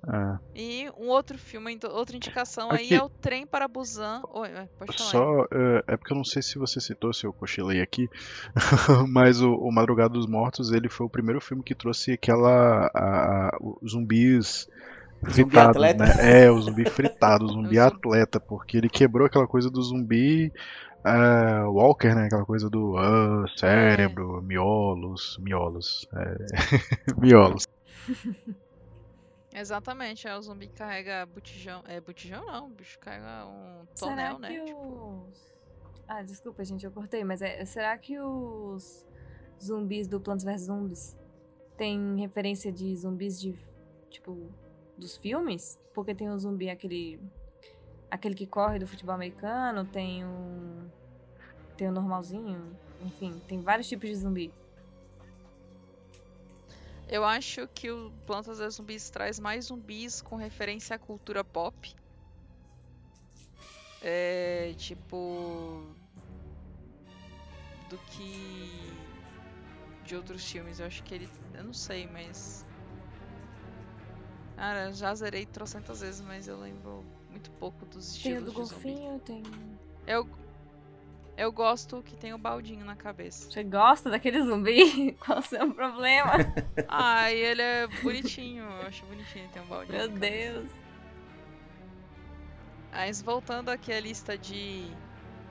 É. 0.08 0.38
E 0.54 0.90
um 0.98 1.08
outro 1.08 1.38
filme, 1.38 1.74
então, 1.74 1.92
outra 1.92 2.16
indicação 2.16 2.70
aí 2.72 2.86
Aqui- 2.86 2.94
é 2.96 3.02
o 3.04 3.10
Trem 3.10 3.46
para 3.48 3.68
Busan. 3.68 4.22
Oi, 4.34 4.50
é, 4.50 4.68
pode 4.78 4.96
falar. 4.96 5.10
aí. 5.10 5.12
Só, 5.12 5.42
é, 5.52 5.84
é 5.94 5.98
porque 5.98 6.14
eu 6.14 6.18
não 6.18 6.24
sei 6.24 6.42
se 6.44 6.60
você 6.60 6.80
citou, 6.80 7.12
se 7.12 7.26
eu 7.26 7.34
cochilei 7.34 7.82
aqui, 7.82 8.08
mas 9.10 9.42
o, 9.42 9.52
o 9.56 9.72
Madrugada 9.74 10.14
dos 10.14 10.28
Mortos, 10.28 10.72
ele 10.72 10.90
foi 10.90 11.08
o 11.08 11.10
primeiro 11.10 11.42
filme 11.42 11.64
que 11.64 11.74
trouxe 11.74 12.12
aquela, 12.12 12.88
a, 12.94 13.48
a- 13.48 13.58
os 13.62 13.92
zumbis 13.94 14.68
Zumbi 15.28 15.34
fritados, 15.56 15.76
atleta? 15.84 16.04
né? 16.06 16.44
É, 16.44 16.52
o 16.52 16.62
zumbi 16.62 16.86
fritado, 16.86 17.46
o 17.46 17.48
zumbi 17.54 17.76
zumbi- 17.76 17.80
atleta, 17.80 18.40
porque 18.40 18.78
ele 18.78 18.90
quebrou 18.90 19.26
aquela 19.26 19.48
coisa 19.48 19.72
do 19.72 19.82
zumbi 19.82 20.52
é, 21.04 21.64
Walker, 21.64 22.14
né? 22.14 22.26
Aquela 22.26 22.46
coisa 22.46 22.70
do 22.70 22.96
ah, 22.98 23.46
cérebro, 23.58 24.40
miolos, 24.44 25.36
miolos, 25.40 26.06
é, 26.14 26.36
miolos. 27.18 27.64
Exatamente, 29.56 30.28
é 30.28 30.38
o 30.38 30.42
zumbi 30.42 30.68
que 30.68 30.74
carrega 30.74 31.26
botijão. 31.26 31.82
É 31.88 32.02
botijão 32.02 32.46
não, 32.46 32.66
o 32.68 32.70
bicho 32.70 33.00
carrega 33.00 33.48
um 33.48 33.88
Será 33.96 34.12
tonel, 34.12 34.40
né? 34.40 34.50
que 34.50 34.74
os... 34.74 35.56
Ah, 36.06 36.22
desculpa, 36.22 36.64
gente, 36.66 36.86
eu 36.86 36.92
cortei, 36.92 37.24
mas 37.24 37.42
é, 37.42 37.64
será 37.64 37.98
que 37.98 38.20
os 38.20 39.08
zumbis 39.64 40.10
do 40.10 40.20
Plantas 40.20 40.44
vs 40.44 40.62
Zombies 40.64 41.18
têm 41.78 42.20
referência 42.20 42.70
de 42.70 42.94
zumbis 42.98 43.40
de, 43.40 43.58
tipo, 44.10 44.52
dos 44.98 45.16
filmes? 45.16 45.80
Porque 45.94 46.14
tem 46.14 46.30
o 46.30 46.38
zumbi, 46.38 46.70
aquele 46.70 47.20
aquele 48.12 48.36
que 48.36 48.46
corre 48.46 48.78
do 48.78 48.86
futebol 48.86 49.16
americano, 49.16 49.86
tem 49.86 50.26
o 50.26 50.92
tem 51.78 51.88
o 51.88 51.92
normalzinho, 51.92 52.78
enfim, 53.02 53.42
tem 53.48 53.62
vários 53.62 53.88
tipos 53.88 54.10
de 54.10 54.16
zumbi. 54.16 54.54
Eu 57.08 57.24
acho 57.24 57.68
que 57.68 57.92
o 57.92 58.12
Plantas 58.26 58.58
vs 58.60 58.76
Zumbis 58.76 59.10
traz 59.10 59.40
mais 59.40 59.66
zumbis 59.66 60.22
com 60.22 60.36
referência 60.36 60.96
à 60.96 61.00
cultura 61.00 61.44
pop. 61.44 61.94
É, 64.02 64.74
tipo. 64.78 65.84
Do 67.90 67.98
que. 68.10 68.92
De 70.04 70.16
outros 70.16 70.44
filmes. 70.50 70.80
Eu 70.80 70.88
acho 70.88 71.04
que 71.04 71.14
ele. 71.14 71.30
Eu 71.54 71.64
não 71.64 71.74
sei, 71.74 72.08
mas. 72.08 72.66
Cara, 74.56 74.92
já 74.94 75.14
zerei 75.14 75.46
trocentas 75.46 76.02
vezes, 76.02 76.22
mas 76.22 76.48
eu 76.48 76.58
lembro 76.60 77.04
muito 77.30 77.52
pouco 77.52 77.86
dos 77.86 78.14
Tem 78.22 78.34
o 78.34 78.40
estilos 78.40 78.54
do 78.54 78.62
de 78.64 78.68
zumbi. 78.68 78.92
golfinho, 78.94 79.20
tem. 79.20 79.44
Eu, 80.08 80.28
eu 81.38 81.52
gosto 81.52 82.02
que 82.02 82.16
tem 82.16 82.34
o 82.34 82.38
baldinho 82.38 82.86
na 82.86 82.96
cabeça. 82.96 83.52
Você 83.52 83.64
gosta 83.64 84.10
daquele 84.10 84.42
zumbi? 84.42 85.14
Qual 85.20 85.40
o 85.40 85.42
seu 85.42 85.74
problema? 85.74 86.34
Ah, 86.88 87.32
e 87.32 87.38
ele 87.38 87.62
é 87.62 87.88
bonitinho, 88.02 88.64
eu 88.64 88.88
acho 88.88 89.06
bonitinho 89.06 89.50
ter 89.50 89.60
um 89.60 89.66
baldinho. 89.66 89.98
Meu. 89.98 90.20
Deus. 90.20 90.70
Mas 92.92 93.22
voltando 93.22 93.70
aqui 93.70 93.92
à 93.92 94.00
lista 94.00 94.38
de, 94.38 94.86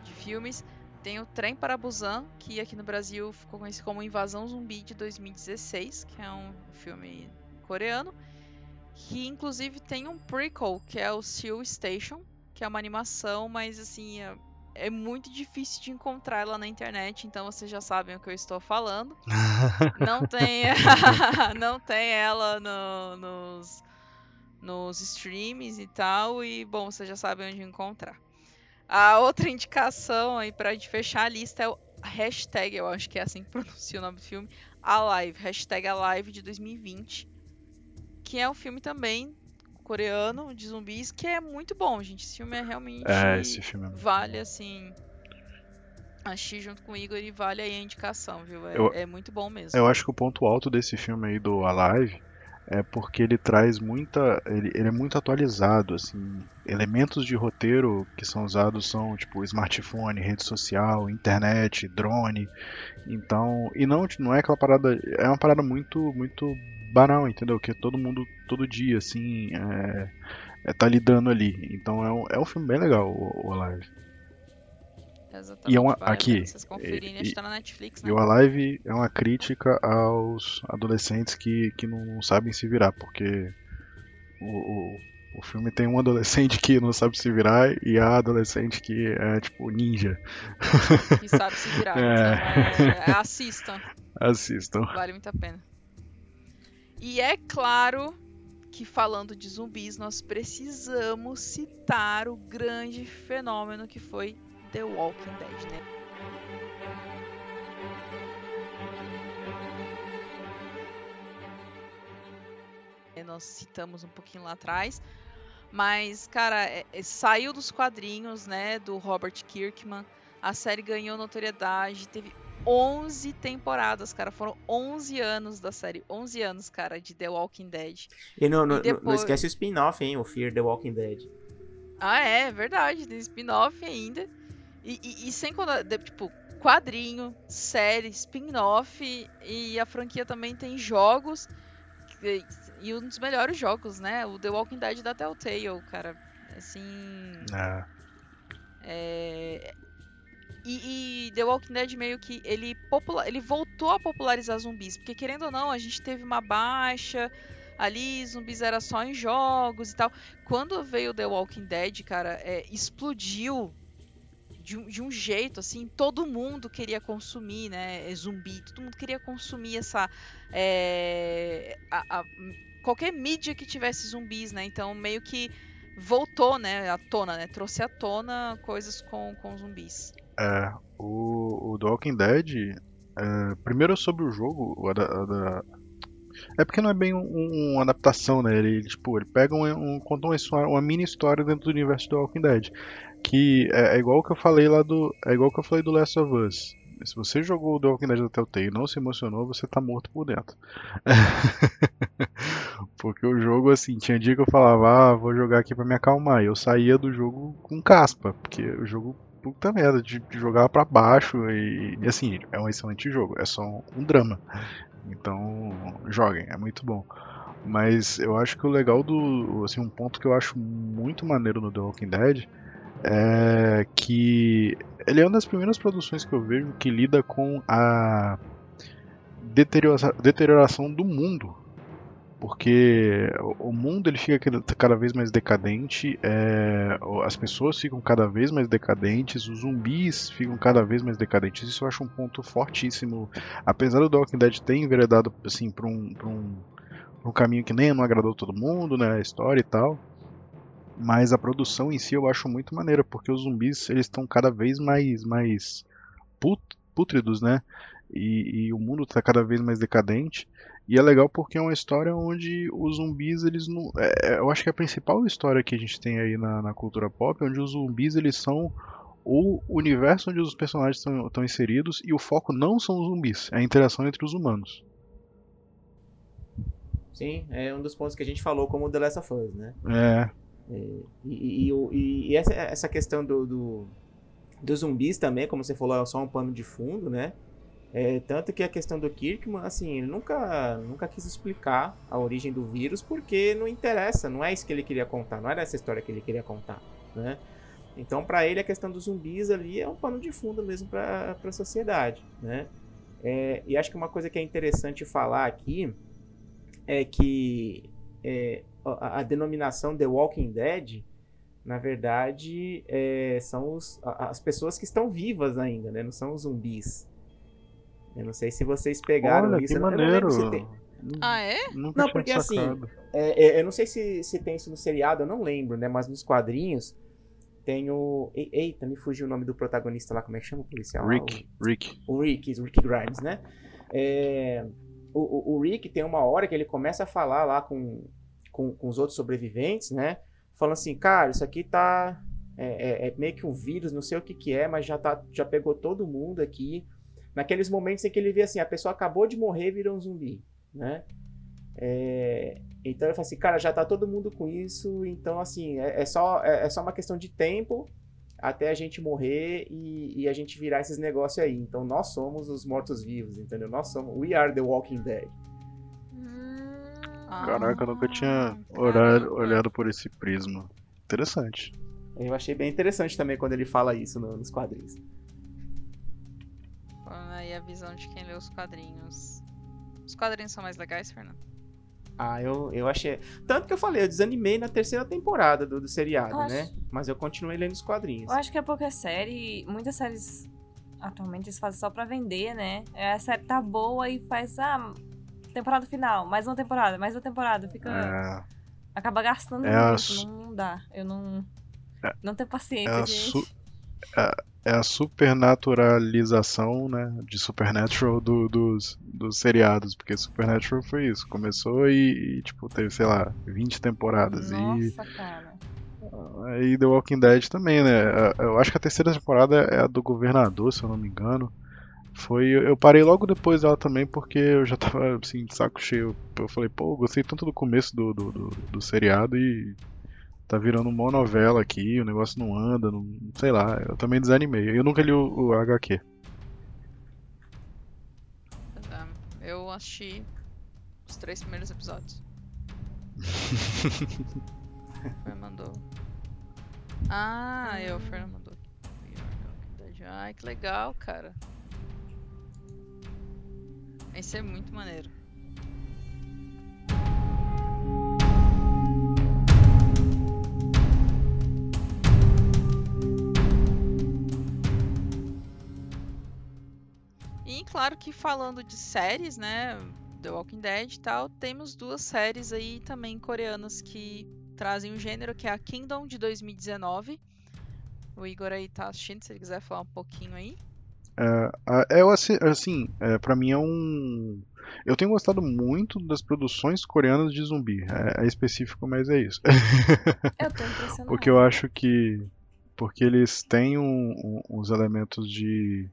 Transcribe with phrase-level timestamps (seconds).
[0.02, 0.64] de filmes,
[1.02, 4.94] tem o Trem para Busan, que aqui no Brasil ficou conhecido como Invasão Zumbi de
[4.94, 7.28] 2016, que é um filme
[7.66, 8.14] coreano,
[8.94, 12.22] que inclusive tem um prequel, que é o Seal Station,
[12.54, 14.34] que é uma animação, mas assim, é,
[14.74, 18.34] é muito difícil de encontrar ela na internet, então vocês já sabem o que eu
[18.34, 19.16] estou falando.
[20.00, 20.64] Não tem,
[21.58, 23.82] não tem ela no- nos,
[24.60, 28.18] nos streams e tal, e bom, vocês já sabem onde encontrar.
[28.88, 33.18] A outra indicação aí pra gente fechar a lista é o hashtag, eu acho que
[33.18, 34.48] é assim que pronuncia o nome do filme,
[34.82, 37.26] Alive, hashtag Alive de 2020,
[38.24, 39.34] que é um filme também
[39.84, 42.24] coreano de zumbis que é muito bom, gente.
[42.24, 44.92] Esse filme é realmente É, esse filme é vale assim.
[46.24, 48.66] Achei junto com o Igor e vale aí a indicação, viu?
[48.66, 49.78] É, Eu- é muito bom mesmo.
[49.78, 52.16] Eu acho que o ponto alto desse filme aí do Alive
[52.66, 54.40] é porque ele traz muita.
[54.46, 56.48] Ele, ele é muito atualizado, assim.
[56.64, 62.50] Elementos de roteiro que são usados são tipo smartphone, rede social, internet, drone.
[63.06, 63.70] Então.
[63.76, 64.98] E não, não é aquela parada.
[65.18, 66.56] É uma parada muito, muito
[66.94, 67.58] banal, entendeu?
[67.60, 69.48] Que todo mundo, todo dia, assim.
[69.54, 70.10] É,
[70.66, 71.68] é, tá lidando ali.
[71.72, 73.86] Então é um, é um filme bem legal, o, o Alive.
[75.32, 75.72] Exatamente.
[75.74, 78.08] e é uma- vale aqui, vocês conferirem, e- tá na Netflix, né?
[78.08, 83.52] E o Alive é uma crítica aos adolescentes que, que não sabem se virar, porque
[84.38, 84.46] o,
[84.96, 85.00] o,
[85.32, 89.40] o filme tem um adolescente que não sabe se virar e a adolescente que é
[89.40, 90.16] tipo ninja.
[91.18, 91.96] Que sabe se virar.
[91.98, 92.70] É.
[92.72, 93.80] Então, é, é, assistam,
[94.20, 94.82] Assistam.
[94.94, 95.60] vale muito a pena.
[97.06, 98.14] E é claro
[98.72, 104.34] que falando de zumbis, nós precisamos citar o grande fenômeno que foi
[104.72, 105.82] The Walking Dead, né?
[113.14, 115.02] É, Nós citamos um pouquinho lá atrás.
[115.70, 120.06] Mas, cara, é- é- saiu dos quadrinhos, né, do Robert Kirkman.
[120.40, 122.34] A série ganhou notoriedade, teve
[122.66, 124.30] 11 temporadas, cara.
[124.30, 126.02] Foram 11 anos da série.
[126.08, 128.06] 11 anos, cara, de The Walking Dead.
[128.40, 130.16] E não, não, não- não depois- esquece o spin-off, hein?
[130.16, 131.18] O Fear the Walking Dead.
[132.00, 133.06] Ah, é, verdade.
[133.06, 134.26] Tem spin-off ainda.
[134.82, 136.30] E, e- e sem contar, de- tipo,
[136.60, 139.28] quadrinho, série, spin-off.
[139.42, 141.46] E a franquia também tem jogos.
[142.22, 142.44] E,
[142.80, 144.24] e um dos melhores jogos, né?
[144.26, 146.16] O The Walking Dead da Telltale, cara.
[146.56, 147.32] Assim.
[147.52, 147.84] É,
[148.86, 149.74] É,
[150.64, 153.28] E, e The Walking Dead meio que ele, popula...
[153.28, 157.30] ele voltou a popularizar zumbis, porque querendo ou não, a gente teve uma baixa
[157.76, 160.10] ali, zumbis era só em jogos e tal.
[160.42, 163.74] Quando veio The Walking Dead, cara, é, explodiu
[164.58, 168.96] de um, de um jeito assim, todo mundo queria consumir, né, é, zumbi, todo mundo
[168.96, 170.08] queria consumir essa
[170.52, 172.26] é, a- a-
[172.82, 174.64] qualquer mídia que tivesse zumbis, né?
[174.64, 175.50] Então meio que
[175.96, 177.46] voltou, né, à tona, né?
[177.48, 180.12] Trouxe à tona coisas com, com zumbis.
[180.38, 182.48] É, o, o The Walking Dead.
[183.18, 185.62] é, primeiro sobre o jogo, o ada-
[186.58, 188.56] é porque não é bem um- uma adaptação, né?
[188.58, 189.64] Ele, tipo, ele pega um,
[189.96, 192.70] um, conta uma, uma mini história dentro do universo do Walking Dead.
[193.22, 195.14] Que é, é igual que eu falei lá do.
[195.26, 196.74] É igual que eu falei do Last of Us.
[197.04, 199.80] Se você jogou o The Walking Dead da Telltale e não se emocionou, você tá
[199.80, 200.56] morto por dentro.
[202.98, 205.94] Porque o jogo, assim, tinha dia que eu falava, ah, vou jogar aqui pra me
[205.94, 206.42] acalmar.
[206.42, 210.70] E eu saía do jogo com caspa, porque o jogo, puta merda, de, de jogar
[210.70, 211.50] pra baixo.
[211.50, 213.62] E, e, assim, é um excelente jogo, é só
[213.94, 214.40] um drama.
[215.06, 217.04] Então, joguem, é muito bom.
[217.64, 219.62] Mas eu acho que o legal do.
[219.64, 222.44] Assim, um ponto que eu acho muito maneiro no The Walking Dead
[223.02, 224.76] é que
[225.06, 228.38] ele é uma das primeiras produções que eu vejo que lida com a
[229.42, 231.54] deteriora- deterioração do mundo.
[232.44, 234.38] Porque o mundo ele fica
[234.76, 240.58] cada- vez mais decadente, é, as pessoas ficam cada vez mais decadentes, os zumbis ficam
[240.58, 241.66] cada vez mais decadentes.
[241.66, 243.30] Isso eu acho um ponto fortíssimo.
[243.64, 246.62] Apesar do Walking Dead ter enveredado assim, para um, um,
[247.24, 250.00] um caminho que nem não agradou todo mundo, né, a história e tal.
[250.96, 254.50] Mas a produção em si eu acho muito maneira, porque os zumbis eles estão cada
[254.50, 255.84] vez mais, mais
[256.40, 256.62] put-
[256.94, 257.62] pútridos, né?
[258.12, 260.48] E, e o mundo está cada vez mais decadente.
[260.88, 263.90] E é legal porque é uma história onde os zumbis, eles não.
[263.98, 266.60] é- é- eu acho que é a principal história que a gente tem aí na,
[266.62, 268.70] na cultura pop, onde os zumbis eles são
[269.24, 273.56] o universo onde os personagens estão inseridos e o foco não são os zumbis, é
[273.56, 274.84] a interação entre os humanos.
[277.12, 277.46] sim.
[277.50, 279.74] É um dos pontos que a gente falou como The Last of Us, né?
[279.88, 280.30] É,
[280.68, 283.86] E, e, e- e essa, essa questão do, do,
[284.62, 287.32] dos zumbis também, como você falou, é só um pano de fundo, né?
[287.94, 292.52] É, tanto que a questão do Kirkman, assim, ele nunca, nunca quis explicar a origem
[292.52, 295.76] do vírus porque não interessa, não é isso que ele queria contar, não era essa
[295.76, 296.82] história que ele queria contar,
[297.14, 297.38] né?
[297.96, 301.36] Então, pra ele, a questão dos zumbis ali é um pano de fundo mesmo pra
[301.36, 302.68] pra sociedade, né?
[303.22, 305.94] É, e acho que uma coisa que é interessante falar aqui
[306.86, 307.90] é que
[308.24, 311.04] é, a, a denominação The Walking Dead,
[311.64, 316.02] na verdade, é, são os- a- as pessoas que estão vivas ainda, né?
[316.02, 317.08] Não são os zumbis.
[318.16, 319.74] Eu não sei se vocês pegaram olha, isso.
[319.74, 320.30] que eu não- não maneiro.
[320.30, 320.66] se tem-
[321.20, 321.68] Ah, é?
[321.74, 322.58] Nunca Não, porque assim,
[323.12, 325.86] é, é, eu não sei se, se tem isso no seriado, eu não lembro, né?
[325.88, 326.96] Mas nos quadrinhos
[327.64, 328.30] tem o.
[328.34, 331.06] Eita, me fugiu o nome do protagonista lá, como é que chama o policial?
[331.08, 332.00] Rick, Rick.
[332.08, 333.40] O, o Rick, o Rick Grimes, né?
[333.92, 334.66] É,
[335.12, 338.04] o, o, o Rick tem uma hora que ele começa a falar lá com,
[338.50, 340.18] com, com os outros sobreviventes, né?
[340.54, 342.20] Falando assim, cara, isso aqui tá.
[342.56, 344.96] É, é- é meio que um vírus, não sei o que que é, mas já,
[344.96, 346.86] tá, já pegou todo mundo aqui.
[347.34, 350.00] Naqueles momentos em que ele vê assim, a pessoa acabou de morrer e virou um
[350.00, 350.40] zumbi,
[350.72, 351.02] né?
[351.76, 356.02] É, então ele fala assim, cara, já tá todo mundo com isso, então assim, é,
[356.02, 357.88] é só, é, é só uma questão de tempo
[358.38, 361.56] até a gente morrer e, e a gente virar esses negócios aí.
[361.56, 363.68] Então nós somos os mortos-vivos, entendeu?
[363.68, 365.26] Nós somos, we are the walking dead.
[367.26, 370.68] Ah, Caraca, eu nunca tinha olhado, olhado por esse prisma.
[371.04, 371.72] Interessante.
[372.16, 374.94] Eu achei bem interessante também quando ele fala isso no- nos quadrinhos.
[377.34, 379.42] Aí a visão de quem lê os quadrinhos.
[380.06, 381.38] Os quadrinhos são mais legais, Fernando?
[382.16, 383.18] Ah, eu, eu achei.
[383.46, 386.70] Tanto que eu falei, eu desanimei na terceira temporada do, do seriado, Eu acho- né?
[386.90, 388.30] Mas eu continuei lendo os quadrinhos.
[388.30, 389.64] Eu acho que é porque a série.
[389.68, 390.48] Muitas séries
[391.00, 392.84] atualmente eles fazem só pra vender, né?
[392.94, 394.56] É, A série tá boa e faz.
[394.60, 394.92] Ah,
[395.52, 397.68] temporada final, mais uma temporada, mais uma temporada.
[397.68, 397.90] Fica.
[397.90, 398.54] É,
[398.94, 400.00] Acaba gastando É a muito.
[400.02, 400.80] su- Não dá.
[400.92, 401.44] Eu não.
[402.04, 403.12] É- Não tenho é paciência, a, gente.
[403.32, 403.46] su-
[404.16, 404.34] é-
[404.66, 411.88] é a supernaturalização, né, de Supernatural do- dos, dos seriados, porque Supernatural foi isso, começou
[411.88, 415.54] e, e, tipo, teve, sei lá, 20 temporadas, e Nossa, cara.
[416.46, 418.04] Aí The Walking Dead também, né?
[418.38, 421.50] Eu acho que a terceira temporada é a do governador, se eu não me engano.
[422.16, 422.46] Foi.
[422.46, 426.14] Eu parei logo depois dela também, porque eu já tava assim, de saco cheio.
[426.38, 429.74] Eu falei, pô, eu gostei tanto do começo do, do, do, do seriado e
[430.46, 434.78] tá virando uma novela aqui, o negócio não anda, não, sei lá, eu também desanimei.
[434.78, 436.00] Eu nunca li o, o HQ.
[438.92, 439.06] Ah,
[439.40, 440.22] Eu assisti
[441.08, 442.22] os três primeiros episódios.
[445.24, 445.72] Fer mandou.
[447.08, 448.54] Ah, eu, o Fer mandou.
[450.06, 451.34] Ai, que legal, cara.
[454.14, 455.10] Esse é muito maneiro.
[467.70, 469.76] Claro que falando de séries, né?
[470.22, 474.26] The Walking Dead e tal, temos duas séries aí também coreanas que
[474.56, 477.20] trazem o gênero, que é a Kingdom de 2019.
[478.16, 480.56] O Igor aí tá assistindo, se ele quiser falar um pouquinho aí.
[481.16, 484.40] Ah, Eu, assi- assim, é, pra mim é um.
[484.86, 487.82] Eu tenho gostado muito das produções coreanas de zumbi.
[487.82, 489.40] É, é específico, mas é isso.
[490.40, 491.04] Eu tô impressionada.
[491.06, 492.18] Porque eu acho que.
[492.76, 493.82] Porque eles têm um-
[494.12, 495.88] um- uns elementos de.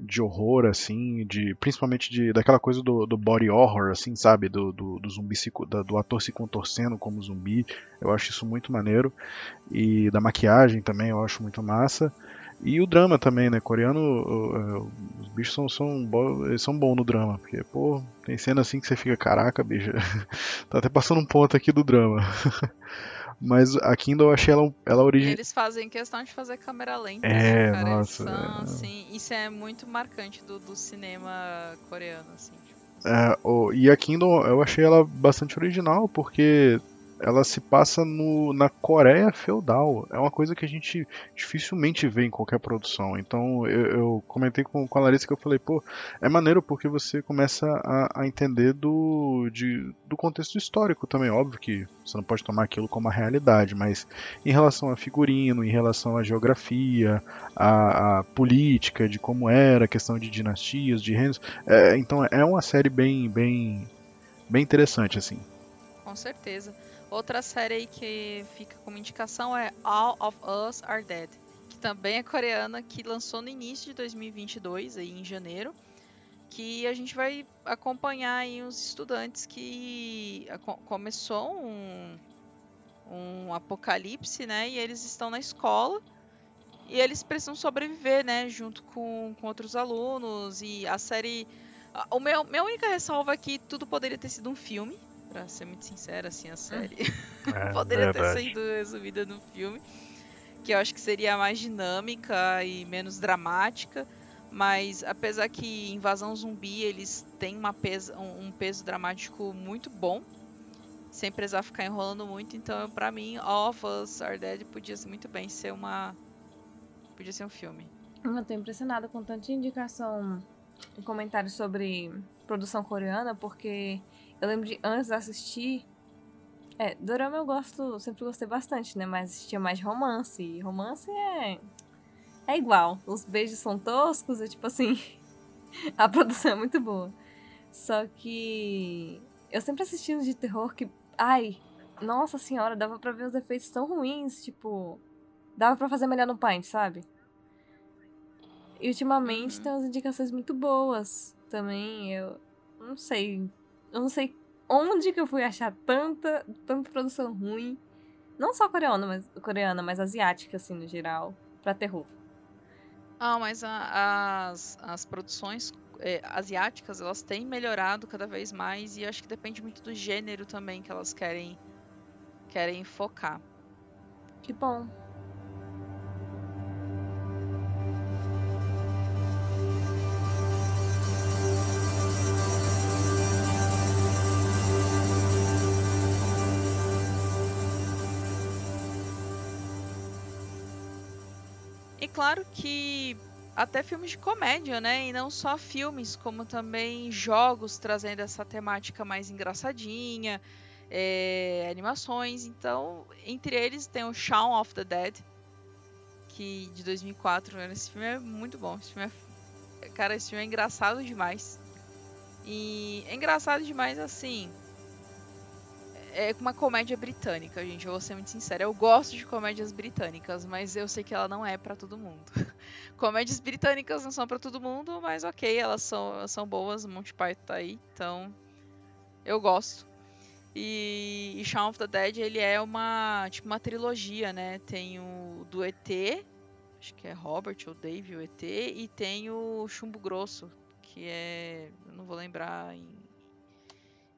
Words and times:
De 0.00 0.22
horror, 0.22 0.66
assim, 0.66 1.26
de 1.26 1.54
principalmente 1.56 2.10
de, 2.10 2.32
daquela 2.32 2.58
coisa 2.60 2.82
do, 2.82 3.04
do 3.06 3.16
body 3.16 3.50
horror, 3.50 3.90
assim, 3.90 4.14
sabe? 4.14 4.48
Do, 4.48 4.72
do, 4.72 4.98
do 5.00 5.10
zumbi, 5.10 5.34
se 5.36 5.50
da- 5.68 5.82
do 5.82 5.96
ator 5.98 6.22
se 6.22 6.32
contorcendo 6.32 6.96
como 6.98 7.20
zumbi. 7.22 7.66
Eu 8.00 8.12
acho 8.12 8.30
isso 8.30 8.46
muito 8.46 8.70
maneiro. 8.72 9.12
E 9.70 10.10
da 10.10 10.20
maquiagem 10.20 10.82
também 10.82 11.10
eu 11.10 11.22
acho 11.24 11.42
muito 11.42 11.62
massa. 11.62 12.12
E 12.60 12.80
o 12.80 12.86
drama 12.86 13.18
também, 13.18 13.50
né? 13.50 13.60
Coreano, 13.60 14.00
o- 14.00 14.92
os 15.20 15.28
bichos 15.28 15.54
são, 15.54 15.68
são, 15.68 16.10
são 16.58 16.78
bons 16.78 16.96
no 16.96 17.04
drama. 17.04 17.38
Porque, 17.38 17.62
pô, 17.64 18.02
tem 18.24 18.36
cena 18.38 18.60
assim 18.62 18.80
que 18.80 18.86
você 18.86 18.96
fica, 18.96 19.16
caraca, 19.16 19.62
bicho. 19.62 19.92
tá 20.68 20.78
até 20.78 20.88
passando 20.88 21.20
um 21.20 21.26
ponto 21.26 21.56
aqui 21.56 21.72
do 21.72 21.84
drama. 21.84 22.20
Mas 23.40 23.76
a 23.76 23.94
Kindle 23.96 24.28
eu 24.28 24.34
achei 24.34 24.52
ela, 24.52 24.74
ela 24.84 25.04
origi... 25.04 25.30
Eles 25.30 25.52
fazem 25.52 25.88
questão 25.88 26.22
de 26.24 26.32
fazer 26.32 26.56
câmera 26.56 26.96
lenta, 26.96 27.26
É, 27.26 27.70
né, 27.70 27.72
cara? 27.72 27.90
Nossa, 27.90 28.24
são, 28.24 28.34
é. 28.34 28.62
assim, 28.62 29.06
isso 29.12 29.32
é 29.32 29.48
muito 29.48 29.86
marcante 29.86 30.42
do, 30.44 30.58
do 30.58 30.74
cinema 30.74 31.76
coreano, 31.88 32.26
assim. 32.34 32.54
tipo. 32.66 32.78
É, 33.06 33.36
e 33.74 33.88
a 33.88 33.96
Kindle 33.96 34.44
eu 34.44 34.60
achei 34.60 34.84
ela 34.84 35.04
bastante 35.04 35.56
original, 35.56 36.08
porque 36.08 36.80
ela 37.20 37.42
se 37.44 37.60
passa 37.60 38.04
no, 38.04 38.52
na 38.52 38.68
Coreia 38.68 39.32
feudal. 39.32 40.06
É 40.12 40.18
uma 40.18 40.30
coisa 40.30 40.54
que 40.54 40.64
a 40.64 40.68
gente 40.68 41.06
dificilmente 41.34 42.06
vê 42.08 42.24
em 42.24 42.30
qualquer 42.30 42.58
produção. 42.58 43.18
Então 43.18 43.66
eu, 43.66 43.86
eu 43.86 44.24
comentei 44.26 44.62
com, 44.64 44.86
com 44.86 44.98
a 44.98 45.02
Larissa 45.02 45.26
que 45.26 45.32
eu 45.32 45.36
falei, 45.36 45.58
pô, 45.58 45.82
é 46.20 46.28
maneiro 46.28 46.62
porque 46.62 46.88
você 46.88 47.20
começa 47.22 47.66
a, 47.84 48.22
a 48.22 48.26
entender 48.26 48.72
do, 48.72 49.48
de- 49.52 49.92
do 50.06 50.16
contexto 50.16 50.56
histórico 50.56 51.06
também. 51.06 51.30
Óbvio 51.30 51.58
que 51.58 51.86
você 52.04 52.16
não 52.16 52.24
pode 52.24 52.44
tomar 52.44 52.64
aquilo 52.64 52.88
como 52.88 53.08
a 53.08 53.12
realidade, 53.12 53.74
mas 53.74 54.06
em 54.44 54.52
relação 54.52 54.90
a 54.90 54.96
figurino, 54.96 55.64
em 55.64 55.70
relação 55.70 56.16
à 56.16 56.22
geografia, 56.22 57.22
à, 57.56 58.18
à 58.20 58.24
política, 58.24 59.08
de 59.08 59.18
como 59.18 59.48
era, 59.48 59.84
a 59.84 59.88
questão 59.88 60.18
de 60.18 60.30
dinastias, 60.30 61.02
de 61.02 61.14
reinos. 61.14 61.40
É, 61.66 61.96
então 61.96 62.24
é 62.30 62.44
uma 62.44 62.62
série 62.62 62.88
bem, 62.88 63.28
bem, 63.28 63.86
bem 64.48 64.62
interessante 64.62 65.18
assim. 65.18 65.38
Com 66.04 66.16
certeza. 66.16 66.74
Outra 67.10 67.40
série 67.40 67.74
aí 67.74 67.86
que 67.86 68.44
fica 68.54 68.76
como 68.84 68.98
indicação 68.98 69.56
é 69.56 69.72
All 69.82 70.16
of 70.20 70.36
Us 70.42 70.82
Are 70.82 71.02
Dead, 71.02 71.30
que 71.70 71.78
também 71.78 72.16
é 72.16 72.22
coreana, 72.22 72.82
que 72.82 73.02
lançou 73.02 73.40
no 73.40 73.48
início 73.48 73.86
de 73.86 73.94
2022, 73.94 74.98
aí 74.98 75.10
em 75.10 75.24
janeiro, 75.24 75.74
que 76.50 76.86
a 76.86 76.92
gente 76.92 77.14
vai 77.14 77.46
acompanhar 77.64 78.36
aí 78.36 78.62
uns 78.62 78.88
estudantes 78.88 79.46
que 79.46 80.46
começou 80.84 81.64
um, 81.64 82.18
um 83.10 83.54
apocalipse, 83.54 84.46
né? 84.46 84.68
E 84.68 84.78
eles 84.78 85.02
estão 85.04 85.30
na 85.30 85.38
escola 85.38 86.02
e 86.88 87.00
eles 87.00 87.22
precisam 87.22 87.54
sobreviver, 87.54 88.24
né? 88.24 88.48
Junto 88.48 88.82
com, 88.82 89.34
com 89.40 89.46
outros 89.46 89.76
alunos. 89.76 90.62
E 90.62 90.86
a 90.86 90.98
série. 90.98 91.46
O 92.10 92.20
meu, 92.20 92.44
minha 92.44 92.64
única 92.64 92.88
ressalva 92.88 93.32
é 93.32 93.36
que 93.36 93.58
tudo 93.58 93.86
poderia 93.86 94.18
ter 94.18 94.28
sido 94.28 94.48
um 94.48 94.54
filme. 94.56 94.98
Pra 95.28 95.46
ser 95.46 95.66
muito 95.66 95.84
sincera, 95.84 96.28
assim, 96.28 96.48
a 96.50 96.56
série 96.56 96.96
É, 97.54 97.70
poderia 97.72 98.12
ter 98.12 98.38
sido 98.38 98.60
resumida 98.60 99.24
no 99.26 99.40
filme. 99.40 99.80
Que 100.64 100.72
eu 100.72 100.78
acho 100.78 100.92
que 100.92 101.00
seria 101.00 101.36
mais 101.36 101.58
dinâmica 101.58 102.64
e 102.64 102.84
menos 102.84 103.18
dramática. 103.18 104.06
Mas 104.50 105.04
apesar 105.04 105.48
que 105.48 105.92
Invasão 105.92 106.34
Zumbi 106.34 106.82
eles 106.82 107.26
têm 107.38 107.56
uma 107.56 107.72
pesa, 107.72 108.18
um, 108.18 108.46
um 108.46 108.52
peso 108.52 108.84
dramático 108.84 109.52
muito 109.52 109.90
bom. 109.90 110.22
Sem 111.10 111.32
precisar 111.32 111.62
ficar 111.62 111.84
enrolando 111.84 112.26
muito. 112.26 112.56
Então, 112.56 112.88
pra 112.90 113.10
mim, 113.10 113.36
All 113.38 113.70
of 113.70 113.84
Us 113.84 114.20
Are 114.22 114.38
Dead 114.38 114.64
podia 114.64 114.94
muito 115.06 115.28
bem 115.28 115.48
ser 115.48 115.72
uma. 115.72 116.14
Podia 117.16 117.32
ser 117.32 117.44
um 117.44 117.48
filme. 117.48 117.86
Eu 118.24 118.44
tô 118.44 118.52
impressionada 118.52 119.08
com 119.08 119.22
tanta 119.22 119.50
indicação 119.50 120.42
e 120.96 121.02
comentário 121.02 121.48
sobre 121.50 122.12
produção 122.46 122.84
coreana, 122.84 123.34
porque 123.34 124.00
eu 124.40 124.48
lembro 124.48 124.66
de 124.66 124.78
antes 124.82 125.08
de 125.08 125.14
assistir. 125.14 125.86
É, 126.78 126.94
Dorama 126.94 127.36
eu 127.36 127.44
gosto, 127.44 127.98
sempre 127.98 128.24
gostei 128.24 128.46
bastante, 128.46 128.96
né? 128.96 129.04
Mas 129.04 129.30
assistia 129.30 129.58
mais 129.58 129.78
de 129.78 129.84
romance. 129.84 130.42
E 130.42 130.60
romance 130.60 131.10
é. 131.10 131.60
É 132.46 132.56
igual. 132.56 132.98
Os 133.06 133.24
beijos 133.24 133.58
são 133.58 133.78
toscos, 133.78 134.40
é 134.40 134.46
tipo 134.46 134.66
assim. 134.66 134.98
a 135.98 136.08
produção 136.08 136.52
é 136.52 136.54
muito 136.54 136.80
boa. 136.80 137.12
Só 137.70 138.06
que. 138.06 139.20
Eu 139.50 139.60
sempre 139.60 139.82
assisti 139.82 140.14
uns 140.14 140.24
de 140.24 140.34
terror 140.34 140.74
que. 140.74 140.88
Ai, 141.16 141.58
nossa 142.00 142.38
senhora, 142.38 142.76
dava 142.76 142.98
pra 142.98 143.12
ver 143.12 143.26
os 143.26 143.34
efeitos 143.34 143.68
tão 143.70 143.86
ruins, 143.86 144.42
tipo. 144.44 145.00
Dava 145.56 145.76
pra 145.76 145.88
fazer 145.88 146.06
melhor 146.06 146.26
no 146.26 146.38
Paint, 146.38 146.64
sabe? 146.64 147.02
E 148.80 148.88
ultimamente 148.88 149.56
Uhum. 149.58 149.62
tem 149.64 149.72
umas 149.72 149.84
indicações 149.84 150.30
muito 150.30 150.54
boas 150.54 151.36
também. 151.50 152.14
Eu 152.14 152.40
não 152.78 152.96
sei. 152.96 153.50
Eu 153.92 154.00
não 154.00 154.08
sei 154.08 154.34
onde 154.68 155.12
que 155.12 155.20
eu 155.20 155.26
fui 155.26 155.42
achar 155.42 155.74
tanta, 155.86 156.44
tanta 156.66 156.90
produção 156.90 157.32
ruim. 157.32 157.78
Não 158.38 158.52
só 158.54 158.68
coreana, 158.68 159.06
mas, 159.06 159.28
coreana, 159.42 159.82
mas 159.82 159.98
asiática, 159.98 160.56
assim, 160.56 160.74
no 160.74 160.86
geral, 160.86 161.34
pra 161.62 161.74
terror. 161.74 162.06
Ah, 163.18 163.38
mas 163.38 163.64
a- 163.64 164.50
as, 164.50 164.76
as 164.80 165.04
produções 165.04 165.72
é, 166.00 166.20
asiáticas, 166.24 167.00
elas 167.00 167.20
têm 167.22 167.44
melhorado 167.44 168.06
cada 168.06 168.26
vez 168.26 168.52
mais 168.52 168.96
e 168.96 169.04
acho 169.04 169.22
que 169.22 169.28
depende 169.28 169.60
muito 169.60 169.82
do 169.82 169.92
gênero 169.92 170.46
também 170.46 170.80
que 170.82 170.92
elas 170.92 171.12
querem, 171.12 171.58
querem 172.50 172.84
focar. 172.84 173.40
Que 174.42 174.52
bom. 174.52 174.86
Claro 192.18 192.44
que 192.50 193.16
até 193.54 193.80
filmes 193.80 194.10
de 194.10 194.18
comédia, 194.18 194.80
né? 194.80 195.06
E 195.06 195.12
não 195.12 195.30
só 195.30 195.56
filmes, 195.56 196.16
como 196.16 196.44
também 196.44 197.12
jogos 197.12 197.78
trazendo 197.78 198.18
essa 198.18 198.44
temática 198.44 199.04
mais 199.04 199.30
engraçadinha, 199.30 200.40
é, 200.90 201.68
animações. 201.70 202.44
Então, 202.44 203.06
entre 203.24 203.54
eles 203.54 203.86
tem 203.86 204.02
o 204.02 204.12
Shaun 204.12 204.60
of 204.60 204.74
the 204.74 204.82
Dead, 204.82 205.14
que 206.30 206.68
de 206.74 206.82
2004. 206.82 207.56
né? 207.56 207.70
Esse 207.70 207.88
filme 207.88 208.06
é 208.08 208.18
muito 208.18 208.58
bom. 208.58 208.76
Esse 208.82 208.94
filme 208.94 209.12
é, 209.80 209.88
cara, 209.88 210.16
esse 210.16 210.30
filme 210.30 210.42
é 210.42 210.46
engraçado 210.46 211.04
demais. 211.04 211.60
E 212.44 213.04
é 213.06 213.14
engraçado 213.14 213.62
demais 213.64 213.96
assim. 213.96 214.50
É 216.20 216.34
uma 216.40 216.52
comédia 216.52 216.96
britânica, 216.96 217.64
gente. 217.64 217.86
Eu 217.86 217.92
vou 217.92 218.00
ser 218.00 218.14
muito 218.14 218.28
sincera. 218.28 218.64
Eu 218.64 218.74
gosto 218.74 219.14
de 219.14 219.24
comédias 219.24 219.70
britânicas, 219.70 220.44
mas 220.44 220.74
eu 220.74 220.88
sei 220.88 221.04
que 221.04 221.14
ela 221.14 221.28
não 221.28 221.46
é 221.46 221.56
pra 221.56 221.76
todo 221.76 221.96
mundo. 221.96 222.24
Comédias 222.98 223.38
britânicas 223.38 224.02
não 224.02 224.10
são 224.10 224.26
pra 224.26 224.36
todo 224.36 224.60
mundo, 224.60 225.00
mas 225.00 225.22
ok, 225.22 225.56
elas 225.56 225.80
são, 225.80 226.26
são 226.26 226.44
boas. 226.44 226.84
Monty 226.84 227.14
Python 227.14 227.44
tá 227.46 227.54
aí, 227.54 227.78
então 227.94 228.34
eu 229.24 229.40
gosto. 229.40 229.86
E, 230.56 231.36
e 231.36 231.44
Shaun 231.44 231.68
of 231.68 231.78
the 231.78 231.86
Dead, 231.86 232.16
ele 232.18 232.40
é 232.40 232.60
uma 232.60 233.28
tipo 233.30 233.46
uma 233.46 233.60
trilogia, 233.60 234.32
né? 234.32 234.58
Tem 234.58 234.98
o 234.98 235.46
do 235.48 235.62
ET, 235.62 236.26
acho 236.80 236.96
que 236.96 237.06
é 237.06 237.12
Robert 237.12 237.58
ou 237.68 237.74
Dave 237.74 238.16
o 238.16 238.20
ET, 238.20 238.42
e 238.42 238.88
tem 238.88 239.30
o 239.30 239.68
Chumbo 239.68 240.00
Grosso, 240.00 240.50
que 240.82 241.04
é, 241.04 241.70
eu 241.86 241.92
não 241.92 242.04
vou 242.04 242.16
lembrar 242.16 242.74
em, 242.74 242.88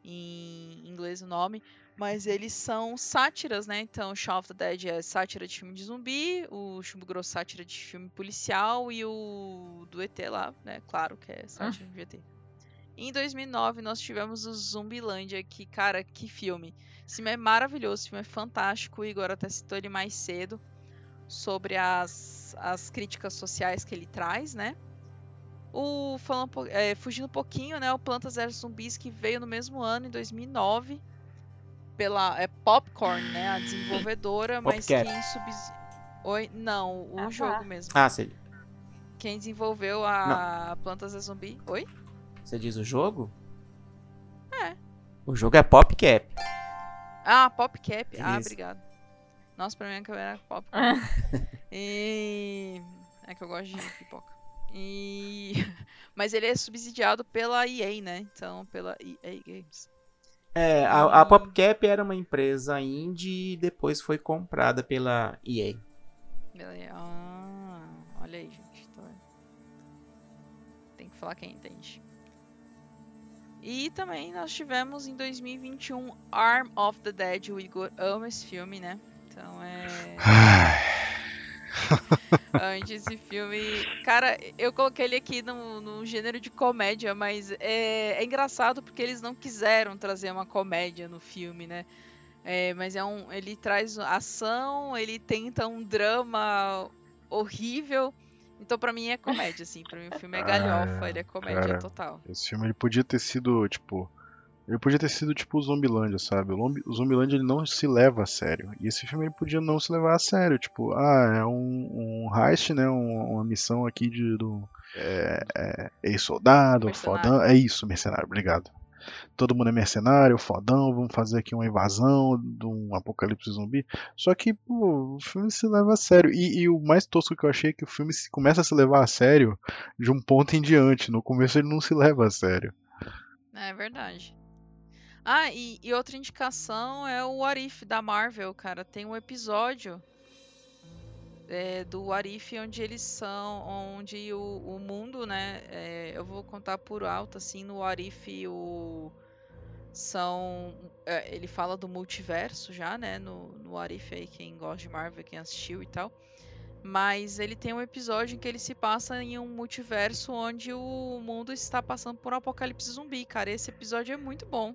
em 0.02 0.88
inglês 0.88 1.20
o 1.20 1.26
nome, 1.26 1.62
mas 2.00 2.26
eles 2.26 2.54
são 2.54 2.96
sátiras, 2.96 3.66
né? 3.66 3.78
Então, 3.78 4.16
Shaun 4.16 4.38
of 4.38 4.48
the 4.48 4.54
Dead 4.54 4.86
é 4.86 5.02
sátira 5.02 5.46
de 5.46 5.58
filme 5.58 5.74
de 5.74 5.84
zumbi, 5.84 6.46
o 6.50 6.82
Chumbo 6.82 7.04
Grosso 7.04 7.28
sátira 7.28 7.62
de 7.62 7.76
filme 7.76 8.08
policial 8.08 8.90
e 8.90 9.04
o 9.04 9.86
do 9.90 10.00
ET 10.00 10.18
lá, 10.30 10.54
né? 10.64 10.80
Claro 10.88 11.18
que 11.18 11.30
é 11.30 11.46
sátira 11.46 11.86
de 11.90 12.00
ET. 12.00 12.14
Em 12.96 13.12
2009 13.12 13.82
nós 13.82 14.00
tivemos 14.00 14.46
o 14.46 14.54
Zumbilândia, 14.54 15.42
que 15.42 15.66
cara, 15.66 16.02
que 16.02 16.26
filme. 16.26 16.74
Esse 17.06 17.16
filme 17.16 17.32
é 17.32 17.36
maravilhoso, 17.36 18.00
esse 18.00 18.08
filme 18.08 18.22
é 18.22 18.24
fantástico. 18.24 19.02
O 19.02 19.04
Igor 19.04 19.30
até 19.30 19.50
citou 19.50 19.76
ele 19.76 19.90
mais 19.90 20.14
cedo 20.14 20.58
sobre 21.28 21.76
as, 21.76 22.56
as 22.58 22.88
críticas 22.88 23.34
sociais 23.34 23.84
que 23.84 23.94
ele 23.94 24.06
traz, 24.06 24.54
né? 24.54 24.74
O 25.70 26.16
falando, 26.16 26.66
é, 26.68 26.94
fugindo 26.94 27.26
um 27.26 27.28
pouquinho, 27.28 27.78
né? 27.78 27.92
O 27.92 27.98
Plantas 27.98 28.36
vs 28.36 28.56
Zumbis 28.56 28.96
que 28.96 29.10
veio 29.10 29.38
no 29.38 29.46
mesmo 29.46 29.82
ano, 29.82 30.06
em 30.06 30.10
2009, 30.10 30.98
pela 32.00 32.40
é, 32.40 32.46
Popcorn, 32.46 33.20
né? 33.30 33.48
A 33.50 33.58
desenvolvedora, 33.58 34.62
mas 34.62 34.86
Popcat. 34.86 35.04
quem 35.04 35.22
subs... 35.22 35.72
Oi, 36.24 36.50
não, 36.54 37.02
o 37.02 37.14
Ah, 37.18 37.24
tá. 37.24 37.30
jogo 37.30 37.64
mesmo. 37.66 37.92
Ah, 37.94 38.08
você, 38.08 38.30
Quem 39.18 39.36
desenvolveu 39.36 40.02
a 40.06 40.78
Plantas 40.82 41.12
vs 41.12 41.24
Zumbi? 41.24 41.58
Oi? 41.66 41.86
você 42.42 42.58
diz 42.58 42.76
o 42.76 42.84
jogo? 42.84 43.30
É. 44.50 44.74
O 45.26 45.36
jogo 45.36 45.58
é 45.58 45.62
PopCap. 45.62 46.26
Ah, 47.22 47.50
PopCap. 47.50 48.18
Ah, 48.18 48.38
obrigado. 48.40 48.80
Nossa, 49.58 49.76
pra 49.76 49.86
mim 49.88 49.96
a 49.96 50.02
câmera 50.02 50.30
era 50.30 50.38
Pop. 50.48 50.66
Ah, 50.72 50.94
E. 51.70 52.80
É 53.26 53.34
que 53.34 53.44
eu 53.44 53.48
gosto 53.48 53.76
de 53.76 53.90
pipoca. 53.98 54.32
E. 54.72 55.52
Mas 56.16 56.32
ele 56.32 56.46
é 56.46 56.56
subsidiado 56.56 57.26
pela 57.26 57.66
EA, 57.68 58.00
né? 58.00 58.20
Então, 58.20 58.64
pela 58.66 58.96
EA 59.00 59.38
Games. 59.46 59.88
É, 60.54 60.84
a, 60.84 61.20
a 61.20 61.24
PopCap 61.24 61.86
era 61.86 62.02
uma 62.02 62.14
empresa 62.14 62.80
indie 62.80 63.52
e 63.52 63.56
depois 63.56 64.00
foi 64.00 64.18
comprada 64.18 64.82
pela 64.82 65.38
EA. 65.44 65.76
Ah, 66.92 67.88
olha 68.20 68.38
aí, 68.38 68.50
gente. 68.50 68.88
Vendo? 68.96 69.20
Tem 70.96 71.08
que 71.08 71.16
falar 71.16 71.34
quem 71.34 71.52
entende. 71.52 72.02
E 73.62 73.90
também 73.90 74.32
nós 74.32 74.52
tivemos 74.52 75.06
em 75.06 75.14
2021 75.14 76.16
Arm 76.32 76.68
of 76.74 76.98
the 77.00 77.12
Dead. 77.12 77.50
O 77.50 77.60
Igor 77.60 77.90
ama 77.96 78.26
esse 78.26 78.46
filme, 78.46 78.80
né? 78.80 78.98
Então 79.28 79.62
é. 79.62 80.16
Antes 82.60 83.06
esse 83.06 83.16
filme. 83.16 83.60
Cara, 84.04 84.36
eu 84.58 84.72
coloquei 84.72 85.04
ele 85.04 85.16
aqui 85.16 85.42
no, 85.42 85.80
no 85.80 86.04
gênero 86.04 86.40
de 86.40 86.50
comédia, 86.50 87.14
mas 87.14 87.50
é, 87.52 88.12
é 88.18 88.24
engraçado 88.24 88.82
porque 88.82 89.02
eles 89.02 89.20
não 89.22 89.34
quiseram 89.34 89.96
trazer 89.96 90.30
uma 90.32 90.44
comédia 90.46 91.08
no 91.08 91.20
filme, 91.20 91.66
né? 91.66 91.84
É, 92.44 92.74
mas 92.74 92.96
é 92.96 93.04
um. 93.04 93.30
Ele 93.32 93.54
traz 93.56 93.98
ação, 93.98 94.96
ele 94.96 95.18
tenta 95.18 95.66
um 95.66 95.82
drama 95.82 96.90
horrível. 97.28 98.12
Então, 98.60 98.78
pra 98.78 98.92
mim, 98.92 99.08
é 99.08 99.16
comédia, 99.16 99.62
assim. 99.62 99.82
Pra 99.82 99.98
mim, 99.98 100.08
o 100.14 100.18
filme 100.18 100.38
é 100.38 100.42
galhofa, 100.44 101.04
Ah, 101.04 101.08
ele 101.10 101.18
é 101.18 101.24
comédia 101.24 101.60
cara. 101.62 101.78
total. 101.78 102.20
esse 102.28 102.48
filme 102.48 102.66
ele 102.66 102.74
podia 102.74 103.04
ter 103.04 103.18
sido, 103.18 103.68
tipo. 103.68 104.10
Ele 104.70 104.78
podia 104.78 104.98
ter 104.98 105.08
sido 105.10 105.34
tipo 105.34 105.58
o 105.58 105.62
Zombilândia, 105.62 106.18
sabe? 106.18 106.52
O 106.54 106.92
Zombilândia 106.94 107.36
ele 107.36 107.44
não 107.46 107.66
se 107.66 107.86
leva 107.86 108.22
a 108.22 108.26
sério. 108.26 108.70
E 108.80 108.86
esse 108.86 109.06
filme 109.06 109.26
ele 109.26 109.34
podia 109.36 109.60
não 109.60 109.78
se 109.80 109.92
levar 109.92 110.14
a 110.14 110.18
sério. 110.18 110.58
Tipo, 110.58 110.92
ah, 110.94 111.34
é 111.38 111.44
um, 111.44 112.28
um 112.30 112.30
heist, 112.36 112.72
né? 112.72 112.88
Um- 112.88 113.32
uma 113.34 113.44
missão 113.44 113.84
aqui 113.86 114.08
de 114.08 114.36
do. 114.38 114.62
É, 114.96 115.44
é, 115.56 115.90
ex-soldado, 116.04 116.86
fodão. 116.94 117.42
É 117.42 117.54
isso, 117.54 117.86
mercenário, 117.86 118.24
obrigado. 118.24 118.70
todo 119.36 119.54
mundo 119.54 119.70
é 119.70 119.72
mercenário, 119.72 120.36
fodão, 120.38 120.94
vamos 120.94 121.14
fazer 121.14 121.38
aqui 121.38 121.54
uma 121.54 121.66
invasão 121.66 122.36
de 122.40 122.66
um 122.66 122.94
apocalipse 122.94 123.50
zumbi. 123.50 123.84
Só 124.16 124.34
que, 124.34 124.52
pô, 124.52 125.16
o 125.16 125.18
filme 125.20 125.50
se 125.50 125.66
leva 125.66 125.94
a 125.94 125.96
sério. 125.96 126.30
E, 126.30 126.60
e 126.62 126.68
o 126.68 126.78
mais 126.80 127.06
tosco 127.06 127.34
que 127.34 127.44
eu 127.44 127.50
achei 127.50 127.70
é 127.70 127.72
que 127.72 127.84
o 127.84 127.88
filme 127.88 128.12
se- 128.12 128.30
começa 128.30 128.60
a 128.60 128.64
se 128.64 128.74
levar 128.74 129.02
a 129.02 129.06
sério 129.06 129.58
de 129.98 130.10
um 130.12 130.20
ponto 130.20 130.54
em 130.54 130.60
diante. 130.62 131.10
No 131.10 131.22
começo 131.22 131.58
ele 131.58 131.68
não 131.68 131.80
se 131.80 131.94
leva 131.94 132.26
a 132.26 132.30
sério. 132.30 132.72
É 133.54 133.72
verdade. 133.72 134.34
Ah, 135.32 135.48
e, 135.52 135.78
e 135.80 135.94
outra 135.94 136.16
indicação 136.16 137.06
é 137.06 137.24
o 137.24 137.36
What 137.36 137.64
If 137.64 137.84
da 137.84 138.02
Marvel, 138.02 138.52
cara. 138.52 138.84
Tem 138.84 139.06
um 139.06 139.14
episódio 139.14 140.02
é, 141.46 141.84
do 141.84 142.06
What 142.06 142.28
If 142.28 142.52
onde 142.54 142.82
eles 142.82 143.00
são, 143.00 143.64
onde 143.96 144.32
o, 144.32 144.40
o 144.40 144.80
mundo, 144.80 145.24
né? 145.24 145.62
é, 145.68 146.12
eu 146.16 146.24
vou 146.24 146.42
contar 146.42 146.78
por 146.78 147.04
alto, 147.04 147.38
assim, 147.38 147.62
no 147.62 147.76
What 147.76 148.04
If 148.04 148.26
o 148.48 149.12
são 149.92 150.74
é, 151.06 151.32
ele 151.32 151.46
fala 151.46 151.76
do 151.76 151.86
multiverso 151.86 152.72
já, 152.72 152.98
né? 152.98 153.20
No, 153.20 153.52
no 153.52 153.74
What 153.74 153.94
If 153.94 154.12
aí, 154.12 154.26
quem 154.26 154.58
gosta 154.58 154.78
de 154.78 154.88
Marvel, 154.88 155.22
quem 155.22 155.38
assistiu 155.38 155.80
e 155.80 155.86
tal. 155.86 156.10
Mas 156.82 157.38
ele 157.38 157.54
tem 157.54 157.72
um 157.72 157.80
episódio 157.80 158.34
em 158.34 158.38
que 158.40 158.48
ele 158.48 158.58
se 158.58 158.74
passa 158.74 159.22
em 159.22 159.38
um 159.38 159.46
multiverso 159.46 160.32
onde 160.32 160.72
o 160.72 161.20
mundo 161.22 161.52
está 161.52 161.80
passando 161.80 162.18
por 162.18 162.32
um 162.32 162.36
apocalipse 162.36 162.90
zumbi, 162.90 163.24
cara. 163.24 163.48
Esse 163.48 163.70
episódio 163.70 164.12
é 164.12 164.16
muito 164.16 164.44
bom. 164.44 164.74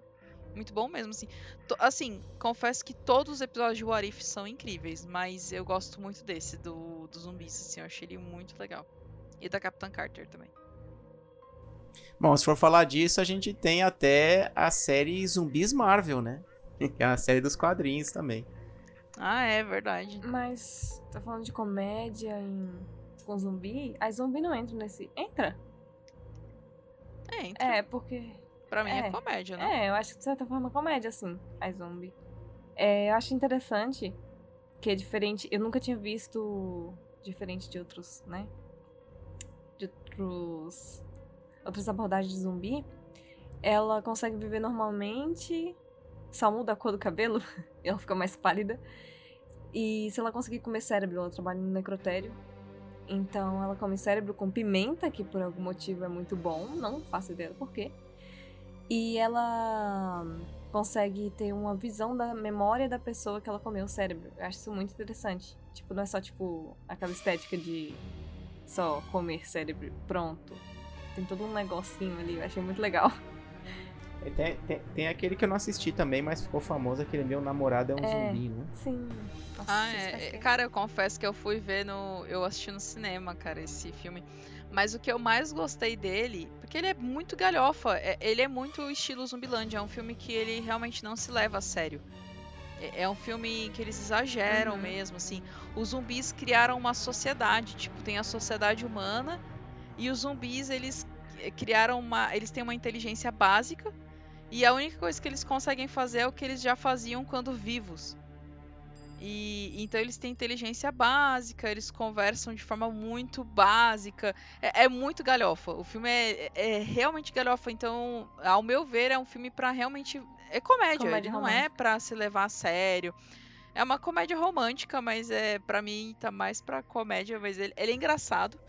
Muito 0.56 0.73
bom 0.73 0.88
mesmo, 0.88 1.11
assim. 1.11 1.27
To- 1.68 1.76
assim, 1.80 2.23
confesso 2.40 2.84
que 2.84 2.94
todos 2.94 3.36
os 3.36 3.41
episódios 3.41 3.77
de 3.77 3.86
What 3.86 4.07
If 4.07 4.22
são 4.22 4.48
incríveis, 4.48 5.06
mas 5.06 5.52
eu 5.52 5.65
gosto 5.65 5.99
muito 6.02 6.23
desse, 6.23 6.57
do, 6.57 7.07
do 7.07 7.19
zumbis, 7.19 7.53
assim. 7.53 7.80
Eu 7.82 7.86
achei 7.86 8.07
ele 8.07 8.18
muito 8.18 8.57
legal. 8.57 8.86
E 9.41 9.49
da 9.49 9.60
Capitã 9.60 9.90
Carter 9.91 10.27
também. 10.27 10.49
Bom, 12.19 12.36
se 12.38 12.45
for 12.45 12.56
falar 12.56 12.86
disso, 12.86 13.19
a 13.19 13.23
gente 13.23 13.53
tem 13.53 13.84
até 13.84 14.52
a 14.56 14.72
série 14.72 15.26
Zumbis 15.27 15.73
Marvel, 15.73 16.22
né? 16.22 16.41
Que 16.80 17.03
é 17.03 17.06
a 17.06 17.18
série 17.18 17.41
dos 17.41 17.56
quadrinhos 17.56 18.11
também. 18.11 18.45
Ah, 19.18 19.44
é 19.45 19.64
verdade. 19.64 20.19
Mas 20.26 21.02
tá 21.11 21.22
falando 21.22 21.44
de 21.44 21.52
comédia 21.52 22.40
em... 22.40 22.86
com 23.26 23.38
zumbi? 23.38 23.95
Aí 23.99 24.11
zumbi 24.11 24.41
não 24.41 24.53
entra 24.53 24.76
nesse. 24.76 25.10
Entra? 25.15 25.57
É, 27.32 27.48
então, 27.48 27.68
É, 27.68 27.82
porque. 27.84 28.32
Pra 28.76 28.84
mim 28.84 28.89
é, 28.89 29.07
é. 29.07 29.10
comédia, 29.10 29.56
né? 29.56 29.85
É, 29.85 29.89
eu 29.89 29.93
acho 29.93 30.11
que 30.11 30.18
de 30.18 30.23
certa 30.26 30.45
forma 30.45 30.69
comédia, 30.69 31.07
assim, 31.07 31.39
a 31.61 31.72
zombie. 31.72 32.14
É, 32.76 33.10
eu 33.10 33.15
acho 33.15 33.34
interessante 33.34 34.14
que 34.81 34.89
é 34.89 34.95
diferente. 34.95 35.47
Eu 35.49 35.61
nunca 35.61 35.80
tinha 35.80 35.95
visto 35.95 36.93
diferente 37.23 37.69
de 37.69 37.80
outros, 37.80 38.22
né? 38.27 38.45
De 39.77 39.85
outros. 39.85 41.02
Outras 41.64 41.88
abordagens 41.88 42.34
de 42.34 42.39
zumbi. 42.41 42.85
Ela 43.64 44.02
consegue 44.02 44.35
viver 44.35 44.60
normalmente, 44.60 45.73
só 46.30 46.52
muda 46.52 46.73
a 46.73 46.76
cor 46.76 46.91
do 46.91 46.99
cabelo, 46.99 47.41
ela 47.81 47.97
fica 47.97 48.14
mais 48.14 48.35
pálida. 48.35 48.77
E 49.73 50.10
se 50.11 50.19
ela 50.19 50.34
conseguir 50.34 50.60
comer 50.60 50.81
cérebro, 50.81 51.19
ela 51.19 51.30
trabalha 51.30 51.60
no 51.61 51.72
necrotério. 51.72 52.34
Então 53.07 53.64
ela 53.64 53.76
come 53.76 53.97
cérebro 53.97 54.34
com 54.34 54.52
pimenta, 54.52 55.10
que 55.10 55.23
por 55.23 55.41
algum 55.41 55.61
motivo 55.61 56.03
é 56.03 56.10
muito 56.10 56.35
bom, 56.35 56.68
não 56.76 56.99
faço 56.99 57.31
ideia 57.31 57.49
do 57.49 57.56
porquê. 57.56 57.89
E 58.90 59.18
ela 59.18 60.26
consegue 60.72 61.32
ter 61.38 61.53
uma 61.53 61.76
visão 61.76 62.16
da 62.16 62.34
memória 62.34 62.88
da 62.90 62.99
pessoa 62.99 63.40
que 63.41 63.49
ela 63.49 63.60
comeu 63.60 63.86
o 63.86 63.88
cérebro. 63.88 64.32
Eu 64.38 64.45
acho 64.45 64.60
isso 64.60 64.72
muito 64.72 64.91
interessante. 64.94 65.57
Tipo, 65.74 65.94
não 65.94 66.03
é 66.03 66.06
só 66.06 66.20
tipo 66.22 66.76
aquela 66.88 67.12
estética 67.12 67.57
de 67.57 67.94
só 68.68 69.02
comer 69.12 69.48
cérebro, 69.48 69.91
pronto. 70.07 70.53
Tem 71.16 71.24
todo 71.26 71.44
um 71.45 71.53
negocinho 71.53 72.20
ali, 72.20 72.36
eu 72.36 72.44
achei 72.44 72.62
muito 72.62 72.82
legal. 72.82 73.12
Tem, 74.36 74.56
tem, 74.68 74.80
tem 74.95 75.07
aquele 75.07 75.36
que 75.36 75.45
eu 75.45 75.48
não 75.49 75.56
assisti 75.56 75.91
também, 75.91 76.20
mas 76.20 76.41
ficou 76.41 76.60
famoso, 76.60 77.03
aquele 77.03 77.24
meu 77.24 77.40
namorado 77.40 77.91
é 77.91 77.95
um 77.95 78.03
É. 78.03 78.07
zumbi, 78.07 78.49
né? 78.49 78.66
Sim. 78.74 79.07
Nossa, 79.56 79.72
Ah, 79.72 79.94
é, 79.94 80.36
é, 80.36 80.38
cara, 80.40 80.64
eu 80.64 80.70
confesso 80.72 81.20
que 81.20 81.28
eu 81.28 81.32
fui 81.32 81.60
ver 81.60 81.86
no. 81.86 82.26
Eu 82.28 82.44
assisti 82.44 82.72
no 82.72 82.80
cinema, 82.80 83.36
cara, 83.36 83.62
esse 83.62 83.91
filme. 83.91 84.24
Mas 84.76 84.93
o 84.93 84.99
que 84.99 85.10
eu 85.10 85.18
mais 85.18 85.53
gostei 85.53 85.95
dele, 85.95 86.52
porque 86.60 86.77
ele 86.77 86.88
é 86.88 86.93
muito 86.93 87.34
galhofa, 87.38 87.95
é- 87.95 88.18
ele 88.19 88.41
é 88.41 88.47
muito 88.47 88.91
estilo 88.91 89.26
Zumbilândia, 89.26 89.77
é 89.77 89.81
um 89.81 89.88
filme 89.88 90.14
que 90.14 90.34
ele 90.34 90.60
realmente 90.60 91.02
não 91.02 91.15
se 91.15 91.31
leva 91.31 91.60
a 91.60 91.61
sério. 91.61 92.02
É, 92.81 93.03
é 93.03 93.10
um 93.10 93.15
filme 93.15 93.69
que 93.73 93.81
eles 93.81 93.97
exageram 93.97 94.73
Uhum. 94.73 94.81
mesmo, 94.81 95.15
assim. 95.15 95.41
Os 95.77 95.89
zumbis 95.91 96.34
criaram 96.34 96.77
uma 96.77 96.93
sociedade, 96.93 97.73
tipo, 97.77 98.03
tem 98.03 98.18
a 98.18 98.23
sociedade 98.23 98.85
humana 98.85 99.39
e 99.97 100.10
os 100.10 100.19
zumbis, 100.19 100.69
eles 100.69 101.07
eh, 101.39 101.49
criaram 101.52 101.97
uma. 101.97 102.35
Eles 102.35 102.52
têm 102.52 102.61
uma 102.61 102.76
inteligência 102.76 103.31
básica 103.31 103.93
e 104.52 104.65
a 104.65 104.73
única 104.73 104.97
coisa 104.97 105.22
que 105.22 105.27
eles 105.30 105.45
conseguem 105.45 105.88
fazer 105.88 106.19
é 106.19 106.27
o 106.27 106.34
que 106.34 106.43
eles 106.43 106.61
já 106.61 106.76
faziam 106.76 107.23
quando 107.23 107.53
vivos. 107.53 108.18
E 109.20 109.74
então 109.78 110.00
eles 110.00 110.18
têm 110.18 110.32
inteligência 110.32 110.92
básica, 110.92 111.70
eles 111.70 111.90
conversam 111.90 112.54
de 112.54 112.64
forma 112.64 112.90
muito 112.92 113.44
básica. 113.44 114.36
É, 114.62 114.84
é 114.84 114.90
muito 114.90 115.24
galhofa. 115.24 115.72
O 115.72 115.84
filme 115.84 116.10
é, 116.10 116.52
é 116.54 116.80
realmente 116.80 117.32
galhofa. 117.32 117.72
Então, 117.72 118.30
ao 118.44 118.62
meu 118.62 118.86
ver, 118.86 119.12
é 119.12 119.18
um 119.18 119.26
filme 119.26 119.50
pra 119.50 119.72
realmente. 119.72 120.22
É 120.50 120.60
comédia. 120.60 121.00
Comédia 121.00 121.30
ele 121.30 121.38
não 121.38 121.48
é 121.48 121.70
pra 121.70 122.00
se 122.00 122.14
levar 122.14 122.46
a 122.46 122.50
sério. 122.50 123.14
É 123.74 123.84
uma 123.84 123.98
comédia 124.00 124.38
romântica, 124.38 125.02
mas 125.02 125.30
é 125.32 125.60
para 125.60 125.82
mim 125.82 126.16
tá 126.20 126.32
mais 126.32 126.62
pra 126.62 126.84
comédia. 126.84 127.40
Mas 127.40 127.58
ele, 127.58 127.74
ele 127.78 127.92
é 127.92 127.96
engraçado. 127.96 128.60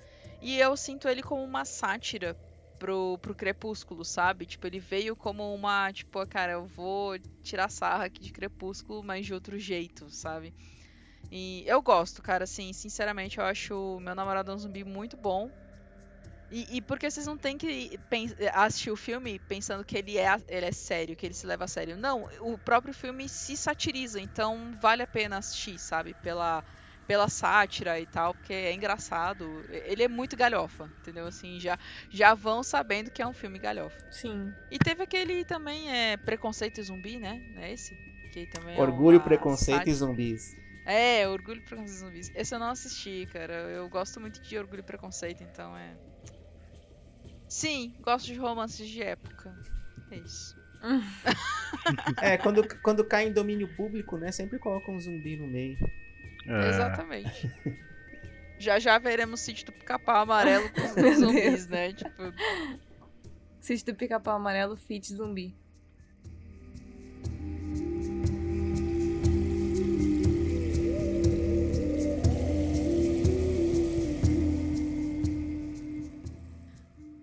E 0.41 0.59
eu 0.59 0.77
sinto 0.77 1.09
ele 1.09 1.23
como 1.23 1.43
uma 1.43 1.65
sátira 1.65 2.37
pro, 2.79 3.19
pro 3.19 3.35
Crepúsculo, 3.35 4.05
sabe? 4.05 4.47
Tipo, 4.47 4.67
ele 4.67 4.79
veio 4.79 5.17
como 5.17 5.55
uma, 5.55 5.93
tipo, 5.93 6.25
cara, 6.27 6.53
eu 6.53 6.67
vou 6.67 7.19
tirar 7.43 7.69
sarra 7.71 8.05
aqui 8.05 8.23
de 8.23 8.33
Crepúsculo, 8.33 9.03
mas 9.03 9.27
de 9.27 9.35
outro 9.35 9.59
jeito, 9.59 10.11
sabe? 10.11 10.55
E 11.31 11.65
eu 11.67 11.83
gosto, 11.83 12.23
cara, 12.23 12.45
assim, 12.45 12.73
sinceramente, 12.73 13.39
eu 13.39 13.45
acho 13.45 13.99
meu 14.01 14.15
namorado 14.15 14.53
é 14.53 14.55
um 14.55 14.59
zumbi 14.59 14.85
muito 14.85 15.17
bom. 15.17 15.51
E, 16.49 16.77
e 16.77 16.81
porque 16.81 17.11
vocês 17.11 17.27
não 17.27 17.37
têm 17.37 17.59
que 17.59 17.99
assistir 18.53 18.91
o 18.93 18.97
filme 18.97 19.41
pensando 19.41 19.85
que 19.85 19.99
ele 19.99 20.17
é, 20.17 20.29
ele 20.49 20.67
é 20.67 20.73
sério, 20.73 21.17
que 21.17 21.27
ele 21.27 21.35
se 21.35 21.45
leva 21.47 21.65
a 21.65 21.69
sério. 21.69 21.97
Não, 21.97 22.29
o 22.41 22.57
próprio 22.57 22.95
filme 22.95 23.29
se 23.29 23.57
satiriza, 23.57 24.21
então 24.21 24.71
vale 24.79 25.03
a 25.03 25.07
pena 25.09 25.39
assistir, 25.39 25.79
sabe? 25.79 26.15
Pela, 26.15 26.65
pela 27.07 27.29
sátira 27.29 28.01
e 28.01 28.07
tal, 28.07 28.35
porque 28.35 28.53
é 28.53 28.73
engraçado. 28.73 29.65
Ele 29.71 30.03
é 30.03 30.09
muito 30.09 30.37
galhofa, 30.37 30.91
entendeu? 31.01 31.27
Assim, 31.27 31.61
já, 31.61 31.79
já 32.11 32.35
vão 32.35 32.63
sabendo 32.63 33.11
que 33.11 33.23
é 33.23 33.27
um 33.27 33.33
filme 33.33 33.59
galhofa. 33.59 33.99
Sim. 34.11 34.53
E 34.71 34.79
teve 34.79 35.03
aquele 35.03 35.45
também, 35.45 35.91
é, 35.91 36.17
Preconceito 36.17 36.79
e 36.81 36.83
Zumbi, 36.83 37.19
né? 37.19 37.41
É 37.57 37.73
esse? 37.73 37.95
Que 38.33 38.47
também 38.47 38.77
é 38.77 38.81
Orgulho, 38.81 39.19
uma 39.19 39.25
preconceito 39.25 39.77
e 39.77 39.79
sátira. 39.79 39.97
zumbis. 39.97 40.57
É, 40.85 41.27
Orgulho, 41.29 41.63
Preconceito 41.63 41.97
e 41.97 41.99
Zumbis. 41.99 42.33
Esse 42.35 42.55
eu 42.55 42.59
não 42.59 42.71
assisti, 42.71 43.27
cara. 43.33 43.55
Eu 43.55 43.89
gosto 43.89 44.21
muito 44.21 44.43
de 44.43 44.59
Orgulho 44.59 44.81
e 44.81 44.83
Preconceito, 44.83 45.43
então 45.43 45.77
é... 45.77 45.97
Sim, 47.49 47.95
gosto 48.01 48.27
de 48.27 48.35
romances 48.35 48.89
de 48.89 49.03
época. 49.03 49.55
É 50.11 50.17
isso. 50.17 50.57
É, 52.23 52.37
quando, 52.39 52.67
quando 52.81 53.05
cai 53.05 53.27
em 53.27 53.33
domínio 53.33 53.69
público, 53.77 54.17
né? 54.17 54.33
Sempre 54.33 54.59
colocam 54.59 54.95
um 54.95 55.01
zumbi 55.01 55.37
no 55.37 55.47
meio. 55.47 55.79
É, 56.49 56.69
Exatamente. 56.69 57.51
já 58.59 58.79
já 58.79 58.99
veremos 58.99 59.41
sítio 59.41 59.67
do 59.67 59.73
pica-pau 59.73 60.17
amarelo 60.17 60.69
com 60.71 60.81
os 61.09 61.19
zumbis, 61.19 61.67
né? 61.67 61.93
Tipo, 61.93 62.33
Sítio 63.67 63.87
do 63.87 63.97
pica-pau 63.97 64.37
amarelo, 64.37 64.77
fit 64.77 65.13
zumbi. 65.13 65.53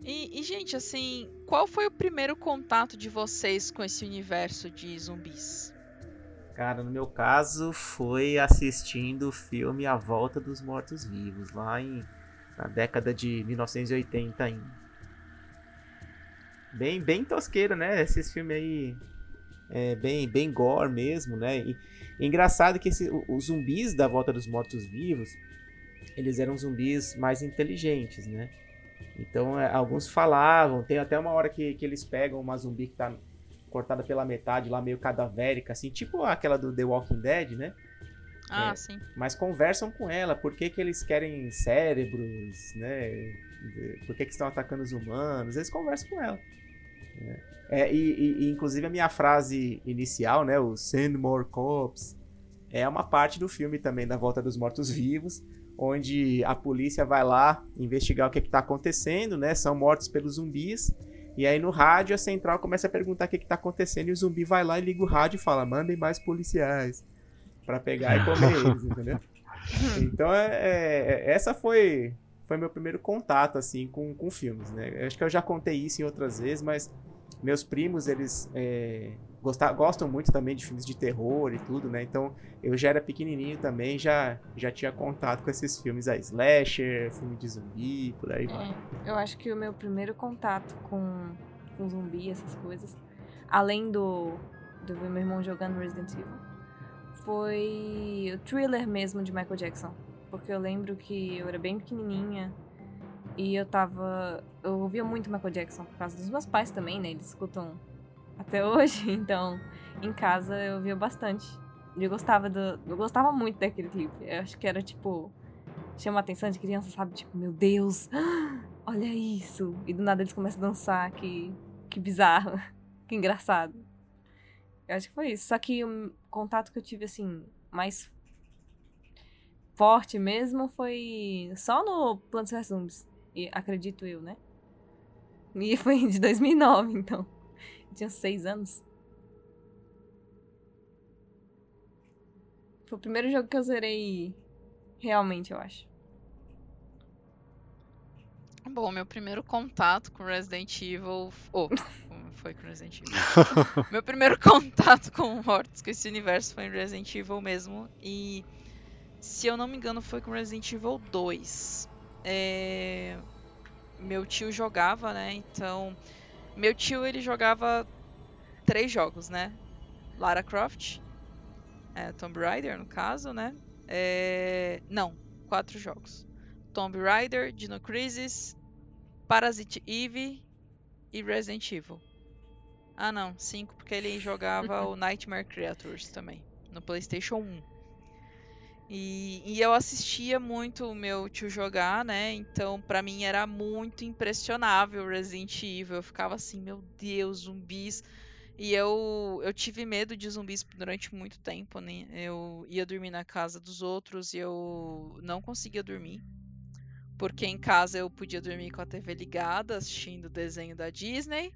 E, 0.04 0.38
e, 0.38 0.44
gente, 0.44 0.76
assim, 0.76 1.30
qual 1.48 1.66
foi 1.66 1.88
o 1.88 1.92
primeiro 1.92 2.36
contato 2.36 2.98
de 2.98 3.08
vocês 3.08 3.72
com 3.72 3.82
esse 3.82 4.04
universo 4.04 4.70
de 4.70 5.00
zumbis? 5.00 5.73
Cara, 6.56 6.84
no 6.84 6.92
meu 6.92 7.08
caso, 7.08 7.74
foi 7.74 8.38
assistindo 8.38 9.30
o 9.30 9.32
filme 9.32 9.86
A 9.86 9.98
Volta 9.98 10.40
dos 10.40 10.62
Mortos-Vivos, 10.62 11.52
lá 11.52 11.82
em, 11.82 12.06
na 12.58 12.68
década 12.68 13.14
de 13.14 13.44
1980 13.44 14.44
ainda. 14.44 14.84
Bem, 16.72 17.02
bem 17.02 17.24
tosqueiro, 17.24 17.76
né? 17.76 18.02
Esses 18.02 18.32
filmes 18.32 18.58
aí, 18.58 18.96
é, 19.70 19.96
bem, 19.96 20.28
bem 20.28 20.52
gore 20.52 20.92
mesmo, 20.92 21.38
né? 21.38 21.60
E, 21.60 21.78
engraçado 22.20 22.80
que 22.80 22.90
esse- 22.90 23.10
os 23.28 23.46
zumbis 23.46 23.96
da 23.96 24.08
Volta 24.08 24.34
dos 24.34 24.48
Mortos-Vivos, 24.48 25.30
eles 26.18 26.40
eram 26.40 26.58
zumbis 26.58 27.16
mais 27.16 27.42
inteligentes, 27.42 28.28
né? 28.28 28.50
Então, 29.20 29.60
é, 29.60 29.72
alguns 29.72 30.10
falavam, 30.10 30.84
tem 30.84 30.98
até 31.00 31.18
uma 31.20 31.32
hora 31.32 31.50
que, 31.50 31.74
que 31.76 31.86
eles 31.86 32.04
pegam 32.04 32.40
uma 32.42 32.58
zumbi 32.58 32.88
que 32.88 32.96
tá 32.96 33.16
cortada 33.74 34.04
pela 34.04 34.24
metade, 34.24 34.70
lá 34.70 34.82
meio 34.82 34.98
cadavérica, 35.00 35.74
assim, 35.74 35.90
tipo 35.90 36.24
aquela 36.24 36.58
do 36.58 36.72
The 36.74 36.86
Walking 36.86 37.20
Dead, 37.20 37.52
né? 37.58 37.74
Ah, 38.50 38.72
É. 38.72 38.76
sim. 38.76 39.00
Mas 39.18 39.34
conversam 39.36 39.90
com 39.92 40.10
ela, 40.10 40.36
por 40.36 40.56
que, 40.56 40.70
que 40.70 40.80
eles 40.80 41.02
querem 41.04 41.50
cérebros, 41.52 42.74
né? 42.76 43.34
Por 44.06 44.16
que, 44.16 44.26
que 44.26 44.32
estão 44.32 44.48
atacando 44.48 44.84
os 44.84 44.92
humanos? 44.94 45.56
Eles 45.56 45.70
conversam 45.70 46.10
com 46.10 46.22
ela. 46.22 46.40
É, 47.70 47.92
e, 47.92 47.98
e- 47.98 48.44
e, 48.46 48.52
inclusive 48.52 48.86
a 48.86 48.90
minha 48.90 49.10
frase 49.10 49.82
inicial, 49.86 50.44
né, 50.46 50.60
o 50.60 50.76
Send 50.78 51.18
More 51.18 51.46
Cops, 51.46 52.16
é 52.72 52.88
uma 52.88 53.04
parte 53.04 53.40
do 53.40 53.48
filme 53.48 53.80
também 53.80 54.06
da 54.08 54.18
Volta 54.18 54.42
dos 54.42 54.58
Mortos-Vivos, 54.58 55.44
onde 55.78 56.44
a 56.44 56.54
polícia 56.54 57.06
vai 57.06 57.24
lá 57.24 57.64
investigar 57.78 58.28
o 58.28 58.32
que 58.32 58.40
está 58.40 58.60
acontecendo, 58.60 59.38
né? 59.38 59.56
São 59.56 59.74
mortos 59.76 60.08
pelos 60.08 60.36
zumbis. 60.36 60.94
E 61.38 61.48
aí 61.48 61.60
no 61.60 61.70
rádio 61.70 62.14
a 62.14 62.18
central 62.18 62.60
começa 62.60 62.88
a 62.88 62.90
perguntar 62.90 63.26
o 63.26 63.28
que, 63.28 63.38
está 63.38 63.56
acontecendo 63.56 64.10
e 64.10 64.12
o 64.12 64.16
zumbi 64.16 64.44
vai 64.44 64.64
lá 64.64 64.78
e 64.78 64.82
liga 64.82 65.02
o 65.02 65.08
rádio 65.08 65.38
e 65.38 65.40
fala: 65.40 65.66
mandem 65.66 65.98
mais 65.98 66.20
policiais 66.20 67.04
para 67.66 67.80
pegar 67.80 68.18
e 68.18 68.26
comer 68.26 68.54
eles, 68.66 68.84
entendeu? 68.84 69.20
Então 70.02 70.34
é, 70.34 70.48
é- 70.48 71.32
essa 71.32 71.54
foi 71.54 72.14
foi 72.46 72.58
meu 72.58 72.70
primeiro 72.70 73.00
contato 73.00 73.58
assim 73.58 73.88
com, 73.88 74.14
com 74.14 74.30
filmes, 74.30 74.72
né? 74.72 74.92
Eu 75.02 75.08
acho 75.08 75.18
que 75.18 75.24
eu 75.24 75.30
já 75.30 75.42
contei 75.42 75.76
isso 75.76 76.02
em 76.02 76.06
outras 76.06 76.40
vezes, 76.40 76.62
mas 76.62 76.92
meus 77.42 77.64
primos 77.64 78.08
eles 78.08 78.50
é, 78.54 79.14
gostar, 79.44 79.74
gostam 79.74 80.08
muito 80.08 80.32
também 80.32 80.56
de 80.56 80.66
filmes 80.66 80.86
de 80.86 80.96
terror 80.96 81.54
e 81.54 81.60
tudo, 81.60 81.90
né? 81.90 82.02
Então 82.02 82.34
eu 82.64 82.78
já 82.78 82.90
era 82.90 83.02
pequenininho 83.02 83.58
também, 83.58 84.00
já 84.00 84.40
já 84.56 84.72
tinha 84.72 84.92
contato 84.92 85.44
com 85.44 85.50
esses 85.50 85.80
filmes 85.80 86.08
aí, 86.08 86.22
slasher, 86.22 87.12
filme 87.14 87.36
de 87.36 87.48
zumbi, 87.50 88.16
por 88.20 88.32
aí 88.32 88.48
vai. 88.48 88.70
É, 89.06 89.12
eu 89.12 89.16
acho 89.16 89.38
que 89.38 89.52
o 89.52 89.56
meu 89.56 89.74
primeiro 89.74 90.16
contato 90.16 90.74
com, 90.90 91.28
com 91.78 91.90
zumbi, 91.90 92.30
essas 92.30 92.56
coisas, 92.56 92.96
além 93.50 93.92
do, 93.92 94.32
do 94.88 94.96
meu 94.96 95.18
irmão 95.18 95.44
jogando 95.44 95.78
Resident 95.78 96.14
Evil, 96.14 96.26
foi 97.26 98.32
o 98.34 98.40
thriller 98.40 98.88
mesmo 98.88 99.22
de 99.22 99.34
Michael 99.34 99.58
Jackson. 99.58 99.94
Porque 100.32 100.52
eu 100.52 100.60
lembro 100.60 100.96
que 100.96 101.38
eu 101.38 101.48
era 101.48 101.60
bem 101.60 101.78
pequenininha 101.78 102.52
e 103.38 103.56
eu 103.56 103.66
tava. 103.66 104.44
Eu 104.64 104.80
ouvia 104.80 105.04
muito 105.04 105.30
Michael 105.30 105.54
Jackson, 105.54 105.86
por 105.86 105.96
causa 105.98 106.18
dos 106.18 106.30
meus 106.30 106.46
pais 106.46 106.72
também, 106.72 107.00
né? 107.00 107.12
Eles 107.12 107.28
escutam 107.28 107.74
até 108.38 108.66
hoje, 108.66 109.10
então 109.12 109.60
em 110.02 110.14
casa 110.14 110.56
eu 110.58 110.76
ouvia 110.76 110.96
bastante. 110.96 111.48
Eu 111.96 112.10
gostava 112.10 112.50
do. 112.50 112.80
Eu 112.88 112.98
gostava 112.98 113.32
muito 113.32 113.60
daquele 113.60 113.90
clipe. 113.90 114.16
Eu 114.22 114.42
acho 114.42 114.58
que 114.58 114.68
era 114.68 114.82
tipo 114.82 115.32
chama 115.98 116.20
a 116.20 116.22
atenção 116.22 116.50
de 116.50 116.60
criança, 116.60 116.90
sabe? 116.90 117.14
Tipo, 117.14 117.38
meu 117.38 117.52
Deus, 117.52 118.10
olha 118.86 119.06
isso. 119.06 119.76
E 119.86 119.94
do 119.94 120.04
nada 120.04 120.22
eles 120.22 120.34
começam 120.34 120.64
a 120.64 120.68
dançar, 120.68 121.12
que, 121.12 121.54
que 121.90 122.00
bizarro, 122.00 122.60
que 123.08 123.16
engraçado. 123.16 123.74
Eu 124.88 124.96
acho 124.96 125.10
que 125.10 125.16
foi 125.16 125.32
isso. 125.32 125.48
Só 125.48 125.58
que 125.58 125.84
o 125.84 126.12
contato 126.30 126.72
que 126.72 126.80
eu 126.80 126.84
tive, 126.84 127.06
assim, 127.06 127.46
mais 127.72 128.12
forte 129.74 130.20
mesmo 130.20 130.68
foi 130.70 131.52
só 131.56 131.84
no 131.84 132.18
Plantas 132.18 132.52
vs 132.52 132.68
Zombies. 132.68 133.08
E 133.36 133.50
acredito 133.52 134.06
eu, 134.06 134.22
né? 134.22 134.38
E 135.56 135.76
foi 135.78 136.08
de 136.08 136.20
2009, 136.20 137.00
então. 137.00 137.26
Eu 137.94 137.96
tinha 137.96 138.10
seis 138.10 138.44
anos. 138.44 138.84
Foi 142.88 142.98
o 142.98 143.00
primeiro 143.00 143.32
jogo 143.32 143.48
que 143.48 143.56
eu 143.56 143.62
zerei 143.62 144.36
realmente, 144.98 145.54
eu 145.54 145.60
acho. 145.60 145.88
Bom, 148.68 148.92
meu 148.92 149.06
primeiro 149.06 149.44
contato 149.44 150.12
com 150.12 150.24
Resident 150.24 150.82
Evil. 150.82 151.32
Oh, 151.52 151.70
foi 152.34 152.56
com 152.56 152.64
Resident 152.64 153.00
Evil? 153.00 153.14
meu 153.92 154.02
primeiro 154.02 154.40
contato 154.40 155.12
com 155.12 155.44
Mortos, 155.44 155.84
com 155.84 155.92
esse 155.92 156.10
universo, 156.10 156.56
foi 156.56 156.66
em 156.66 156.72
Resident 156.72 157.14
Evil 157.14 157.42
mesmo. 157.42 157.88
E 158.02 158.44
se 159.22 159.46
eu 159.46 159.56
não 159.56 159.68
me 159.68 159.78
engano, 159.78 160.02
foi 160.02 160.20
com 160.20 160.32
Resident 160.32 160.72
Evil 160.72 160.98
2. 161.12 161.88
É, 162.24 163.20
Meu 164.00 164.26
tio 164.26 164.52
jogava, 164.52 165.14
né? 165.14 165.32
Então. 165.34 165.96
Meu 166.56 166.74
tio 166.76 167.06
ele 167.06 167.22
jogava 167.22 167.88
três 168.66 168.92
jogos, 168.92 169.30
né? 169.30 169.58
Lara 170.18 170.44
Croft, 170.44 171.00
é, 171.96 172.12
Tomb 172.14 172.40
Raider, 172.40 172.78
no 172.78 172.88
caso, 172.88 173.34
né? 173.34 173.56
É, 173.88 174.82
Não, 174.90 175.18
quatro 175.48 175.78
jogos. 175.80 176.26
Tomb 176.74 176.98
Raider, 176.98 177.52
Dino 177.52 177.80
Crisis, 177.80 178.56
Parasite 179.28 179.82
Eve 179.86 180.42
e 181.12 181.22
Resident 181.22 181.72
Evil. 181.72 182.02
Ah, 182.96 183.12
não, 183.12 183.36
cinco, 183.38 183.76
porque 183.76 183.96
ele 183.96 184.20
jogava 184.20 184.86
o 184.86 184.96
Nightmare 184.98 185.46
Creatures 185.46 186.10
também, 186.10 186.44
no 186.72 186.82
PlayStation 186.82 187.38
1. 187.38 187.73
E, 188.90 189.42
e 189.46 189.62
eu 189.62 189.74
assistia 189.74 190.40
muito 190.40 190.86
o 190.90 190.96
meu 190.96 191.30
tio 191.30 191.50
jogar, 191.50 192.04
né? 192.06 192.34
Então, 192.34 192.82
pra 192.82 193.02
mim 193.02 193.24
era 193.24 193.48
muito 193.48 194.04
impressionável 194.04 195.08
Resident 195.08 195.64
Evil. 195.64 195.98
Eu 195.98 196.04
ficava 196.04 196.36
assim, 196.36 196.62
meu 196.62 196.84
Deus, 196.98 197.40
zumbis. 197.40 198.04
E 198.58 198.74
eu, 198.74 199.42
eu 199.44 199.54
tive 199.54 199.86
medo 199.86 200.16
de 200.16 200.30
zumbis 200.30 200.64
durante 200.76 201.14
muito 201.16 201.40
tempo, 201.40 201.80
né? 201.80 202.08
Eu 202.12 202.66
ia 202.70 202.86
dormir 202.86 203.10
na 203.10 203.26
casa 203.26 203.60
dos 203.60 203.82
outros 203.82 204.34
e 204.34 204.38
eu 204.38 205.18
não 205.24 205.42
conseguia 205.42 205.82
dormir. 205.82 206.22
Porque 207.18 207.46
em 207.46 207.58
casa 207.58 207.98
eu 207.98 208.10
podia 208.10 208.42
dormir 208.42 208.70
com 208.72 208.82
a 208.82 208.86
TV 208.86 209.14
ligada, 209.14 209.78
assistindo 209.78 210.26
o 210.26 210.30
desenho 210.30 210.76
da 210.76 210.90
Disney. 210.90 211.52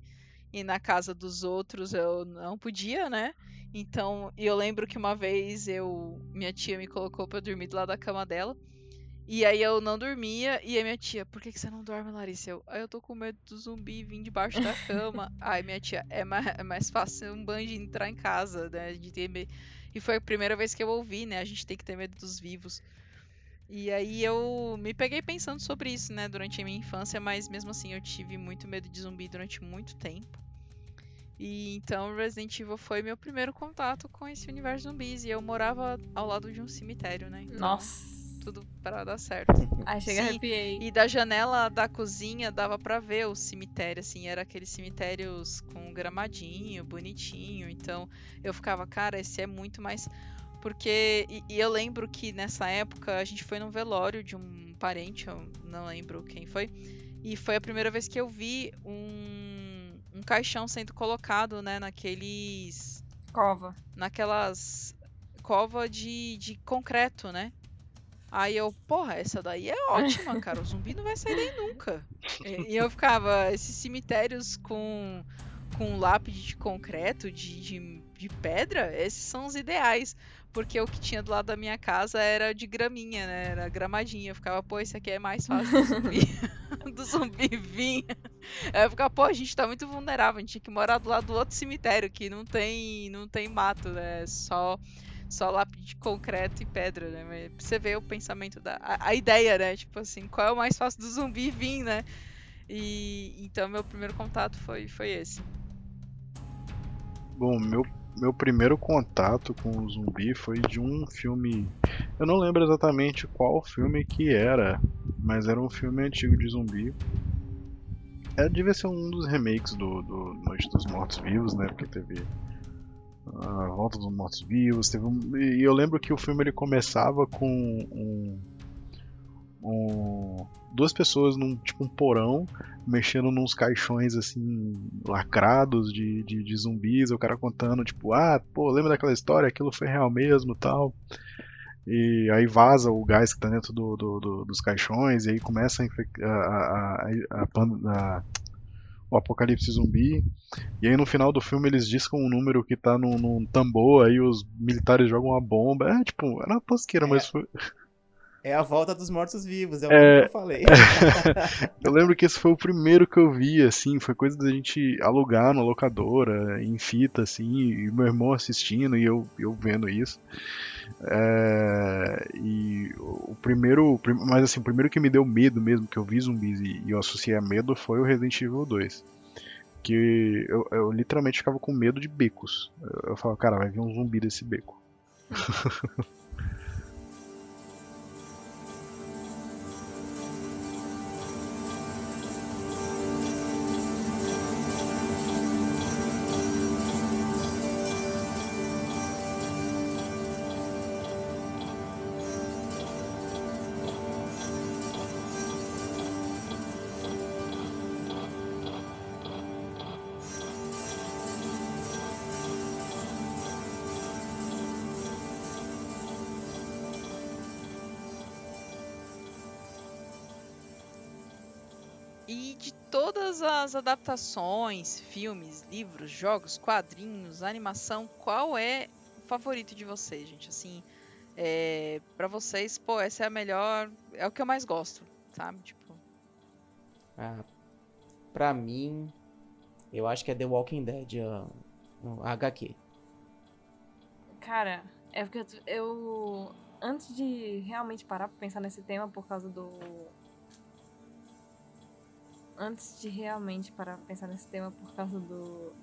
E 0.51 0.63
na 0.63 0.79
casa 0.79 1.13
dos 1.13 1.43
outros 1.43 1.93
eu 1.93 2.25
não 2.25 2.57
podia, 2.57 3.09
né? 3.09 3.33
Então, 3.73 4.31
eu 4.37 4.55
lembro 4.55 4.87
que 4.87 4.97
uma 4.97 5.15
vez 5.15 5.67
eu 5.67 6.21
minha 6.33 6.53
tia 6.53 6.77
me 6.77 6.87
colocou 6.87 7.27
pra 7.27 7.39
dormir 7.39 7.67
do 7.67 7.75
lado 7.75 7.89
da 7.89 7.97
cama 7.97 8.25
dela. 8.25 8.55
E 9.27 9.45
aí 9.45 9.61
eu 9.61 9.81
não 9.81 9.97
dormia, 9.99 10.59
e 10.63 10.79
a 10.79 10.83
minha 10.83 10.97
tia, 10.97 11.25
por 11.25 11.41
que, 11.41 11.51
que 11.51 11.59
você 11.59 11.69
não 11.69 11.83
dorme, 11.83 12.11
Larissa? 12.11 12.49
Eu, 12.51 12.63
"Ah, 12.65 12.79
eu 12.79 12.87
tô 12.87 13.01
com 13.01 13.13
medo 13.13 13.37
do 13.49 13.57
zumbi 13.57 14.03
vir 14.03 14.23
debaixo 14.23 14.61
da 14.61 14.73
cama. 14.87 15.29
Aí 15.39 15.61
minha 15.63 15.79
tia, 15.81 16.05
é 16.09 16.23
mais, 16.23 16.45
é 16.57 16.63
mais 16.63 16.89
fácil 16.89 17.33
um 17.33 17.43
banjo 17.43 17.73
entrar 17.73 18.07
em 18.09 18.15
casa, 18.15 18.69
né? 18.69 18.93
De 18.93 19.11
ter 19.11 19.27
me- 19.29 19.47
E 19.93 19.99
foi 19.99 20.15
a 20.15 20.21
primeira 20.21 20.55
vez 20.55 20.73
que 20.73 20.81
eu 20.81 20.87
ouvi, 20.89 21.25
né? 21.25 21.39
A 21.39 21.45
gente 21.45 21.65
tem 21.65 21.75
que 21.77 21.83
ter 21.83 21.97
medo 21.97 22.15
dos 22.17 22.39
vivos. 22.39 22.81
E 23.69 23.91
aí 23.91 24.23
eu 24.23 24.77
me 24.79 24.93
peguei 24.93 25.21
pensando 25.21 25.59
sobre 25.59 25.91
isso, 25.91 26.13
né, 26.13 26.29
durante 26.29 26.61
a 26.61 26.63
minha 26.63 26.77
infância, 26.77 27.19
mas 27.19 27.49
mesmo 27.49 27.71
assim 27.71 27.93
eu 27.93 28.01
tive 28.01 28.37
muito 28.37 28.67
medo 28.67 28.87
de 28.89 29.01
zumbi 29.01 29.27
durante 29.27 29.61
muito 29.63 29.95
tempo. 29.95 30.39
E 31.39 31.75
então 31.75 32.15
Resident 32.15 32.59
Evil 32.59 32.77
foi 32.77 33.01
meu 33.01 33.15
primeiro 33.15 33.53
contato 33.53 34.09
com 34.09 34.27
esse 34.27 34.49
universo 34.49 34.89
zumbis. 34.89 35.23
E 35.23 35.29
eu 35.29 35.41
morava 35.41 35.99
ao 36.15 36.25
lado 36.25 36.51
de 36.51 36.61
um 36.61 36.67
cemitério, 36.67 37.29
né? 37.29 37.43
Então, 37.43 37.59
Nossa. 37.59 38.17
Tudo 38.43 38.65
para 38.81 39.03
dar 39.03 39.17
certo. 39.17 39.51
Ai, 39.85 39.99
chega 39.99 40.21
Sim, 40.21 40.29
arrepiei. 40.29 40.79
E 40.81 40.89
da 40.89 41.05
janela 41.05 41.69
da 41.69 41.87
cozinha 41.87 42.49
dava 42.49 42.79
pra 42.79 42.99
ver 42.99 43.27
o 43.27 43.35
cemitério, 43.35 43.99
assim, 43.99 44.27
era 44.27 44.41
aqueles 44.41 44.69
cemitérios 44.69 45.59
com 45.61 45.93
gramadinho, 45.93 46.83
bonitinho. 46.85 47.69
Então 47.69 48.07
eu 48.41 48.53
ficava, 48.53 48.87
cara, 48.87 49.19
esse 49.19 49.41
é 49.41 49.47
muito 49.47 49.81
mais. 49.81 50.07
Porque. 50.67 51.25
E, 51.29 51.43
e 51.49 51.59
eu 51.61 51.69
lembro 51.69 52.09
que 52.09 52.33
nessa 52.33 52.67
época 52.67 53.17
a 53.17 53.23
gente 53.23 53.45
foi 53.45 53.57
num 53.57 53.69
velório 53.69 54.21
de 54.21 54.35
um 54.35 54.75
parente, 54.77 55.25
eu 55.25 55.47
não 55.63 55.85
lembro 55.85 56.23
quem 56.23 56.45
foi. 56.45 56.69
E 57.23 57.37
foi 57.37 57.55
a 57.55 57.61
primeira 57.61 57.89
vez 57.89 58.09
que 58.09 58.19
eu 58.19 58.27
vi 58.27 58.73
um, 58.83 59.93
um 60.13 60.21
caixão 60.21 60.67
sendo 60.67 60.93
colocado, 60.93 61.61
né, 61.61 61.79
naqueles. 61.79 63.01
Cova. 63.31 63.73
naquelas 63.95 64.93
cova 65.41 65.87
de, 65.87 66.35
de 66.37 66.57
concreto, 66.65 67.31
né? 67.31 67.53
Aí 68.29 68.57
eu, 68.57 68.73
porra, 68.85 69.13
essa 69.13 69.41
daí 69.41 69.69
é 69.69 69.91
ótima, 69.91 70.37
cara. 70.41 70.59
O 70.59 70.65
zumbi 70.65 70.93
não 70.93 71.05
vai 71.05 71.15
sair 71.15 71.35
daí 71.37 71.55
nunca. 71.55 72.05
E, 72.67 72.75
eu 72.75 72.89
ficava, 72.89 73.53
esses 73.53 73.73
cemitérios 73.73 74.57
com, 74.57 75.23
com 75.77 75.97
lápide 75.97 76.43
de 76.43 76.57
concreto, 76.57 77.31
de, 77.31 77.61
de, 77.61 78.01
de 78.17 78.27
pedra, 78.27 78.93
esses 79.01 79.23
são 79.23 79.45
os 79.45 79.55
ideais. 79.55 80.13
Porque 80.53 80.79
o 80.81 80.87
que 80.87 80.99
tinha 80.99 81.21
do 81.21 81.31
lado 81.31 81.45
da 81.45 81.55
minha 81.55 81.77
casa 81.77 82.19
era 82.19 82.53
de 82.53 82.65
graminha, 82.65 83.27
né? 83.27 83.45
Era 83.51 83.69
gramadinha. 83.69 84.31
Eu 84.31 84.35
ficava, 84.35 84.63
pô, 84.63 84.79
esse 84.79 84.97
aqui 84.97 85.11
é 85.11 85.19
mais 85.19 85.45
fácil 85.45 85.71
do 85.71 85.85
zumbi, 85.85 86.19
do 86.95 87.05
zumbi 87.05 87.47
vir. 87.57 88.05
Eu 88.73 88.89
ficava, 88.89 89.09
pô, 89.09 89.23
a 89.23 89.33
gente 89.33 89.55
tá 89.55 89.67
muito 89.67 89.87
vulnerável, 89.87 90.37
a 90.37 90.39
gente 90.41 90.53
tinha 90.53 90.61
que 90.61 90.71
morar 90.71 90.97
do 90.97 91.09
lado 91.09 91.27
do 91.27 91.33
outro 91.33 91.55
cemitério, 91.55 92.09
que 92.09 92.29
não 92.29 92.43
tem, 92.43 93.09
não 93.09 93.27
tem 93.27 93.47
mato, 93.47 93.89
né? 93.89 94.25
Só 94.25 94.79
só 95.29 95.49
lápide 95.49 95.83
de 95.83 95.95
concreto 95.97 96.63
e 96.63 96.65
pedra, 96.65 97.09
né? 97.09 97.25
Mas 97.25 97.51
você 97.65 97.77
ver 97.77 97.97
o 97.97 98.01
pensamento 98.01 98.59
da. 98.59 98.77
A, 98.81 99.09
a 99.09 99.15
ideia, 99.15 99.57
né? 99.57 99.75
Tipo 99.75 99.99
assim, 99.99 100.27
qual 100.27 100.47
é 100.47 100.51
o 100.51 100.55
mais 100.55 100.77
fácil 100.77 101.01
do 101.01 101.09
zumbi 101.09 101.51
vir, 101.51 101.83
né? 101.83 102.03
E 102.69 103.35
então 103.39 103.67
meu 103.67 103.83
primeiro 103.83 104.13
contato 104.13 104.57
foi, 104.57 104.87
foi 104.87 105.09
esse. 105.09 105.41
Bom, 107.37 107.59
meu, 107.59 107.83
meu 108.19 108.33
primeiro 108.33 108.77
contato 108.77 109.53
com 109.55 109.69
o 109.69 109.89
zumbi 109.89 110.35
foi 110.35 110.59
de 110.61 110.79
um 110.79 111.05
filme. 111.07 111.67
Eu 112.19 112.25
não 112.25 112.37
lembro 112.37 112.63
exatamente 112.63 113.27
qual 113.27 113.63
filme 113.63 114.03
que 114.03 114.29
era, 114.33 114.79
mas 115.19 115.47
era 115.47 115.61
um 115.61 115.69
filme 115.69 116.03
antigo 116.03 116.35
de 116.37 116.49
zumbi. 116.49 116.93
É, 118.37 118.47
devia 118.47 118.73
ser 118.73 118.87
um 118.87 119.09
dos 119.09 119.27
remakes 119.27 119.73
do, 119.75 120.01
do 120.03 120.33
Noite 120.45 120.69
dos 120.69 120.85
Mortos 120.85 121.17
Vivos, 121.17 121.55
né? 121.55 121.67
Porque 121.67 121.87
teve 121.87 122.23
a 123.25 123.67
Volta 123.67 123.97
dos 123.97 124.11
Mortos 124.13 124.41
Vivos. 124.47 124.89
Teve 124.89 125.05
um, 125.05 125.19
e 125.37 125.63
eu 125.63 125.73
lembro 125.73 125.99
que 125.99 126.13
o 126.13 126.17
filme 126.17 126.43
ele 126.43 126.51
começava 126.51 127.25
com 127.25 127.47
um, 127.91 128.39
um- 129.61 130.47
duas 130.77 130.93
pessoas 130.93 131.35
num 131.35 131.57
tipo 131.57 131.83
um 131.83 131.89
porão 131.89 132.45
mexendo 132.85 133.31
nos 133.31 133.53
caixões 133.53 134.15
assim 134.15 134.79
lacrados 135.05 135.91
de, 135.91 136.23
de, 136.23 136.43
de 136.43 136.55
zumbis, 136.55 137.11
o 137.11 137.17
cara 137.17 137.35
contando 137.35 137.83
tipo, 137.83 138.13
ah, 138.13 138.41
pô, 138.53 138.71
lembra 138.71 138.91
daquela 138.91 139.11
história? 139.11 139.49
Aquilo 139.49 139.73
foi 139.73 139.87
real 139.87 140.09
mesmo, 140.09 140.55
tal. 140.55 140.93
E 141.85 142.29
aí 142.33 142.45
vaza 142.45 142.91
o 142.91 143.03
gás 143.05 143.33
que 143.33 143.39
tá 143.39 143.49
dentro 143.49 143.73
do, 143.73 143.95
do- 143.97 144.19
do- 144.19 144.45
dos 144.45 144.59
caixões 144.61 145.25
e 145.25 145.31
aí 145.31 145.39
começa 145.39 145.83
a, 145.83 146.25
a, 146.27 147.07
a- 147.31 147.47
a- 147.87 148.23
o 149.09 149.17
apocalipse 149.17 149.71
zumbi. 149.71 150.23
E 150.81 150.87
aí 150.87 150.95
no 150.97 151.05
final 151.05 151.31
do 151.31 151.41
filme 151.41 151.67
eles 151.69 151.87
discam 151.87 152.19
um 152.19 152.29
número 152.29 152.63
que 152.63 152.75
tá 152.77 152.97
num, 152.97 153.17
num 153.17 153.45
tambor, 153.51 154.05
aí 154.05 154.19
os 154.19 154.45
militares 154.59 155.09
jogam 155.09 155.31
uma 155.31 155.41
bomba. 155.41 155.89
É 155.89 156.03
tipo, 156.03 156.41
era 156.43 156.53
uma 156.53 156.61
tosqueira, 156.61 157.05
É. 157.05 157.09
mas 157.09 157.27
foi, 157.27 157.45
É 158.47 158.53
a 158.53 158.61
volta 158.63 158.95
dos 158.95 159.09
mortos-vivos, 159.09 159.83
é 159.83 159.87
o 159.87 159.91
É. 159.91 160.19
que 160.21 160.25
eu 160.27 160.31
falei. 160.31 160.63
Eu 161.83 161.91
lembro 161.91 162.15
que 162.15 162.25
esse 162.25 162.39
foi 162.39 162.51
o 162.51 162.57
primeiro 162.57 163.05
que 163.05 163.17
eu 163.19 163.31
vi, 163.31 163.61
assim, 163.61 163.99
foi 163.99 164.15
coisa 164.15 164.37
da 164.37 164.49
gente 164.49 164.97
alugar 165.01 165.53
na 165.53 165.61
locadora, 165.61 166.63
em 166.63 166.77
fita, 166.77 167.23
assim, 167.23 167.71
e 167.71 167.91
meu 167.91 168.05
irmão 168.05 168.31
assistindo 168.33 168.97
e 168.97 169.03
eu, 169.03 169.27
eu 169.37 169.51
vendo 169.53 169.89
isso. 169.89 170.19
É, 171.03 172.27
e 172.35 172.91
o 172.99 173.35
primeiro, 173.41 173.99
mas 174.25 174.43
assim, 174.43 174.59
o 174.59 174.63
primeiro 174.63 174.89
que 174.89 174.99
me 174.99 175.09
deu 175.09 175.25
medo 175.25 175.61
mesmo, 175.61 175.87
que 175.87 175.97
eu 175.97 176.03
vi 176.03 176.19
zumbis 176.19 176.59
e, 176.61 176.81
e 176.85 176.91
eu 176.91 176.99
associei 176.99 177.35
a 177.35 177.41
medo, 177.41 177.75
foi 177.75 177.99
o 177.99 178.03
Resident 178.03 178.41
Evil 178.41 178.65
2. 178.65 179.03
Que 179.83 180.45
eu, 180.49 180.65
eu 180.71 180.91
literalmente 180.91 181.39
ficava 181.39 181.59
com 181.59 181.73
medo 181.73 181.99
de 181.99 182.07
becos. 182.07 182.71
Eu, 182.81 183.11
eu 183.11 183.17
falava, 183.17 183.37
cara, 183.39 183.57
vai 183.57 183.69
vir 183.69 183.79
um 183.79 183.93
zumbi 183.93 184.19
desse 184.19 184.43
beco. 184.45 184.81
adaptações, 223.75 224.99
filmes, 224.99 225.65
livros, 225.69 226.09
jogos, 226.11 226.57
quadrinhos, 226.57 227.43
animação, 227.43 228.07
qual 228.19 228.57
é 228.57 228.87
o 229.17 229.27
favorito 229.27 229.73
de 229.75 229.83
vocês, 229.85 230.27
gente? 230.27 230.49
Assim, 230.49 230.83
é, 231.35 232.01
para 232.15 232.27
vocês, 232.27 232.77
pô, 232.77 232.99
essa 232.99 233.23
é 233.23 233.27
a 233.27 233.29
melhor, 233.29 233.89
é 234.13 234.25
o 234.25 234.31
que 234.31 234.41
eu 234.41 234.45
mais 234.45 234.65
gosto, 234.65 235.05
sabe? 235.33 235.59
Tipo, 235.61 235.95
Ah, 237.17 237.43
pra 238.33 238.53
mim, 238.53 239.11
eu 239.91 240.07
acho 240.07 240.23
que 240.23 240.31
é 240.31 240.35
The 240.35 240.45
Walking 240.45 240.83
Dead, 240.83 241.13
a, 241.19 241.47
a 242.23 242.31
HQ. 242.33 242.75
Cara, 244.39 244.83
é 245.11 245.23
porque 245.23 245.39
eu, 245.39 245.45
eu- 245.67 246.55
Antes 246.79 247.15
de 247.15 247.57
realmente 247.61 248.05
parar 248.05 248.27
pra 248.27 248.37
pensar 248.39 248.59
nesse 248.59 248.83
tema 248.83 249.07
por 249.07 249.27
causa 249.27 249.49
do. 249.49 249.71
Antes 252.57 252.99
de 252.99 253.09
realmente 253.09 253.71
parar 253.71 253.97
pra 253.97 254.05
pensar 254.05 254.27
nesse 254.27 254.47
tema 254.47 254.71
por 254.71 254.91
causa 254.93 255.19
do 255.19 255.73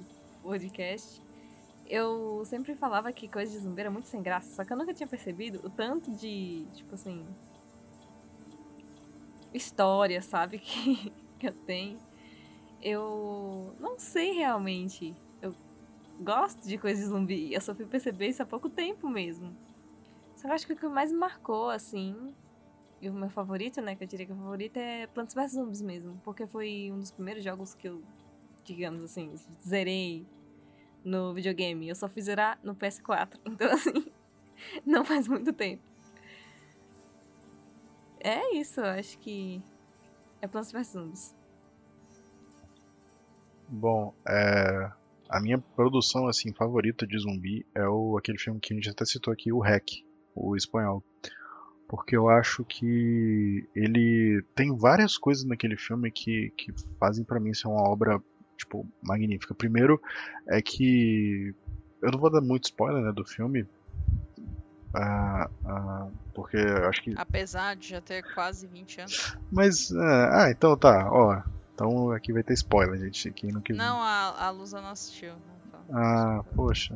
podcast, 0.43 1.23
eu 1.87 2.43
sempre 2.45 2.75
falava 2.75 3.13
que 3.13 3.29
coisa 3.29 3.53
de 3.53 3.59
zumbi 3.59 3.81
era 3.81 3.91
muito 3.91 4.09
sem 4.09 4.21
graça, 4.21 4.55
só 4.55 4.65
que 4.65 4.73
eu 4.73 4.77
nunca 4.77 4.93
tinha 4.93 5.07
percebido 5.07 5.65
o 5.65 5.71
tanto 5.71 6.11
de, 6.11 6.67
tipo 6.75 6.95
assim. 6.95 7.25
História, 9.53 10.21
sabe? 10.21 10.59
Que, 10.65 11.13
que 11.39 11.49
eu 11.49 11.53
tenho. 11.53 11.99
Eu 12.81 13.75
não 13.79 13.99
sei 13.99 14.33
realmente 14.33 15.15
gosto 16.21 16.67
de 16.67 16.79
coisas 16.79 17.05
de 17.05 17.11
zumbi. 17.11 17.53
Eu 17.53 17.61
só 17.61 17.75
fui 17.75 17.87
perceber 17.87 18.29
isso 18.29 18.43
há 18.43 18.47
pouco 18.47 18.69
tempo 18.69 19.09
mesmo. 19.09 19.55
Só 20.37 20.43
que 20.43 20.49
eu 20.49 20.53
acho 20.53 20.67
que 20.67 20.73
o 20.73 20.77
que 20.77 20.87
mais 20.87 21.13
me 21.13 21.19
marcou, 21.19 21.71
assim, 21.71 22.35
e 23.01 23.09
o 23.09 23.13
meu 23.13 23.29
favorito, 23.29 23.81
né, 23.81 23.95
que 23.95 24.05
eu 24.05 24.09
diria 24.09 24.27
que 24.27 24.33
o 24.33 24.37
favorito 24.37 24.77
é 24.77 25.07
Plants 25.09 25.35
vs 25.35 25.53
Zombies 25.53 25.83
mesmo. 25.83 26.21
Porque 26.25 26.47
foi 26.47 26.91
um 26.93 26.99
dos 26.99 27.11
primeiros 27.11 27.45
jogos 27.45 27.75
que 27.75 27.89
eu, 27.89 28.03
digamos 28.65 29.03
assim, 29.03 29.35
zerei 29.67 30.27
no 31.05 31.35
videogame. 31.35 31.89
Eu 31.89 31.95
só 31.95 32.09
fui 32.09 32.23
zerar 32.23 32.59
no 32.63 32.75
PS4. 32.75 33.39
Então, 33.47 33.71
assim, 33.71 34.13
não 34.87 35.05
faz 35.05 35.29
muito 35.29 35.53
tempo. 35.53 35.83
É 38.21 38.55
isso, 38.55 38.81
acho 38.81 39.19
que 39.19 39.63
é 40.41 40.49
Plants 40.49 40.73
vs 40.73 40.87
Zombies. 40.89 41.37
Bom, 43.69 44.15
é, 44.27 44.91
a 45.29 45.41
minha 45.41 45.59
produção 45.59 46.27
assim 46.27 46.53
favorita 46.53 47.07
de 47.07 47.19
zumbi 47.19 47.67
é 47.75 47.87
o 47.89 48.17
aquele 48.17 48.39
filme 48.39 48.61
que 48.61 48.73
a 48.73 48.77
gente 48.77 48.89
até 48.91 49.05
citou 49.05 49.33
aqui, 49.33 49.53
o 49.53 49.59
Hack, 49.59 50.05
o 50.35 50.55
espanhol. 50.57 51.03
Porque 51.89 52.17
eu 52.17 52.29
acho 52.29 52.65
que 52.65 53.69
ele 53.75 54.43
tem 54.55 54.77
várias 54.77 55.19
coisas 55.19 55.45
naquele 55.45 55.77
filme 55.77 56.11
que, 56.11 56.53
que 56.57 56.73
fazem 56.99 57.25
pra 57.25 57.39
mim 57.39 57.53
ser 57.53 57.69
uma 57.69 57.89
obra 57.89 58.21
tipo 58.57 58.87
magnífica. 59.03 59.55
Primeiro 59.55 60.01
é 60.49 60.63
que 60.63 61.55
eu 62.03 62.11
não 62.11 62.19
vou 62.19 62.31
dar 62.31 62.41
muito 62.41 62.65
spoiler 62.65 63.03
né, 63.03 63.13
do 63.13 63.25
filme, 63.25 63.67
ah, 64.95 65.51
ah, 65.65 66.09
porque 66.35 66.57
eu 66.57 66.89
acho 66.89 67.03
que 67.03 67.15
apesar 67.17 67.75
de 67.75 67.89
já 67.89 68.01
ter 68.01 68.23
quase 68.35 68.67
20 68.67 69.01
anos. 69.01 69.37
mas 69.51 69.91
ah, 69.93 70.45
ah, 70.45 70.51
então 70.51 70.77
tá, 70.77 71.11
ó, 71.11 71.43
então 71.75 72.11
aqui 72.13 72.33
vai 72.33 72.43
ter 72.43 72.55
spoiler, 72.55 72.99
gente, 73.01 73.33
quem 73.33 73.51
não 73.51 73.61
quiser. 73.61 73.79
Não, 73.79 74.01
a, 74.01 74.47
a 74.47 74.51
Lusa 74.51 74.81
não 74.81 74.91
assistiu. 74.91 75.31
fala. 75.31 75.54
Ah, 75.93 76.41
poxa. 76.57 76.95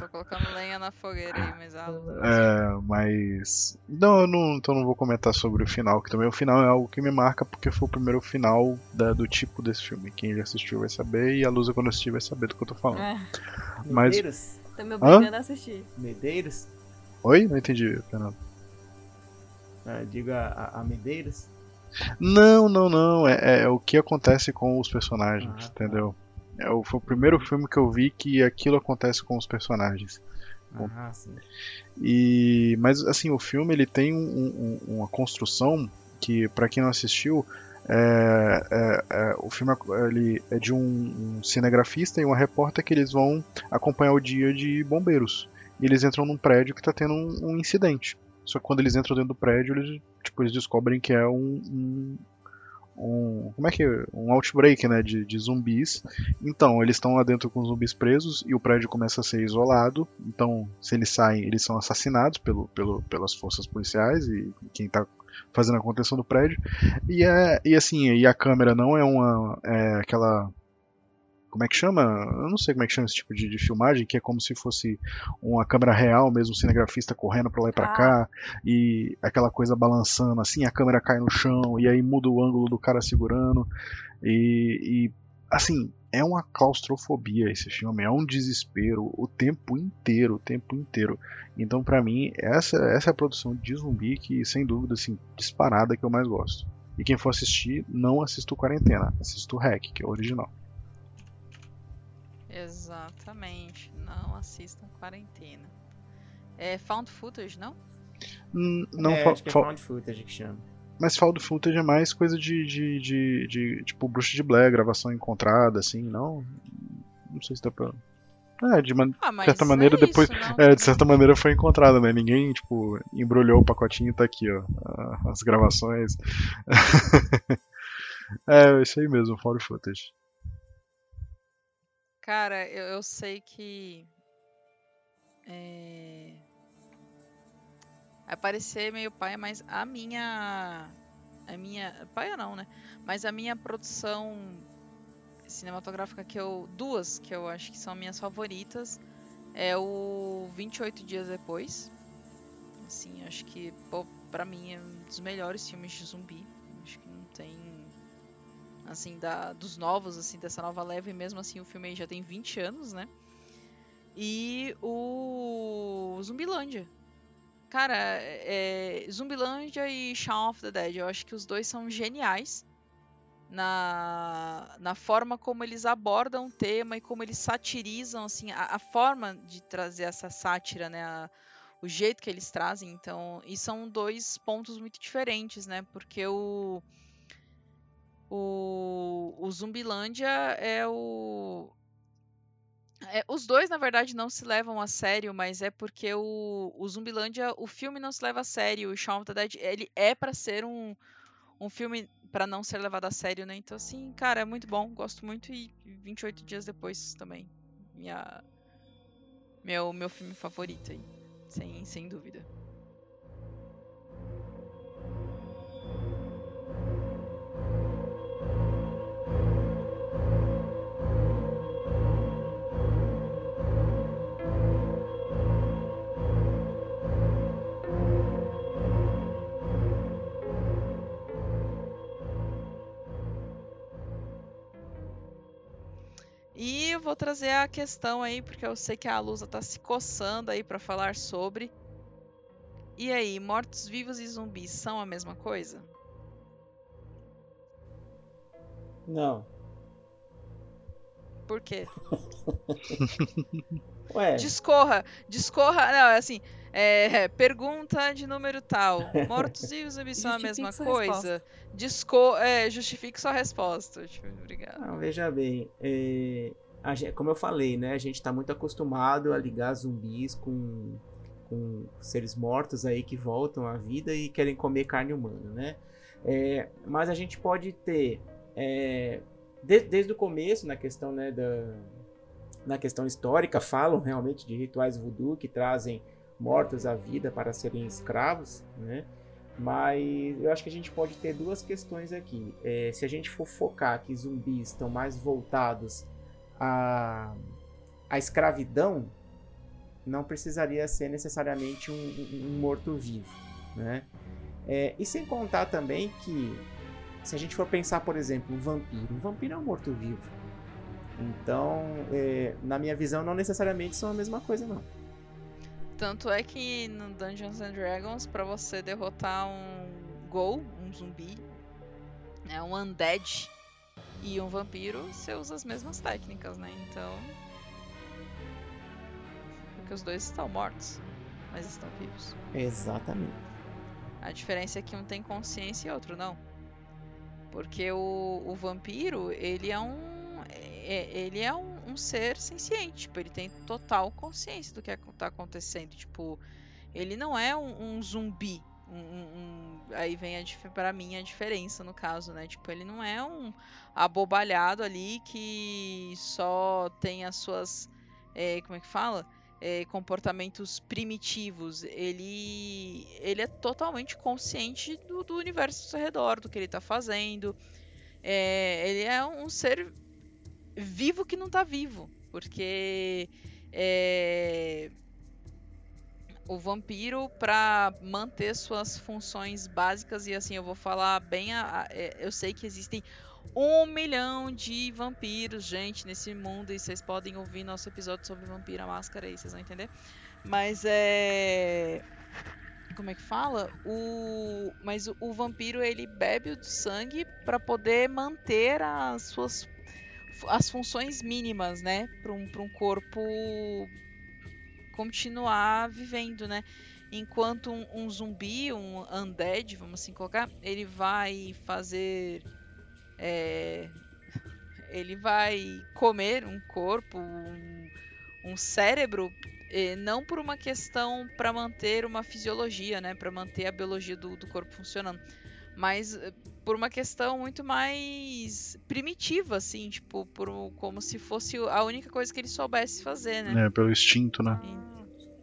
Tô 0.00 0.08
colocando 0.12 0.54
lenha 0.54 0.78
na 0.78 0.92
fogueira 0.92 1.36
aí, 1.42 1.54
mas 1.58 1.74
a 1.74 1.86
assistiu. 1.86 2.24
É, 2.24 2.78
mas. 2.86 3.78
Não, 3.88 4.20
eu 4.20 4.26
não, 4.26 4.56
então 4.56 4.74
não 4.74 4.84
vou 4.84 4.94
comentar 4.94 5.32
sobre 5.34 5.62
o 5.62 5.66
final, 5.66 6.02
que 6.02 6.10
também 6.10 6.28
o 6.28 6.32
final 6.32 6.62
é 6.62 6.68
algo 6.68 6.86
que 6.88 7.00
me 7.00 7.10
marca 7.10 7.44
porque 7.44 7.70
foi 7.70 7.86
o 7.88 7.90
primeiro 7.90 8.20
final 8.20 8.78
da- 8.92 9.12
do 9.12 9.26
tipo 9.26 9.62
desse 9.62 9.82
filme. 9.88 10.10
Quem 10.10 10.34
já 10.34 10.42
assistiu 10.42 10.80
vai 10.80 10.88
saber 10.88 11.34
e 11.36 11.44
a 11.46 11.50
Lusa 11.50 11.72
quando 11.72 11.88
assistir 11.88 12.10
vai 12.10 12.20
saber 12.20 12.48
do 12.48 12.56
que 12.56 12.62
eu 12.62 12.68
tô 12.68 12.74
falando. 12.74 13.00
É, 13.00 13.18
Mas- 13.86 14.16
Medeiros? 14.16 14.60
tô 14.76 14.84
me 14.84 14.94
obrigando 14.94 15.36
a 15.36 15.38
assistir. 15.38 15.84
Medeiros? 15.96 16.68
Oi? 17.22 17.46
Não 17.46 17.56
entendi, 17.56 17.98
Fernando. 18.10 18.36
Ah, 19.86 20.04
diga 20.08 20.48
a, 20.48 20.80
a 20.80 20.84
Medeiros? 20.84 21.46
Não, 22.20 22.68
não, 22.68 22.88
não. 22.88 23.26
É, 23.26 23.62
é 23.62 23.68
o 23.68 23.78
que 23.78 23.96
acontece 23.96 24.52
com 24.52 24.78
os 24.80 24.88
personagens, 24.88 25.52
Ah, 25.66 25.68
tá. 25.74 25.84
É, 26.58 26.70
o- 26.70 26.82
foi 26.84 26.98
o 26.98 27.02
primeiro 27.02 27.38
filme 27.40 27.66
que 27.68 27.78
eu 27.78 27.90
vi 27.90 28.10
que 28.10 28.42
aquilo 28.42 28.76
acontece 28.76 29.22
com 29.24 29.36
os 29.36 29.46
personagens. 29.46 30.20
Ah, 30.74 31.12
sim. 31.12 31.34
E 32.00 32.76
mas 32.78 33.04
assim 33.06 33.30
o 33.30 33.38
filme 33.38 33.74
ele 33.74 33.86
tem 33.86 34.12
um- 34.14 34.78
um- 34.86 34.96
uma 34.96 35.08
construção 35.08 35.88
que 36.20 36.48
pra 36.50 36.68
quem 36.68 36.82
não 36.82 36.90
assistiu 36.90 37.44
é, 37.88 38.62
é- 38.70 39.04
é- 39.10 39.34
o 39.38 39.50
filme 39.50 39.74
ele 40.08 40.42
é 40.50 40.58
de 40.58 40.72
um, 40.72 40.78
um 40.78 41.42
cinegrafista 41.42 42.20
e 42.20 42.24
uma 42.24 42.36
repórter 42.36 42.84
que 42.84 42.94
eles 42.94 43.10
vão 43.12 43.44
acompanhar 43.70 44.12
o 44.12 44.20
dia 44.20 44.52
de 44.54 44.84
bombeiros 44.84 45.48
e 45.80 45.84
eles 45.84 46.04
entram 46.04 46.24
num 46.24 46.38
prédio 46.38 46.74
que 46.74 46.80
está 46.80 46.92
tendo 46.92 47.12
um, 47.12 47.50
um 47.50 47.58
incidente 47.58 48.16
só 48.44 48.58
que 48.58 48.64
quando 48.64 48.80
eles 48.80 48.94
entram 48.94 49.16
dentro 49.16 49.28
do 49.28 49.34
prédio 49.34 49.74
eles 49.76 50.00
tipo 50.24 50.42
eles 50.42 50.52
descobrem 50.52 51.00
que 51.00 51.12
é 51.12 51.26
um, 51.26 52.16
um- 52.96 53.52
como 53.54 53.68
é 53.68 53.70
que 53.70 53.82
é? 53.82 54.04
um 54.12 54.32
outbreak 54.32 54.86
né 54.88 55.02
de, 55.02 55.24
de 55.24 55.38
zumbis 55.38 56.02
então, 56.44 56.82
eles 56.82 56.96
estão 56.96 57.14
lá 57.14 57.22
dentro 57.22 57.48
com 57.50 57.60
os 57.60 57.68
zumbis 57.68 57.92
presos 57.92 58.44
e 58.46 58.54
o 58.54 58.60
prédio 58.60 58.88
começa 58.88 59.20
a 59.20 59.24
ser 59.24 59.42
isolado. 59.42 60.06
Então, 60.26 60.68
se 60.80 60.94
eles 60.94 61.08
saem, 61.08 61.44
eles 61.44 61.62
são 61.62 61.76
assassinados 61.76 62.38
pelo, 62.38 62.68
pelo, 62.68 63.02
pelas 63.02 63.34
forças 63.34 63.66
policiais 63.66 64.26
e 64.26 64.52
quem 64.72 64.86
está 64.86 65.06
fazendo 65.52 65.78
a 65.78 65.80
contenção 65.82 66.16
do 66.16 66.24
prédio. 66.24 66.58
E, 67.08 67.24
é, 67.24 67.60
e 67.64 67.74
assim, 67.74 68.12
e 68.12 68.26
a 68.26 68.34
câmera 68.34 68.74
não 68.74 68.96
é 68.96 69.04
uma. 69.04 69.58
É 69.64 69.94
aquela. 69.96 70.50
Como 71.52 71.64
é 71.64 71.68
que 71.68 71.76
chama? 71.76 72.00
Eu 72.00 72.48
não 72.48 72.56
sei 72.56 72.72
como 72.72 72.82
é 72.82 72.86
que 72.86 72.94
chama 72.94 73.04
esse 73.04 73.16
tipo 73.16 73.34
de, 73.34 73.46
de 73.46 73.58
filmagem, 73.58 74.06
que 74.06 74.16
é 74.16 74.20
como 74.20 74.40
se 74.40 74.54
fosse 74.54 74.98
uma 75.42 75.66
câmera 75.66 75.92
real 75.92 76.32
mesmo, 76.32 76.52
um 76.52 76.56
cinegrafista 76.56 77.14
correndo 77.14 77.50
pra 77.50 77.64
lá 77.64 77.68
e 77.68 77.72
pra 77.74 77.84
Ah. 77.84 77.88
cá, 77.88 78.28
e 78.64 79.18
aquela 79.20 79.50
coisa 79.50 79.76
balançando 79.76 80.40
assim, 80.40 80.64
a 80.64 80.70
câmera 80.70 80.98
cai 80.98 81.18
no 81.18 81.30
chão, 81.30 81.78
e 81.78 81.86
aí 81.86 82.00
muda 82.00 82.30
o 82.30 82.42
ângulo 82.42 82.70
do 82.70 82.78
cara 82.78 83.02
segurando. 83.02 83.68
E, 84.22 84.80
e, 84.82 85.12
assim, 85.50 85.92
é 86.10 86.24
uma 86.24 86.42
claustrofobia 86.42 87.52
esse 87.52 87.68
filme, 87.68 88.02
é 88.02 88.10
um 88.10 88.24
desespero 88.24 89.10
o 89.12 89.28
tempo 89.28 89.76
inteiro, 89.76 90.36
o 90.36 90.38
tempo 90.38 90.74
inteiro. 90.74 91.18
Então, 91.58 91.84
pra 91.84 92.02
mim, 92.02 92.32
essa, 92.38 92.78
essa 92.96 93.10
é 93.10 93.12
a 93.12 93.14
produção 93.14 93.54
de 93.54 93.74
zumbi 93.74 94.16
que, 94.16 94.42
sem 94.46 94.64
dúvida, 94.64 94.94
assim, 94.94 95.18
disparada 95.36 95.98
que 95.98 96.02
eu 96.04 96.08
mais 96.08 96.26
gosto. 96.26 96.66
E 96.98 97.04
quem 97.04 97.18
for 97.18 97.28
assistir, 97.28 97.84
não 97.90 98.22
assista 98.22 98.54
o 98.54 98.56
Quarentena, 98.56 99.12
assista 99.20 99.54
o 99.54 99.58
Hack, 99.58 99.92
que 99.92 100.02
é 100.02 100.06
o 100.06 100.10
original. 100.10 100.50
Exatamente. 102.52 103.90
Não 104.04 104.34
assistam 104.36 104.86
quarentena. 105.00 105.68
É 106.58 106.78
found 106.78 107.10
footage, 107.10 107.58
não? 107.58 107.74
Hum, 108.54 108.86
Não, 108.92 109.10
é, 109.12 109.24
fa- 109.24 109.32
acho 109.32 109.42
que 109.42 109.48
é 109.48 109.52
found 109.52 109.80
footage 109.80 110.22
que 110.24 110.30
chama. 110.30 110.58
mas 111.00 111.16
found 111.16 111.40
footage 111.42 111.76
é 111.78 111.82
mais 111.82 112.12
coisa 112.12 112.36
de, 112.38 112.64
de, 112.66 113.00
de, 113.00 113.46
de, 113.48 113.84
tipo 113.84 114.06
bruxa 114.06 114.36
de 114.36 114.42
Blair, 114.42 114.70
gravação 114.70 115.12
encontrada, 115.12 115.80
assim, 115.80 116.02
não. 116.02 116.44
Não 117.30 117.40
sei 117.42 117.56
se 117.56 117.62
dá 117.62 117.70
pra. 117.70 117.90
É, 118.76 118.80
de 118.82 118.94
man- 118.94 119.12
Ah, 119.20 119.32
mas 119.32 119.46
certa 119.46 119.64
maneira, 119.64 119.96
é 119.96 119.98
depois- 119.98 120.30
isso, 120.30 120.60
é, 120.60 120.74
de 120.76 120.82
certa 120.82 121.04
maneira 121.04 121.34
foi 121.34 121.52
encontrada, 121.52 121.98
né? 121.98 122.12
Ninguém, 122.12 122.52
tipo, 122.52 122.96
embrulhou 123.12 123.60
o 123.60 123.64
pacotinho 123.64 124.10
e 124.10 124.12
tá 124.12 124.22
aqui, 124.22 124.46
ó. 124.48 124.62
As 125.28 125.40
gravações. 125.42 126.12
é, 128.48 128.80
isso 128.82 129.00
aí 129.00 129.08
mesmo, 129.08 129.36
found 129.40 129.62
footage. 129.64 130.12
Cara, 132.22 132.68
eu, 132.68 132.84
eu 132.84 133.02
sei 133.02 133.40
que. 133.40 134.06
É... 135.46 136.32
Vai 138.26 138.36
parecer 138.36 138.92
meio 138.92 139.10
paia, 139.10 139.36
mas 139.36 139.62
a 139.66 139.84
minha. 139.84 140.88
A 141.48 141.56
minha. 141.56 142.08
Paia 142.14 142.36
não, 142.36 142.54
né? 142.54 142.66
Mas 143.04 143.24
a 143.24 143.32
minha 143.32 143.56
produção 143.56 144.56
cinematográfica 145.48 146.24
que 146.24 146.38
eu. 146.38 146.68
Duas 146.76 147.18
que 147.18 147.34
eu 147.34 147.48
acho 147.48 147.72
que 147.72 147.78
são 147.78 147.94
minhas 147.94 148.20
favoritas. 148.20 149.00
É 149.52 149.76
o 149.76 150.48
28 150.54 151.04
Dias 151.04 151.26
Depois. 151.26 151.90
Assim, 152.86 153.24
acho 153.26 153.44
que, 153.46 153.72
pô, 153.90 154.06
pra 154.30 154.44
mim 154.44 154.72
é 154.72 154.80
um 154.80 155.04
dos 155.04 155.18
melhores 155.18 155.68
filmes 155.68 155.90
de 155.92 156.04
zumbi. 156.04 156.46
Acho 156.84 156.98
que 157.00 157.08
não 157.08 157.24
tem 157.34 157.71
assim, 158.92 159.18
da, 159.18 159.52
dos 159.54 159.76
novos, 159.76 160.18
assim, 160.18 160.38
dessa 160.38 160.62
nova 160.62 160.82
leva, 160.82 161.10
e 161.10 161.14
mesmo 161.14 161.40
assim 161.40 161.60
o 161.60 161.64
filme 161.64 161.94
já 161.96 162.06
tem 162.06 162.22
20 162.22 162.60
anos, 162.60 162.92
né? 162.92 163.08
E 164.14 164.74
o 164.82 166.18
Zumbilândia. 166.22 166.90
Cara, 167.70 167.94
é, 167.96 169.06
Zumbilândia 169.10 169.88
e 169.88 170.14
Shaun 170.16 170.50
of 170.50 170.60
the 170.60 170.70
Dead, 170.70 170.96
eu 170.96 171.08
acho 171.08 171.26
que 171.26 171.34
os 171.34 171.46
dois 171.46 171.66
são 171.68 171.90
geniais 171.90 172.64
na, 173.48 174.76
na 174.80 174.94
forma 174.94 175.38
como 175.38 175.64
eles 175.64 175.84
abordam 175.86 176.46
o 176.46 176.52
tema 176.52 176.96
e 176.96 177.00
como 177.00 177.22
eles 177.22 177.38
satirizam, 177.38 178.24
assim, 178.24 178.50
a, 178.52 178.76
a 178.76 178.78
forma 178.78 179.36
de 179.36 179.62
trazer 179.62 180.04
essa 180.04 180.30
sátira, 180.30 180.88
né? 180.90 181.04
a- 181.04 181.30
o 181.82 181.88
jeito 181.88 182.22
que 182.22 182.30
eles 182.30 182.50
trazem, 182.50 182.90
então, 182.92 183.42
e 183.44 183.56
são 183.56 183.88
dois 183.88 184.38
pontos 184.38 184.78
muito 184.78 185.00
diferentes, 185.00 185.66
né? 185.66 185.82
Porque 185.92 186.26
o 186.26 186.82
o, 188.34 189.34
o 189.38 189.50
Zumbilândia 189.50 190.28
é 190.58 190.86
o. 190.88 191.70
é, 193.08 193.24
os 193.28 193.46
dois, 193.46 193.68
na 193.68 193.76
verdade, 193.78 194.14
não 194.14 194.30
se 194.30 194.44
levam 194.44 194.80
a 194.80 194.86
sério, 194.86 195.34
mas 195.34 195.60
é 195.60 195.70
porque 195.70 196.14
o, 196.14 196.72
o 196.76 196.88
Zumbilândia, 196.88 197.52
o 197.58 197.66
filme 197.66 197.98
não 198.00 198.12
se 198.12 198.24
leva 198.24 198.40
a 198.40 198.44
sério. 198.44 198.90
O 198.90 198.96
Shaun 198.96 199.18
of 199.18 199.26
the 199.26 199.34
Dead, 199.34 199.54
ele 199.56 199.90
é 199.94 200.14
pra 200.14 200.32
ser 200.32 200.64
um, 200.64 200.94
um 201.60 201.70
filme 201.70 202.08
pra 202.32 202.46
não 202.46 202.62
ser 202.64 202.78
levado 202.78 203.06
a 203.06 203.10
sério, 203.10 203.46
né? 203.46 203.56
Então, 203.56 203.76
assim, 203.76 204.12
cara, 204.14 204.40
é 204.40 204.44
muito 204.44 204.66
bom, 204.66 204.94
gosto 204.94 205.26
muito. 205.26 205.52
E 205.52 205.74
28 205.84 206.44
dias 206.44 206.64
depois 206.66 207.14
também. 207.14 207.50
Minha, 207.94 208.42
meu, 209.62 209.92
meu 209.92 210.08
filme 210.08 210.34
favorito 210.34 210.92
aí, 210.92 211.04
sem, 211.48 211.84
sem 211.84 212.08
dúvida. 212.08 212.46
Vou 237.02 237.16
trazer 237.16 237.50
a 237.50 237.68
questão 237.68 238.22
aí, 238.22 238.40
porque 238.40 238.64
eu 238.64 238.74
sei 238.76 238.96
que 238.96 239.08
a 239.08 239.18
Lusa 239.18 239.46
tá 239.46 239.60
se 239.60 239.78
coçando 239.78 240.50
aí 240.50 240.62
pra 240.62 240.78
falar 240.78 241.14
sobre. 241.14 241.70
E 242.96 243.10
aí, 243.10 243.38
mortos-vivos 243.40 244.18
e 244.18 244.26
zumbis 244.26 244.70
são 244.70 245.00
a 245.00 245.06
mesma 245.06 245.34
coisa? 245.34 245.82
Não. 249.06 249.44
Por 251.46 251.60
quê? 251.60 251.86
Ué, 254.14 254.36
Discorra, 254.36 255.04
discorra. 255.28 255.86
Não, 255.90 256.08
é 256.08 256.18
assim, 256.18 256.40
é, 256.72 257.28
pergunta 257.28 258.12
de 258.12 258.26
número 258.26 258.62
tal. 258.62 259.00
Mortos-vivos 259.28 259.94
e 259.94 259.98
zumbis 259.98 260.18
são 260.18 260.32
a 260.32 260.38
mesma 260.38 260.72
coisa? 260.72 261.42
Disco 261.74 262.36
é, 262.36 262.70
justifique 262.70 263.20
sua 263.20 263.32
resposta. 263.32 264.06
Tipo, 264.06 264.28
Obrigado. 264.28 264.80
Não, 264.80 264.98
veja 264.98 265.30
bem, 265.30 265.70
é, 265.80 266.52
a 266.82 266.94
gen- 266.94 267.12
como 267.12 267.30
eu 267.30 267.34
falei, 267.36 267.76
né, 267.76 267.92
a 267.92 267.98
gente 267.98 268.16
está 268.16 268.32
muito 268.32 268.50
acostumado 268.52 269.32
a 269.32 269.38
ligar 269.38 269.72
zumbis 269.74 270.34
com, 270.34 270.94
com 271.48 271.84
seres 272.00 272.34
mortos 272.34 272.84
aí 272.84 273.02
que 273.02 273.16
voltam 273.16 273.66
à 273.66 273.76
vida 273.76 274.14
e 274.14 274.28
querem 274.28 274.54
comer 274.54 274.84
carne 274.84 275.12
humana, 275.12 275.50
né? 275.54 275.76
É, 276.24 276.68
mas 276.86 277.08
a 277.08 277.14
gente 277.14 277.38
pode 277.38 277.72
ter, 277.72 278.20
é, 278.56 279.20
de- 279.62 279.80
desde 279.80 280.12
o 280.12 280.14
começo, 280.16 280.66
na 280.66 280.76
questão, 280.76 281.12
né, 281.12 281.30
da, 281.30 281.74
na 282.66 282.78
questão 282.78 283.06
histórica, 283.06 283.60
falam 283.60 284.00
realmente 284.00 284.46
de 284.46 284.56
rituais 284.56 284.96
voodoo 284.96 285.36
que 285.36 285.48
trazem 285.48 286.00
mortos 286.38 286.86
à 286.86 286.94
vida 286.94 287.30
para 287.30 287.52
serem 287.52 287.86
escravos, 287.86 288.62
né? 288.78 289.04
Mas 289.58 290.42
eu 290.42 290.50
acho 290.50 290.62
que 290.62 290.68
a 290.70 290.72
gente 290.72 290.90
pode 290.90 291.14
ter 291.16 291.34
duas 291.34 291.60
questões 291.62 292.12
aqui. 292.12 292.54
É, 292.64 292.90
se 292.92 293.04
a 293.04 293.08
gente 293.08 293.28
for 293.28 293.46
focar 293.46 294.02
que 294.02 294.16
zumbis 294.16 294.68
estão 294.68 294.88
mais 294.88 295.16
voltados 295.16 296.06
à, 296.64 297.34
à 298.08 298.18
escravidão, 298.18 299.10
não 300.06 300.22
precisaria 300.22 300.86
ser 300.86 301.08
necessariamente 301.08 301.90
um, 301.90 301.94
um- 301.94 302.58
morto-vivo. 302.60 303.28
Né? 303.76 304.04
É, 304.68 304.94
e 304.98 305.04
sem 305.04 305.26
contar 305.26 305.66
também 305.66 306.08
que, 306.22 306.56
se 307.24 307.34
a 307.34 307.38
gente 307.38 307.56
for 307.56 307.66
pensar, 307.66 308.00
por 308.00 308.16
exemplo, 308.16 308.54
um 308.54 308.58
vampiro, 308.60 309.08
um 309.10 309.18
vampiro 309.18 309.54
é 309.54 309.56
um 309.56 309.62
morto-vivo. 309.62 310.20
Então, 311.18 311.82
é, 312.12 312.54
na 312.62 312.78
minha 312.78 312.94
visão, 312.94 313.22
não 313.24 313.34
necessariamente 313.34 313.96
são 313.96 314.10
a 314.10 314.14
mesma 314.14 314.40
coisa, 314.40 314.66
não. 314.66 314.82
Tanto 315.98 316.28
é 316.30 316.42
que 316.42 316.88
no 316.88 317.10
Dungeons 317.14 317.60
and 317.60 317.72
Dragons, 317.72 318.26
pra 318.26 318.44
você 318.44 318.82
derrotar 318.82 319.46
um 319.48 320.28
ghoul, 320.28 320.62
um 320.82 320.92
zumbi, 320.92 321.38
né, 322.44 322.60
um 322.62 322.74
undead 322.74 323.48
e 324.22 324.40
um 324.40 324.48
vampiro, 324.48 325.02
você 325.12 325.34
usa 325.34 325.54
as 325.54 325.64
mesmas 325.64 326.00
técnicas, 326.00 326.56
né? 326.58 326.70
Então. 326.88 327.18
Porque 329.76 329.94
os 329.94 330.02
dois 330.02 330.22
estão 330.24 330.48
mortos, 330.48 331.00
mas 331.50 331.66
estão 331.66 331.88
vivos. 331.98 332.34
Exatamente. 332.54 333.32
A 334.20 334.30
diferença 334.32 334.78
é 334.78 334.82
que 334.82 334.94
um 334.94 335.04
tem 335.04 335.22
consciência 335.22 335.88
e 335.88 335.92
outro 335.92 336.16
não. 336.16 336.36
Porque 337.50 337.90
o, 337.90 338.42
o 338.46 338.54
vampiro, 338.54 339.32
ele 339.32 339.70
é 339.70 339.78
um. 339.78 340.42
é- 340.48 341.10
ele 341.12 341.40
é 341.40 341.52
um, 341.52 341.90
um 341.92 341.96
ser 341.96 342.36
senciente. 342.36 343.02
Tipo, 343.02 343.20
ele 343.20 343.30
tem 343.30 343.50
total 343.66 344.10
consciência 344.12 344.74
do 344.74 344.80
que 344.80 344.90
está 344.90 345.26
acontecendo. 345.26 345.90
Tipo, 345.90 346.38
ele 346.94 347.16
não 347.16 347.36
é 347.38 347.54
um, 347.56 347.96
um 347.98 348.02
zumbi. 348.02 348.62
Um, 348.88 348.96
um- 348.96 349.36
um- 349.36 349.71
aí 349.94 350.16
vem 350.16 350.38
a, 350.38 350.44
pra 350.70 350.92
mim 350.92 351.16
a 351.16 351.22
diferença 351.22 351.82
no 351.84 351.94
caso, 351.94 352.32
né? 352.32 352.46
Tipo, 352.46 352.70
ele 352.70 352.84
não 352.84 353.02
é 353.02 353.22
um 353.22 353.52
abobalhado 353.94 354.82
ali 354.82 355.20
que 355.24 356.14
só 356.16 356.90
tem 357.00 357.24
as 357.24 357.36
suas. 357.36 357.88
é, 358.34 358.60
como 358.62 358.76
é 358.76 358.80
que 358.80 358.86
fala? 358.86 359.26
é, 359.62 359.84
comportamentos 359.84 360.80
primitivos. 360.80 361.84
Ele, 361.84 363.06
ele 363.20 363.42
é 363.42 363.46
totalmente 363.46 364.16
consciente 364.16 364.98
do, 365.08 365.22
do 365.22 365.36
universo 365.36 365.84
ao 365.84 365.90
seu 365.90 366.00
redor, 366.00 366.40
do 366.40 366.48
que 366.48 366.58
ele 366.58 366.64
está 366.64 366.80
fazendo. 366.80 367.54
É, 368.22 368.90
ele 368.90 369.02
é 369.04 369.24
um 369.24 369.48
ser 369.48 369.92
vivo 370.74 371.24
que 371.24 371.36
não 371.36 371.46
está 371.46 371.62
vivo, 371.62 372.10
porque 372.32 373.28
é, 373.72 374.90
o 376.48 376.58
vampiro 376.58 377.28
para 377.38 377.94
manter 378.00 378.54
suas 378.56 378.98
funções 378.98 379.66
básicas 379.66 380.26
e 380.26 380.34
assim 380.34 380.54
eu 380.56 380.62
vou 380.62 380.74
falar 380.74 381.20
bem, 381.20 381.52
a- 381.54 381.82
a- 381.82 381.88
é, 381.90 382.12
eu 382.18 382.32
sei 382.32 382.52
que 382.52 382.66
existem 382.66 383.02
um 383.54 383.86
milhão 383.86 384.50
de 384.50 384.90
vampiros, 384.92 385.64
gente, 385.64 386.06
nesse 386.06 386.34
mundo. 386.34 386.72
E 386.72 386.78
vocês 386.78 387.02
podem 387.02 387.36
ouvir 387.36 387.64
nosso 387.64 387.88
episódio 387.88 388.26
sobre 388.26 388.46
Vampira 388.46 388.86
Máscara 388.86 389.26
aí, 389.26 389.36
vocês 389.36 389.52
vão 389.52 389.60
entender. 389.60 389.90
Mas 390.44 390.84
é. 390.86 392.02
Como 392.94 393.10
é 393.10 393.14
que 393.14 393.22
fala? 393.22 393.70
O. 393.84 394.74
Mas 394.82 395.06
o, 395.06 395.16
o 395.20 395.32
vampiro 395.32 395.82
ele 395.82 396.06
bebe 396.06 396.50
o 396.50 396.58
sangue 396.62 397.24
para 397.44 397.58
poder 397.60 398.08
manter 398.08 398.82
as 398.82 399.24
suas. 399.24 399.68
As 400.48 400.70
funções 400.70 401.22
mínimas, 401.22 401.82
né? 401.82 402.08
Para 402.22 402.32
um, 402.32 402.48
pra 402.48 402.62
um 402.62 402.68
corpo 402.68 403.88
continuar 404.92 405.88
vivendo, 405.88 406.46
né? 406.46 406.62
Enquanto 407.10 407.72
um, 407.72 407.86
um, 407.92 408.08
zumbi, 408.08 408.72
um 408.72 409.04
undead, 409.12 409.76
vamos 409.76 410.00
assim 410.00 410.12
colocar, 410.12 410.48
ele 410.62 410.84
vai 410.84 411.54
fazer. 411.64 412.42
É, 413.18 413.90
ele 414.88 415.16
vai 415.16 415.84
comer 415.94 416.46
um 416.46 416.60
corpo, 416.60 417.18
um, 417.18 417.90
um 418.44 418.56
cérebro, 418.56 419.32
eh, 419.70 419.96
não 419.96 420.24
por 420.24 420.38
uma 420.38 420.56
questão 420.56 421.28
para 421.36 421.52
manter 421.52 422.04
uma 422.04 422.22
fisiologia, 422.22 423.00
né? 423.00 423.14
Para 423.14 423.30
manter 423.30 423.66
a 423.66 423.72
biologia 423.72 424.16
do, 424.16 424.36
do 424.36 424.46
corpo 424.46 424.72
funcionando. 424.74 425.20
Mas 425.76 426.14
eh, 426.14 426.32
por 426.64 426.76
uma 426.76 426.90
questão 426.90 427.38
muito 427.38 427.64
mais 427.64 428.76
primitiva, 428.86 429.56
assim, 429.56 429.88
tipo, 429.90 430.26
por, 430.26 430.48
como 430.76 431.00
se 431.00 431.18
fosse 431.18 431.56
a 431.56 431.82
única 431.82 432.08
coisa 432.10 432.32
que 432.32 432.40
ele 432.40 432.48
soubesse 432.48 433.02
fazer, 433.02 433.42
né? 433.42 433.66
É, 433.66 433.70
pelo 433.70 433.90
instinto, 433.90 434.42
né? 434.42 434.58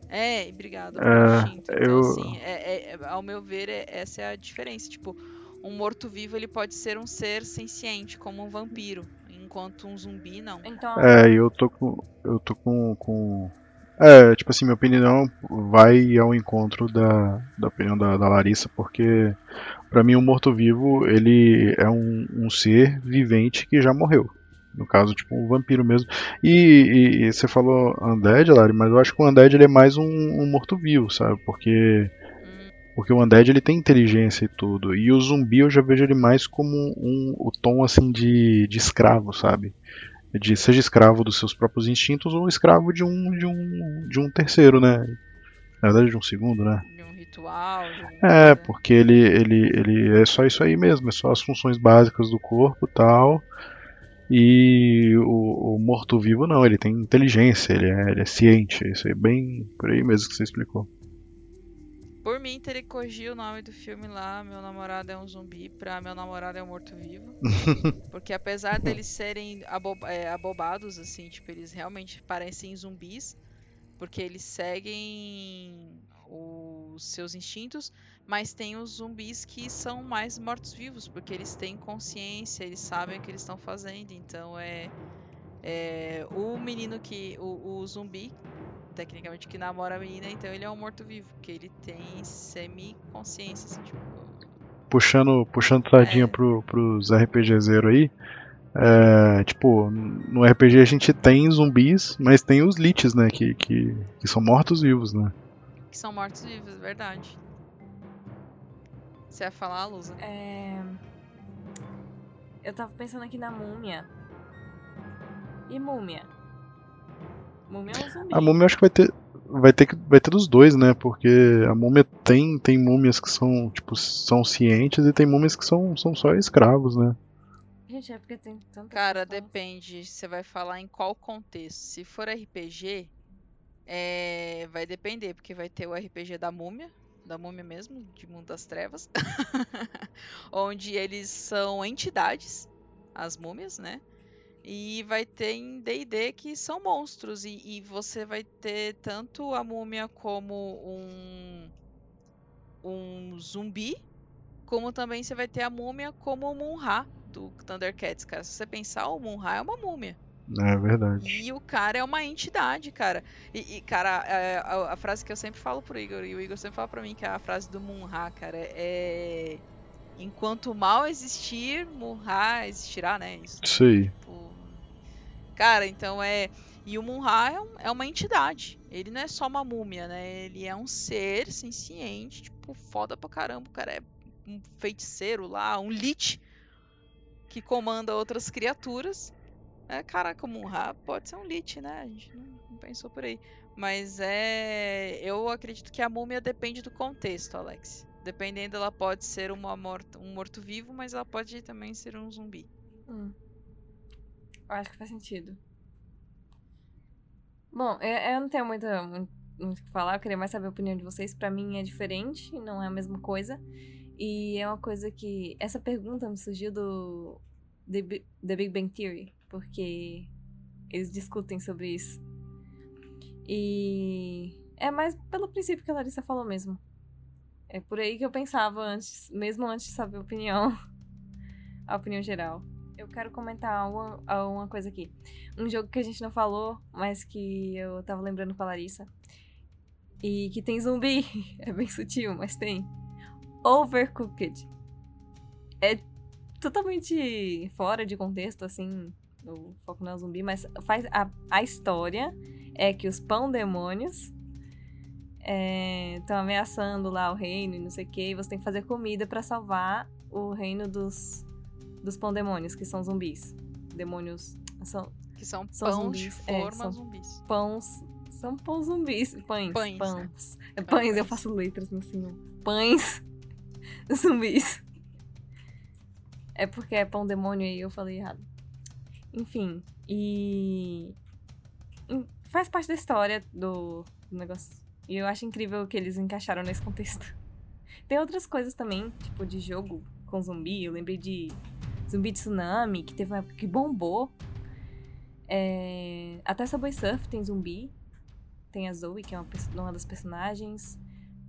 É, 0.07 0.49
obrigado. 0.49 0.99
É, 0.99 1.53
então, 1.55 1.75
eu- 1.77 1.99
assim, 1.99 2.37
é- 2.37 2.93
é- 2.93 3.05
ao 3.05 3.21
meu 3.21 3.41
ver, 3.41 3.69
é- 3.69 3.85
essa 3.87 4.21
é 4.21 4.29
a 4.31 4.35
diferença. 4.35 4.89
Tipo, 4.89 5.15
um 5.63 5.71
morto-vivo 5.75 6.35
ele 6.35 6.47
pode 6.47 6.73
ser 6.73 6.97
um 6.97 7.05
ser 7.05 7.45
senciente, 7.45 8.17
como 8.17 8.43
um 8.43 8.49
vampiro, 8.49 9.07
enquanto 9.29 9.87
um 9.87 9.97
zumbi 9.97 10.41
não. 10.41 10.61
Então, 10.65 10.99
É, 10.99 11.29
e 11.29 11.35
eu 11.35 11.51
tô 11.51 11.69
com. 11.69 12.03
Eu 12.23 12.39
tô 12.39 12.55
com. 12.55 12.95
com... 12.97 13.51
É, 14.01 14.33
tipo 14.35 14.49
assim, 14.49 14.63
minha 14.65 14.75
opinião 14.75 15.25
vai 15.69 16.17
ao 16.17 16.33
encontro 16.33 16.87
da, 16.87 17.37
da 17.57 17.67
opinião 17.67 17.97
da, 17.97 18.15
da 18.17 18.29
Larissa, 18.29 18.69
porque 18.73 19.35
pra 19.89 20.03
mim 20.03 20.15
um 20.15 20.21
morto-vivo 20.21 21.05
ele 21.07 21.75
é 21.77 21.89
um, 21.89 22.25
um 22.31 22.49
ser 22.49 22.99
vivente 23.01 23.67
que 23.67 23.81
já 23.81 23.93
morreu. 23.93 24.29
No 24.73 24.85
caso, 24.85 25.13
tipo, 25.15 25.35
um 25.35 25.47
vampiro 25.47 25.83
mesmo. 25.83 26.07
E, 26.43 26.49
e- 26.51 27.23
e 27.27 27.33
você 27.33 27.47
falou 27.47 27.95
Undead, 28.01 28.51
Lari, 28.51 28.71
mas 28.71 28.89
eu 28.89 28.99
acho 28.99 29.13
que 29.15 29.21
o 29.21 29.27
Undead 29.27 29.53
ele 29.55 29.65
é 29.65 29.67
mais 29.67 29.97
um, 29.97 30.03
um 30.03 30.49
morto-vivo, 30.49 31.09
sabe? 31.09 31.39
Porque 31.45 32.09
porque 32.95 33.13
o 33.13 33.23
Undead 33.23 33.49
ele 33.49 33.61
tem 33.61 33.77
inteligência 33.77 34.45
e 34.45 34.49
tudo. 34.57 34.93
E 34.93 35.11
o 35.11 35.19
zumbi 35.21 35.59
eu 35.59 35.69
já 35.69 35.81
vejo 35.81 36.03
ele 36.03 36.13
mais 36.15 36.45
como 36.45 36.69
um, 36.97 37.33
o 37.37 37.51
tom 37.61 37.83
assim 37.83 38.11
de, 38.11 38.67
de 38.67 38.77
escravo, 38.77 39.31
sabe? 39.33 39.73
De 40.33 40.55
seja 40.55 40.79
escravo 40.79 41.23
dos 41.23 41.39
seus 41.39 41.53
próprios 41.53 41.87
instintos 41.87 42.33
ou 42.33 42.47
escravo 42.47 42.91
de 42.93 43.03
um 43.03 43.31
de 43.31 43.45
um 43.45 44.05
de 44.07 44.19
um 44.19 44.29
terceiro, 44.29 44.79
né? 44.79 44.97
Na 45.81 45.89
verdade 45.89 46.09
de 46.11 46.17
um 46.17 46.21
segundo, 46.21 46.63
né? 46.63 46.81
Ritual. 47.19 47.83
É, 48.23 48.55
porque 48.55 48.93
ele 48.93 49.19
ele 49.19 49.69
ele 49.77 50.21
é 50.21 50.25
só 50.25 50.45
isso 50.45 50.63
aí 50.63 50.75
mesmo, 50.75 51.09
é 51.09 51.11
só 51.11 51.31
as 51.31 51.41
funções 51.41 51.77
básicas 51.77 52.29
do 52.29 52.39
corpo, 52.39 52.87
tal. 52.87 53.41
E 54.29 55.15
o, 55.17 55.75
o 55.75 55.79
morto-vivo 55.79 56.45
não, 56.45 56.63
ele 56.63 56.77
tem 56.77 56.91
inteligência, 56.93 57.73
ele 57.73 57.89
é, 57.89 58.11
ele 58.11 58.21
é 58.21 58.25
ciente, 58.25 58.87
isso 58.87 59.07
é 59.07 59.15
bem 59.15 59.67
por 59.77 59.89
aí 59.89 60.03
mesmo 60.03 60.29
que 60.29 60.35
você 60.35 60.43
explicou. 60.43 60.87
Por 62.23 62.39
mim, 62.39 62.59
teria 62.59 62.83
que 62.83 62.87
corrigir 62.87 63.31
o 63.31 63.35
nome 63.35 63.63
do 63.63 63.71
filme 63.71 64.07
lá, 64.07 64.43
Meu 64.43 64.61
Namorado 64.61 65.11
é 65.11 65.17
um 65.17 65.27
Zumbi, 65.27 65.67
pra 65.67 65.99
Meu 65.99 66.13
Namorado 66.13 66.59
é 66.59 66.63
um 66.63 66.67
Morto-Vivo. 66.67 67.33
Porque 68.11 68.33
apesar 68.33 68.79
deles 68.79 69.07
serem 69.07 69.63
é, 70.05 70.29
abobados, 70.29 70.99
assim, 70.99 71.27
tipo, 71.29 71.49
eles 71.49 71.71
realmente 71.71 72.21
parecem 72.21 72.75
zumbis, 72.75 73.35
porque 73.97 74.21
eles 74.21 74.43
seguem 74.43 75.99
os 77.07 77.13
seus 77.13 77.33
instintos, 77.35 77.91
mas 78.27 78.53
tem 78.53 78.75
os 78.77 78.97
zumbis 78.97 79.45
que 79.45 79.69
são 79.69 80.03
mais 80.03 80.37
mortos-vivos, 80.37 81.07
porque 81.07 81.33
eles 81.33 81.55
têm 81.55 81.77
consciência, 81.77 82.63
eles 82.63 82.79
sabem 82.81 83.17
o 83.17 83.21
que 83.21 83.31
eles 83.31 83.41
estão 83.41 83.57
fazendo, 83.57 84.11
então 84.11 84.57
é... 84.59 84.91
é, 85.63 86.25
o 86.31 86.57
menino 86.59 86.99
que... 86.99 87.37
o, 87.39 87.79
o 87.79 87.87
zumbi 87.87 88.31
tecnicamente 88.95 89.47
que 89.47 89.57
namora 89.57 89.95
a 89.95 89.99
menina, 89.99 90.29
então 90.29 90.53
ele 90.53 90.65
é 90.65 90.69
um 90.69 90.75
morto-vivo, 90.75 91.27
porque 91.33 91.51
ele 91.51 91.69
tem 91.81 92.23
semi-consciência, 92.23 93.67
assim, 93.67 93.81
tipo. 93.83 93.97
puxando, 94.89 95.45
puxando 95.47 95.89
sardinha 95.89 96.25
É. 96.25 96.27
pro, 96.27 96.63
pros 96.63 97.11
RPG 97.11 97.59
zero 97.61 97.87
aí. 97.89 98.11
é, 98.75 99.43
tipo, 99.45 99.89
no 99.91 100.43
RPG 100.45 100.79
a 100.79 100.85
gente 100.85 101.13
tem 101.13 101.49
zumbis, 101.51 102.15
mas 102.19 102.41
tem 102.43 102.61
os 102.63 102.77
liches, 102.77 103.13
né? 103.15 103.29
Que, 103.31 103.55
que, 103.55 103.95
que 104.19 104.27
são 104.27 104.41
mortos-vivos, 104.41 105.13
né? 105.13 105.31
Que 105.89 105.97
são 105.97 106.13
mortos-vivos, 106.13 106.73
é 106.73 106.77
verdade. 106.77 107.37
Você 109.29 109.43
ia 109.43 109.51
falar, 109.51 109.85
Lusa? 109.85 110.15
é... 110.19 110.81
Eu 112.63 112.73
tava 112.73 112.91
pensando 112.97 113.23
aqui 113.23 113.37
na 113.37 113.49
múmia. 113.49 114.05
E 115.69 115.79
múmia? 115.79 116.23
Múmia 117.69 117.93
é 117.95 118.05
um 118.05 118.09
zumbi. 118.09 118.33
A 118.33 118.41
múmia 118.41 118.61
eu 118.61 118.65
acho 118.65 118.75
que 118.75 118.81
vai 118.81 118.89
ter. 118.89 119.13
Vai 119.51 119.73
ter, 119.73 119.87
que, 119.87 119.95
vai 119.95 120.19
ter 120.19 120.29
dos 120.29 120.47
dois, 120.47 120.75
né? 120.75 120.93
Porque 120.93 121.27
a 121.67 121.73
múmia 121.73 122.03
tem, 122.23 122.59
tem 122.59 122.77
múmias 122.77 123.19
que 123.19 123.31
são, 123.31 123.71
tipo, 123.71 123.95
são 123.95 124.43
cientes 124.43 125.03
e 125.03 125.11
tem 125.11 125.25
múmias 125.25 125.55
que 125.55 125.65
são, 125.65 125.97
são 125.97 126.13
só 126.13 126.35
escravos, 126.35 126.95
né? 126.95 127.15
Gente, 127.87 128.13
é 128.13 128.19
porque 128.19 128.37
tem 128.37 128.59
tanta 128.71 128.89
Cara, 128.89 129.25
depende. 129.25 130.05
Você 130.05 130.27
vai 130.27 130.43
falar 130.43 130.79
em 130.79 130.87
qual 130.87 131.15
contexto. 131.15 131.77
Se 131.77 132.03
for 132.03 132.29
RPG, 132.29 133.09
é, 133.89 134.67
vai 134.69 134.85
depender, 134.85 135.33
porque 135.33 135.55
vai 135.55 135.69
ter 135.69 135.87
o 135.87 135.95
RPG 135.95 136.37
da 136.37 136.51
múmia, 136.51 136.91
da 137.25 137.37
múmia 137.39 137.63
mesmo, 137.63 138.05
de 138.13 138.27
Mundo 138.27 138.45
das 138.47 138.65
Trevas, 138.67 139.09
onde 140.53 140.95
eles 140.95 141.31
são 141.31 141.83
entidades, 141.83 142.67
as 143.15 143.35
múmias, 143.37 143.79
né? 143.79 144.01
E 144.63 145.03
vai 145.03 145.25
ter 145.25 145.53
em 145.53 145.81
D&D 145.81 146.33
que 146.33 146.55
são 146.55 146.83
monstros 146.83 147.45
e, 147.45 147.61
e 147.63 147.81
você 147.81 148.25
vai 148.25 148.45
ter 148.61 148.95
tanto 149.01 149.53
a 149.55 149.63
múmia 149.63 150.09
como 150.09 150.53
um 150.85 151.71
um 152.83 153.39
zumbi, 153.39 153.95
como 154.65 154.93
também 154.93 155.23
você 155.23 155.35
vai 155.35 155.47
ter 155.49 155.63
a 155.63 155.69
múmia 155.71 156.13
como 156.13 156.51
o 156.51 156.55
Munra 156.55 157.07
do 157.25 157.53
Thundercats, 157.65 158.25
cara. 158.25 158.43
Se 158.43 158.53
você 158.53 158.67
pensar, 158.67 159.07
o 159.09 159.19
Munra 159.19 159.55
é 159.57 159.61
uma 159.61 159.77
múmia. 159.83 160.19
É 160.57 160.77
verdade. 160.77 161.25
E 161.27 161.51
o 161.51 161.59
cara 161.61 161.97
é 161.99 162.03
uma 162.03 162.23
entidade, 162.23 162.91
cara. 162.91 163.23
E, 163.53 163.77
e, 163.77 163.81
cara, 163.81 164.23
é, 164.25 164.57
a, 164.57 164.93
a 164.93 164.95
frase 164.97 165.23
que 165.23 165.31
eu 165.31 165.35
sempre 165.35 165.59
falo 165.59 165.81
pro 165.81 165.99
Igor, 165.99 166.23
e 166.23 166.33
o 166.33 166.41
Igor 166.41 166.57
sempre 166.57 166.75
fala 166.75 166.87
pra 166.87 167.01
mim, 167.01 167.13
que 167.15 167.25
é 167.25 167.29
a 167.29 167.39
frase 167.39 167.69
do 167.69 167.79
Munra, 167.79 168.31
cara, 168.31 168.57
é. 168.57 169.59
Enquanto 170.17 170.71
o 170.71 170.75
mal 170.75 171.07
existir, 171.07 171.85
Munra 171.87 172.67
existirá, 172.67 173.19
né? 173.19 173.37
Isso, 173.37 173.59
aí. 173.63 174.05
Tipo, 174.05 174.55
Cara, 175.55 175.85
então 175.85 176.23
é. 176.23 176.49
E 176.85 176.97
o 176.97 177.03
Munra 177.03 177.49
é, 177.51 177.59
um- 177.59 177.75
é 177.79 177.91
uma 177.91 178.05
entidade. 178.05 178.79
Ele 178.89 179.11
não 179.11 179.21
é 179.21 179.27
só 179.27 179.45
uma 179.47 179.63
múmia, 179.63 180.07
né? 180.07 180.45
Ele 180.45 180.65
é 180.65 180.75
um 180.75 180.87
ser 180.87 181.51
senciente, 181.51 182.43
tipo, 182.43 182.73
foda 182.73 183.17
pra 183.17 183.29
caramba. 183.29 183.67
O 183.69 183.71
cara 183.73 183.93
é 183.93 183.99
um 184.47 184.61
feiticeiro 184.79 185.47
lá, 185.47 185.77
um 185.79 185.91
lich 185.91 186.39
que 187.49 187.61
comanda 187.61 188.15
outras 188.15 188.49
criaturas. 188.49 189.33
É, 189.89 190.03
caraca, 190.03 190.45
o 190.45 190.47
Munra 190.47 190.93
pode 191.03 191.27
ser 191.27 191.35
um 191.35 191.43
lich, 191.43 191.81
né? 191.81 192.01
A 192.01 192.07
gente 192.07 192.31
não, 192.37 192.77
pensou 192.77 193.09
por 193.09 193.23
aí. 193.23 193.39
Mas 193.75 194.19
é. 194.19 195.19
Eu 195.23 195.49
acredito 195.49 195.91
que 195.91 196.01
a 196.01 196.07
múmia 196.07 196.39
depende 196.39 196.83
do 196.83 196.91
contexto, 196.91 197.55
Alex. 197.55 198.07
Dependendo, 198.23 198.77
ela 198.77 198.91
pode 198.91 199.25
ser 199.25 199.51
uma 199.51 199.73
um 199.73 200.33
morto-vivo, 200.33 200.93
mas 200.93 201.13
ela 201.13 201.25
pode 201.25 201.63
também 201.63 201.95
ser 201.95 202.15
um 202.15 202.29
zumbi. 202.29 202.69
Hum. 203.07 203.33
Eu 204.69 204.75
acho 204.75 204.91
que 204.91 204.97
faz 204.97 205.09
sentido. 205.09 205.57
Bom, 207.71 207.97
eu, 207.99 208.33
eu 208.33 208.41
não 208.41 208.49
tenho 208.49 208.65
muita, 208.65 209.01
muito 209.03 209.39
muito 209.59 209.81
o 209.81 209.83
que 209.83 209.91
falar, 209.91 210.15
eu 210.15 210.19
queria 210.19 210.37
mais 210.37 210.51
saber 210.51 210.67
a 210.67 210.69
opinião 210.69 210.95
de 210.95 211.03
vocês. 211.03 211.33
Pra 211.33 211.49
mim 211.49 211.77
é 211.77 211.83
diferente, 211.83 212.51
não 212.59 212.81
é 212.81 212.87
a 212.87 212.91
mesma 212.91 213.19
coisa. 213.19 213.59
E 214.17 214.57
é 214.57 214.67
uma 214.67 214.77
coisa 214.77 215.09
que. 215.11 215.55
Essa 215.59 215.79
pergunta 215.79 216.29
me 216.29 216.37
surgiu 216.37 216.71
do 216.71 217.41
The, 217.91 218.23
The 218.45 218.55
Big 218.55 218.69
Bang 218.69 218.89
Theory, 218.89 219.33
porque 219.49 220.27
eles 220.89 221.11
discutem 221.11 221.59
sobre 221.59 221.95
isso. 221.95 222.21
E 223.47 224.55
é 224.77 224.91
mais 224.91 225.15
pelo 225.29 225.47
princípio 225.47 225.83
que 225.83 225.91
a 225.91 225.95
Larissa 225.95 226.21
falou 226.21 226.45
mesmo. 226.45 226.79
É 227.67 227.79
por 227.79 227.99
aí 227.99 228.17
que 228.17 228.25
eu 228.25 228.31
pensava 228.31 228.81
antes, 228.81 229.29
mesmo 229.31 229.67
antes 229.67 229.87
de 229.87 229.93
saber 229.93 230.17
a 230.17 230.21
opinião. 230.21 230.77
A 231.87 231.95
opinião 231.95 232.21
geral. 232.21 232.61
Eu 232.95 233.07
quero 233.07 233.31
comentar 233.31 233.89
uma, 233.89 234.45
uma 234.45 234.67
coisa 234.67 234.89
aqui. 234.89 235.11
Um 235.57 235.67
jogo 235.67 235.89
que 235.89 235.97
a 235.97 236.03
gente 236.03 236.21
não 236.21 236.29
falou, 236.29 236.77
mas 236.93 237.23
que 237.23 237.75
eu 237.75 238.03
tava 238.03 238.21
lembrando 238.21 238.53
com 238.53 238.61
a 238.61 238.67
Larissa. 238.67 239.07
E 240.21 240.51
que 240.51 240.61
tem 240.61 240.79
zumbi. 240.79 241.25
É 241.57 241.73
bem 241.73 241.87
sutil, 241.87 242.35
mas 242.35 242.55
tem. 242.55 242.85
Overcooked. 243.65 244.69
É 245.81 245.99
totalmente 246.59 247.71
fora 247.75 248.05
de 248.05 248.15
contexto, 248.15 248.65
assim, 248.65 249.11
o 249.45 249.73
foco 249.85 250.03
não 250.03 250.11
é 250.11 250.15
o 250.15 250.17
zumbi, 250.17 250.43
mas 250.43 250.65
faz 250.83 251.05
a, 251.11 251.29
a 251.49 251.63
história 251.63 252.33
é 252.75 252.93
que 252.93 253.07
os 253.07 253.19
pão 253.19 253.49
demônios 253.51 254.33
estão 256.17 256.37
ameaçando 256.37 257.09
lá 257.09 257.31
o 257.31 257.35
reino 257.35 257.75
e 257.75 257.79
não 257.79 257.89
sei 257.89 258.05
o 258.05 258.09
que, 258.09 258.31
e 258.31 258.35
você 258.35 258.49
tem 258.49 258.59
que 258.59 258.63
fazer 258.63 258.83
comida 258.83 259.25
pra 259.25 259.41
salvar 259.41 260.07
o 260.29 260.53
reino 260.53 260.87
dos, 260.87 261.43
dos 262.03 262.17
pão 262.17 262.31
demônios, 262.31 262.75
que 262.75 262.85
são 262.85 263.03
zumbis. 263.03 263.55
Demônios 263.95 264.57
são 264.83 265.11
Que 265.35 265.45
são 265.45 265.67
São 265.71 265.89
pães 266.11 266.17
de 266.19 266.29
zumbis, 266.29 266.47
é, 266.47 266.61
forma 266.61 266.77
são- 266.83 266.91
zumbis. 266.91 267.43
pães. 267.47 268.03
São 268.29 268.55
pão 268.55 268.81
zumbis. 268.83 269.35
Pães. 269.47 269.73
Pães, 269.73 269.97
Pães. 269.97 270.57
É 270.75 270.81
São 270.81 270.85
pães, 270.85 271.09
eu 271.17 271.23
pães. 271.25 271.27
faço 271.29 271.49
letras 271.53 271.89
no 271.89 272.01
cima. 272.01 272.31
Pães 272.63 273.23
zumbis. 274.13 274.81
É 276.55 276.67
porque 276.67 276.95
é 276.95 277.05
pão 277.05 277.25
demônio 277.25 277.65
aí, 277.65 277.79
eu 277.79 277.89
falei 277.89 278.17
errado. 278.19 278.39
Enfim, 279.33 279.83
e. 280.07 281.13
Faz 282.45 282.67
parte 282.67 282.87
da 282.87 282.95
história 282.95 283.43
do, 283.53 284.03
do 284.31 284.37
negócio. 284.37 284.75
E 285.07 285.15
eu 285.15 285.27
acho 285.27 285.45
incrível 285.45 285.85
que 285.87 285.95
eles 285.95 286.17
encaixaram 286.17 286.63
nesse 286.63 286.81
contexto. 286.81 287.35
Tem 288.07 288.17
outras 288.17 288.45
coisas 288.45 288.73
também, 288.73 289.11
tipo 289.21 289.45
de 289.45 289.59
jogo 289.59 290.03
com 290.25 290.41
zumbi. 290.41 290.83
Eu 290.83 290.93
lembrei 290.93 291.17
de 291.17 291.49
Zumbi 292.09 292.31
Tsunami, 292.31 293.03
que 293.03 293.13
teve 293.13 293.31
uma 293.31 293.37
época 293.37 293.53
que 293.53 293.67
bombou. 293.67 294.31
É, 295.47 296.39
Até 296.43 296.65
Subway 296.65 296.91
Surf 296.91 297.27
tem 297.27 297.43
zumbi. 297.43 297.91
Tem 298.71 298.87
a 298.87 298.93
Zoe, 298.93 299.23
que 299.23 299.33
é 299.33 299.39
uma, 299.39 299.47
uma 299.75 299.93
das 299.93 300.05
personagens. 300.05 300.97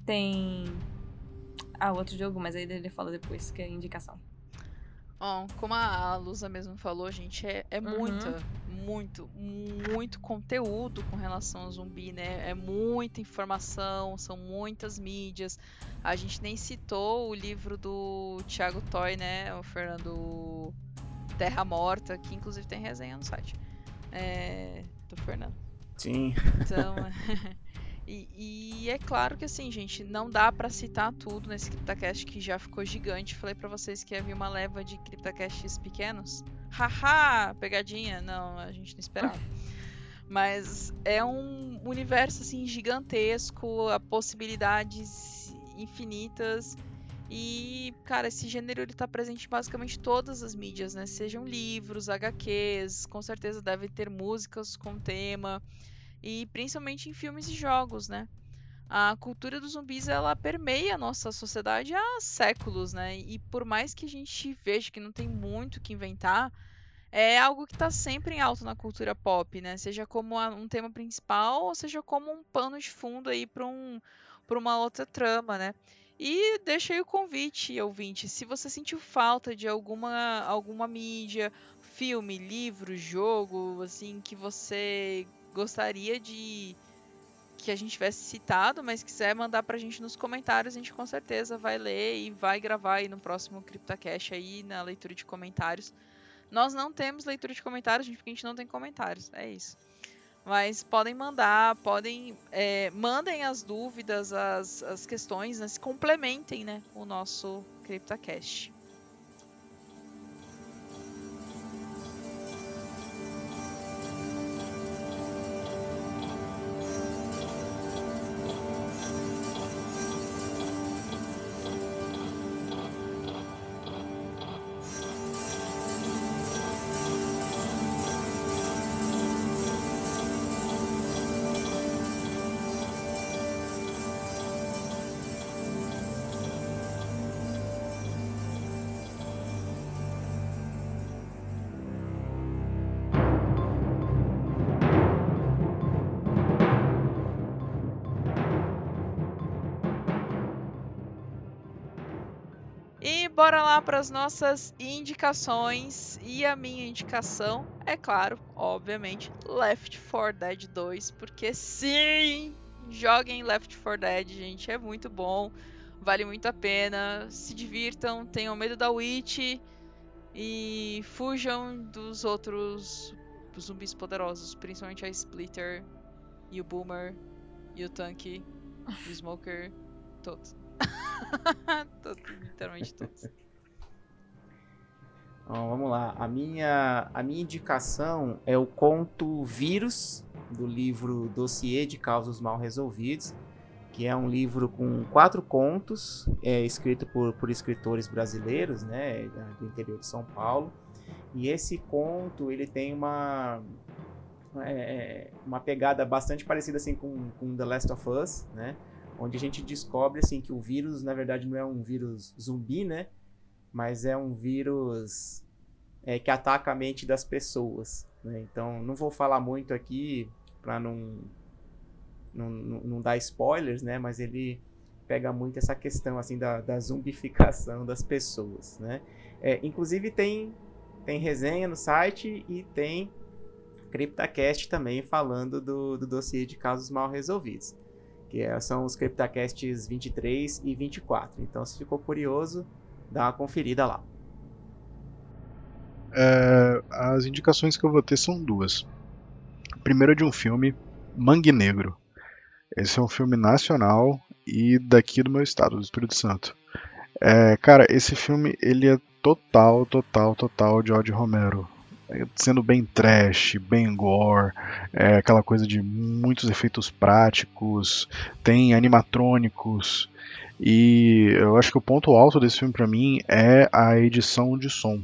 Tem. 0.05 0.65
Ah, 1.78 1.93
outro 1.93 2.16
jogo, 2.16 2.40
mas 2.40 2.55
aí 2.55 2.62
ele 2.62 2.90
fala 2.90 3.11
depois, 3.11 3.51
que 3.51 3.62
é 3.62 3.69
indicação. 3.69 4.19
Bom, 5.20 5.47
como 5.59 5.74
a 5.74 6.16
Lusa 6.16 6.48
mesmo 6.48 6.78
falou, 6.78 7.12
gente, 7.12 7.47
é, 7.47 7.66
é 7.70 7.78
Uhum. 7.78 7.90
muita, 7.90 8.42
muito, 8.66 9.28
muito 9.36 10.18
conteúdo 10.18 11.02
com 11.05 11.16
relação 11.16 11.60
ao 11.64 11.70
zumbi, 11.72 12.10
né? 12.10 12.48
É 12.48 12.55
muita 12.55 13.20
informação, 13.20 14.16
são 14.16 14.34
muitas 14.38 14.98
mídias. 14.98 15.59
A 16.02 16.16
gente 16.16 16.42
nem 16.42 16.56
citou 16.56 17.28
o 17.28 17.34
livro 17.34 17.76
do 17.76 18.38
Thiago 18.48 18.80
Toy, 18.90 19.14
né? 19.18 19.55
O 19.56 19.62
Fernando 19.62 20.72
Terra 21.36 21.66
Morta, 21.66 22.16
que 22.16 22.34
inclusive 22.34 22.66
tem 22.66 22.80
resenha 22.80 23.18
no 23.18 23.22
site. 23.22 23.55
É, 24.10 24.82
do 25.06 25.16
Fernando. 25.18 25.55
Sim. 25.98 26.34
Então, 26.64 26.94
e, 28.06 28.28
e 28.36 28.90
é 28.90 28.98
claro 28.98 29.36
que 29.36 29.44
assim, 29.44 29.70
gente, 29.70 30.02
não 30.02 30.28
dá 30.28 30.51
pra 30.51 30.68
citar 30.68 31.12
tudo 31.12 31.48
nesse 31.48 31.70
CryptoCast 31.70 32.27
que 32.27 32.40
já 32.40 32.59
ficou 32.59 32.85
gigante. 32.85 33.36
Falei 33.36 33.55
pra 33.55 33.68
vocês 33.68 34.02
que 34.02 34.14
havia 34.14 34.35
uma 34.35 34.48
leva 34.48 34.82
de 34.82 34.98
CryptoCasts 34.98 35.78
pequenos. 35.78 36.43
Haha, 36.70 37.55
pegadinha. 37.55 38.20
Não, 38.20 38.59
a 38.59 38.72
gente 38.72 38.94
não 38.94 39.01
esperava. 39.01 39.39
Mas 40.28 40.93
é 41.05 41.24
um 41.24 41.81
universo 41.85 42.43
assim 42.43 42.66
gigantesco, 42.66 43.89
a 43.89 43.98
possibilidades 43.98 45.55
infinitas. 45.77 46.77
E, 47.28 47.94
cara, 48.05 48.27
esse 48.27 48.48
gênero 48.48 48.82
ele 48.82 48.93
tá 48.93 49.06
presente 49.06 49.47
em 49.47 49.48
basicamente 49.48 49.98
todas 49.98 50.43
as 50.43 50.55
mídias, 50.55 50.94
né? 50.94 51.06
Sejam 51.06 51.44
livros, 51.44 52.09
HQs, 52.09 53.06
com 53.06 53.22
certeza 53.22 53.62
deve 53.62 53.89
ter 53.89 54.10
músicas 54.10 54.77
com 54.77 54.98
tema 54.98 55.62
e 56.22 56.47
principalmente 56.47 57.09
em 57.09 57.14
filmes 57.14 57.48
e 57.48 57.55
jogos, 57.55 58.09
né? 58.09 58.28
A 58.88 59.16
cultura 59.20 59.60
dos 59.60 59.72
zumbis 59.72 60.09
ela 60.09 60.34
permeia 60.34 60.97
a 60.97 60.98
nossa 60.98 61.30
sociedade 61.30 61.94
há 61.94 62.18
séculos, 62.20 62.92
né? 62.92 63.16
E 63.18 63.38
por 63.38 63.64
mais 63.64 63.94
que 63.94 64.05
a 64.05 64.09
gente 64.09 64.59
veja 64.64 64.90
que 64.90 64.98
não 64.98 65.12
tem 65.12 65.28
muito 65.28 65.80
que 65.80 65.92
inventar, 65.92 66.52
é 67.12 67.38
algo 67.38 67.66
que 67.66 67.74
está 67.74 67.90
sempre 67.90 68.36
em 68.36 68.40
alta 68.40 68.64
na 68.64 68.74
cultura 68.74 69.14
pop, 69.14 69.60
né? 69.60 69.76
Seja 69.76 70.06
como 70.06 70.38
um 70.40 70.68
tema 70.68 70.90
principal, 70.90 71.64
ou 71.64 71.74
seja 71.74 72.02
como 72.02 72.32
um 72.32 72.42
pano 72.52 72.78
de 72.78 72.90
fundo 72.90 73.30
aí 73.30 73.47
para 73.47 73.66
um, 73.66 74.01
pra 74.47 74.59
uma 74.59 74.78
outra 74.78 75.06
trama, 75.06 75.56
né? 75.56 75.74
E 76.18 76.59
deixa 76.64 76.92
aí 76.92 77.01
o 77.01 77.05
convite, 77.05 77.80
ouvinte. 77.80 78.28
Se 78.28 78.44
você 78.44 78.68
sentiu 78.68 78.98
falta 78.98 79.56
de 79.56 79.66
alguma, 79.66 80.40
alguma 80.40 80.86
mídia, 80.86 81.52
filme, 81.78 82.38
livro, 82.38 82.97
jogo, 82.97 83.82
assim, 83.82 84.20
que 84.20 84.36
você 84.36 85.26
gostaria 85.55 86.18
de 86.18 86.77
que 87.59 87.70
a 87.70 87.77
gente 87.77 87.93
tivesse 87.93 88.22
citado, 88.24 88.82
mas 88.82 89.02
quiser 89.02 89.35
mandar 89.35 89.62
pra 89.62 89.78
gente 89.78 90.01
nos 90.01 90.16
comentários, 90.16 90.74
a 90.74 90.78
gente 90.78 90.93
com 90.93 91.05
certeza 91.05 91.59
vai 91.59 91.77
ler 91.77 92.16
e 92.18 92.31
vai 92.31 92.59
gravar 92.59 92.97
aí 92.97 93.09
no 93.09 93.18
próximo 93.18 93.62
CryptoCast 93.62 94.35
aí, 94.35 94.62
na 94.62 94.82
leitura 94.82 95.14
de 95.14 95.24
comentários. 95.24 95.93
Nós 96.51 96.74
não 96.74 96.93
temos 96.93 97.24
leitura 97.24 97.55
de 97.55 97.62
comentários, 97.62 98.06
gente, 98.06 98.16
porque 98.16 98.31
a 98.31 98.35
gente 98.35 98.44
não 98.44 98.55
tem 98.55 98.66
comentários. 98.66 99.31
É 99.32 99.48
isso. 99.48 99.77
Mas 100.44 100.82
podem 100.82 101.14
mandar, 101.14 101.77
podem. 101.77 102.36
é, 102.51 102.90
mandem 102.90 103.44
as 103.44 103.62
dúvidas, 103.62 104.32
as, 104.32 104.82
as 104.82 105.06
questões, 105.06 105.60
né, 105.60 105.68
se 105.68 105.78
complementem 105.78 106.64
né, 106.64 106.82
o 106.94 107.05
nosso 107.05 107.64
CryptoCast. 107.85 108.72
Lá 153.81 153.82
para 153.82 153.98
as 153.98 154.11
nossas 154.11 154.75
indicações. 154.78 156.18
E 156.23 156.44
a 156.44 156.55
minha 156.55 156.86
indicação 156.86 157.67
é 157.86 157.97
claro, 157.97 158.39
obviamente, 158.55 159.33
Left 159.47 159.99
4 160.10 160.39
Dead 160.39 160.67
2, 160.68 161.10
porque 161.12 161.55
sim, 161.55 162.55
joguem 162.91 163.42
Left 163.42 163.76
4 163.78 164.00
Dead, 164.00 164.28
gente, 164.28 164.70
é 164.70 164.76
muito 164.76 165.09
bom, 165.09 165.50
vale 165.99 166.26
muito 166.26 166.47
a 166.47 166.52
pena. 166.52 167.26
Se 167.31 167.55
divirtam, 167.55 168.26
tenham 168.26 168.55
medo 168.55 168.76
da 168.76 168.91
Witch 168.91 169.59
e 170.34 171.00
fujam 171.05 171.83
dos 171.83 172.25
outros 172.25 173.15
zumbis 173.59 173.94
poderosos, 173.94 174.55
principalmente 174.55 175.07
a 175.07 175.09
Splitter 175.09 175.83
e 176.50 176.60
o 176.60 176.65
Boomer 176.65 177.15
e 177.75 177.84
o 177.84 177.89
Tank 177.89 178.26
e 178.26 178.44
o 179.09 179.10
Smoker, 179.15 179.73
todos. 180.23 180.55
todos, 182.02 182.23
literalmente 182.41 182.94
todos. 182.94 183.41
Então, 185.50 185.68
vamos 185.68 185.90
lá. 185.90 186.14
A 186.16 186.28
minha, 186.28 187.10
a 187.12 187.24
minha 187.24 187.42
indicação 187.42 188.38
é 188.46 188.56
o 188.56 188.64
conto 188.64 189.42
Vírus, 189.42 190.24
do 190.48 190.64
livro 190.64 191.28
Dossiê 191.34 191.84
de 191.86 191.98
Causas 191.98 192.40
Mal 192.40 192.56
Resolvidos, 192.56 193.34
que 193.90 194.06
é 194.06 194.14
um 194.14 194.28
livro 194.28 194.68
com 194.68 195.02
quatro 195.10 195.42
contos, 195.42 196.28
é 196.40 196.64
escrito 196.64 197.04
por, 197.04 197.32
por 197.32 197.50
escritores 197.50 198.06
brasileiros, 198.06 198.84
né, 198.84 199.28
do 199.58 199.66
interior 199.66 199.98
de 199.98 200.06
São 200.06 200.24
Paulo. 200.24 200.72
E 201.34 201.48
esse 201.48 201.78
conto, 201.78 202.52
ele 202.52 202.68
tem 202.68 202.94
uma 202.94 203.60
é, 204.58 205.32
uma 205.44 205.58
pegada 205.58 206.04
bastante 206.06 206.44
parecida 206.44 206.76
assim 206.76 206.94
com, 206.94 207.28
com 207.40 207.56
The 207.56 207.64
Last 207.64 207.92
of 207.92 208.08
Us, 208.08 208.46
né? 208.54 208.76
Onde 209.18 209.36
a 209.36 209.40
gente 209.40 209.62
descobre 209.64 210.20
assim 210.20 210.40
que 210.40 210.52
o 210.52 210.60
vírus, 210.60 211.02
na 211.02 211.12
verdade, 211.12 211.44
não 211.44 211.56
é 211.56 211.64
um 211.64 211.82
vírus 211.82 212.34
zumbi, 212.40 212.84
né? 212.84 213.08
Mas 213.73 214.05
é 214.05 214.16
um 214.16 214.34
vírus 214.34 215.44
é, 216.02 216.18
que 216.18 216.31
ataca 216.31 216.73
a 216.73 216.74
mente 216.74 217.07
das 217.07 217.24
pessoas. 217.24 218.08
Né? 218.24 218.40
Então, 218.40 218.82
não 218.82 218.94
vou 218.94 219.10
falar 219.10 219.40
muito 219.40 219.73
aqui 219.73 220.28
para 220.60 220.78
não, 220.78 221.18
não, 222.34 222.50
não, 222.50 223.00
dar 223.00 223.16
spoilers, 223.16 223.82
né? 223.82 223.99
Mas 223.99 224.20
ele 224.20 224.60
pega 225.07 225.32
muito 225.32 225.58
essa 225.58 225.74
questão 225.74 226.18
assim 226.18 226.39
da, 226.39 226.60
da 226.60 226.78
zumbificação 226.78 227.84
das 227.84 228.02
pessoas, 228.02 228.78
né? 228.78 229.00
É, 229.40 229.58
inclusive 229.62 230.10
tem 230.10 230.55
tem 231.05 231.18
resenha 231.18 231.66
no 231.66 231.76
site 231.76 232.44
e 232.49 232.62
tem 232.74 233.10
CryptaCast 233.90 234.68
também 234.68 235.02
falando 235.02 235.60
do, 235.60 235.97
do 235.97 236.07
dossiê 236.07 236.47
de 236.47 236.57
casos 236.57 236.90
mal 236.90 237.10
resolvidos, 237.10 237.74
que 238.28 238.42
é- 238.42 238.60
são 238.60 238.84
os 238.84 238.94
CryptaCasts 238.94 239.89
23 239.89 240.60
e 240.65 240.74
24. 240.74 241.42
Então, 241.42 241.65
se 241.65 241.78
ficou 241.78 241.99
curioso, 241.99 242.66
dá 243.10 243.24
uma 243.24 243.32
conferida 243.32 243.86
lá. 243.86 244.00
é, 246.12 246.82
as 246.90 247.24
indicações 247.24 247.76
que 247.76 247.84
eu 247.84 247.90
vou 247.90 248.02
ter 248.02 248.16
são 248.16 248.42
duas. 248.42 248.86
Primeiro 249.82 250.12
é 250.12 250.14
de 250.16 250.24
um 250.24 250.32
filme, 250.32 250.74
Mangue 251.16 251.52
Negro. 251.52 251.97
Esse 252.76 252.98
é 252.98 253.02
um 253.02 253.08
filme 253.08 253.36
nacional 253.36 254.20
e 254.47 254.78
daqui 254.78 255.22
do 255.22 255.30
meu 255.30 255.42
estado, 255.42 255.76
do 255.76 255.82
Espírito 255.82 256.14
Santo. 256.14 256.56
É, 257.20 257.56
cara, 257.56 257.86
esse 257.89 258.14
filme 258.14 258.56
ele 258.62 258.89
é 258.89 258.98
total, 259.22 259.84
total, 259.86 260.34
total 260.34 260.84
George 260.84 261.12
Romero. 261.12 261.68
É, 262.08 262.24
sendo 262.34 262.62
bem 262.62 262.84
trash, 262.84 263.56
bem 263.56 263.94
gore, 263.94 264.52
é 264.92 265.16
aquela 265.16 265.42
coisa 265.42 265.66
de 265.66 265.80
muitos 265.80 266.50
efeitos 266.50 266.90
práticos, 266.90 268.08
tem 268.42 268.74
animatrônicos 268.74 270.10
e 270.60 271.34
eu 271.39 271.56
acho 271.56 271.72
que 271.72 271.78
o 271.78 271.82
ponto 271.82 272.14
alto 272.14 272.39
desse 272.39 272.58
filme 272.58 272.74
para 272.74 272.86
mim 272.86 273.20
é 273.26 273.68
a 273.72 273.98
edição 273.98 274.58
de 274.58 274.68
som. 274.68 275.00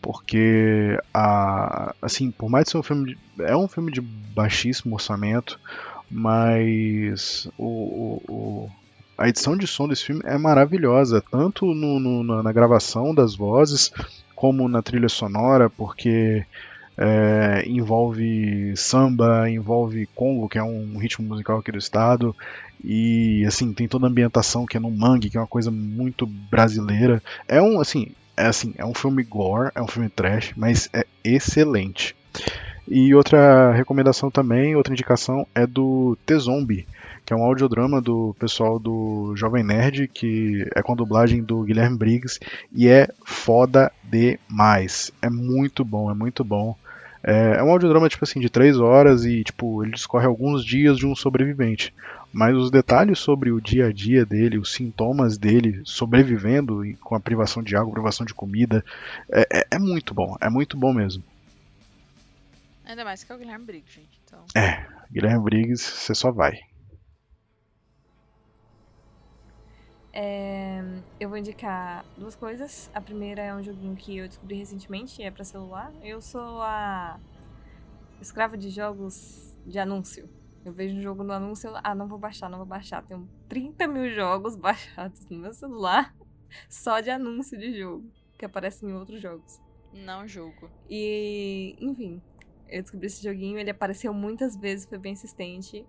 Porque 0.00 0.96
a, 1.12 1.92
assim, 2.00 2.30
por 2.30 2.48
mais 2.48 2.66
que 2.66 2.70
seja 2.70 2.78
um 2.78 2.82
filme 2.84 3.06
de, 3.06 3.42
é 3.42 3.56
um 3.56 3.66
filme 3.66 3.90
de 3.90 4.00
baixíssimo 4.00 4.94
orçamento, 4.94 5.58
mas 6.08 7.48
o, 7.58 7.64
o, 7.66 8.22
o, 8.32 8.70
a 9.18 9.28
edição 9.28 9.56
de 9.56 9.66
som 9.66 9.88
desse 9.88 10.04
filme 10.04 10.22
é 10.24 10.38
maravilhosa, 10.38 11.20
tanto 11.20 11.74
no, 11.74 11.98
no, 11.98 12.42
na 12.42 12.52
gravação 12.52 13.12
das 13.12 13.34
vozes 13.34 13.92
como 14.36 14.68
na 14.68 14.82
trilha 14.82 15.08
sonora, 15.08 15.68
porque 15.68 16.46
é, 16.98 17.64
envolve 17.66 18.74
samba, 18.76 19.48
envolve 19.50 20.06
congo, 20.14 20.48
que 20.48 20.58
é 20.58 20.62
um 20.62 20.96
ritmo 20.98 21.26
musical 21.26 21.58
aqui 21.58 21.70
do 21.72 21.78
estado, 21.78 22.34
e 22.82 23.44
assim 23.46 23.72
tem 23.72 23.88
toda 23.88 24.06
a 24.06 24.10
ambientação 24.10 24.66
que 24.66 24.76
é 24.76 24.80
no 24.80 24.90
mangue, 24.90 25.30
que 25.30 25.36
é 25.36 25.40
uma 25.40 25.46
coisa 25.46 25.70
muito 25.70 26.26
brasileira. 26.26 27.22
É 27.48 27.60
um 27.60 27.80
assim, 27.80 28.08
é 28.36 28.46
assim, 28.46 28.74
é 28.76 28.84
um 28.84 28.94
filme 28.94 29.22
gore, 29.22 29.70
é 29.74 29.82
um 29.82 29.88
filme 29.88 30.08
trash, 30.08 30.52
mas 30.56 30.88
é 30.92 31.06
excelente. 31.24 32.14
E 32.88 33.14
outra 33.14 33.72
recomendação 33.72 34.30
também, 34.30 34.76
outra 34.76 34.92
indicação 34.92 35.46
é 35.54 35.66
do 35.66 36.16
T-Zombie, 36.24 36.86
que 37.24 37.32
é 37.32 37.36
um 37.36 37.42
audiodrama 37.42 38.00
do 38.00 38.36
pessoal 38.38 38.78
do 38.78 39.34
Jovem 39.34 39.64
Nerd, 39.64 40.06
que 40.06 40.64
é 40.72 40.80
com 40.82 40.92
a 40.92 40.96
dublagem 40.96 41.42
do 41.42 41.62
Guilherme 41.62 41.98
Briggs, 41.98 42.38
e 42.72 42.86
é 42.86 43.08
foda 43.24 43.90
demais. 44.04 45.10
É 45.20 45.28
muito 45.28 45.84
bom, 45.84 46.08
é 46.08 46.14
muito 46.14 46.44
bom. 46.44 46.76
É, 47.26 47.56
é 47.58 47.62
um 47.62 47.70
audiodrama, 47.70 48.08
tipo 48.08 48.24
assim, 48.24 48.38
de 48.38 48.48
três 48.48 48.78
horas 48.78 49.24
e, 49.24 49.42
tipo, 49.42 49.82
ele 49.82 49.92
discorre 49.92 50.26
alguns 50.26 50.64
dias 50.64 50.96
de 50.96 51.06
um 51.06 51.14
sobrevivente 51.14 51.92
mas 52.36 52.54
os 52.54 52.70
detalhes 52.70 53.18
sobre 53.18 53.50
o 53.50 53.58
dia 53.58 53.86
a 53.86 53.92
dia 53.92 54.26
dele, 54.26 54.58
os 54.58 54.74
sintomas 54.74 55.38
dele 55.38 55.80
sobrevivendo 55.86 56.82
com 57.00 57.14
a 57.14 57.20
privação 57.20 57.62
de 57.62 57.74
água, 57.74 57.94
privação 57.94 58.26
de 58.26 58.34
comida, 58.34 58.84
é, 59.32 59.60
é, 59.60 59.66
é 59.70 59.78
muito 59.78 60.12
bom, 60.12 60.36
é 60.38 60.50
muito 60.50 60.76
bom 60.76 60.92
mesmo. 60.92 61.24
Ainda 62.84 63.06
mais 63.06 63.24
que 63.24 63.32
é 63.32 63.34
o 63.34 63.38
Guilherme 63.38 63.64
Briggs, 63.64 63.90
gente. 63.90 64.20
Então... 64.26 64.44
É, 64.54 64.84
Guilherme 65.10 65.42
Briggs, 65.42 65.82
você 65.82 66.14
só 66.14 66.30
vai. 66.30 66.60
É, 70.18 70.82
eu 71.20 71.28
vou 71.28 71.36
indicar 71.36 72.02
duas 72.16 72.34
coisas. 72.34 72.90
A 72.94 73.02
primeira 73.02 73.42
é 73.42 73.54
um 73.54 73.62
joguinho 73.62 73.94
que 73.94 74.16
eu 74.16 74.26
descobri 74.26 74.56
recentemente, 74.56 75.22
é 75.22 75.30
para 75.30 75.44
celular. 75.44 75.92
Eu 76.02 76.22
sou 76.22 76.62
a 76.62 77.20
escrava 78.18 78.56
de 78.56 78.70
jogos 78.70 79.54
de 79.66 79.78
anúncio. 79.78 80.26
Eu 80.64 80.72
vejo 80.72 80.96
um 80.96 81.02
jogo 81.02 81.22
no 81.22 81.34
anúncio, 81.34 81.70
ah, 81.84 81.94
não 81.94 82.08
vou 82.08 82.18
baixar, 82.18 82.48
não 82.48 82.56
vou 82.56 82.66
baixar. 82.66 83.02
Tenho 83.02 83.28
30 83.46 83.86
mil 83.86 84.10
jogos 84.14 84.56
baixados 84.56 85.28
no 85.28 85.36
meu 85.36 85.52
celular 85.52 86.16
só 86.66 87.00
de 87.00 87.10
anúncio 87.10 87.58
de 87.58 87.78
jogo, 87.78 88.10
que 88.38 88.46
aparecem 88.46 88.88
em 88.88 88.94
outros 88.94 89.20
jogos. 89.20 89.60
Não 89.92 90.26
jogo. 90.26 90.70
E, 90.88 91.76
enfim, 91.78 92.22
eu 92.70 92.80
descobri 92.80 93.08
esse 93.08 93.22
joguinho, 93.22 93.58
ele 93.58 93.70
apareceu 93.70 94.14
muitas 94.14 94.56
vezes, 94.56 94.86
foi 94.86 94.96
bem 94.96 95.12
insistente, 95.12 95.86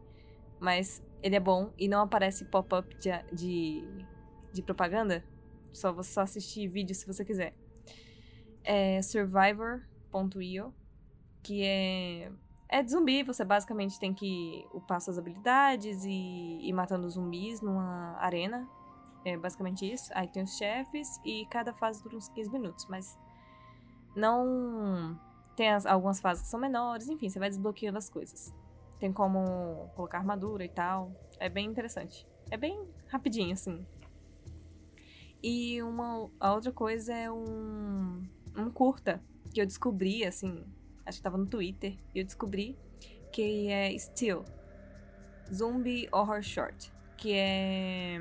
mas 0.60 1.02
ele 1.24 1.38
é 1.38 1.40
bom 1.40 1.72
e 1.78 1.88
não 1.88 2.02
aparece 2.02 2.44
pop-up 2.44 2.94
de, 2.98 3.10
de, 3.32 4.06
de, 4.58 4.64
propaganda. 4.64 5.24
Só 5.72 5.92
você 5.94 6.12
só 6.12 6.22
assistir 6.22 6.68
vídeo 6.68 6.96
se 6.96 7.06
você 7.06 7.24
quiser. 7.24 7.54
É 8.64 9.02
survivor.io, 9.02 10.74
que 11.44 11.64
é 11.64 12.32
é 12.70 12.84
de 12.84 12.92
zumbi, 12.92 13.24
você 13.24 13.46
basicamente 13.46 13.98
tem 13.98 14.14
que 14.14 14.68
upar 14.74 15.00
suas 15.00 15.18
habilidades 15.18 16.04
e 16.04 16.60
ir 16.62 16.74
matando 16.74 17.10
zumbis 17.10 17.62
numa 17.62 18.18
arena. 18.20 18.68
É 19.24 19.38
basicamente 19.38 19.90
isso. 19.90 20.12
Aí 20.14 20.28
tem 20.28 20.44
os 20.44 20.58
chefes 20.58 21.20
e 21.24 21.46
cada 21.50 21.74
fase 21.74 22.04
dura 22.04 22.18
uns 22.18 22.28
15 22.30 22.52
minutos, 22.52 22.86
mas 22.90 23.18
não. 24.16 25.18
Tem 25.56 25.72
as, 25.72 25.86
algumas 25.86 26.20
fases 26.20 26.44
que 26.44 26.50
são 26.50 26.60
menores, 26.60 27.08
enfim, 27.08 27.30
você 27.30 27.40
vai 27.40 27.50
desbloqueando 27.50 27.98
as 27.98 28.10
coisas. 28.10 28.54
Tem 29.00 29.14
como 29.14 29.90
colocar 29.96 30.18
armadura 30.18 30.66
e 30.66 30.70
tal. 30.70 31.12
É 31.40 31.48
bem 31.50 31.68
interessante. 31.68 32.28
É 32.52 32.58
bem 32.58 32.88
rapidinho, 33.08 33.54
assim. 33.54 33.86
E 35.50 35.82
uma 35.82 36.30
a 36.42 36.52
outra 36.52 36.74
coisa 36.74 37.14
é 37.14 37.32
um, 37.32 38.22
um 38.54 38.70
curta 38.70 39.22
que 39.54 39.62
eu 39.62 39.66
descobri, 39.66 40.26
assim, 40.26 40.66
acho 41.06 41.20
que 41.20 41.24
tava 41.24 41.38
no 41.38 41.46
Twitter, 41.46 41.98
e 42.14 42.20
eu 42.20 42.26
descobri 42.26 42.78
que 43.32 43.70
é 43.70 43.98
Still 43.98 44.44
Zombie 45.50 46.10
Horror 46.12 46.42
Short, 46.42 46.92
que 47.16 47.32
é 47.32 48.20